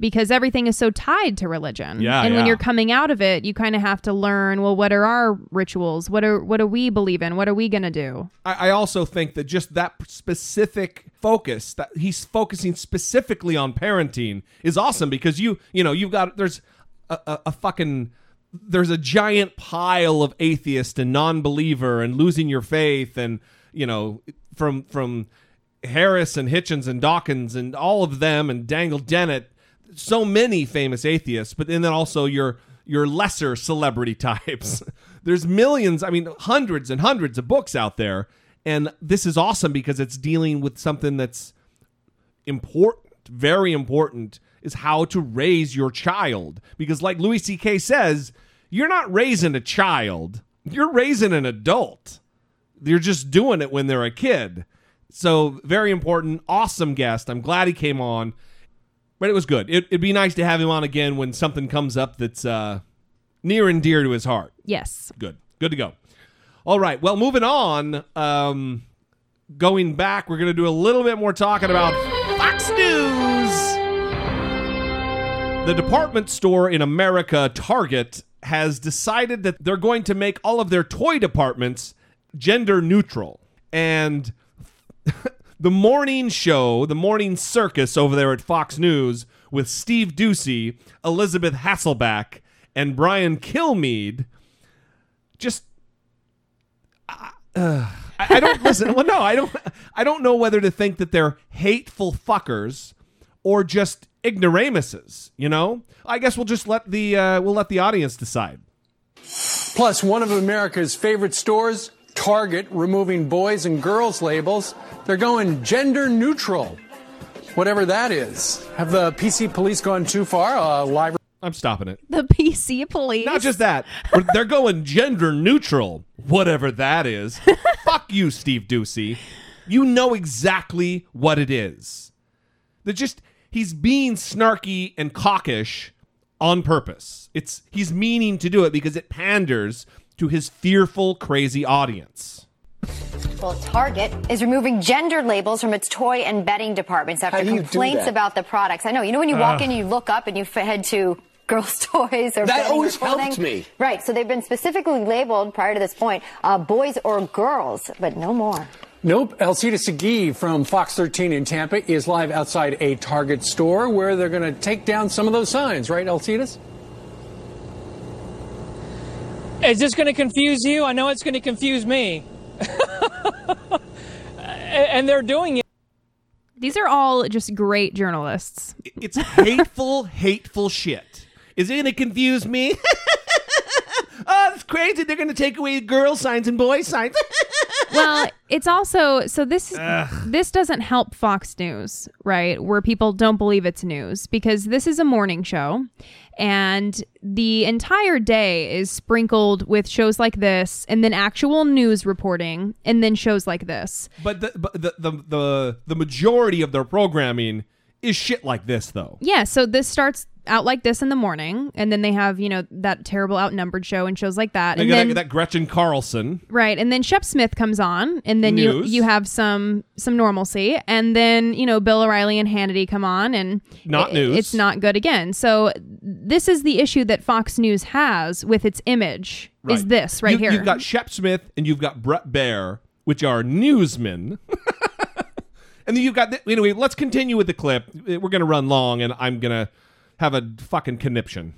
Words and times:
Because 0.00 0.32
everything 0.32 0.66
is 0.66 0.76
so 0.76 0.90
tied 0.90 1.38
to 1.38 1.48
religion. 1.48 2.00
Yeah, 2.00 2.22
and 2.22 2.34
when 2.34 2.44
you're 2.44 2.56
coming 2.56 2.90
out 2.90 3.12
of 3.12 3.22
it, 3.22 3.44
you 3.44 3.54
kind 3.54 3.76
of 3.76 3.82
have 3.82 4.02
to 4.02 4.12
learn, 4.12 4.60
well, 4.60 4.74
what 4.74 4.92
are 4.92 5.04
our 5.04 5.38
rituals? 5.52 6.10
What 6.10 6.24
are 6.24 6.42
what 6.42 6.56
do 6.56 6.66
we 6.66 6.90
believe 6.90 7.22
in? 7.22 7.36
What 7.36 7.48
are 7.48 7.54
we 7.54 7.68
gonna 7.68 7.90
do? 7.90 8.28
I, 8.44 8.68
I 8.68 8.70
also 8.70 9.04
think 9.04 9.34
that 9.34 9.44
just 9.44 9.74
that 9.74 9.94
specific 10.08 11.06
focus 11.20 11.72
that 11.74 11.90
he's 11.96 12.24
focusing 12.24 12.74
specifically 12.74 13.56
on 13.56 13.72
parenting 13.72 14.42
is 14.64 14.76
awesome 14.76 15.08
because 15.08 15.38
you 15.38 15.58
you 15.72 15.84
know 15.84 15.92
you've 15.92 16.10
got 16.10 16.36
there's 16.36 16.60
a, 17.08 17.18
a, 17.26 17.40
a 17.46 17.52
fucking 17.52 18.10
there's 18.52 18.90
a 18.90 18.98
giant 18.98 19.56
pile 19.56 20.22
of 20.22 20.34
atheist 20.40 20.98
and 20.98 21.12
non-believer 21.12 22.02
and 22.02 22.16
losing 22.16 22.48
your 22.48 22.60
faith 22.60 23.16
and 23.16 23.40
you 23.72 23.86
know 23.86 24.20
from 24.54 24.82
from 24.84 25.28
Harris 25.84 26.36
and 26.36 26.48
Hitchens 26.48 26.86
and 26.86 27.00
Dawkins 27.00 27.54
and 27.54 27.74
all 27.74 28.04
of 28.04 28.18
them 28.18 28.50
and 28.50 28.66
Daniel 28.66 28.98
Dennett 28.98 29.51
so 29.94 30.24
many 30.24 30.64
famous 30.64 31.04
atheists 31.04 31.54
but 31.54 31.66
then 31.66 31.84
also 31.84 32.24
your 32.24 32.58
your 32.84 33.06
lesser 33.06 33.54
celebrity 33.54 34.14
types. 34.30 34.82
There's 35.22 35.46
millions 35.46 36.02
i 36.02 36.10
mean 36.10 36.28
hundreds 36.40 36.90
and 36.90 37.00
hundreds 37.00 37.38
of 37.38 37.48
books 37.48 37.74
out 37.74 37.96
there 37.96 38.28
and 38.64 38.92
this 39.00 39.26
is 39.26 39.36
awesome 39.36 39.72
because 39.72 39.98
it's 40.00 40.16
dealing 40.16 40.60
with 40.60 40.78
something 40.78 41.16
that's 41.16 41.52
important 42.46 43.28
very 43.28 43.72
important 43.72 44.40
is 44.62 44.74
how 44.74 45.04
to 45.04 45.20
raise 45.20 45.74
your 45.74 45.90
child. 45.90 46.60
Because 46.76 47.02
like 47.02 47.18
louis 47.18 47.40
ck 47.40 47.80
says 47.80 48.32
you're 48.70 48.88
not 48.88 49.12
raising 49.12 49.54
a 49.54 49.60
child 49.60 50.42
you're 50.64 50.92
raising 50.92 51.32
an 51.32 51.46
adult. 51.46 52.20
You're 52.82 52.98
just 52.98 53.30
doing 53.30 53.62
it 53.62 53.72
when 53.72 53.86
they're 53.86 54.04
a 54.04 54.10
kid. 54.10 54.64
So 55.10 55.60
very 55.64 55.90
important 55.90 56.42
awesome 56.48 56.94
guest. 56.94 57.28
I'm 57.28 57.40
glad 57.40 57.68
he 57.68 57.74
came 57.74 58.00
on 58.00 58.34
but 59.22 59.30
it 59.30 59.34
was 59.34 59.46
good. 59.46 59.70
It, 59.70 59.84
it'd 59.84 60.00
be 60.00 60.12
nice 60.12 60.34
to 60.34 60.44
have 60.44 60.60
him 60.60 60.68
on 60.68 60.82
again 60.82 61.16
when 61.16 61.32
something 61.32 61.68
comes 61.68 61.96
up 61.96 62.18
that's 62.18 62.44
uh, 62.44 62.80
near 63.44 63.68
and 63.68 63.80
dear 63.80 64.02
to 64.02 64.10
his 64.10 64.24
heart. 64.24 64.52
Yes. 64.64 65.12
good. 65.16 65.36
Good 65.60 65.70
to 65.70 65.76
go. 65.76 65.92
All 66.64 66.80
right. 66.80 67.00
Well 67.00 67.14
moving 67.14 67.44
on 67.44 68.02
um, 68.16 68.82
going 69.56 69.94
back 69.94 70.28
we're 70.28 70.38
going 70.38 70.48
to 70.48 70.52
do 70.52 70.66
a 70.66 70.70
little 70.70 71.04
bit 71.04 71.18
more 71.18 71.32
talking 71.32 71.70
about 71.70 71.94
fox 72.36 72.68
news. 72.70 73.76
The 75.68 75.74
department 75.76 76.28
store 76.28 76.68
in 76.68 76.82
america 76.82 77.48
target 77.54 78.24
has 78.42 78.80
decided 78.80 79.44
that 79.44 79.62
they're 79.62 79.76
going 79.76 80.02
to 80.02 80.14
make 80.14 80.40
all 80.42 80.60
of 80.60 80.68
their 80.68 80.82
toy 80.82 81.20
departments 81.20 81.94
gender 82.36 82.82
neutral. 82.82 83.38
And 83.72 84.32
the 85.62 85.70
morning 85.70 86.28
show, 86.28 86.86
the 86.86 86.94
morning 86.94 87.36
circus 87.36 87.96
over 87.96 88.16
there 88.16 88.32
at 88.32 88.40
Fox 88.40 88.78
News 88.78 89.26
with 89.52 89.68
Steve 89.68 90.16
Doocy, 90.16 90.76
Elizabeth 91.04 91.54
Hasselbeck, 91.54 92.40
and 92.74 92.96
Brian 92.96 93.36
Kilmeade. 93.36 94.24
Just, 95.38 95.62
uh, 97.08 97.30
I, 97.54 97.92
I 98.18 98.40
don't 98.40 98.60
listen. 98.64 98.92
Well, 98.94 99.06
no, 99.06 99.20
I 99.20 99.36
don't. 99.36 99.54
I 99.94 100.02
don't 100.02 100.22
know 100.22 100.34
whether 100.34 100.60
to 100.60 100.70
think 100.70 100.96
that 100.96 101.12
they're 101.12 101.36
hateful 101.50 102.12
fuckers 102.12 102.92
or 103.44 103.62
just 103.62 104.08
ignoramuses. 104.24 105.30
You 105.36 105.48
know, 105.48 105.82
I 106.04 106.18
guess 106.18 106.36
we'll 106.36 106.44
just 106.44 106.66
let 106.66 106.90
the 106.90 107.16
uh, 107.16 107.40
we'll 107.40 107.54
let 107.54 107.68
the 107.68 107.78
audience 107.78 108.16
decide. 108.16 108.60
Plus, 109.76 110.02
one 110.02 110.24
of 110.24 110.32
America's 110.32 110.96
favorite 110.96 111.34
stores, 111.34 111.92
Target, 112.14 112.66
removing 112.70 113.28
boys 113.28 113.66
and 113.66 113.82
girls 113.82 114.22
labels. 114.22 114.74
They're 115.04 115.16
going 115.16 115.62
gender 115.64 116.08
neutral, 116.08 116.78
whatever 117.54 117.84
that 117.86 118.12
is. 118.12 118.66
Have 118.76 118.90
the 118.92 119.12
PC 119.12 119.52
police 119.52 119.80
gone 119.80 120.04
too 120.04 120.24
far? 120.24 120.56
Uh, 120.56 120.84
live. 120.86 121.16
I'm 121.42 121.52
stopping 121.52 121.88
it. 121.88 122.00
The 122.08 122.24
PC 122.24 122.88
police. 122.88 123.26
Not 123.26 123.40
just 123.40 123.58
that. 123.58 123.84
They're 124.32 124.44
going 124.44 124.84
gender 124.84 125.32
neutral, 125.32 126.04
whatever 126.26 126.70
that 126.70 127.06
is. 127.06 127.40
Fuck 127.84 128.12
you, 128.12 128.30
Steve 128.30 128.62
Doocy. 128.68 129.18
You 129.66 129.84
know 129.84 130.14
exactly 130.14 131.06
what 131.12 131.38
it 131.38 131.50
is. 131.50 132.12
They're 132.84 132.94
just 132.94 133.22
he's 133.50 133.74
being 133.74 134.14
snarky 134.14 134.94
and 134.96 135.12
cockish 135.12 135.90
on 136.40 136.62
purpose. 136.62 137.30
It's 137.34 137.62
he's 137.70 137.92
meaning 137.92 138.38
to 138.38 138.50
do 138.50 138.64
it 138.64 138.72
because 138.72 138.96
it 138.96 139.08
panders 139.08 139.86
to 140.22 140.28
his 140.28 140.50
fearful, 140.50 141.16
crazy 141.16 141.64
audience. 141.64 142.46
Well, 143.42 143.54
Target 143.54 144.12
is 144.30 144.40
removing 144.40 144.80
gender 144.80 145.20
labels 145.20 145.60
from 145.60 145.74
its 145.74 145.88
toy 145.88 146.18
and 146.18 146.46
bedding 146.46 146.74
departments 146.74 147.24
after 147.24 147.38
How 147.38 147.42
do 147.42 147.50
you 147.50 147.56
do 147.56 147.62
complaints 147.62 148.06
about 148.06 148.36
the 148.36 148.44
products. 148.44 148.86
I 148.86 148.92
know. 148.92 149.02
You 149.02 149.10
know 149.10 149.18
when 149.18 149.28
you 149.28 149.36
walk 149.36 149.56
Ugh. 149.56 149.62
in, 149.62 149.72
you 149.72 149.84
look 149.84 150.08
up 150.08 150.28
and 150.28 150.38
you 150.38 150.44
head 150.44 150.84
to 150.84 151.20
girls' 151.48 151.80
toys 151.92 152.36
or 152.36 152.46
That 152.46 152.46
bedding 152.46 152.70
or 152.70 152.74
always 152.74 152.94
helped 152.94 153.40
me. 153.40 153.66
Right. 153.78 154.00
So 154.00 154.12
they've 154.12 154.28
been 154.28 154.42
specifically 154.42 155.00
labeled 155.00 155.54
prior 155.54 155.74
to 155.74 155.80
this 155.80 155.92
point, 155.92 156.22
uh, 156.44 156.56
boys 156.56 156.98
or 157.02 157.26
girls, 157.26 157.90
but 157.98 158.16
no 158.16 158.32
more. 158.32 158.68
Nope. 159.02 159.34
Alcides 159.40 159.88
Segui 159.88 160.36
from 160.36 160.62
Fox 160.62 160.94
13 160.94 161.32
in 161.32 161.44
Tampa 161.44 161.90
is 161.90 162.06
live 162.06 162.30
outside 162.30 162.76
a 162.78 162.94
Target 162.94 163.42
store 163.42 163.88
where 163.88 164.14
they're 164.14 164.28
going 164.28 164.54
to 164.54 164.60
take 164.60 164.84
down 164.84 165.10
some 165.10 165.26
of 165.26 165.32
those 165.32 165.48
signs, 165.48 165.90
right, 165.90 166.06
Alcides? 166.06 166.60
Is 169.64 169.78
this 169.78 169.94
going 169.94 170.06
to 170.06 170.12
confuse 170.12 170.64
you? 170.64 170.84
I 170.84 170.92
know 170.92 171.08
it's 171.08 171.22
going 171.22 171.34
to 171.34 171.40
confuse 171.40 171.86
me. 171.86 172.24
and 174.38 175.08
they're 175.08 175.22
doing 175.22 175.58
it. 175.58 175.66
These 176.56 176.76
are 176.76 176.88
all 176.88 177.28
just 177.28 177.54
great 177.54 177.94
journalists. 177.94 178.74
It's 179.00 179.16
hateful, 179.16 180.04
hateful 180.04 180.68
shit. 180.68 181.26
Is 181.56 181.70
it 181.70 181.74
going 181.74 181.84
to 181.86 181.92
confuse 181.92 182.46
me? 182.46 182.74
oh, 184.26 184.52
it's 184.54 184.64
crazy. 184.64 185.04
They're 185.04 185.16
going 185.16 185.28
to 185.28 185.34
take 185.34 185.58
away 185.58 185.80
girl 185.80 186.16
signs 186.16 186.48
and 186.48 186.58
boy 186.58 186.82
signs. 186.82 187.14
Well, 187.92 188.28
it's 188.48 188.66
also 188.66 189.26
so 189.26 189.44
this 189.44 189.74
Ugh. 189.76 190.08
this 190.26 190.50
doesn't 190.50 190.80
help 190.80 191.14
Fox 191.14 191.58
News, 191.58 192.08
right? 192.24 192.62
Where 192.62 192.82
people 192.82 193.12
don't 193.12 193.36
believe 193.36 193.66
it's 193.66 193.84
news 193.84 194.26
because 194.26 194.64
this 194.64 194.86
is 194.86 194.98
a 194.98 195.04
morning 195.04 195.42
show 195.42 195.86
and 196.38 197.02
the 197.22 197.64
entire 197.64 198.18
day 198.18 198.76
is 198.76 198.90
sprinkled 198.90 199.68
with 199.68 199.88
shows 199.88 200.18
like 200.18 200.36
this 200.36 200.86
and 200.88 201.04
then 201.04 201.12
actual 201.12 201.64
news 201.64 202.06
reporting 202.06 202.74
and 202.84 203.02
then 203.02 203.14
shows 203.14 203.46
like 203.46 203.66
this. 203.66 204.08
But 204.22 204.40
the, 204.40 204.52
but 204.56 204.72
the, 204.74 204.94
the 204.98 205.10
the 205.28 205.78
the 205.86 205.96
majority 205.96 206.62
of 206.62 206.72
their 206.72 206.84
programming 206.84 207.64
is 208.02 208.16
shit 208.16 208.44
like 208.44 208.66
this, 208.66 208.90
though. 208.90 209.16
Yeah, 209.20 209.44
so 209.44 209.64
this 209.64 209.86
starts 209.86 210.26
out 210.46 210.64
like 210.64 210.82
this 210.82 211.02
in 211.02 211.08
the 211.08 211.16
morning 211.16 211.70
and 211.74 211.92
then 211.92 212.02
they 212.02 212.12
have, 212.12 212.40
you 212.40 212.48
know, 212.48 212.66
that 212.70 213.04
terrible 213.04 213.38
outnumbered 213.38 213.86
show 213.86 214.06
and 214.06 214.18
shows 214.18 214.36
like 214.36 214.52
that. 214.54 214.80
And 214.80 214.90
then 214.90 215.08
that, 215.08 215.14
that 215.14 215.28
Gretchen 215.28 215.66
Carlson. 215.66 216.40
Right, 216.48 216.78
and 216.78 216.90
then 216.92 217.02
Shep 217.02 217.24
Smith 217.24 217.54
comes 217.54 217.78
on, 217.78 218.20
and 218.24 218.42
then 218.42 218.56
you 218.56 218.72
News. 218.72 218.92
you 218.92 219.02
have 219.04 219.28
some 219.28 219.84
some 219.96 220.16
normalcy, 220.16 220.76
and 220.88 221.14
then 221.14 221.54
you 221.54 221.64
know 221.66 221.78
Bill 221.80 222.02
O'Reilly 222.02 222.38
and 222.38 222.48
Hannity 222.48 222.88
come 222.88 223.04
on, 223.04 223.34
and 223.34 223.60
Not 223.84 224.10
i- 224.10 224.14
news. 224.14 224.36
It's 224.36 224.54
not 224.54 224.80
good 224.80 224.96
again. 224.96 225.32
So 225.32 225.72
this 226.02 226.48
is 226.48 226.62
the 226.64 226.80
issue 226.80 227.04
that 227.04 227.22
Fox 227.22 227.58
News 227.58 227.84
has 227.84 228.44
with 228.44 228.64
its 228.64 228.82
image. 228.86 229.52
Is 229.68 229.86
this 229.86 230.22
right 230.22 230.32
You- 230.32 230.38
here? 230.38 230.52
You've 230.52 230.64
got 230.64 230.82
Shep 230.82 231.08
Smith 231.10 231.50
and 231.56 231.66
you've 231.68 231.78
got 231.78 232.02
Bret 232.02 232.28
Baier, 232.32 232.80
which 233.04 233.22
are 233.22 233.44
newsmen. 233.44 234.38
and 235.86 235.96
then 235.96 236.02
you've 236.02 236.14
got 236.14 236.30
the, 236.30 236.50
anyway. 236.50 236.72
Let's 236.72 236.94
continue 236.94 237.36
with 237.36 237.46
the 237.46 237.54
clip. 237.54 237.84
We're 238.06 238.18
going 238.18 238.40
to 238.40 238.44
run 238.44 238.68
long, 238.68 239.02
and 239.02 239.14
I'm 239.18 239.38
going 239.40 239.66
to 239.66 239.70
have 240.22 240.34
a 240.34 240.52
fucking 240.58 240.98
conniption. 240.98 241.52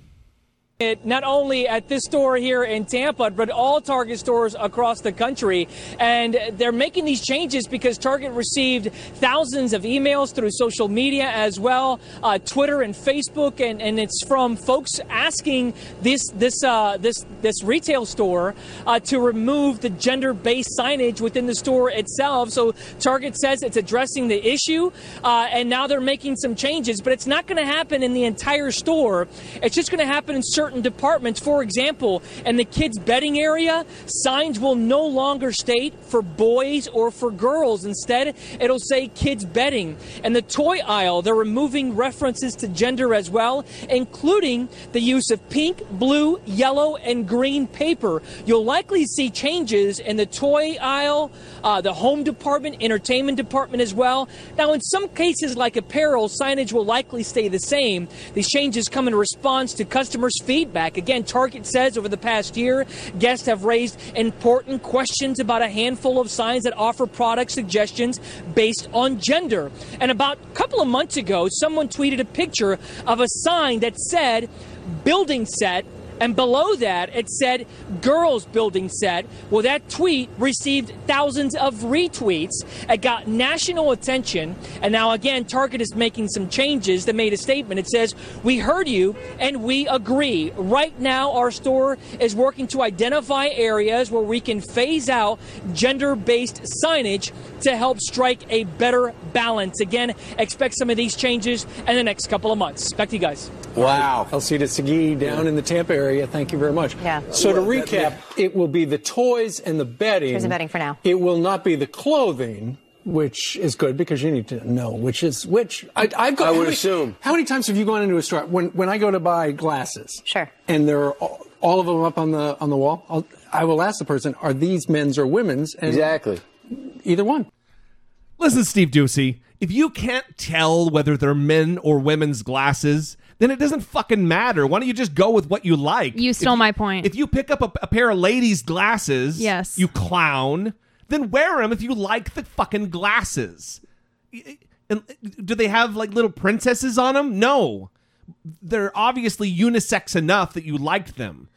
It 0.81 1.05
not 1.05 1.23
only 1.23 1.69
at 1.69 1.87
this 1.87 2.03
store 2.03 2.35
here 2.35 2.65
in 2.65 2.83
Tampa, 2.83 3.31
but 3.31 3.49
all 3.49 3.79
Target 3.79 4.19
stores 4.19 4.57
across 4.59 4.99
the 4.99 5.13
country. 5.13 5.69
And 6.01 6.37
they're 6.51 6.73
making 6.73 7.05
these 7.05 7.25
changes 7.25 7.65
because 7.65 7.97
Target 7.97 8.33
received 8.33 8.91
thousands 8.91 9.71
of 9.71 9.83
emails 9.83 10.35
through 10.35 10.49
social 10.51 10.89
media 10.89 11.29
as 11.29 11.61
well, 11.61 12.01
uh, 12.21 12.39
Twitter 12.39 12.81
and 12.81 12.93
Facebook, 12.93 13.61
and, 13.61 13.81
and 13.81 13.97
it's 13.97 14.25
from 14.27 14.57
folks 14.57 14.99
asking 15.09 15.73
this 16.01 16.29
this 16.31 16.61
uh, 16.61 16.97
this 16.99 17.25
this 17.41 17.63
retail 17.63 18.05
store 18.05 18.53
uh, 18.85 18.99
to 18.99 19.21
remove 19.21 19.79
the 19.79 19.89
gender-based 19.91 20.77
signage 20.77 21.21
within 21.21 21.45
the 21.45 21.55
store 21.55 21.89
itself. 21.89 22.49
So 22.49 22.73
Target 22.99 23.37
says 23.37 23.63
it's 23.63 23.77
addressing 23.77 24.27
the 24.27 24.45
issue, 24.45 24.91
uh, 25.23 25.47
and 25.51 25.69
now 25.69 25.87
they're 25.87 26.01
making 26.01 26.35
some 26.35 26.53
changes, 26.53 26.99
but 26.99 27.13
it's 27.13 27.27
not 27.27 27.47
going 27.47 27.65
to 27.65 27.65
happen 27.65 28.03
in 28.03 28.13
the 28.13 28.25
entire 28.25 28.71
store. 28.71 29.29
It's 29.63 29.73
just 29.73 29.89
going 29.89 30.05
to 30.05 30.13
happen 30.13 30.35
in 30.35 30.41
certain 30.43 30.64
departments. 30.73 31.39
For 31.39 31.61
example, 31.61 32.23
in 32.45 32.55
the 32.55 32.65
kids' 32.65 32.99
bedding 32.99 33.39
area, 33.39 33.85
signs 34.05 34.59
will 34.59 34.75
no 34.75 35.05
longer 35.05 35.51
state 35.51 35.93
for 36.01 36.21
boys 36.21 36.87
or 36.87 37.11
for 37.11 37.31
girls. 37.31 37.85
Instead, 37.85 38.35
it'll 38.59 38.79
say 38.79 39.07
kids' 39.07 39.45
bedding. 39.45 39.97
And 40.23 40.35
the 40.35 40.41
toy 40.41 40.79
aisle, 40.79 41.21
they're 41.21 41.35
removing 41.35 41.95
references 41.95 42.55
to 42.57 42.67
gender 42.67 43.13
as 43.13 43.29
well, 43.29 43.65
including 43.89 44.69
the 44.91 44.99
use 44.99 45.29
of 45.31 45.47
pink, 45.49 45.87
blue, 45.91 46.41
yellow, 46.45 46.95
and 46.97 47.27
green 47.27 47.67
paper. 47.67 48.21
You'll 48.45 48.65
likely 48.65 49.05
see 49.05 49.29
changes 49.29 49.99
in 49.99 50.17
the 50.17 50.25
toy 50.25 50.77
aisle, 50.81 51.31
uh, 51.63 51.81
the 51.81 51.93
home 51.93 52.23
department, 52.23 52.77
entertainment 52.81 53.37
department 53.37 53.81
as 53.81 53.93
well. 53.93 54.27
Now, 54.57 54.73
in 54.73 54.81
some 54.81 55.07
cases 55.09 55.55
like 55.57 55.75
apparel, 55.75 56.29
signage 56.29 56.73
will 56.73 56.85
likely 56.85 57.23
stay 57.23 57.47
the 57.47 57.59
same. 57.59 58.07
These 58.33 58.49
changes 58.49 58.89
come 58.89 59.07
in 59.07 59.15
response 59.15 59.73
to 59.75 59.85
customers' 59.85 60.41
feedback. 60.41 60.54
Again, 60.63 61.23
Target 61.23 61.65
says 61.65 61.97
over 61.97 62.07
the 62.07 62.17
past 62.17 62.55
year, 62.55 62.85
guests 63.19 63.45
have 63.47 63.63
raised 63.63 63.99
important 64.15 64.83
questions 64.83 65.39
about 65.39 65.61
a 65.61 65.69
handful 65.69 66.19
of 66.19 66.29
signs 66.29 66.63
that 66.63 66.73
offer 66.77 67.05
product 67.05 67.51
suggestions 67.51 68.19
based 68.53 68.87
on 68.93 69.19
gender. 69.19 69.71
And 69.99 70.11
about 70.11 70.37
a 70.37 70.55
couple 70.55 70.81
of 70.81 70.87
months 70.87 71.17
ago, 71.17 71.47
someone 71.49 71.87
tweeted 71.87 72.19
a 72.19 72.25
picture 72.25 72.79
of 73.05 73.19
a 73.19 73.27
sign 73.27 73.79
that 73.79 73.97
said, 73.97 74.49
building 75.03 75.45
set 75.45 75.85
and 76.19 76.35
below 76.35 76.75
that, 76.75 77.15
it 77.15 77.29
said 77.29 77.67
girls 78.01 78.45
building 78.45 78.89
set. 78.89 79.25
Well, 79.49 79.63
that 79.63 79.89
tweet 79.89 80.29
received 80.37 80.93
thousands 81.07 81.55
of 81.55 81.75
retweets. 81.75 82.63
It 82.89 83.01
got 83.01 83.27
national 83.27 83.91
attention. 83.91 84.55
And 84.81 84.91
now, 84.91 85.11
again, 85.11 85.45
Target 85.45 85.81
is 85.81 85.95
making 85.95 86.29
some 86.29 86.49
changes 86.49 87.05
They 87.05 87.13
made 87.13 87.33
a 87.33 87.37
statement. 87.37 87.79
It 87.79 87.87
says, 87.87 88.15
We 88.43 88.59
heard 88.59 88.87
you 88.87 89.15
and 89.39 89.63
we 89.63 89.87
agree. 89.87 90.51
Right 90.55 90.97
now, 90.99 91.33
our 91.33 91.51
store 91.51 91.97
is 92.19 92.35
working 92.35 92.67
to 92.67 92.81
identify 92.81 93.47
areas 93.47 94.09
where 94.11 94.23
we 94.23 94.39
can 94.39 94.61
phase 94.61 95.09
out 95.09 95.39
gender 95.73 96.15
based 96.15 96.61
signage 96.83 97.31
to 97.61 97.75
help 97.75 97.99
strike 97.99 98.43
a 98.49 98.63
better 98.63 99.13
balance. 99.35 99.79
Again, 99.81 100.15
expect 100.39 100.75
some 100.75 100.89
of 100.89 100.97
these 100.97 101.15
changes 101.15 101.67
in 101.87 101.95
the 101.95 102.03
next 102.03 102.25
couple 102.27 102.51
of 102.51 102.57
months. 102.57 102.91
Back 102.93 103.09
to 103.09 103.15
you 103.15 103.21
guys. 103.21 103.51
Wow. 103.75 104.27
Alcides 104.31 104.71
Segui 104.79 105.19
down 105.19 105.45
in 105.45 105.55
the 105.55 105.61
Tampa 105.61 105.93
area. 105.93 106.25
Thank 106.25 106.51
you 106.51 106.57
very 106.57 106.73
much. 106.73 106.95
Yeah. 107.03 107.21
So 107.31 107.53
to 107.53 107.59
recap, 107.61 108.17
it 108.37 108.55
will 108.55 108.67
be 108.69 108.85
the 108.85 108.97
toys 108.97 109.59
and 109.59 109.79
the 109.79 109.85
bedding. 109.85 110.33
Toys 110.33 110.43
and 110.43 110.49
bedding 110.49 110.69
for 110.69 110.79
now. 110.79 110.97
It 111.03 111.19
will 111.19 111.37
not 111.37 111.63
be 111.63 111.75
the 111.75 111.85
clothing, 111.85 112.77
which 113.03 113.55
is 113.57 113.75
good 113.75 113.97
because 113.97 114.23
you 114.23 114.31
need 114.31 114.47
to 114.47 114.67
know 114.67 114.89
which 114.91 115.21
is 115.21 115.45
which. 115.45 115.85
I, 115.95 116.09
I've 116.17 116.35
got, 116.37 116.47
I 116.47 116.51
would 116.51 116.59
many- 116.63 116.73
assume. 116.73 117.15
How 117.19 117.33
many 117.33 117.43
times 117.43 117.67
have 117.67 117.77
you 117.77 117.85
gone 117.85 118.01
into 118.01 118.17
a 118.17 118.23
store 118.23 118.45
when 118.45 118.67
when 118.69 118.89
I 118.89 118.97
go 118.97 119.11
to 119.11 119.19
buy 119.19 119.51
glasses? 119.51 120.21
Sure. 120.25 120.49
And 120.67 120.87
there 120.87 121.03
are 121.03 121.11
all, 121.13 121.45
all 121.61 121.79
of 121.81 121.85
them 121.85 122.01
up 122.03 122.17
on 122.17 122.31
the 122.31 122.57
on 122.59 122.69
the 122.69 122.77
wall. 122.77 123.05
I'll, 123.09 123.25
I 123.51 123.65
will 123.65 123.81
ask 123.81 123.99
the 123.99 124.05
person, 124.05 124.33
"Are 124.41 124.53
these 124.53 124.87
men's 124.89 125.17
or 125.17 125.27
women's?" 125.27 125.75
And 125.75 125.89
Exactly. 125.89 126.39
Either 127.03 127.23
one. 127.23 127.45
Listen, 128.37 128.63
Steve 128.63 128.89
Doocy, 128.89 129.39
if 129.59 129.71
you 129.71 129.89
can't 129.89 130.37
tell 130.37 130.89
whether 130.89 131.15
they're 131.17 131.33
men 131.35 131.77
or 131.79 131.99
women's 131.99 132.43
glasses, 132.43 133.17
then 133.39 133.51
it 133.51 133.59
doesn't 133.59 133.81
fucking 133.81 134.27
matter. 134.27 134.65
Why 134.67 134.79
don't 134.79 134.87
you 134.87 134.93
just 134.93 135.15
go 135.15 135.29
with 135.31 135.49
what 135.49 135.65
you 135.65 135.75
like? 135.75 136.17
You 136.19 136.33
stole 136.33 136.53
If 136.53 136.59
my 136.59 136.71
point. 136.71 137.05
If 137.05 137.15
you 137.15 137.27
pick 137.27 137.49
up 137.49 137.61
a, 137.61 137.71
a 137.81 137.87
pair 137.87 138.09
of 138.09 138.17
ladies' 138.17 138.61
glasses, 138.61 139.39
Yes. 139.41 139.77
you 139.77 139.87
clown, 139.87 140.73
then 141.07 141.31
wear 141.31 141.61
them 141.61 141.71
if 141.71 141.81
you 141.81 141.93
like 141.93 142.33
the 142.33 142.43
fucking 142.43 142.89
glasses. 142.89 143.81
And 144.89 145.03
do 145.43 145.55
they 145.55 145.67
have 145.67 145.95
like 145.95 146.13
little 146.13 146.31
princesses 146.31 146.97
on 146.97 147.15
them? 147.15 147.39
No. 147.39 147.89
They're 148.61 148.95
obviously 148.97 149.53
unisex 149.53 150.15
enough 150.15 150.53
that 150.53 150.63
you 150.65 150.77
liked 150.77 151.17
them. 151.17 151.47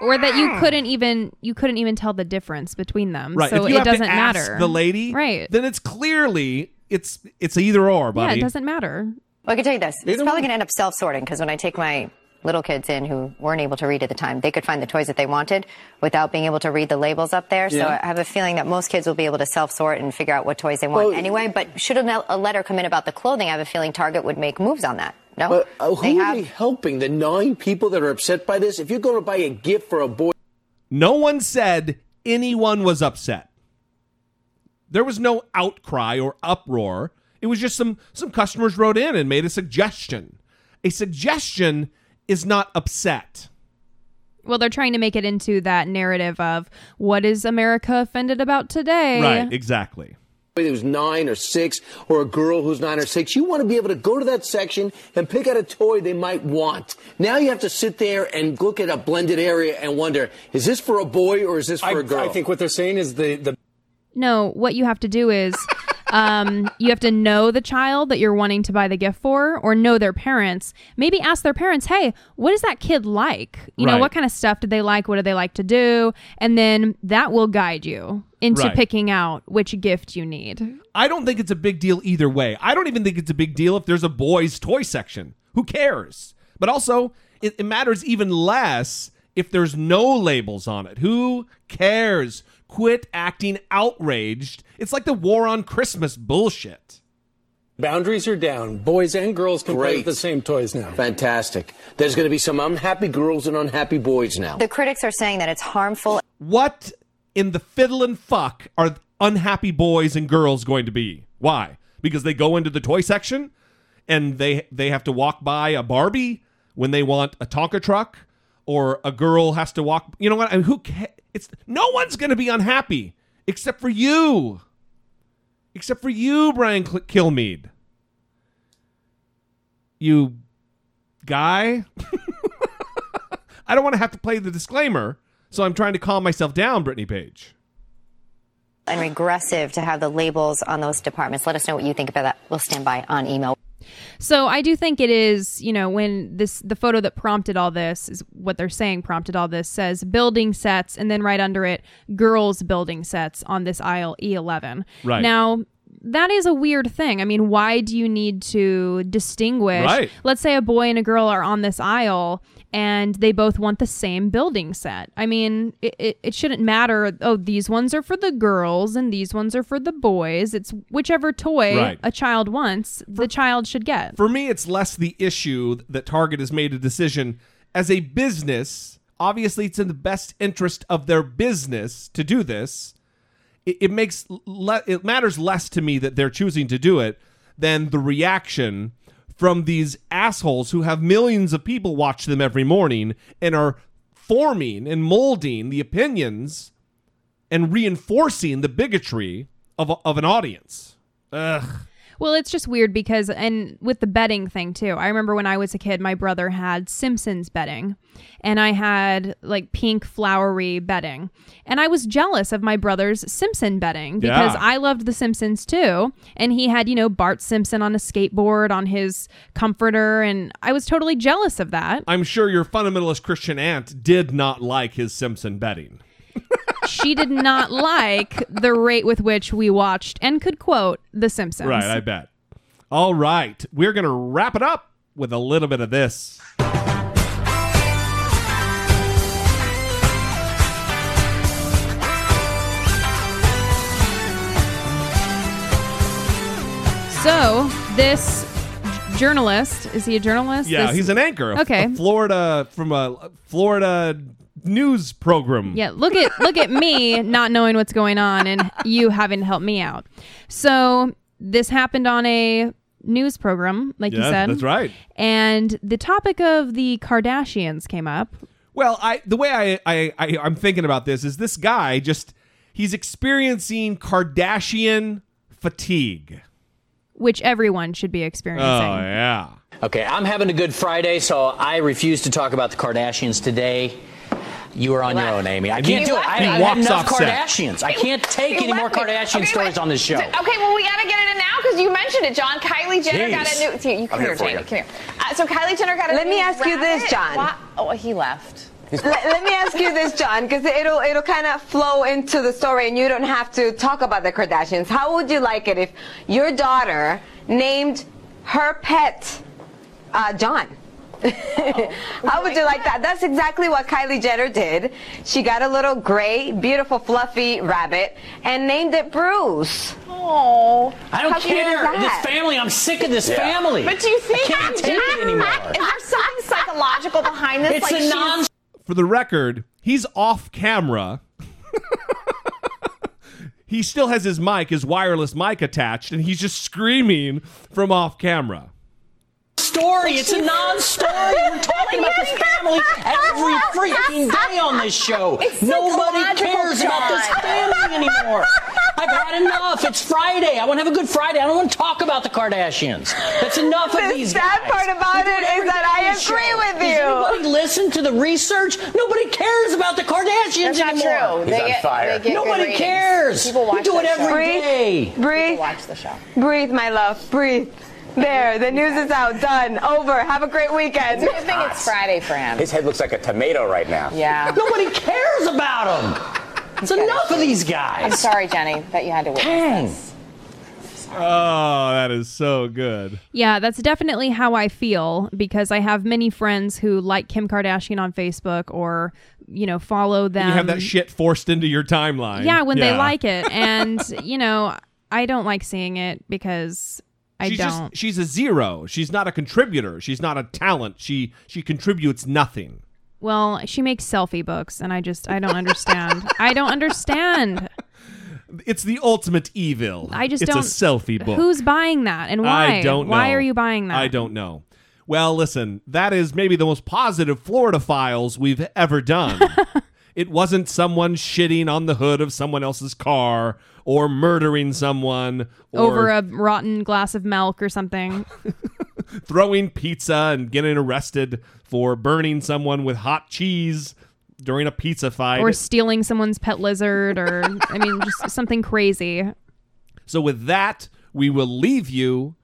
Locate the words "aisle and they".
161.80-163.32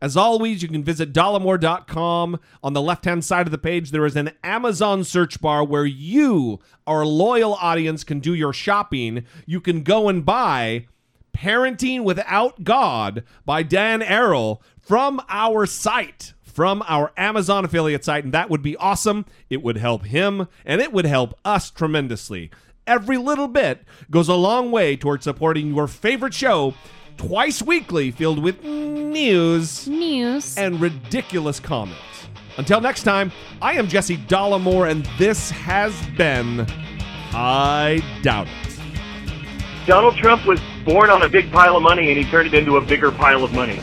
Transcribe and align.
As 0.00 0.16
always, 0.16 0.62
you 0.62 0.68
can 0.68 0.82
visit 0.82 1.12
dollamore.com. 1.12 2.40
On 2.62 2.72
the 2.72 2.80
left-hand 2.80 3.24
side 3.24 3.46
of 3.46 3.50
the 3.50 3.58
page, 3.58 3.90
there 3.90 4.06
is 4.06 4.16
an 4.16 4.32
Amazon 4.42 5.04
search 5.04 5.40
bar 5.40 5.62
where 5.62 5.84
you, 5.84 6.58
our 6.86 7.04
loyal 7.04 7.54
audience, 7.54 8.02
can 8.02 8.18
do 8.18 8.32
your 8.32 8.52
shopping. 8.52 9.24
You 9.46 9.60
can 9.60 9.82
go 9.82 10.08
and 10.08 10.24
buy 10.24 10.86
Parenting 11.32 12.02
Without 12.04 12.64
God 12.64 13.24
by 13.44 13.62
Dan 13.62 14.00
Arel 14.00 14.60
from 14.80 15.20
our 15.28 15.66
site, 15.66 16.32
from 16.42 16.82
our 16.88 17.12
Amazon 17.16 17.64
affiliate 17.64 18.04
site, 18.04 18.24
and 18.24 18.34
that 18.34 18.50
would 18.50 18.62
be 18.62 18.76
awesome. 18.76 19.26
It 19.48 19.62
would 19.62 19.76
help 19.76 20.06
him, 20.06 20.48
and 20.64 20.80
it 20.80 20.92
would 20.92 21.06
help 21.06 21.38
us 21.44 21.70
tremendously. 21.70 22.50
Every 22.86 23.18
little 23.18 23.48
bit 23.48 23.84
goes 24.10 24.28
a 24.28 24.34
long 24.34 24.70
way 24.70 24.96
towards 24.96 25.24
supporting 25.24 25.74
your 25.74 25.86
favorite 25.86 26.34
show 26.34 26.74
twice 27.20 27.60
weekly 27.60 28.10
filled 28.10 28.42
with 28.42 28.64
news, 28.64 29.86
news, 29.86 30.56
and 30.56 30.80
ridiculous 30.80 31.60
comments. 31.60 32.00
Until 32.56 32.80
next 32.80 33.02
time, 33.02 33.30
I 33.60 33.74
am 33.74 33.88
Jesse 33.88 34.16
Dollamore, 34.16 34.90
and 34.90 35.04
this 35.18 35.50
has 35.50 35.94
been 36.16 36.66
I 37.34 38.02
Doubt 38.22 38.48
It. 38.48 38.80
Donald 39.86 40.16
Trump 40.16 40.46
was 40.46 40.60
born 40.86 41.10
on 41.10 41.20
a 41.20 41.28
big 41.28 41.52
pile 41.52 41.76
of 41.76 41.82
money 41.82 42.08
and 42.08 42.16
he 42.16 42.24
turned 42.30 42.46
it 42.46 42.54
into 42.54 42.78
a 42.78 42.80
bigger 42.80 43.12
pile 43.12 43.44
of 43.44 43.52
money. 43.52 43.78